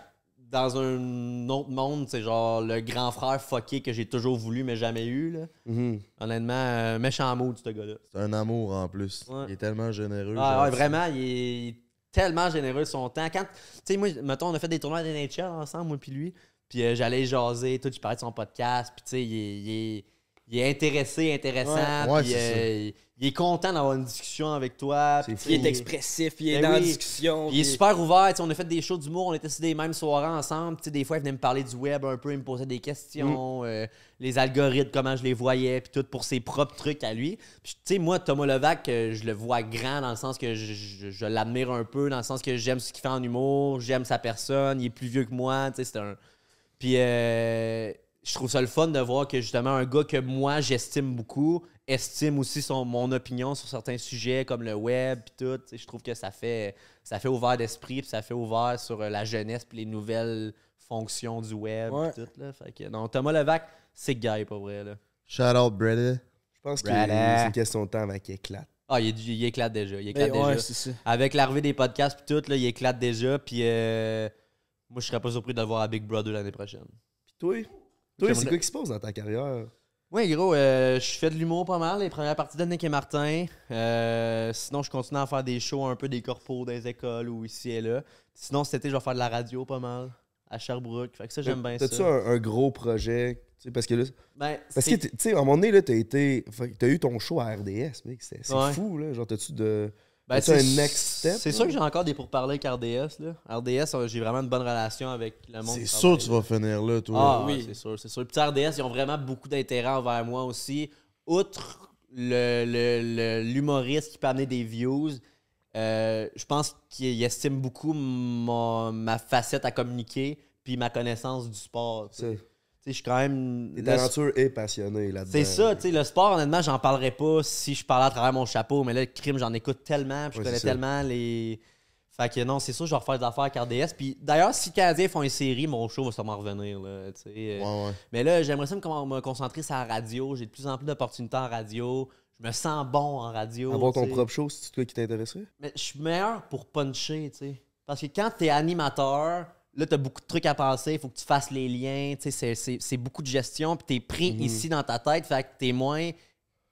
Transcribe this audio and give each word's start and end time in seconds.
dans 0.55 0.79
un 0.79 1.49
autre 1.51 1.69
monde, 1.69 2.07
c'est 2.09 2.23
genre 2.23 2.63
le 2.63 2.81
grand 2.81 3.11
frère 3.11 3.41
fucké 3.43 3.83
que 3.83 3.93
j'ai 3.93 4.07
toujours 4.07 4.37
voulu 4.39 4.65
mais 4.65 4.77
jamais 4.77 5.05
eu. 5.05 5.31
Là. 5.33 5.47
Mhm. 5.67 6.01
Honnêtement, 6.21 6.53
euh, 6.55 6.99
méchant 6.99 7.35
mood, 7.37 7.59
ce 7.63 7.69
gars-là. 7.69 7.95
C'est 8.11 8.19
un 8.21 8.33
amour 8.33 8.73
en 8.73 8.89
plus. 8.89 9.25
Ouais. 9.29 9.45
Il 9.49 9.53
est 9.53 9.57
tellement 9.57 9.93
généreux. 9.93 10.35
Ah, 10.39 10.63
ouais, 10.65 10.71
vraiment, 10.71 11.05
il 11.15 11.69
est 11.69 11.77
tellement 12.13 12.49
généreux 12.49 12.81
de 12.81 12.85
son 12.85 13.09
temps. 13.11 13.27
Quand, 13.33 13.43
tu 13.43 13.49
sais, 13.85 13.97
moi, 13.97 14.09
mettons, 14.23 14.47
on 14.49 14.55
a 14.55 14.59
fait 14.59 14.69
des 14.69 14.79
tournois 14.79 15.03
d'NHL 15.03 15.45
ensemble, 15.45 15.89
moi 15.89 15.99
puis 15.99 16.13
lui. 16.13 16.35
Puis 16.69 16.83
euh, 16.83 16.95
j'allais 16.95 17.27
jaser, 17.27 17.79
tout, 17.79 17.91
je 17.93 18.01
parlais 18.01 18.15
de 18.17 18.21
son 18.21 18.33
podcast. 18.33 18.93
Puis 18.97 19.05
tu 19.05 19.11
sais, 19.11 19.23
il 19.25 19.35
est, 19.35 19.59
il 19.61 19.71
est- 19.99 20.05
il 20.49 20.59
est 20.59 20.69
intéressé, 20.71 21.33
intéressant. 21.33 21.75
Ouais, 22.07 22.11
ouais, 22.13 22.23
puis 22.23 22.33
c'est 22.33 22.53
ça. 22.53 22.59
euh, 22.59 22.91
il 23.17 23.29
est 23.29 23.33
content 23.33 23.73
d'avoir 23.73 23.93
une 23.95 24.05
discussion 24.05 24.53
avec 24.53 24.77
toi. 24.77 25.23
C'est 25.25 25.33
puis 25.35 25.37
fou. 25.43 25.49
tu 25.49 25.55
Il 25.55 25.65
est 25.65 25.69
expressif, 25.69 26.35
il 26.41 26.49
est 26.49 26.55
Ben 26.57 26.63
dans 26.63 26.71
la 26.71 26.81
discussion. 26.81 27.49
il 27.53 27.61
est 27.61 27.65
super 27.65 27.99
ouvert. 27.99 28.27
tu 28.31 28.37
sais, 28.37 28.43
On 28.43 28.51
a 28.51 28.55
fait 28.55 28.67
des 28.67 28.83
shows 28.83 28.99
d'humour, 28.99 29.29
on 29.29 29.35
était 29.35 29.49
sur 29.49 29.63
des 29.63 29.73
mêmes 29.75 29.93
soirées 29.93 30.27
ensemble. 30.27 30.77
Tu 30.79 30.85
sais, 30.85 30.91
des 30.91 31.05
fois, 31.05 31.17
il 31.17 31.21
venait 31.21 31.31
me 31.33 31.39
parler 31.39 31.63
du 31.63 31.77
web 31.77 32.05
un 32.05 32.17
peu, 32.17 32.33
il 32.33 32.39
me 32.39 32.43
posait 32.45 32.67
des 32.67 32.81
questions, 32.81 33.63
Mm. 33.63 33.67
euh, 33.67 33.87
les 34.19 34.37
algorithmes, 34.37 34.91
comment 34.93 35.15
je 35.17 35.23
les 35.23 35.33
voyais, 35.33 35.81
puis 35.81 35.93
tout 35.93 36.03
pour 36.05 36.25
ses 36.25 36.41
propres 36.41 36.75
trucs 36.75 37.05
à 37.05 37.15
lui. 37.15 37.39
Puis, 37.63 37.75
tu 37.75 37.95
sais, 37.95 37.99
moi, 37.99 38.19
Thomas 38.19 38.47
Levac, 38.47 38.89
euh, 38.89 39.15
je 39.15 39.25
le 39.25 39.33
vois 39.33 39.63
grand 39.63 40.01
dans 40.01 40.11
le 40.11 40.17
sens 40.17 40.37
que 40.37 40.55
je, 40.55 40.75
je- 40.75 41.11
je 41.11 41.25
l'admire 41.27 41.71
un 41.71 41.85
peu, 41.85 42.11
dans 42.11 42.17
le 42.19 42.23
sens 42.25 42.43
que 42.43 42.57
j'aime 42.57 42.81
ce 42.81 42.93
qu'il 42.93 43.01
fait 43.01 43.09
en 43.09 43.23
humour, 43.23 43.81
j'aime 43.81 44.05
sa 44.05 44.19
personne, 44.19 44.81
il 44.81 44.87
est 44.87 44.91
plus 44.91 45.07
vieux 45.07 45.25
que 45.25 45.33
moi. 45.35 45.71
Tu 45.71 45.77
sais, 45.77 45.85
c'est 45.93 45.99
un. 46.01 46.17
Puis, 46.81 46.95
euh, 46.97 47.93
je 48.25 48.35
trouve 48.35 48.51
ça 48.51 48.61
le 48.61 48.67
fun 48.67 48.89
de 48.89 48.99
voir 48.99 49.29
que 49.29 49.41
justement, 49.41 49.71
un 49.71 49.85
gars 49.85 50.03
que 50.03 50.17
moi, 50.17 50.61
j'estime 50.61 51.15
beaucoup, 51.15 51.65
estime 51.87 52.39
aussi 52.39 52.63
son, 52.63 52.85
mon 52.85 53.13
opinion 53.13 53.55
sur 53.55 53.69
certains 53.69 53.99
sujets 53.99 54.45
comme 54.47 54.63
le 54.63 54.75
web 54.75 55.21
puis 55.27 55.35
tout. 55.47 55.61
Je 55.71 55.87
trouve 55.87 56.03
que 56.03 56.15
ça 56.15 56.31
fait, 56.31 56.75
ça 57.03 57.19
fait 57.21 57.29
ouvert 57.29 57.57
d'esprit 57.59 58.01
puis 58.01 58.09
ça 58.09 58.23
fait 58.23 58.35
ouvert 58.35 58.81
sur 58.81 59.03
euh, 59.03 59.11
la 59.11 59.25
jeunesse 59.25 59.65
puis 59.67 59.79
les 59.79 59.85
nouvelles 59.85 60.55
fonctions 60.79 61.43
du 61.43 61.53
web 61.53 61.93
Ouais. 61.93 62.11
puis 62.13 62.25
tout. 62.25 62.41
Là. 62.41 62.53
Fait 62.53 62.73
que, 62.73 62.89
non, 62.89 63.09
Thomas 63.09 63.33
Levac, 63.33 63.69
c'est 63.93 64.15
gay, 64.15 64.45
pas 64.47 64.59
vrai. 64.59 64.85
Là. 64.85 64.97
Shout 65.27 65.43
out, 65.57 65.75
brother. 65.75 66.19
Je 66.55 66.61
pense 66.63 66.83
que 66.83 66.89
c'est 66.89 67.47
une 67.47 67.53
question 67.53 67.85
de 67.85 67.91
temps 67.91 68.09
qu'il 68.19 68.35
éclate. 68.37 68.69
Ah, 68.89 69.01
il, 69.01 69.45
éclate 69.45 69.73
déjà. 69.73 70.01
Il 70.01 70.09
éclate 70.09 70.31
ouais, 70.31 70.55
déjà. 70.55 70.61
ça. 70.61 70.91
Avec 71.05 71.35
l'arrivée 71.35 71.63
des 71.63 71.73
podcasts 71.75 72.19
puis 72.19 72.27
tout, 72.35 72.51
là, 72.51 72.57
il 72.57 72.65
éclate 72.67 72.99
déjà. 72.99 73.39
Puis 73.39 73.61
euh, 73.63 74.29
moi, 74.89 75.01
je 75.01 75.07
serais 75.07 75.21
pas 75.21 75.31
surpris 75.31 75.53
de 75.53 75.61
le 75.61 75.67
voir 75.67 75.83
à 75.83 75.89
Big 75.89 76.05
Brother 76.05 76.33
l'année 76.33 76.53
prochaine. 76.53 76.87
Puis 77.27 77.35
toi, 77.39 77.57
toi 78.19 78.35
c'est 78.35 78.47
quoi 78.49 78.59
qui 78.59 78.67
se 78.67 78.73
passe 78.73 78.89
dans 78.89 78.99
ta 78.99 79.13
carrière? 79.13 79.67
Oui, 80.11 80.31
gros, 80.31 80.55
euh, 80.55 81.01
je 81.01 81.19
fais 81.19 81.29
de 81.29 81.35
l'humour 81.35 81.65
pas 81.65 81.79
mal, 81.79 81.99
les 82.01 82.09
premières 82.11 82.37
parties 82.37 82.57
de 82.57 82.65
Nick 82.65 82.85
et 82.85 82.89
Martin. 82.89 83.47
Euh, 83.73 84.53
sinon, 84.53 84.83
je 84.85 84.91
continue 84.91 85.19
à 85.19 85.27
faire 85.27 85.43
des 85.43 85.59
shows 85.59 85.87
un 85.87 85.97
peu 85.97 86.09
des 86.09 86.23
corpos 86.23 86.65
dans 86.65 86.73
les 86.73 86.87
écoles 86.87 87.29
ou 87.29 87.45
ici 87.45 87.71
et 87.71 87.81
là. 87.81 88.03
Sinon, 88.33 88.63
cet 88.63 88.75
été, 88.83 88.91
je 88.91 88.95
vais 88.95 89.01
faire 89.01 89.15
de 89.15 89.19
la 89.19 89.29
radio 89.29 89.65
pas 89.65 89.81
mal 89.81 90.13
à 90.49 90.59
Sherbrooke. 90.59 91.17
Fait 91.17 91.27
que 91.27 91.33
ça, 91.35 91.43
j'aime 91.43 91.63
bien 91.63 91.79
ça. 91.79 91.89
T'as-tu 91.89 92.03
un, 92.03 92.27
un 92.27 92.39
gros 92.39 92.71
projet? 92.71 93.43
Tu 93.59 93.65
sais, 93.65 93.71
Parce 93.73 93.87
que 93.87 93.95
là, 93.95 94.05
Ben, 94.37 94.59
parce 94.73 94.87
que 94.87 94.95
tu 94.95 95.11
sais, 95.19 95.33
à 95.33 95.37
un 95.37 95.41
moment 95.41 95.57
donné, 95.57 95.73
là, 95.73 95.83
t'as 95.83 95.95
été. 95.95 96.45
T'as 96.79 96.87
eu 96.87 97.01
ton 97.01 97.19
show 97.19 97.41
à 97.41 97.47
RDS, 97.55 98.05
mec. 98.05 98.23
C'est 98.23 98.39
c'est 98.45 98.55
Ouais. 98.55 98.73
fou, 98.73 98.99
là. 98.99 99.13
Genre, 99.15 99.27
t'as-tu 99.27 99.53
de. 99.53 99.91
Ben, 100.27 100.41
c'est- 100.41 100.59
un 100.61 100.77
next 100.77 100.97
step? 101.19 101.37
C'est 101.39 101.53
sûr 101.53 101.67
que 101.67 101.71
j'ai 101.73 101.79
encore 101.79 102.05
des 102.05 102.15
pourparlers 102.15 102.59
avec 102.61 102.65
RDS. 102.65 103.19
Là. 103.23 103.35
RDS, 103.49 103.95
euh, 103.95 104.09
j'ai 104.09 104.21
vraiment 104.21 104.41
une 104.41 104.49
bonne 104.49 104.63
relation 104.63 105.11
avec 105.11 105.35
le 105.49 105.61
monde. 105.63 105.75
C'est 105.77 105.87
sûr 105.87 106.17
que 106.17 106.23
tu 106.23 106.31
vas 106.31 106.43
finir 106.43 106.83
là, 106.83 107.01
toi. 107.01 107.19
Ah 107.21 107.45
Oui. 107.47 107.63
c'est 107.67 107.75
sûr, 107.75 107.99
c'est 107.99 108.09
sûr. 108.09 108.27
Puis 108.27 108.41
RDS, 108.41 108.79
ils 108.79 108.83
ont 108.83 108.89
vraiment 108.89 109.19
beaucoup 109.19 109.49
d'intérêt 109.49 109.89
envers 109.91 110.25
moi 110.25 110.45
aussi. 110.45 110.91
Outre 111.27 111.91
le- 112.17 112.65
le- 112.65 113.17
le- 113.17 113.43
l'humoriste 113.53 114.13
qui 114.13 114.19
peut 114.19 114.27
amener 114.29 114.47
des 114.47 114.63
views, 114.63 115.11
euh, 115.77 116.29
je 116.37 116.45
pense 116.45 116.77
qu'il 116.89 117.21
estime 117.23 117.61
beaucoup 117.61 117.93
mon- 117.93 118.93
ma 118.93 119.19
facette 119.19 119.65
à 119.65 119.71
communiquer 119.71 120.39
puis 120.63 120.77
ma 120.77 120.89
connaissance 120.91 121.49
du 121.51 121.57
sport. 121.59 122.09
C'est- 122.13 122.39
je 122.87 122.93
suis 122.93 123.03
quand 123.03 123.17
même... 123.17 123.73
T'es 123.75 123.81
le- 123.81 123.87
talentueux 123.87 124.39
et 124.39 124.51
passionné 124.51 125.11
là-dedans. 125.13 125.31
C'est 125.33 125.45
ça, 125.45 125.75
tu 125.75 125.83
sais, 125.83 125.91
le 125.91 126.05
sport, 126.05 126.33
honnêtement, 126.33 126.61
j'en 126.63 126.79
parlerais 126.79 127.11
pas 127.13 127.43
si 127.43 127.75
je 127.75 127.85
parlais 127.85 128.07
à 128.07 128.11
travers 128.11 128.33
mon 128.33 128.45
chapeau, 128.47 128.85
mais 128.85 128.93
là, 128.93 129.01
le 129.01 129.07
crime, 129.07 129.39
j'en 129.39 129.53
écoute 129.53 129.85
tellement, 129.85 130.29
puis 130.29 130.35
je 130.35 130.39
Ouais, 130.41 130.45
connais 130.45 130.59
ça. 130.59 130.69
tellement 130.69 131.03
les... 131.03 131.61
Fait 132.17 132.33
que 132.33 132.45
non, 132.45 132.61
c'est 132.61 132.73
sûr, 132.73 132.87
je 132.87 132.91
vais 132.93 132.97
refaire 132.99 133.19
des 133.19 133.25
affaires 133.25 133.43
avec 133.45 133.57
RDS. 133.57 133.95
Puis 133.97 134.17
d'ailleurs, 134.23 134.55
si 134.55 134.69
les 134.69 134.75
Canadiens 134.75 135.09
font 135.09 135.23
une 135.23 135.29
série, 135.29 135.67
mon 135.67 135.89
show 135.89 136.05
va 136.05 136.13
sûrement 136.13 136.37
revenir, 136.37 136.79
là, 136.79 136.89
euh, 136.89 137.13
Ouais, 137.27 137.61
ouais. 137.87 137.93
mais 138.13 138.23
là, 138.23 138.41
j'aimerais 138.45 138.69
ça 138.69 138.77
me, 138.77 138.81
con- 138.81 139.05
me 139.07 139.21
concentrer 139.21 139.63
sur 139.63 139.75
la 139.75 139.85
radio. 139.85 140.37
J'ai 140.37 140.47
de 140.47 140.51
plus 140.53 140.69
en 140.69 140.77
plus 140.79 140.85
d'opportunités 140.87 141.37
en 141.37 141.49
radio. 141.49 142.09
Je 142.41 142.47
me 142.47 142.53
sens 142.53 142.87
bon 142.87 143.19
en 143.21 143.33
radio. 143.33 143.73
Avoir 143.73 143.93
ton 143.93 144.07
propre 144.07 144.31
show, 144.31 144.49
c'est 144.49 144.71
toi 144.71 144.85
qui 144.85 144.95
t'intéresserait? 144.95 145.43
Mais 145.59 145.73
je 145.75 145.81
suis 145.83 145.99
meilleur 146.01 146.43
pour 146.43 146.67
puncher, 146.67 147.31
tu 147.33 147.39
sais. 147.39 147.63
Parce 147.85 148.01
que 148.01 148.07
quand 148.07 148.31
t'es 148.39 148.49
animateur, 148.49 149.47
là, 149.77 149.87
t'as 149.87 149.97
beaucoup 149.97 150.21
de 150.21 150.27
trucs 150.27 150.47
à 150.47 150.55
penser. 150.55 150.95
Il 150.95 150.99
faut 150.99 151.09
que 151.09 151.17
tu 151.19 151.25
fasses 151.25 151.51
les 151.51 151.69
liens. 151.69 152.15
Tu 152.17 152.23
sais, 152.23 152.31
c'est- 152.31 152.55
c'est- 152.55 152.79
c'est 152.81 152.97
beaucoup 152.97 153.23
de 153.23 153.27
gestion. 153.29 153.77
Puis 153.77 153.85
t'es 153.87 154.01
pris 154.01 154.33
Mhm. 154.33 154.41
ici 154.43 154.69
dans 154.69 154.83
ta 154.83 154.99
tête. 154.99 155.27
Fait 155.27 155.43
que 155.43 155.49
t'es 155.59 155.73
moins 155.73 156.11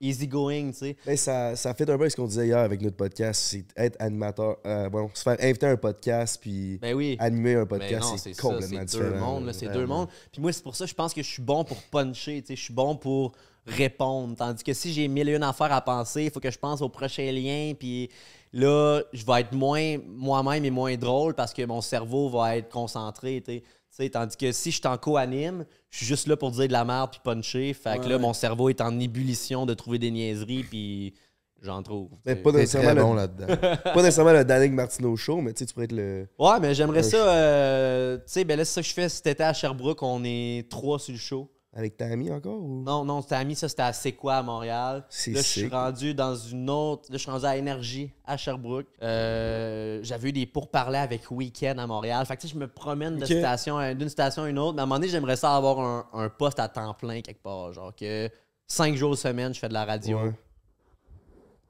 easy 0.00 0.26
going, 0.26 0.72
tu 0.72 0.78
sais. 0.78 0.96
Ben, 1.06 1.16
ça, 1.16 1.54
ça 1.54 1.72
fait 1.74 1.88
un 1.88 1.96
peu 1.96 2.08
ce 2.08 2.16
qu'on 2.16 2.26
disait 2.26 2.46
hier 2.48 2.58
avec 2.58 2.80
notre 2.82 2.96
podcast, 2.96 3.40
c'est 3.40 3.64
être 3.76 3.96
animateur. 4.00 4.56
euh, 4.66 4.88
bon, 4.88 5.08
se 5.14 5.22
faire 5.22 5.36
inviter 5.40 5.66
à 5.66 5.70
un 5.70 5.76
podcast 5.76 6.38
puis 6.40 6.78
Ben 6.78 6.92
oui. 6.94 7.16
animer 7.20 7.54
un 7.54 7.60
Mais 7.60 7.66
podcast, 7.66 8.02
non, 8.10 8.16
c'est 8.16 8.34
ça, 8.34 8.42
complètement 8.42 8.78
c'est 8.80 8.84
différent. 8.84 9.10
deux 9.10 9.18
mondes, 9.18 9.46
là, 9.46 9.52
c'est 9.52 9.68
deux 9.68 9.86
mondes. 9.86 10.08
Puis 10.32 10.42
moi, 10.42 10.52
c'est 10.52 10.62
pour 10.64 10.74
ça 10.74 10.86
que 10.86 10.90
je 10.90 10.94
pense 10.96 11.14
que 11.14 11.22
je 11.22 11.28
suis 11.30 11.42
bon 11.42 11.62
pour 11.62 11.80
puncher, 11.84 12.40
tu 12.42 12.48
sais, 12.48 12.56
je 12.56 12.62
suis 12.62 12.74
bon 12.74 12.96
pour 12.96 13.30
répondre. 13.64 14.34
Tandis 14.36 14.64
que 14.64 14.72
si 14.72 14.92
j'ai 14.92 15.06
mille 15.06 15.28
et 15.28 15.36
une 15.36 15.42
affaires 15.44 15.72
à 15.72 15.80
penser, 15.80 16.24
il 16.24 16.30
faut 16.32 16.40
que 16.40 16.50
je 16.50 16.58
pense 16.58 16.82
au 16.82 16.88
prochain 16.88 17.30
lien, 17.30 17.72
puis 17.78 18.10
là, 18.52 19.00
je 19.12 19.24
vais 19.24 19.40
être 19.40 19.52
moins 19.52 19.96
moi-même 20.06 20.64
et 20.64 20.70
moins 20.70 20.96
drôle 20.96 21.34
parce 21.34 21.52
que 21.52 21.64
mon 21.64 21.80
cerveau 21.80 22.28
va 22.28 22.56
être 22.56 22.68
concentré, 22.68 23.42
tu 23.44 23.62
sais. 23.90 24.08
Tandis 24.10 24.36
que 24.36 24.52
si 24.52 24.70
je 24.70 24.78
suis 24.78 24.86
en 24.88 24.96
co-anime, 24.96 25.64
je 25.90 25.98
suis 25.98 26.06
juste 26.06 26.26
là 26.26 26.36
pour 26.36 26.50
dire 26.50 26.66
de 26.68 26.72
la 26.72 26.84
merde 26.84 27.10
puis 27.12 27.20
puncher. 27.22 27.72
Fait 27.74 27.98
que 27.98 28.02
Ouais, 28.04 28.08
là, 28.10 28.16
ouais. 28.16 28.22
mon 28.22 28.32
cerveau 28.32 28.68
est 28.68 28.80
en 28.80 28.98
ébullition 28.98 29.66
de 29.66 29.74
trouver 29.74 29.98
des 29.98 30.10
niaiseries, 30.10 30.64
puis 30.64 31.14
j'en 31.60 31.82
trouve. 31.82 32.08
Mais 32.24 32.34
pas 32.36 32.52
nécessairement, 32.52 33.14
très 33.16 33.26
le, 33.26 33.46
bon 33.46 33.76
pas 33.94 34.02
nécessairement 34.02 34.32
le 34.32 34.44
Danick 34.44 34.72
Martineau 34.72 35.14
show, 35.16 35.40
mais 35.40 35.52
tu 35.52 35.60
sais, 35.60 35.66
tu 35.66 35.74
pourrais 35.74 35.84
être 35.84 35.92
le. 35.92 36.26
Ouais, 36.38 36.58
mais 36.60 36.74
j'aimerais 36.74 37.02
ça. 37.02 37.16
euh, 37.16 38.16
tu 38.18 38.22
sais, 38.26 38.44
ben 38.44 38.56
là, 38.58 38.64
c'est 38.64 38.74
ça 38.74 38.82
que 38.82 38.88
je 38.88 38.94
fais 38.94 39.08
cet 39.08 39.26
été 39.26 39.42
à 39.44 39.52
Sherbrooke. 39.52 40.02
On 40.02 40.22
est 40.24 40.68
trois 40.70 40.98
sur 40.98 41.12
le 41.12 41.18
show. 41.18 41.50
Avec 41.74 41.96
ta 41.96 42.04
amie 42.04 42.30
encore 42.30 42.58
ou? 42.62 42.82
Non, 42.82 43.02
non, 43.02 43.22
c'était 43.22 43.36
ami, 43.36 43.54
ça 43.56 43.66
c'était 43.66 43.80
à 43.82 43.94
C'est 43.94 44.12
quoi 44.12 44.34
à 44.36 44.42
Montréal. 44.42 45.04
C'est 45.08 45.30
Là, 45.30 45.40
je 45.40 45.46
suis 45.46 45.68
rendu 45.68 46.12
dans 46.14 46.34
une 46.36 46.68
autre. 46.68 47.04
Là, 47.10 47.16
je 47.16 47.22
suis 47.22 47.30
rendu 47.30 47.46
à 47.46 47.56
Énergie 47.56 48.12
à 48.26 48.36
Sherbrooke. 48.36 48.88
Euh, 49.02 50.00
J'avais 50.02 50.28
eu 50.28 50.32
des 50.32 50.44
pourparlers 50.44 50.98
avec 50.98 51.30
Weekend 51.30 51.78
à 51.80 51.86
Montréal. 51.86 52.26
Fait 52.26 52.36
que 52.36 52.42
tu 52.42 52.48
sais, 52.48 52.52
je 52.54 52.58
me 52.58 52.68
promène 52.68 53.24
station 53.24 53.94
d'une 53.94 54.10
station 54.10 54.42
à 54.42 54.50
une 54.50 54.58
autre. 54.58 54.74
Mais 54.74 54.80
à 54.80 54.82
un 54.82 54.86
moment 54.86 54.96
donné, 54.98 55.08
j'aimerais 55.08 55.36
ça 55.36 55.56
avoir 55.56 55.80
un, 55.80 56.06
un 56.12 56.28
poste 56.28 56.58
à 56.60 56.68
temps 56.68 56.92
plein 56.92 57.22
quelque 57.22 57.42
part. 57.42 57.72
Genre 57.72 57.94
que 57.96 58.28
cinq 58.66 58.94
jours 58.94 59.16
semaine, 59.16 59.54
je 59.54 59.58
fais 59.58 59.68
de 59.68 59.74
la 59.74 59.86
radio 59.86 60.18
Ouais. 60.18 60.32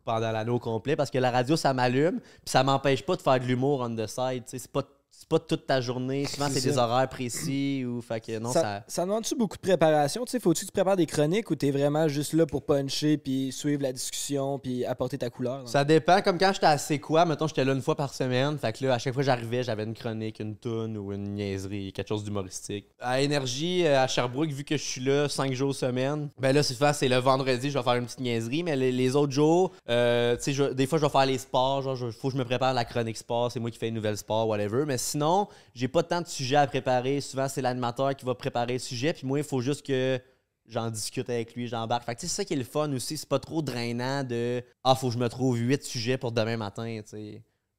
pendant 0.05 0.33
l'anneau 0.33 0.59
complet 0.59 0.97
parce 0.97 1.11
que 1.13 1.19
la 1.19 1.31
radio, 1.31 1.57
ça 1.57 1.73
m'allume. 1.75 2.19
Puis 2.21 2.51
ça 2.51 2.65
m'empêche 2.65 3.05
pas 3.05 3.15
de 3.15 3.23
faire 3.23 3.39
de 3.39 3.45
l'humour 3.45 3.81
on 3.81 3.95
the 3.95 4.09
side. 4.09 4.45
tu 4.47 4.51
sais. 4.51 4.59
C'est 4.59 4.73
pas, 4.73 4.83
c'est 5.15 5.29
pas 5.29 5.39
toute 5.39 5.67
ta 5.67 5.81
journée. 5.81 6.25
Souvent, 6.27 6.49
C'est 6.49 6.61
c'est 6.61 6.71
des 6.71 6.79
horaires 6.79 7.09
précis. 7.09 7.85
Ou, 7.87 8.01
fait 8.01 8.21
que 8.21 8.39
non, 8.39 8.51
ça, 8.51 8.61
ça... 8.61 8.85
ça 8.89 9.03
demande-tu 9.05 9.35
beaucoup 9.37 9.57
de 9.57 9.63
préparation? 9.63 10.25
Tu 10.25 10.31
sais, 10.33 10.41
faut-tu 10.41 10.63
que 10.63 10.67
tu 10.67 10.73
prépares 10.73 10.97
des 10.97 11.07
chroniques 11.07 11.51
ou 11.51 11.55
t'es 11.55 11.71
vraiment 11.71 12.09
juste 12.09 12.33
là 12.33 12.47
pour 12.47 12.65
puncher, 12.65 13.19
puis 13.19 13.53
suivre 13.53 13.83
la 13.83 13.93
discussion, 13.93 14.59
puis 14.59 14.85
apporter 14.85 15.19
ta 15.19 15.31
couleur? 15.31 15.69
Ça 15.69 15.85
dépend. 15.85 16.21
Comme 16.23 16.39
quand 16.39 16.53
j'étais 16.53 16.67
à 16.67 16.79
C'est 16.79 16.99
quoi, 16.99 17.25
mettons, 17.25 17.47
j'étais 17.47 17.65
là 17.65 17.73
une 17.73 17.83
fois 17.83 17.95
par 17.95 18.13
semaine. 18.15 18.59
Fait 18.59 18.73
que 18.73 18.85
là, 18.85 18.95
à 18.95 18.99
chaque 18.99 19.13
fois 19.15 19.23
que 19.23 19.27
j'arrivais, 19.27 19.63
j'avais 19.63 19.85
une 19.85 19.95
chronique, 19.95 20.41
une 20.41 20.57
toune 20.57 20.97
ou 20.97 21.13
une 21.13 21.35
niaiserie, 21.35 21.93
quelque 21.93 22.09
chose 22.09 22.25
d'humoristique. 22.25 22.87
À 22.99 23.21
Énergie, 23.21 23.87
euh, 23.87 24.03
à 24.03 24.07
Sherbrooke, 24.09 24.51
vu 24.51 24.65
que 24.65 24.77
je 24.77 24.83
suis 24.83 25.01
là 25.05 25.29
cinq 25.29 25.53
jours 25.53 25.75
semaine, 25.75 26.31
ben 26.39 26.53
là, 26.55 26.63
souvent, 26.63 26.93
c'est 26.93 27.09
le 27.09 27.17
vendredi, 27.19 27.71
je 27.71 27.79
vais 27.79 27.85
faire 27.85 27.95
une 27.95 28.07
petite 28.07 28.21
niaiserie. 28.21 28.63
Mais 28.63 28.77
les, 28.77 28.91
les 28.91 29.15
autres 29.15 29.33
jours, 29.33 29.73
euh, 29.89 30.37
tu 30.37 30.43
sais, 30.45 30.53
je- 30.53 30.73
des 30.73 30.87
fois, 30.87 30.99
je 30.99 31.05
vais 31.05 31.11
faire 31.13 31.27
les 31.27 31.39
sports. 31.39 31.83
Genre, 31.83 31.97
il 32.07 32.13
faut 32.13 32.29
que 32.29 32.35
je 32.35 32.39
me 32.39 32.45
prépare 32.45 32.73
la 32.75 32.85
chronique 32.85 33.17
sport. 33.19 33.53
C'est 33.53 33.61
moi 33.61 33.71
qui 33.71 33.79
fais 33.79 33.89
une 33.89 33.95
nouvelle 33.95 34.17
sport, 34.17 34.49
whatever. 34.49 34.85
Mais 34.87 34.99
sinon, 35.03 35.49
j'ai 35.75 35.89
pas 35.89 36.03
tant 36.03 36.21
de 36.21 36.27
sujets 36.27 36.57
à 36.57 36.67
préparer. 36.67 37.21
Souvent, 37.21 37.49
c'est 37.49 37.63
l'animateur 37.63 38.15
qui 38.17 38.25
va 38.25 38.35
préparer 38.35 38.75
le 38.75 38.79
sujet. 38.79 39.13
Puis 39.13 39.27
moi, 39.27 39.39
il 39.39 39.45
faut 39.45 39.61
juste 39.61 39.85
que 39.85 40.21
j'en 40.67 40.91
discute 40.91 41.29
avec 41.29 41.55
lui, 41.55 41.69
j'embarque. 41.69 42.05
Fait 42.05 42.15
que 42.15 42.21
c'est 42.21 42.29
ça 42.29 42.45
qui 42.45 42.55
est 42.55 42.57
le 42.57 42.65
fun 42.65 42.93
aussi. 42.93 43.17
C'est 43.17 43.29
pas 43.29 43.39
trop 43.39 43.63
drainant 43.63 44.25
de 44.25 44.63
Ah, 44.85 44.95
faut 44.95 45.09
que 45.09 45.15
je 45.15 45.19
me 45.19 45.29
trouve 45.29 45.59
huit 45.59 45.83
sujets 45.85 46.17
pour 46.17 46.33
demain 46.33 46.57
matin. 46.57 47.01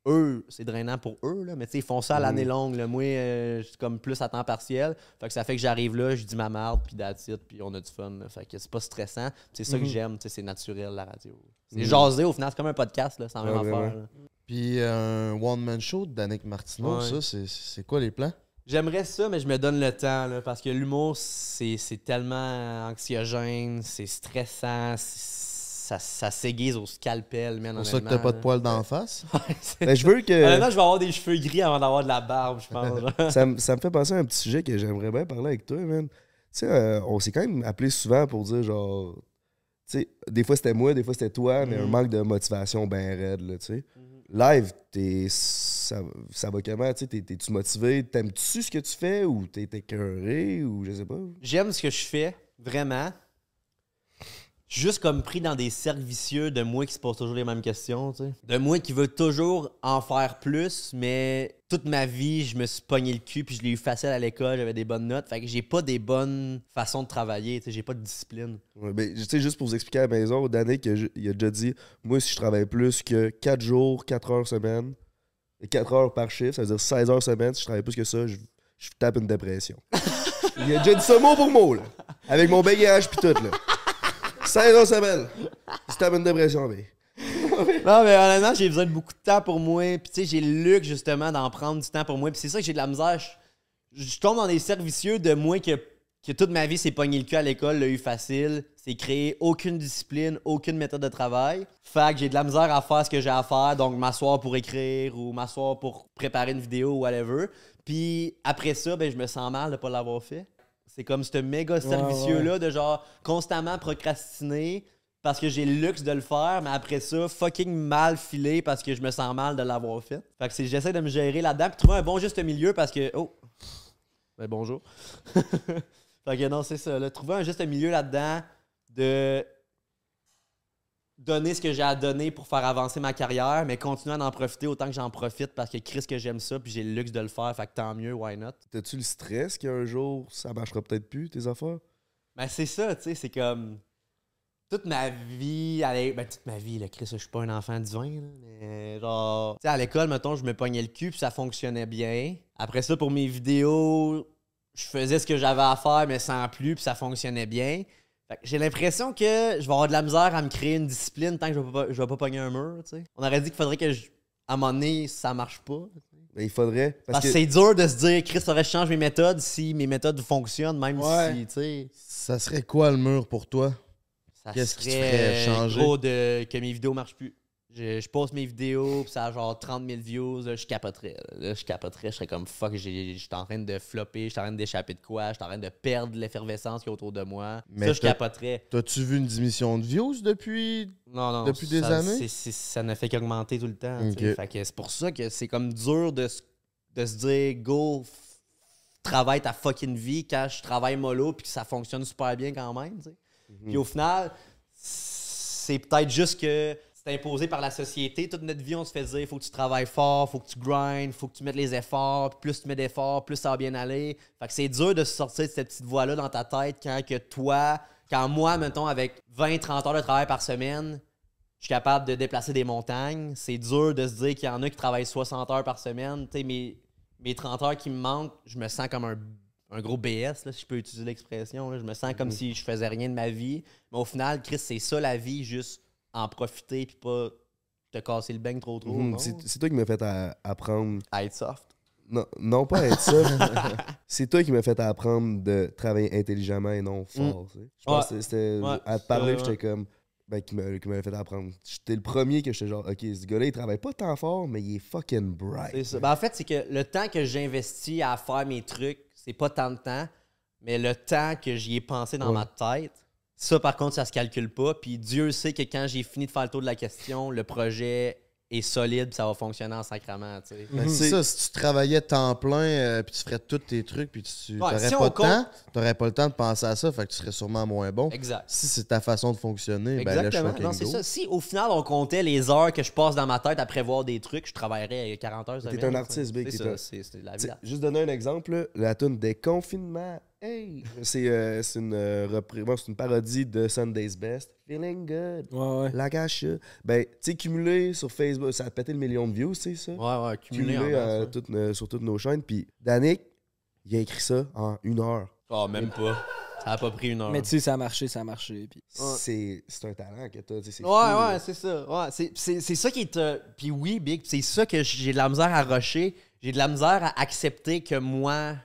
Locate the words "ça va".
46.31-46.61, 213.35-213.57, 269.15-269.33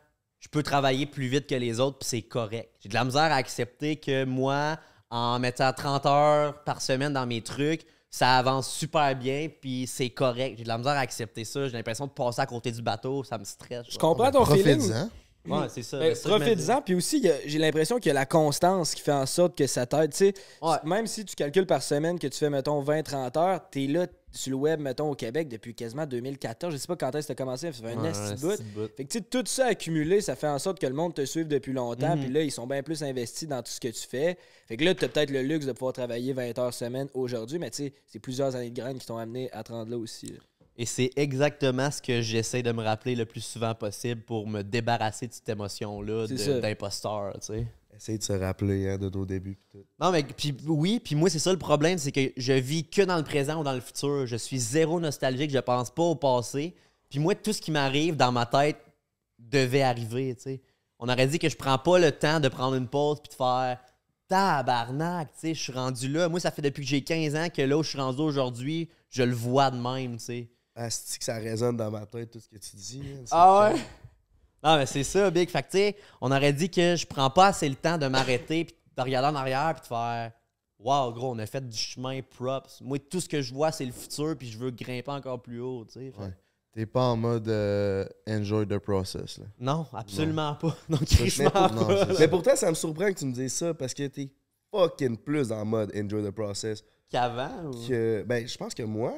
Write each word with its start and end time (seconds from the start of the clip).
je 0.40 0.48
peux 0.48 0.62
travailler 0.62 1.06
plus 1.06 1.26
vite 1.28 1.46
que 1.48 1.54
les 1.54 1.80
autres, 1.80 1.98
puis 1.98 2.08
c'est 2.08 2.22
correct. 2.22 2.70
J'ai 2.80 2.88
de 2.88 2.94
la 2.94 3.04
misère 3.04 3.22
à 3.22 3.34
accepter 3.34 3.96
que 3.96 4.24
moi, 4.24 4.78
en 5.10 5.38
mettant 5.38 5.72
30 5.72 6.06
heures 6.06 6.62
par 6.64 6.80
semaine 6.82 7.12
dans 7.12 7.26
mes 7.26 7.42
trucs. 7.42 7.82
Ça 8.10 8.38
avance 8.38 8.70
super 8.72 9.14
bien, 9.16 9.48
puis 9.60 9.86
c'est 9.86 10.10
correct. 10.10 10.54
J'ai 10.56 10.64
de 10.64 10.68
la 10.68 10.78
misère 10.78 10.94
à 10.94 11.00
accepter 11.00 11.44
ça. 11.44 11.66
J'ai 11.68 11.74
l'impression 11.74 12.06
de 12.06 12.12
passer 12.12 12.40
à 12.40 12.46
côté 12.46 12.72
du 12.72 12.80
bateau. 12.80 13.22
Ça 13.22 13.36
me 13.36 13.44
stresse. 13.44 13.84
Je 13.90 13.98
comprends 13.98 14.30
ton 14.30 14.44
feeling. 14.46 14.80
Ouais, 15.46 15.66
c'est 15.68 15.82
ça. 15.82 15.98
Ben, 15.98 16.14
puis 16.84 16.94
aussi, 16.94 17.26
j'ai 17.46 17.58
l'impression 17.58 17.96
qu'il 17.96 18.06
y 18.08 18.10
a 18.10 18.14
la 18.14 18.26
constance 18.26 18.94
qui 18.94 19.02
fait 19.02 19.12
en 19.12 19.24
sorte 19.26 19.56
que 19.56 19.66
ça 19.66 19.86
t'aide. 19.86 20.10
Tu 20.12 20.16
sais, 20.18 20.34
Ouais. 20.60 20.76
même 20.84 21.06
si 21.06 21.24
tu 21.24 21.34
calcules 21.34 21.66
par 21.66 21.82
semaine 21.82 22.18
que 22.18 22.26
tu 22.26 22.38
fais, 22.38 22.50
mettons, 22.50 22.82
20-30 22.82 23.36
heures, 23.38 23.60
t'es 23.70 23.86
là 23.86 24.06
sur 24.30 24.50
le 24.50 24.56
web, 24.56 24.80
mettons, 24.80 25.10
au 25.10 25.14
Québec 25.14 25.48
depuis 25.48 25.74
quasiment 25.74 26.06
2014. 26.06 26.72
Je 26.72 26.78
sais 26.78 26.86
pas 26.86 26.96
quand 26.96 27.14
est-ce 27.14 27.28
que 27.28 27.32
commencé, 27.32 27.72
ça 27.72 27.82
fait 27.82 27.92
un 27.94 28.02
Ouais, 28.02 28.10
esti 28.10 28.34
bout. 28.44 28.56
Fait 28.96 29.04
que 29.04 29.08
tu 29.10 29.18
sais, 29.18 29.20
tout 29.24 29.42
ça 29.46 29.66
accumulé, 29.66 30.20
ça 30.20 30.36
fait 30.36 30.48
en 30.48 30.58
sorte 30.58 30.78
que 30.78 30.86
le 30.86 30.94
monde 30.94 31.14
te 31.14 31.24
suive 31.24 31.48
depuis 31.48 31.72
longtemps, 31.72 32.14
Mhm. 32.16 32.24
puis 32.24 32.32
là, 32.32 32.42
ils 32.42 32.50
sont 32.50 32.66
bien 32.66 32.82
plus 32.82 33.02
investis 33.02 33.48
dans 33.48 33.62
tout 33.62 33.70
ce 33.72 33.80
que 33.80 33.88
tu 33.88 34.06
fais. 34.06 34.36
Fait 34.66 34.76
que 34.76 34.84
là, 34.84 34.94
tu 34.94 35.04
as 35.04 35.08
peut-être 35.08 35.30
le 35.30 35.42
luxe 35.42 35.66
de 35.66 35.72
pouvoir 35.72 35.92
travailler 35.94 36.32
20 36.32 36.58
heures 36.58 36.74
semaine 36.74 37.08
aujourd'hui, 37.14 37.58
mais 37.58 37.70
tu 37.70 37.84
sais, 37.84 37.92
c'est 38.06 38.18
plusieurs 38.18 38.54
années 38.54 38.70
de 38.70 38.76
graines 38.80 38.98
qui 38.98 39.06
t'ont 39.06 39.16
amené 39.18 39.50
à 39.52 39.62
te 39.64 39.72
rendre 39.72 39.90
là 39.90 39.96
aussi. 39.96 40.26
là. 40.26 40.38
Et 40.80 40.86
c'est 40.86 41.10
exactement 41.16 41.90
ce 41.90 42.00
que 42.00 42.20
j'essaie 42.20 42.62
de 42.62 42.70
me 42.70 42.84
rappeler 42.84 43.16
le 43.16 43.24
plus 43.26 43.40
souvent 43.40 43.74
possible 43.74 44.20
pour 44.20 44.46
me 44.46 44.62
débarrasser 44.62 45.26
de 45.26 45.32
cette 45.32 45.48
émotion-là 45.48 46.26
d'imposteur, 46.60 47.32
tu 47.40 47.46
sais. 47.46 47.66
Essaye 47.98 48.18
de 48.18 48.22
se 48.22 48.32
rappeler 48.32 48.88
hein, 48.90 48.96
de 48.96 49.10
nos 49.10 49.26
débuts. 49.26 49.56
pis 49.56 49.66
tout. 49.72 49.84
Non, 50.00 50.12
mais 50.12 50.22
puis 50.22 50.56
oui, 50.66 51.00
puis 51.00 51.14
moi, 51.16 51.28
c'est 51.28 51.40
ça 51.40 51.50
le 51.52 51.58
problème, 51.58 51.98
c'est 51.98 52.12
que 52.12 52.32
je 52.36 52.52
vis 52.52 52.84
que 52.88 53.02
dans 53.02 53.16
le 53.16 53.24
présent 53.24 53.60
ou 53.60 53.64
dans 53.64 53.72
le 53.74 53.80
futur. 53.80 54.24
Je 54.24 54.36
suis 54.36 54.58
zéro 54.58 55.00
nostalgique, 55.00 55.50
je 55.50 55.58
pense 55.58 55.90
pas 55.90 56.04
au 56.04 56.14
passé. 56.14 56.74
Puis 57.10 57.18
moi, 57.18 57.34
tout 57.34 57.52
ce 57.52 57.60
qui 57.60 57.72
m'arrive 57.72 58.14
dans 58.16 58.30
ma 58.30 58.46
tête 58.46 58.78
devait 59.38 59.82
arriver, 59.82 60.34
tu 60.36 60.42
sais. 60.42 60.60
On 61.00 61.08
aurait 61.08 61.26
dit 61.26 61.38
que 61.40 61.48
je 61.48 61.56
prends 61.56 61.78
pas 61.78 61.98
le 61.98 62.12
temps 62.12 62.38
de 62.40 62.48
prendre 62.48 62.76
une 62.76 62.88
pause 62.88 63.18
puis 63.20 63.30
de 63.30 63.34
faire 63.34 63.78
tabarnak, 64.28 65.32
tu 65.34 65.38
sais, 65.40 65.54
je 65.54 65.60
suis 65.60 65.72
rendu 65.72 66.08
là. 66.08 66.28
Moi, 66.28 66.38
ça 66.38 66.50
fait 66.50 66.62
depuis 66.62 66.82
que 66.82 66.88
j'ai 66.88 67.02
15 67.02 67.34
ans 67.34 67.48
que 67.48 67.62
là 67.62 67.78
où 67.78 67.82
je 67.82 67.88
suis 67.90 67.98
rendu 68.00 68.20
aujourd'hui, 68.20 68.88
je 69.10 69.22
le 69.22 69.34
vois 69.34 69.70
de 69.70 69.76
même, 69.78 70.18
tu 70.18 70.24
sais. 70.24 70.48
Ah, 70.76 70.90
c'est 70.90 71.18
que 71.18 71.24
ça 71.24 71.38
résonne 71.38 71.76
dans 71.76 71.90
ma 71.90 72.06
tête, 72.06 72.30
tout 72.30 72.38
ce 72.40 72.48
que 72.48 72.58
tu 72.58 72.76
dis. 72.76 73.02
hein, 73.02 73.24
Ah 73.30 73.72
ouais? 73.72 73.80
Non, 74.62 74.76
mais 74.76 74.86
c'est 74.86 75.04
ça, 75.04 75.30
Big. 75.30 75.48
Fait 75.50 75.62
que, 75.62 75.70
tu 75.70 75.76
sais, 75.78 75.96
on 76.20 76.30
aurait 76.32 76.52
dit 76.52 76.68
que 76.70 76.96
je 76.96 77.06
prends 77.06 77.30
pas 77.30 77.46
assez 77.48 77.68
le 77.68 77.76
temps 77.76 77.98
de 77.98 78.06
m'arrêter 78.08 78.64
puis 78.64 78.74
de 78.96 79.02
regarder 79.02 79.28
en 79.28 79.40
arrière 79.40 79.72
puis 79.74 79.82
de 79.82 79.86
faire 79.86 80.32
Wow, 80.80 81.12
gros, 81.12 81.32
on 81.32 81.38
a 81.40 81.46
fait 81.46 81.68
du 81.68 81.76
chemin 81.76 82.20
props. 82.22 82.80
Moi, 82.82 82.98
tout 83.00 83.20
ce 83.20 83.28
que 83.28 83.42
je 83.42 83.52
vois, 83.52 83.72
c'est 83.72 83.84
le 83.84 83.90
futur 83.92 84.36
puis 84.38 84.48
je 84.48 84.56
veux 84.58 84.70
grimper 84.70 85.10
encore 85.10 85.42
plus 85.42 85.60
haut, 85.60 85.84
tu 85.84 85.94
sais. 85.94 86.12
Ouais. 86.16 86.32
T'es 86.72 86.86
pas 86.86 87.02
en 87.02 87.16
mode 87.16 87.48
euh, 87.48 88.04
enjoy 88.28 88.64
the 88.66 88.78
process. 88.78 89.38
Là. 89.38 89.46
Non, 89.58 89.86
absolument 89.92 90.54
pas. 90.54 90.76
Non, 90.88 90.98
Mais, 91.00 91.44
non, 91.44 91.50
pas. 91.50 92.06
mais 92.20 92.28
pourtant, 92.28 92.54
ça 92.54 92.70
me 92.70 92.74
surprend 92.76 93.06
que 93.12 93.18
tu 93.18 93.24
me 93.26 93.32
dises 93.32 93.54
ça 93.54 93.74
parce 93.74 93.92
que 93.94 94.06
t'es 94.06 94.30
fucking 94.72 95.16
plus 95.16 95.50
en 95.50 95.64
mode 95.64 95.90
enjoy 95.96 96.22
the 96.22 96.30
process 96.30 96.84
Qu'avant? 97.10 97.64
ou- 97.64 97.88
que. 97.88 98.22
Ben, 98.24 98.46
je 98.46 98.56
pense 98.56 98.74
que 98.74 98.84
moi. 98.84 99.14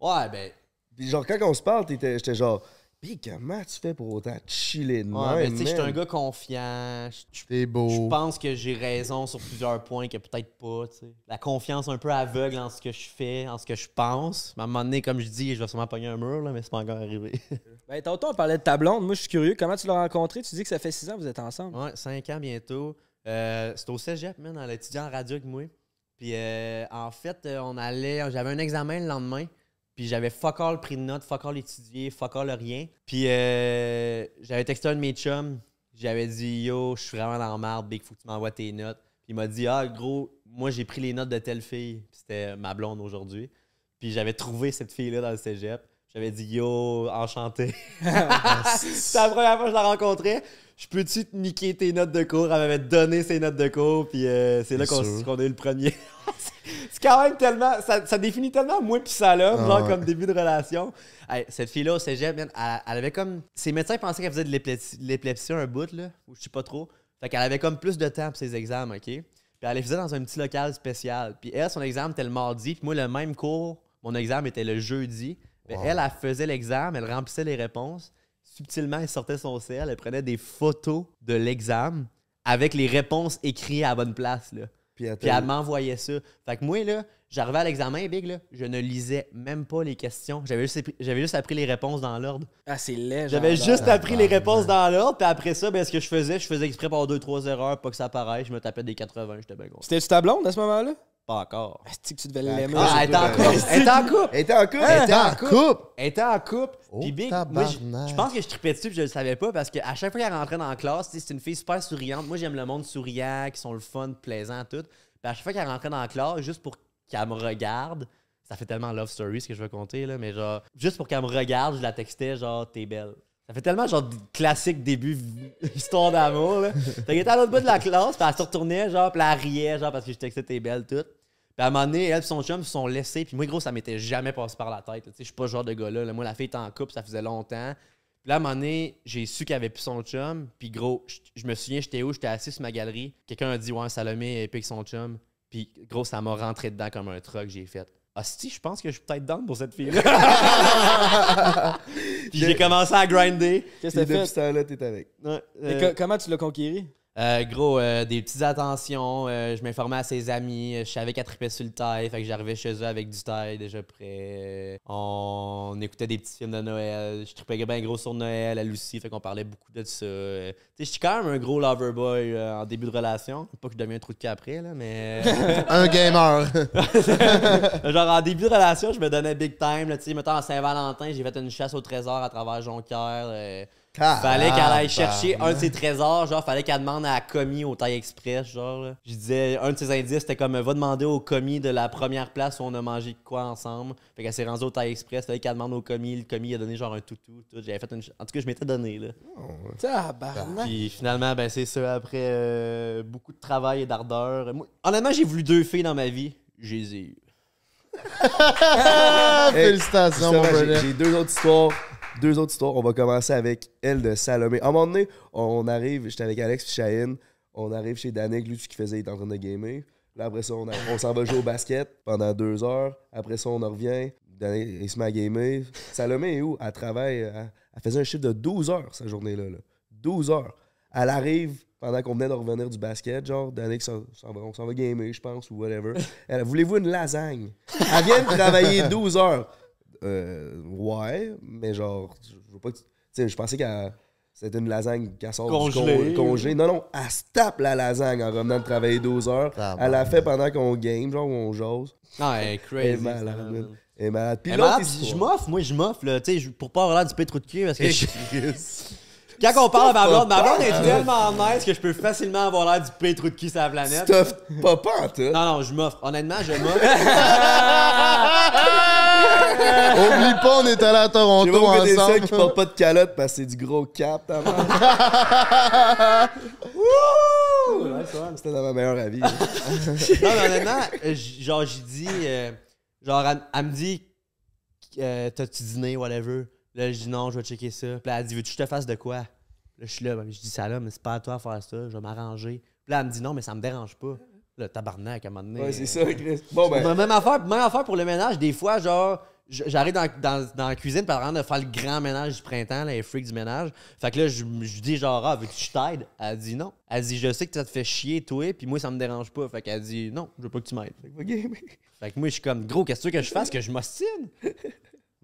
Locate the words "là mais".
16.40-16.62, 120.04-120.34, 174.60-175.22, 290.68-290.90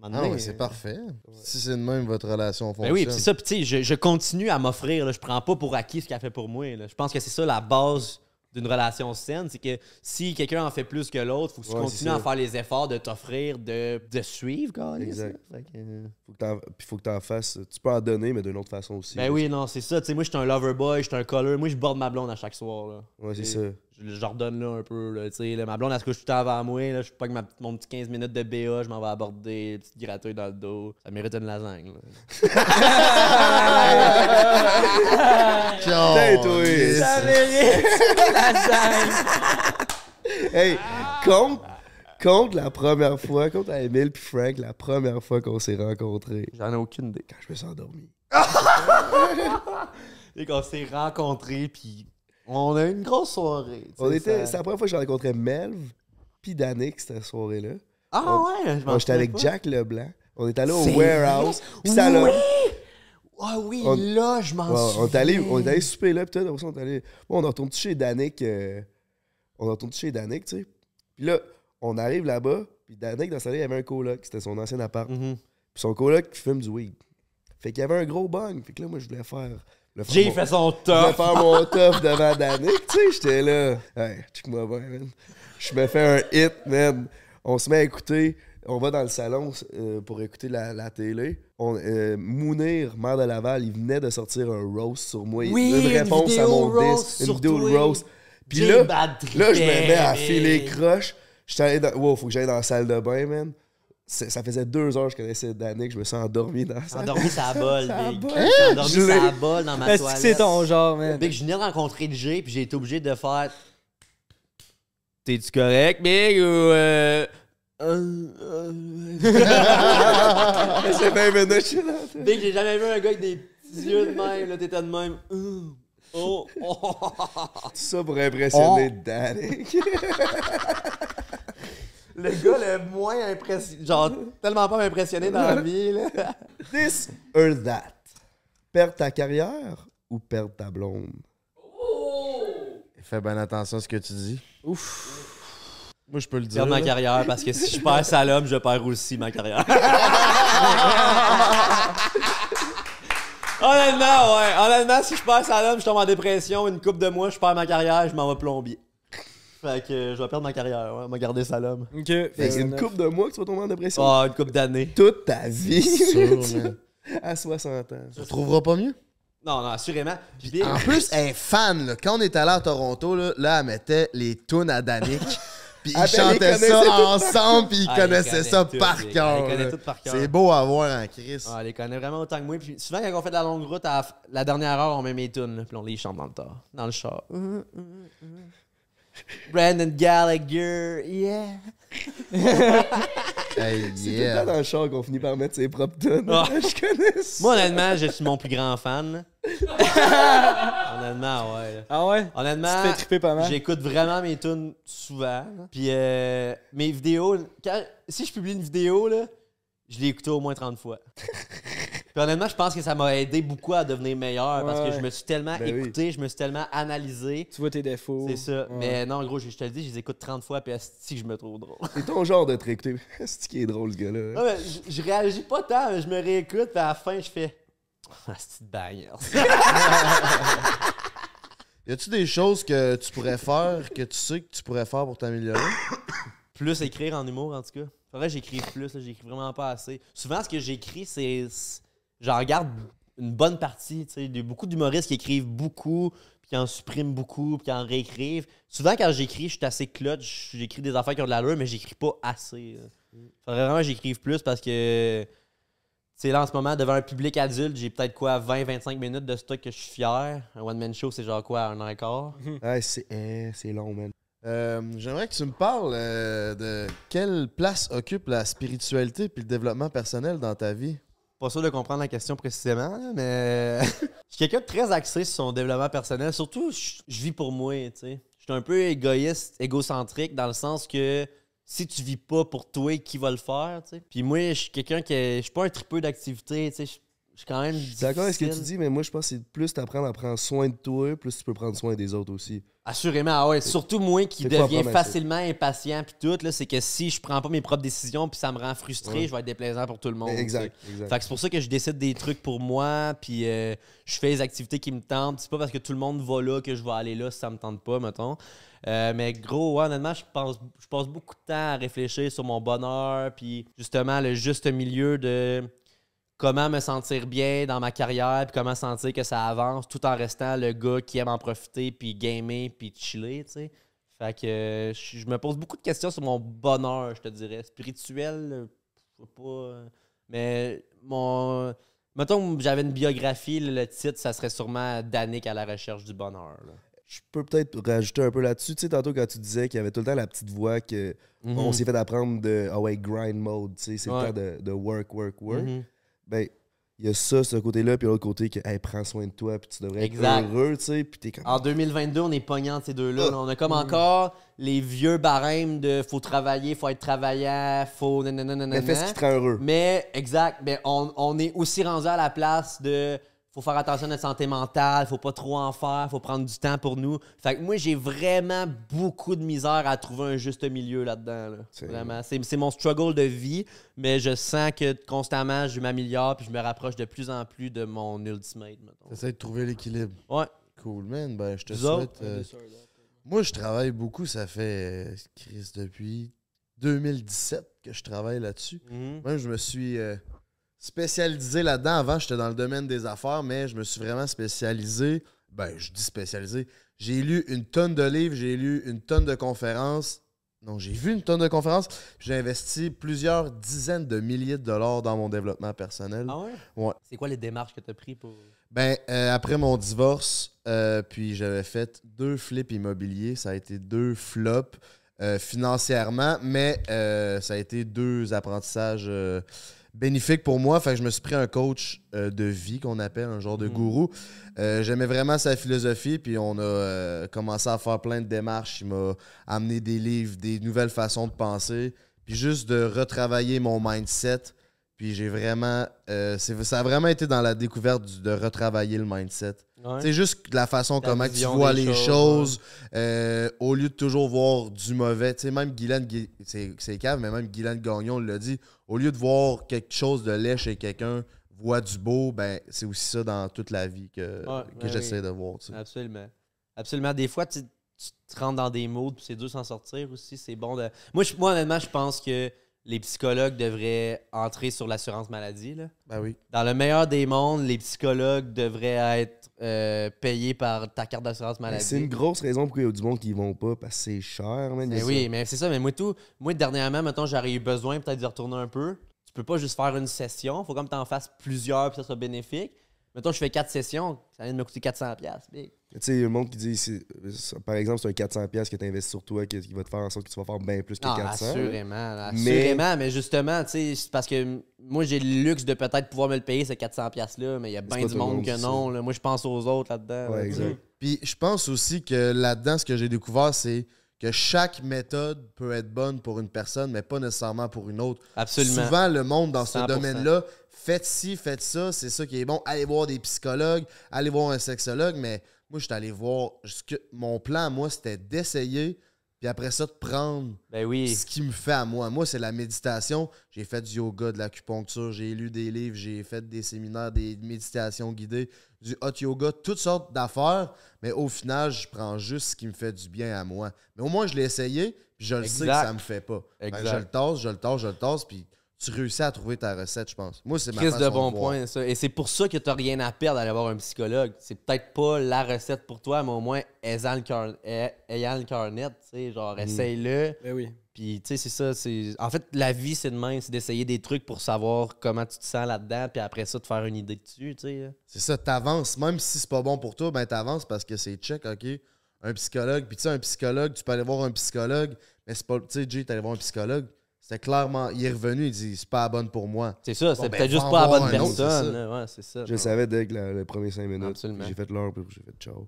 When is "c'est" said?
0.39-0.57, 1.59-1.71, 3.13-3.19, 7.19-7.29, 9.49-9.59, 19.67-19.81, 23.35-23.45, 54.45-54.57, 60.83-60.95, 104.13-104.29, 110.17-110.35, 120.91-121.09, 162.49-162.61, 180.15-180.27, 193.95-194.03, 218.29-218.35, 221.93-222.05, 223.25-223.47, 241.05-241.47, 261.09-261.23, 262.83-263.07, 263.53-263.73, 296.51-296.67, 301.23-301.29, 305.39-305.49, 343.97-344.09, 371.71-371.85, 372.23-372.43, 372.45-372.57, 407.09-407.17, 439.99-440.13, 446.45-446.97, 452.69-452.85, 459.25-459.35, 460.37-460.55, 471.85-471.99, 474.03-474.21, 475.45-475.57, 487.99-488.07, 493.95-494.09, 503.53-503.85, 511.91-512.09, 522.25-522.37, 540.57-540.73, 541.95-542.09, 544.39-544.55, 551.37-551.49, 551.73-552.15, 552.95-553.11, 553.39-553.51, 558.05-558.19, 559.39-559.49, 560.97-561.15, 565.33-565.45, 568.75-568.89, 569.83-569.93, 570.15-570.23, 571.31-571.37, 572.07-572.21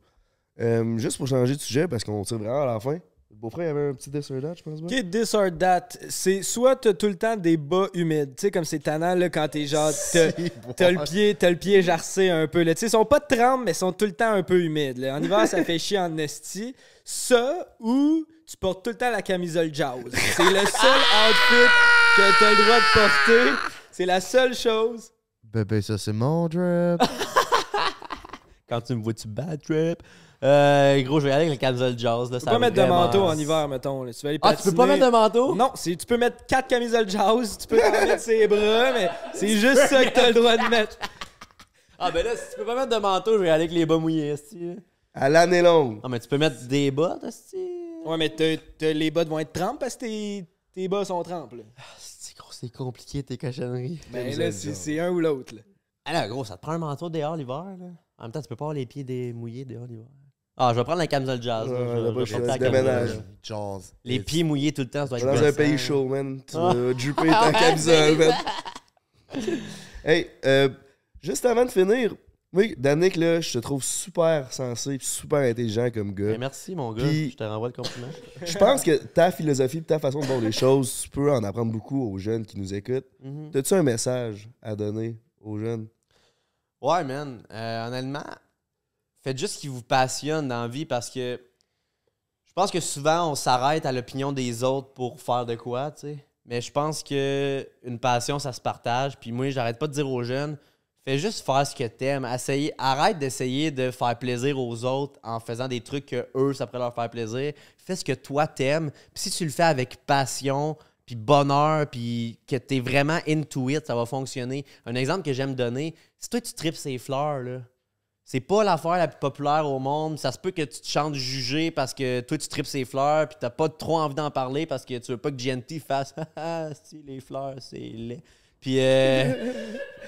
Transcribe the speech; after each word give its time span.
Euh, 0.59 0.97
juste 0.97 1.15
pour 1.17 1.25
changer 1.27 1.55
de 1.55 1.61
sujet, 1.61 1.87
parce 1.87 2.03
qu'on 2.03 2.21
tire 2.23 2.37
vraiment 2.37 2.63
à 2.63 2.65
la 2.65 2.79
fin. 2.81 2.95
Le 2.95 3.35
beau-frère, 3.37 3.63
il 3.63 3.67
y 3.69 3.71
avait 3.71 3.89
un 3.89 3.93
petit 3.93 4.09
dessert 4.09 4.41
date, 4.41 4.57
je 4.57 4.63
pense. 4.63 4.79
Ok, 4.81 5.09
this 5.09 5.33
or 5.33 5.45
that, 5.57 5.87
c'est 6.09 6.43
soit 6.43 6.75
t'as 6.75 6.93
tout 6.93 7.07
le 7.07 7.15
temps 7.15 7.37
des 7.37 7.55
bas 7.55 7.87
humides, 7.93 8.35
tu 8.35 8.41
sais, 8.41 8.51
comme 8.51 8.65
c'est 8.65 8.79
tannant 8.79 9.15
là, 9.15 9.29
quand 9.29 9.47
t'es 9.47 9.65
genre, 9.65 9.89
t'as 10.11 10.31
t'as 10.75 10.91
le 10.91 11.01
pied, 11.05 11.33
t'as 11.33 11.49
le 11.49 11.55
pied 11.55 11.81
jarcé 11.81 12.29
un 12.29 12.45
peu, 12.47 12.61
là. 12.63 12.75
Tu 12.75 12.81
sais, 12.81 12.85
ils 12.87 12.89
sont 12.89 13.05
pas 13.05 13.19
de 13.19 13.35
trempe, 13.35 13.61
mais 13.63 13.71
ils 13.71 13.75
sont 13.75 13.93
tout 13.93 14.05
le 14.05 14.11
temps 14.11 14.33
un 14.33 14.43
peu 14.43 14.61
humides, 14.61 14.97
là. 14.97 15.15
En 15.15 15.23
hiver, 15.23 15.47
ça 15.47 15.63
fait 15.63 15.79
chier 15.79 15.97
en 15.97 16.17
esti. 16.17 16.75
Ça, 17.05 17.73
ou 17.79 18.25
tu 18.47 18.57
portes 18.57 18.83
tout 18.83 18.91
le 18.91 18.97
temps 18.97 19.11
la 19.11 19.21
camisole 19.21 19.69
jazz. 19.73 19.95
C'est 20.35 20.43
le 20.43 20.59
seul 20.65 20.99
outfit 21.29 21.69
que 22.15 22.39
t'as 22.39 22.51
le 22.51 22.63
droit 22.63 22.77
de 22.77 22.93
porter. 22.93 23.51
C'est 23.91 24.05
la 24.05 24.21
seule 24.21 24.55
chose. 24.55 25.09
Bébé, 25.43 25.81
ça 25.81 25.97
c'est 25.97 26.13
mon 26.13 26.47
drip. 26.47 27.01
Quand 28.69 28.81
tu 28.81 28.95
me 28.95 29.03
vois, 29.03 29.13
tu 29.13 29.27
bad 29.27 29.61
trip. 29.61 30.01
Euh, 30.43 31.01
gros, 31.03 31.19
je 31.19 31.25
vais 31.25 31.29
y 31.31 31.33
aller 31.33 31.45
avec 31.45 31.57
le 31.57 31.61
camisole 31.61 31.97
jazz. 31.97 32.29
Là, 32.31 32.39
Tu 32.39 32.45
peux 32.45 32.51
pas 32.51 32.59
mettre 32.59 32.75
de 32.75 32.83
manteau 32.85 33.23
en 33.23 33.37
hiver, 33.37 33.67
mettons. 33.67 34.03
Là. 34.03 34.11
Tu 34.13 34.21
vas 34.23 34.29
aller 34.29 34.39
Ah, 34.41 34.55
tu 34.55 34.63
peux 34.63 34.71
pas 34.71 34.87
patiner. 34.87 34.99
mettre 34.99 35.05
de 35.05 35.11
manteau? 35.11 35.55
Non, 35.55 35.71
c'est- 35.75 35.95
tu 35.95 36.05
peux 36.05 36.17
mettre 36.17 36.45
quatre 36.47 36.67
camisoles 36.67 37.09
jazz, 37.09 37.57
tu 37.59 37.67
peux 37.67 37.77
mettre 37.77 38.19
ses 38.21 38.47
bras, 38.47 38.91
mais 38.93 39.09
c'est 39.33 39.55
juste 39.57 39.87
ça 39.87 40.03
que 40.03 40.09
t'as 40.13 40.27
le 40.29 40.33
droit 40.33 40.57
de 40.57 40.67
mettre. 40.69 40.97
Ah, 41.99 42.11
ben 42.11 42.25
là, 42.25 42.31
si 42.35 42.43
tu 42.51 42.57
peux 42.59 42.65
pas 42.65 42.75
mettre 42.75 42.89
de 42.95 43.01
manteau, 43.01 43.33
je 43.33 43.37
vais 43.37 43.47
y 43.47 43.49
aller 43.51 43.63
avec 43.63 43.71
les 43.73 43.85
bas 43.85 43.97
mouillés, 43.97 44.29
esti. 44.31 44.75
À 45.13 45.29
l'année 45.29 45.61
longue. 45.61 46.01
Non, 46.03 46.09
mais 46.09 46.19
tu 46.19 46.27
peux 46.27 46.37
mettre 46.37 46.61
des 46.67 46.91
bottes, 46.91 47.23
esti. 47.23 47.57
Ouais, 48.05 48.17
mais 48.17 48.29
t'as- 48.29 48.57
t'as- 48.77 48.93
les 48.93 49.11
bottes 49.11 49.27
vont 49.29 49.39
être 49.39 49.53
trempes 49.53 49.79
parce 49.79 49.95
que 49.95 50.01
tes, 50.01 50.45
tes 50.73 50.87
bas 50.87 51.05
sont 51.05 51.21
trempes. 51.23 51.53
Là. 51.53 51.63
C'est 51.97 52.35
gros, 52.37 52.51
c'est 52.51 52.71
compliqué, 52.71 53.23
tes 53.23 53.37
cochonneries. 53.37 53.99
Ben 54.11 54.37
là, 54.37 54.51
c'est 54.51 54.73
c'est 54.73 54.99
un 54.99 55.09
ou 55.11 55.19
l'autre. 55.19 55.53
Ah 56.05 56.13
là, 56.13 56.27
gros, 56.27 56.43
ça 56.43 56.57
te 56.57 56.61
prend 56.61 56.73
un 56.73 56.77
manteau 56.79 57.09
dehors 57.09 57.35
l'hiver, 57.37 57.63
là? 57.79 57.85
En 58.17 58.23
même 58.23 58.31
temps, 58.31 58.41
tu 58.41 58.47
peux 58.47 58.55
pas 58.55 58.65
avoir 58.65 58.73
les 58.75 58.85
pieds 58.85 59.03
des... 59.03 59.31
mouillés 59.33 59.65
dehors 59.65 59.85
l'hiver. 59.87 60.05
Ah, 60.57 60.69
je 60.71 60.77
vais 60.79 60.83
prendre 60.83 60.99
la 60.99 61.07
camisole 61.07 61.41
jazz. 61.41 61.67
là. 61.71 61.77
Je 61.79 62.01
je 62.07 62.11
vais 62.19 62.25
je 62.25 62.35
fais 62.35 62.57
déménage. 62.59 63.09
camisole. 63.09 63.25
Jazz. 63.41 63.93
Les 64.03 64.19
pieds 64.19 64.43
mouillés 64.43 64.71
tout 64.71 64.81
le 64.83 64.89
temps, 64.89 65.07
ça 65.07 65.17
doit 65.17 65.19
être 65.19 65.25
Dans 65.41 65.43
un 65.47 65.51
pays 65.53 65.77
chaud, 65.77 66.05
man. 66.05 66.41
Tu 66.45 66.55
Ah. 66.57 66.73
vas 66.73 66.93
dripper 66.93 67.29
ta 67.29 67.51
camisole, 67.53 68.17
man. 68.17 68.33
Hey, 70.05 70.29
euh, 70.45 70.69
juste 71.21 71.45
avant 71.45 71.65
de 71.65 71.71
finir, 71.71 72.13
oui, 72.53 72.75
Danick, 72.77 73.15
là, 73.15 73.41
je 73.41 73.53
te 73.53 73.57
trouve 73.57 73.83
super 73.83 74.51
sensé 74.53 74.95
et 74.95 74.99
super 75.01 75.39
intelligent 75.39 75.89
comme 75.91 76.13
Ben, 76.13 76.31
gars. 76.33 76.37
merci, 76.37 76.75
mon 76.75 76.93
gars. 76.93 77.03
Puis- 77.03 77.31
Je 77.31 77.37
te 77.37 77.43
renvoie 77.43 77.69
le 77.69 77.73
compliment. 77.73 78.07
Je 78.45 78.57
pense 78.57 78.83
que 78.83 78.95
ta 78.97 79.31
philosophie 79.31 79.79
et 79.79 79.83
ta 79.83 79.99
façon 79.99 80.19
de 80.19 80.25
voir 80.25 80.39
les 80.39 80.51
choses, 80.51 81.01
tu 81.03 81.09
peux 81.09 81.31
en 81.31 81.43
apprendre 81.43 81.71
beaucoup 81.71 82.01
aux 82.11 82.17
jeunes 82.17 82.45
qui 82.45 82.59
nous 82.59 82.73
écoutent. 82.73 83.07
Mhm. 83.21 83.51
T'as-tu 83.51 83.73
un 83.73 83.83
message 83.83 84.47
à 84.61 84.75
donner 84.75 85.17
aux 85.41 85.57
jeunes? 85.57 85.87
Ouais, 86.81 87.03
man. 87.03 87.41
Euh, 87.51 87.87
honnêtement, 87.87 88.23
faites 89.23 89.37
juste 89.37 89.55
ce 89.55 89.59
qui 89.59 89.67
vous 89.67 89.81
passionne 89.81 90.47
dans 90.47 90.61
la 90.63 90.67
vie 90.67 90.85
parce 90.85 91.09
que 91.09 91.39
je 92.45 92.53
pense 92.53 92.69
que 92.71 92.79
souvent, 92.79 93.31
on 93.31 93.35
s'arrête 93.35 93.85
à 93.85 93.91
l'opinion 93.91 94.31
des 94.31 94.63
autres 94.63 94.93
pour 94.93 95.19
faire 95.19 95.45
de 95.45 95.55
quoi, 95.55 95.91
tu 95.91 96.01
sais. 96.01 96.25
Mais 96.45 96.59
je 96.61 96.71
pense 96.71 97.01
que 97.03 97.65
une 97.83 97.97
passion, 97.99 98.37
ça 98.37 98.51
se 98.51 98.59
partage. 98.61 99.17
Puis 99.17 99.31
moi, 99.31 99.49
j'arrête 99.49 99.79
pas 99.79 99.87
de 99.87 99.93
dire 99.93 100.07
aux 100.09 100.23
jeunes, 100.23 100.57
fais 101.05 101.17
juste 101.17 101.45
faire 101.45 101.65
ce 101.65 101.75
que 101.75 101.85
t'aimes. 101.85 102.25
Essayez, 102.25 102.73
arrête 102.77 103.19
d'essayer 103.19 103.71
de 103.71 103.91
faire 103.91 104.17
plaisir 104.17 104.59
aux 104.59 104.83
autres 104.85 105.19
en 105.23 105.39
faisant 105.39 105.67
des 105.67 105.81
trucs 105.81 106.05
que 106.07 106.27
eux, 106.35 106.53
ça 106.53 106.67
pourrait 106.67 106.79
leur 106.79 106.93
faire 106.93 107.09
plaisir. 107.09 107.53
Fais 107.77 107.95
ce 107.95 108.05
que 108.05 108.13
toi 108.13 108.47
t'aimes. 108.47 108.91
Puis 109.13 109.23
si 109.23 109.31
tu 109.31 109.43
le 109.45 109.51
fais 109.51 109.63
avec 109.63 109.97
passion, 110.05 110.77
puis 111.05 111.15
bonheur, 111.15 111.87
puis 111.89 112.39
que 112.47 112.55
t'es 112.55 112.79
vraiment 112.79 113.19
into 113.27 113.69
it, 113.69 113.85
ça 113.85 113.95
va 113.95 114.05
fonctionner. 114.05 114.65
Un 114.85 114.95
exemple 114.95 115.23
que 115.23 115.33
j'aime 115.33 115.55
donner, 115.55 115.95
si 116.19 116.29
toi 116.29 116.39
tu 116.39 116.53
tripes 116.53 116.75
ces 116.75 116.97
fleurs, 116.97 117.39
là, 117.39 117.59
c'est 118.23 118.39
pas 118.39 118.63
l'affaire 118.63 118.93
la 118.93 119.09
plus 119.09 119.19
populaire 119.19 119.69
au 119.69 119.79
monde. 119.79 120.17
Ça 120.17 120.31
se 120.31 120.39
peut 120.39 120.51
que 120.51 120.61
tu 120.61 120.79
te 120.79 120.87
chantes 120.87 121.15
jugé 121.15 121.71
parce 121.71 121.93
que 121.93 122.21
toi 122.21 122.37
tu 122.37 122.47
tripes 122.47 122.65
ces 122.65 122.85
fleurs, 122.85 123.27
puis 123.27 123.37
t'as 123.39 123.49
pas 123.49 123.67
trop 123.67 123.97
envie 123.97 124.15
d'en 124.15 124.31
parler 124.31 124.65
parce 124.65 124.85
que 124.85 124.97
tu 124.97 125.11
veux 125.11 125.17
pas 125.17 125.29
que 125.29 125.35
GNT 125.35 125.79
fasse 125.79 126.15
Ah, 126.35 126.69
si 126.83 127.03
les 127.03 127.19
fleurs, 127.19 127.55
c'est 127.59 127.77
laid. 127.79 128.23
Puis, 128.63 128.77
euh, 128.79 129.51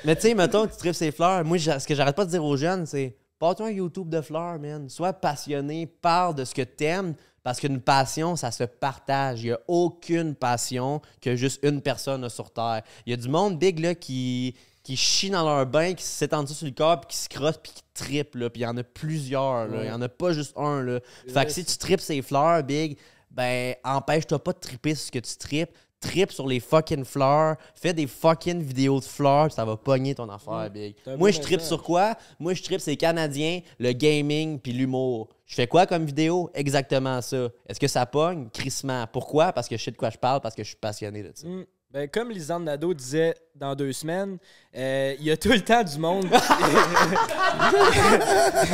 mais 0.06 0.16
tu 0.16 0.22
sais, 0.22 0.34
mettons 0.34 0.66
que 0.66 0.72
tu 0.72 0.78
tripes 0.78 0.96
ces 0.96 1.12
fleurs. 1.12 1.44
Moi, 1.44 1.60
ce 1.60 1.86
que 1.86 1.94
j'arrête 1.94 2.16
pas 2.16 2.24
de 2.24 2.30
dire 2.30 2.44
aux 2.44 2.56
jeunes, 2.56 2.86
c'est 2.86 3.18
Pars-toi 3.38 3.68
un 3.68 3.72
YouTube 3.72 4.08
de 4.08 4.22
fleurs, 4.22 4.58
man. 4.60 4.88
Sois 4.88 5.12
passionné, 5.12 5.88
parle 5.88 6.36
de 6.36 6.46
ce 6.46 6.56
que 6.56 6.62
t'aimes, 6.62 7.16
parce 7.44 7.60
qu'une 7.60 7.82
passion, 7.82 8.38
ça 8.38 8.50
se 8.52 8.64
partage. 8.64 9.42
Il 9.42 9.48
n'y 9.48 9.52
a 9.52 9.60
aucune 9.68 10.36
passion 10.36 11.02
que 11.20 11.36
juste 11.36 11.60
une 11.64 11.82
personne 11.82 12.24
a 12.24 12.30
sur 12.30 12.50
Terre. 12.50 12.82
Il 13.06 13.10
y 13.10 13.14
a 13.14 13.18
du 13.18 13.28
monde 13.28 13.60
big 13.60 13.80
là, 13.80 13.94
qui, 13.94 14.56
qui 14.84 14.96
chie 14.96 15.32
dans 15.32 15.44
leur 15.44 15.66
bain, 15.66 15.94
qui 15.96 16.06
s'étendent 16.06 16.48
sur 16.48 16.66
le 16.66 16.72
corps, 16.72 17.02
puis 17.02 17.10
qui 17.10 17.18
se 17.18 17.28
crossent, 17.28 17.58
puis 17.62 17.74
qui 17.74 17.84
trippent. 17.94 18.36
là. 18.36 18.50
Puis 18.50 18.62
il 18.62 18.64
y 18.64 18.68
en 18.68 18.78
a 18.78 18.84
plusieurs. 18.84 19.68
là. 19.68 19.84
Il 19.84 19.90
y 19.90 19.92
en 19.92 20.02
a 20.02 20.08
pas 20.08 20.32
juste 20.32 20.54
un. 20.56 20.82
Là. 20.82 21.02
Fait 21.28 21.46
que 21.46 21.52
si 21.52 21.66
tu 21.66 21.78
tripes 21.78 22.00
ces 22.00 22.22
fleurs, 22.22 22.64
big, 22.64 22.98
ben 23.32 23.76
empêche-toi 23.84 24.42
pas 24.42 24.54
de 24.54 24.60
tripper 24.60 24.96
sur 24.96 25.08
ce 25.08 25.12
que 25.12 25.20
tu 25.20 25.36
tripes. 25.36 25.72
Trip 26.00 26.32
sur 26.32 26.48
les 26.48 26.60
fucking 26.60 27.04
fleurs. 27.04 27.56
Fais 27.74 27.94
des 27.94 28.08
fucking 28.08 28.62
vidéos 28.62 29.00
de 29.00 29.06
fleurs, 29.06 29.52
ça 29.52 29.66
va 29.66 29.76
pogner 29.76 30.14
ton 30.14 30.30
affaire, 30.30 30.70
big. 30.70 30.96
Moi, 31.18 31.32
je 31.32 31.40
tripe 31.40 31.62
sur 31.62 31.82
quoi? 31.82 32.16
Moi, 32.40 32.54
je 32.54 32.62
tripe 32.64 32.80
c'est 32.80 32.96
Canadien, 32.96 33.62
le 33.80 33.92
gaming 33.92 34.60
puis 34.60 34.74
l'humour. 34.74 35.30
Je 35.46 35.56
fais 35.56 35.68
quoi 35.68 35.86
comme 35.86 36.06
vidéo? 36.06 36.50
Exactement 36.54 37.22
ça. 37.22 37.50
Est-ce 37.68 37.80
que 37.80 37.88
ça 37.88 38.06
pogne? 38.06 38.50
Crissement. 38.52 39.06
Pourquoi? 39.12 39.52
Parce 39.54 39.68
que 39.68 39.78
je 39.78 39.84
sais 39.84 39.92
de 39.92 39.98
quoi 39.98 40.10
je 40.10 40.18
parle, 40.18 40.42
parce 40.42 40.56
que 40.56 40.64
je 40.64 40.70
suis 40.70 40.78
passionné 40.78 41.24
de 41.24 41.32
ça. 41.34 41.48
Mm. 41.48 41.66
Ben, 41.92 42.10
comme 42.10 42.30
Lisande 42.30 42.66
Nadeau 42.66 42.94
disait 42.94 43.36
dans 43.56 43.74
deux 43.74 43.94
semaines, 43.94 44.38
euh, 44.76 45.16
il 45.18 45.26
y 45.26 45.32
a 45.32 45.38
tout 45.38 45.48
le 45.54 45.62
temps 45.62 45.84
du 45.84 45.98
monde. 45.98 46.28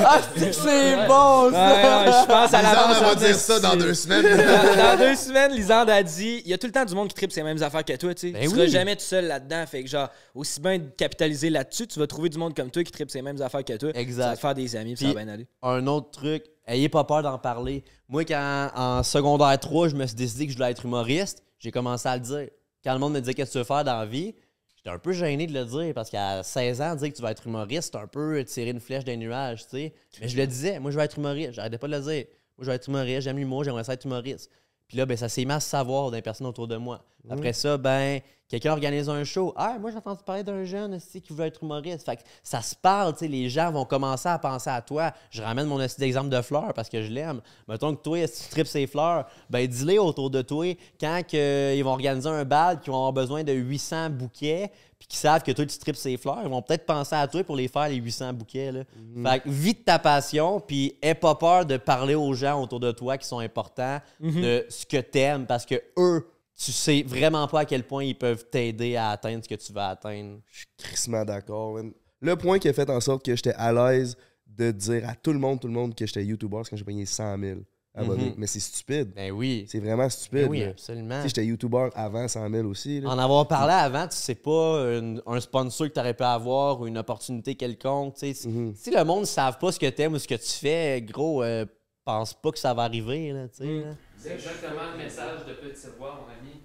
Ah, 0.04 0.20
c'est 0.34 1.08
bon, 1.08 1.46
Ouais, 1.52 1.84
non, 1.84 2.12
je 2.12 2.26
pense 2.28 2.54
à 2.54 2.62
Lisande, 2.62 2.76
l'avance. 2.76 2.98
elle 3.00 3.06
va 3.06 3.16
dire 3.16 3.36
ça 3.36 3.60
dans 3.60 3.76
deux 3.76 3.94
semaines. 3.94 4.24
dans, 4.24 4.76
dans 4.76 4.98
deux 4.98 5.16
semaines, 5.16 5.52
Lisande 5.54 5.90
a 5.90 6.02
dit 6.04 6.42
il 6.44 6.50
y 6.50 6.54
a 6.54 6.58
tout 6.58 6.68
le 6.68 6.74
temps 6.74 6.84
du 6.86 6.96
monde 6.96 7.08
qui 7.10 7.14
tripe 7.16 7.32
ces 7.32 7.44
mêmes 7.44 7.62
affaires 7.62 7.86
que 7.86 7.96
toi, 7.96 8.14
tu 8.14 8.28
sais. 8.28 8.32
Ben 8.34 8.42
tu 8.42 8.48
oui. 8.50 8.56
seras 8.56 8.66
jamais 8.68 8.96
tout 8.96 9.04
seul 9.04 9.26
là-dedans. 9.28 9.66
Fait 9.68 9.84
que, 9.84 9.90
genre, 9.90 10.10
aussi 10.36 10.60
bien 10.60 10.80
de 10.80 10.90
capitaliser 10.98 11.50
là-dessus, 11.50 11.88
tu 11.88 12.00
vas 12.00 12.08
trouver 12.08 12.30
du 12.30 12.38
monde 12.38 12.56
comme 12.56 12.72
toi 12.72 12.84
qui 12.84 12.92
tripe 12.92 13.12
ces 13.12 13.22
mêmes 13.22 13.42
affaires 13.42 13.64
que 13.64 13.78
toi. 13.78 13.92
Exact. 13.94 14.22
Ça 14.24 14.30
va 14.30 14.36
te 14.36 14.40
faire 14.42 14.56
des 14.56 14.76
amis, 14.76 14.96
puis 14.96 15.06
ça 15.08 15.14
va 15.14 15.24
bien 15.24 15.34
aller. 15.34 15.48
un 15.62 15.86
autre 15.88 16.12
truc, 16.12 16.44
ayez 16.68 16.90
pas 16.90 17.04
peur 17.04 17.22
d'en 17.24 17.38
parler. 17.38 17.84
Moi, 18.10 18.26
quand 18.26 18.70
en 18.76 19.04
secondaire 19.04 19.58
3, 19.60 19.90
je 19.90 19.96
me 19.96 20.06
suis 20.08 20.16
décidé 20.16 20.46
que 20.48 20.52
je 20.54 20.58
voulais 20.58 20.72
être 20.72 20.86
humoriste, 20.86 21.44
j'ai 21.60 21.72
commencé 21.72 22.08
à 22.10 22.16
le 22.16 22.22
dire. 22.22 22.48
Quand 22.84 22.94
le 22.94 23.00
monde 23.00 23.14
me 23.14 23.20
disait 23.20 23.34
qu'est-ce 23.34 23.50
que 23.50 23.54
tu 23.54 23.58
veux 23.60 23.64
faire 23.64 23.84
dans 23.84 24.00
la 24.00 24.06
vie, 24.06 24.34
j'étais 24.76 24.90
un 24.90 25.00
peu 25.00 25.14
gêné 25.14 25.48
de 25.48 25.54
le 25.54 25.66
dire 25.66 25.94
parce 25.94 26.10
qu'à 26.10 26.44
16 26.44 26.82
ans, 26.82 26.96
dire 26.96 27.10
que 27.10 27.16
tu 27.16 27.22
vas 27.22 27.32
être 27.32 27.46
humoriste, 27.46 27.92
c'est 27.94 28.00
un 28.00 28.08
peu 28.08 28.44
tirer 28.44 28.72
une 28.72 28.80
flèche 28.80 29.04
des 29.04 29.18
nuages, 29.18 29.64
tu 29.64 29.70
sais. 29.78 29.94
Mais 30.20 30.28
je 30.28 30.38
le 30.38 30.48
disais, 30.48 30.80
moi 30.80 30.92
je 30.92 30.98
veux 30.98 31.04
être 31.04 31.18
humoriste, 31.18 31.54
j'arrêtais 31.54 31.78
pas 31.78 31.88
de 31.88 31.94
le 31.94 32.02
dire. 32.02 32.26
Moi 32.58 32.66
je 32.66 32.66
veux 32.66 32.76
être 32.76 32.88
humoriste, 32.88 33.22
j'aime 33.22 33.38
l'humour, 33.38 33.64
j'aimerais 33.64 33.84
être 33.88 34.06
humoriste. 34.06 34.50
Puis 34.92 34.98
là, 34.98 35.06
ben, 35.06 35.16
ça 35.16 35.30
s'est 35.30 35.46
mis 35.46 35.54
à 35.54 35.62
savoir 35.62 36.12
des 36.12 36.22
personnes 36.22 36.48
autour 36.48 36.68
de 36.68 36.76
moi. 36.76 37.00
Après 37.30 37.54
ça, 37.54 37.78
ben, 37.78 38.20
quelqu'un 38.50 38.74
organise 38.74 39.08
un 39.08 39.24
show. 39.24 39.54
Ah, 39.56 39.78
moi 39.80 39.90
j'ai 39.90 39.96
entendu 39.96 40.20
parler 40.26 40.44
d'un 40.44 40.66
jeune 40.66 40.96
aussi 40.96 41.22
qui 41.22 41.32
veut 41.32 41.46
être 41.46 41.64
humoriste. 41.64 42.04
Fait 42.04 42.18
que 42.18 42.24
ça 42.44 42.62
se 42.62 42.76
parle, 42.76 43.14
tu 43.14 43.20
sais, 43.20 43.28
les 43.30 43.48
gens 43.48 43.72
vont 43.72 43.86
commencer 43.86 44.28
à 44.28 44.38
penser 44.38 44.70
à 44.70 44.82
toi. 44.82 45.14
Je 45.30 45.42
ramène 45.42 45.68
mon 45.68 45.78
aussi 45.78 45.98
d'exemple 45.98 46.28
de 46.28 46.42
fleurs 46.42 46.74
parce 46.74 46.90
que 46.90 47.02
je 47.02 47.10
l'aime. 47.10 47.40
Mettons 47.70 47.96
que 47.96 48.02
toi, 48.02 48.28
si 48.28 48.44
tu 48.44 48.50
tripes 48.50 48.68
ces 48.68 48.86
fleurs, 48.86 49.30
ben 49.50 49.66
dis-les 49.66 49.98
autour 49.98 50.30
de 50.30 50.42
toi 50.42 50.78
quand 51.00 51.22
que, 51.26 51.74
ils 51.74 51.84
vont 51.86 51.92
organiser 51.92 52.28
un 52.28 52.44
bal, 52.44 52.82
qu'ils 52.82 52.92
vont 52.92 52.98
avoir 52.98 53.14
besoin 53.14 53.46
de 53.46 53.54
800 53.54 54.10
bouquets, 54.10 54.74
puis 55.02 55.08
qu'ils 55.08 55.18
savent 55.18 55.42
que 55.42 55.52
toi, 55.52 55.66
tu 55.66 55.80
tripes 55.80 55.96
ces 55.96 56.16
fleurs, 56.16 56.42
ils 56.44 56.50
vont 56.50 56.62
peut-être 56.62 56.86
penser 56.86 57.16
à 57.16 57.28
toi 57.28 57.44
pour 57.44 57.56
les 57.56 57.68
faire, 57.68 57.90
les 57.90 57.96
800 57.96 58.34
bouquets. 58.34 58.72
Là. 58.72 58.84
Fait 59.24 59.40
que 59.40 59.50
vis 59.50 59.74
de 59.74 59.80
ta 59.80 59.98
passion, 59.98 60.60
puis 60.60 60.96
aie 61.02 61.16
pas 61.16 61.34
peur 61.34 61.66
de 61.66 61.78
parler 61.78 62.14
aux 62.14 62.36
gens 62.36 62.62
autour 62.62 62.80
de 62.80 62.92
toi 62.92 63.18
qui 63.18 63.28
sont 63.28 63.40
importants 63.40 64.00
de 64.20 64.64
ce 64.70 64.86
que 64.86 64.98
t'aimes, 64.98 65.48
parce 65.48 65.66
que 65.66 65.74
eux, 65.98 66.30
tu 66.56 66.72
sais 66.72 67.02
vraiment 67.02 67.48
pas 67.48 67.62
à 67.62 67.66
quel 67.66 67.84
point 67.84 68.04
ils 68.04 68.16
peuvent 68.16 68.46
t'aider 68.52 68.96
à 68.96 69.10
atteindre 69.10 69.44
ce 69.44 69.50
que 69.50 69.56
tu 69.56 69.74
vas 69.74 69.88
atteindre. 69.88 70.38
Je 70.46 70.58
suis 70.60 70.68
crissement 70.78 71.26
d'accord. 71.26 71.80
Le 72.20 72.36
point 72.36 72.60
qui 72.60 72.70
a 72.70 72.74
fait 72.74 72.88
en 72.92 73.02
sorte 73.02 73.26
que 73.26 73.36
j'étais 73.36 73.56
à 73.56 73.74
l'aise 73.74 74.16
de 74.46 74.70
dire 74.70 75.10
à 75.10 75.16
tout 75.16 75.34
le 75.34 75.40
monde, 75.40 75.60
tout 75.60 75.68
le 75.68 75.74
monde 75.74 75.96
que 75.96 76.06
j'étais 76.06 76.24
YouTuber, 76.24 76.62
c'est 76.64 76.70
quand 76.70 76.78
j'ai 76.78 76.84
payé 76.84 77.08
100 77.08 77.40
000 77.40 77.60
abonnés. 77.96 78.30
Mhm. 78.30 78.34
Mais 78.38 78.48
c'est 78.48 78.60
stupide. 78.60 79.12
Ben 79.16 79.32
oui. 79.32 79.66
C'est 79.70 79.80
vraiment 79.80 80.10
stupide. 80.10 80.44
Ben 80.44 80.50
oui, 80.50 80.64
absolument. 80.64 81.18
Tu 81.18 81.22
sais, 81.24 81.28
j'étais 81.30 81.46
YouTuber 81.46 81.90
avant 81.94 82.28
100 82.28 82.50
000 82.50 82.68
aussi. 82.68 83.02
là. 83.02 83.10
En 83.10 83.18
avoir 83.20 83.48
parlé 83.48 83.74
avant, 83.74 84.08
tu 84.08 84.16
sais 84.16 84.36
pas 84.36 84.98
une- 84.98 85.22
un 85.26 85.40
sponsor 85.40 85.88
que 85.88 85.94
tu 85.94 86.00
aurais 86.00 86.14
pu 86.14 86.24
avoir 86.24 86.80
ou 86.82 86.88
une 86.88 86.98
opportunité 86.98 87.56
quelconque. 87.56 88.14
tu 88.16 88.20
sais. 88.22 88.34
Si, 88.34 88.48
Mhm. 88.48 88.74
si 88.76 88.92
le 88.92 89.04
monde 89.04 89.22
ne 89.22 89.26
savent 89.26 89.58
pas 89.58 89.72
ce 89.72 89.80
que 89.80 89.90
tu 89.90 90.02
aimes 90.02 90.14
ou 90.14 90.20
ce 90.20 90.28
que 90.28 90.36
tu 90.36 90.52
fais, 90.60 91.02
gros, 91.02 91.44
euh, 91.44 91.66
pense 92.06 92.34
pas 92.34 92.52
que 92.52 92.60
ça 92.60 92.74
va 92.74 92.84
arriver. 92.84 93.32
Là, 93.32 93.48
tu 93.50 93.58
sais, 93.58 93.82
là. 93.86 93.92
C'est 94.18 94.34
exactement 94.34 94.92
le 94.96 95.04
message 95.04 95.46
de 95.48 95.54
Petit 95.54 95.88
Roi, 96.00 96.20
mon 96.22 96.32
ami. 96.32 96.62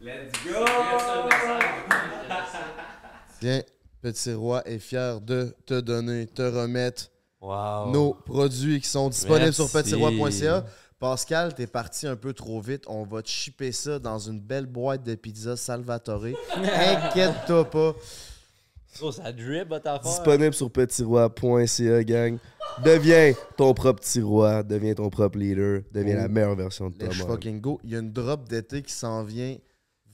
Let's 0.00 0.32
Tiens, 3.40 3.62
Petit 4.02 4.32
Roi 4.34 4.62
est 4.68 4.78
fier 4.78 5.20
de 5.20 5.54
te 5.66 5.80
donner, 5.80 6.26
te 6.26 6.42
remettre 6.42 7.10
Wow. 7.44 7.90
nos 7.92 8.14
produits 8.14 8.80
qui 8.80 8.88
sont 8.88 9.08
disponibles 9.10 9.44
Merci. 9.46 9.62
sur 9.62 9.70
petitsroi.ca. 9.70 10.64
Pascal, 10.98 11.54
t'es 11.54 11.66
parti 11.66 12.06
un 12.06 12.16
peu 12.16 12.32
trop 12.32 12.60
vite. 12.60 12.84
On 12.86 13.02
va 13.04 13.20
te 13.20 13.28
shipper 13.28 13.72
ça 13.72 13.98
dans 13.98 14.18
une 14.18 14.40
belle 14.40 14.64
boîte 14.66 15.02
de 15.02 15.14
pizza 15.14 15.56
Salvatore. 15.56 16.24
Inquiète-toi 16.56 17.68
pas. 17.70 17.94
Oh, 19.02 19.10
ça 19.12 19.32
drip, 19.32 19.68
votre. 19.68 20.00
Disponible 20.02 20.54
sur 20.54 20.70
petitsroi.ca, 20.70 22.04
gang. 22.04 22.38
Deviens 22.84 23.32
ton 23.56 23.74
propre 23.74 24.00
petit 24.00 24.20
roi, 24.22 24.62
deviens 24.62 24.94
ton 24.94 25.10
propre 25.10 25.36
leader, 25.38 25.82
deviens 25.92 26.14
Oh. 26.16 26.22
la 26.22 26.28
meilleure 26.28 26.54
version 26.56 26.90
de 26.90 26.98
Lèche 27.04 27.18
toi. 27.18 27.28
fucking 27.32 27.60
go. 27.60 27.80
Il 27.84 27.90
y 27.90 27.96
a 27.96 27.98
une 27.98 28.12
drop 28.12 28.48
d'été 28.48 28.82
qui 28.82 28.92
s'en 28.92 29.22
vient 29.24 29.56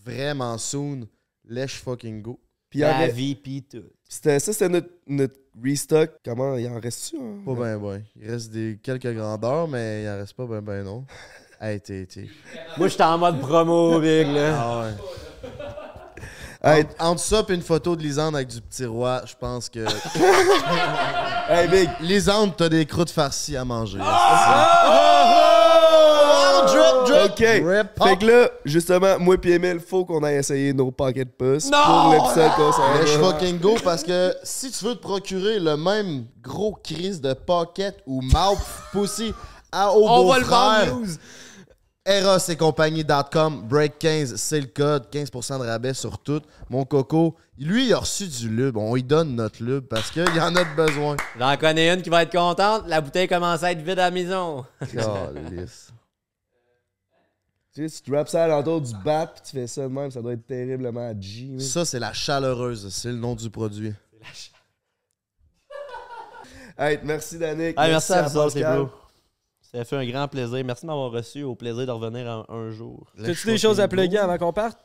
vraiment 0.04 0.56
soon. 0.58 1.06
Lèche 1.46 1.76
fucking 1.80 2.22
go. 2.22 2.40
Puis 2.70 2.80
La 2.80 3.06
vie, 3.08 3.34
pis 3.34 3.62
tout. 3.62 3.84
C'était 4.12 4.40
ça, 4.40 4.52
c'était 4.52 4.68
notre, 4.68 4.88
notre 5.06 5.36
restock. 5.64 6.10
Comment 6.24 6.56
il 6.56 6.66
en 6.68 6.80
reste-tu? 6.80 7.16
hein? 7.16 7.42
Pas 7.46 7.54
ben 7.54 7.78
ben. 7.78 8.02
Il 8.20 8.28
reste 8.30 8.50
des 8.50 8.78
quelques 8.82 9.14
grandeurs, 9.14 9.68
mais 9.68 10.02
il 10.02 10.08
en 10.08 10.16
reste 10.16 10.34
pas 10.34 10.46
ben 10.46 10.60
ben 10.60 10.84
non. 10.84 11.04
Hey, 11.62 11.78
t'es, 11.78 12.06
t'es. 12.06 12.26
Moi, 12.78 12.88
j'étais 12.88 13.02
en 13.02 13.18
mode 13.18 13.38
promo, 13.38 14.00
big, 14.00 14.26
là. 14.28 14.56
Ah 14.58 14.80
ouais. 14.80 14.94
Hey, 16.62 16.82
Entre, 16.84 16.94
entre 17.04 17.20
ça 17.22 17.42
et 17.48 17.52
une 17.54 17.62
photo 17.62 17.96
de 17.96 18.02
Lisande 18.02 18.34
avec 18.34 18.48
du 18.48 18.60
petit 18.60 18.84
roi, 18.84 19.22
je 19.26 19.32
pense 19.38 19.68
que. 19.70 19.80
hey, 21.50 21.68
big, 21.68 21.88
Lisande, 22.00 22.54
t'as 22.56 22.68
des 22.68 22.84
croûtes 22.86 23.10
farcies 23.10 23.56
à 23.58 23.64
manger. 23.64 23.96
drop, 23.98 24.08
drop. 27.06 27.30
OK. 27.30 27.38
Rip, 27.38 28.02
Fait 28.02 28.16
que 28.18 28.26
là, 28.26 28.48
justement, 28.64 29.18
moi 29.18 29.36
et 29.42 29.50
Emile, 29.50 29.80
faut 29.80 30.04
qu'on 30.04 30.22
aille 30.22 30.36
essayer 30.36 30.72
nos 30.72 30.90
pocket 30.90 31.28
puss 31.36 31.70
pour 31.70 32.12
l'épisode 32.12 32.50
qu'on 32.56 32.72
s'en 32.72 32.94
Lèche 32.94 33.16
va. 33.16 33.30
fucking 33.32 33.58
go 33.58 33.76
parce 33.82 34.02
que 34.02 34.34
si 34.42 34.70
tu 34.70 34.84
veux 34.84 34.94
te 34.94 35.00
procurer 35.00 35.58
le 35.58 35.76
même 35.76 36.26
gros 36.42 36.72
crise 36.82 37.20
de 37.20 37.32
pocket 37.34 37.96
ou 38.06 38.20
mouth 38.22 38.58
pussy 38.92 39.32
à 39.72 39.92
au 39.92 40.06
On 40.08 40.28
va 40.28 40.38
le 40.38 40.44
vendre, 40.44 41.00
news. 41.00 41.06
Eros 42.06 42.38
et 42.48 42.56
compagnie.com, 42.56 43.62
break 43.68 43.98
15, 43.98 44.34
c'est 44.36 44.58
le 44.60 44.66
code, 44.66 45.06
15% 45.12 45.60
de 45.60 45.66
rabais 45.66 45.92
sur 45.94 46.18
tout. 46.18 46.40
Mon 46.70 46.84
coco, 46.84 47.36
lui, 47.58 47.86
il 47.88 47.92
a 47.94 47.98
reçu 47.98 48.26
du 48.26 48.48
lube. 48.48 48.78
On 48.78 48.94
lui 48.94 49.02
donne 49.02 49.36
notre 49.36 49.62
lube 49.62 49.84
parce 49.86 50.10
qu'il 50.10 50.24
y 50.34 50.40
en 50.40 50.56
a 50.56 50.64
de 50.64 50.74
besoin. 50.74 51.16
J'en 51.38 51.56
connais 51.58 51.92
une 51.92 52.00
qui 52.00 52.08
va 52.08 52.22
être 52.22 52.32
contente. 52.32 52.84
La 52.88 53.02
bouteille 53.02 53.28
commence 53.28 53.62
à 53.62 53.72
être 53.72 53.82
vide 53.82 53.98
à 53.98 54.04
la 54.04 54.10
maison. 54.10 54.64
Calisse. 54.80 55.90
Tu 57.80 57.88
sais, 57.88 58.02
tu 58.02 58.10
drops 58.10 58.30
ça 58.30 58.44
à 58.44 58.46
l'entour 58.46 58.82
du 58.82 58.92
bat 59.02 59.26
puis 59.26 59.40
tu 59.42 59.52
fais 59.52 59.66
ça 59.66 59.82
de 59.82 59.86
même, 59.88 60.10
ça 60.10 60.20
doit 60.20 60.34
être 60.34 60.46
terriblement 60.46 61.14
G. 61.18 61.58
Ça, 61.58 61.86
c'est 61.86 61.98
la 61.98 62.12
chaleureuse, 62.12 62.92
c'est 62.92 63.08
le 63.08 63.14
nom 63.16 63.34
du 63.34 63.48
produit. 63.48 63.94
Hey, 66.78 66.98
merci 67.02 67.36
Danick. 67.36 67.78
Hey, 67.78 67.90
merci 67.90 68.12
à 68.14 68.22
vous 68.22 68.38
autres, 68.38 68.56
les 68.56 68.62
Pascal. 68.62 68.84
bros. 68.86 68.90
Ça 69.60 69.80
a 69.80 69.84
fait 69.84 69.96
un 69.96 70.06
grand 70.06 70.28
plaisir. 70.28 70.64
Merci 70.64 70.82
de 70.82 70.86
m'avoir 70.86 71.10
reçu. 71.10 71.42
Au 71.42 71.54
plaisir 71.54 71.84
de 71.84 71.90
revenir 71.90 72.26
un, 72.26 72.46
un 72.48 72.70
jour. 72.70 73.12
T'as-tu 73.22 73.48
des 73.48 73.58
choses 73.58 73.80
à 73.80 73.86
plugger 73.86 74.16
avant 74.16 74.38
qu'on 74.38 74.52
parte? 74.52 74.78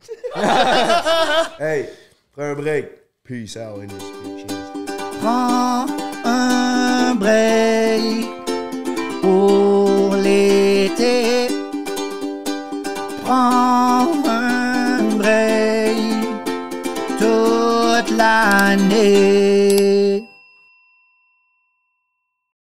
Hey, 1.60 1.90
prends 2.32 2.44
un 2.44 2.54
break. 2.54 2.86
Peace 3.24 3.56
out, 3.58 3.82
industry. 3.82 4.46
Cheers. 4.48 5.20
Prends 5.20 5.86
un 6.24 7.14
break 7.16 8.26
pour 9.20 9.77
l'été. 10.88 11.48
Prends 13.24 14.08
un 14.26 15.02
break 15.16 15.96
toute 17.18 18.16
l'année. 18.16 19.77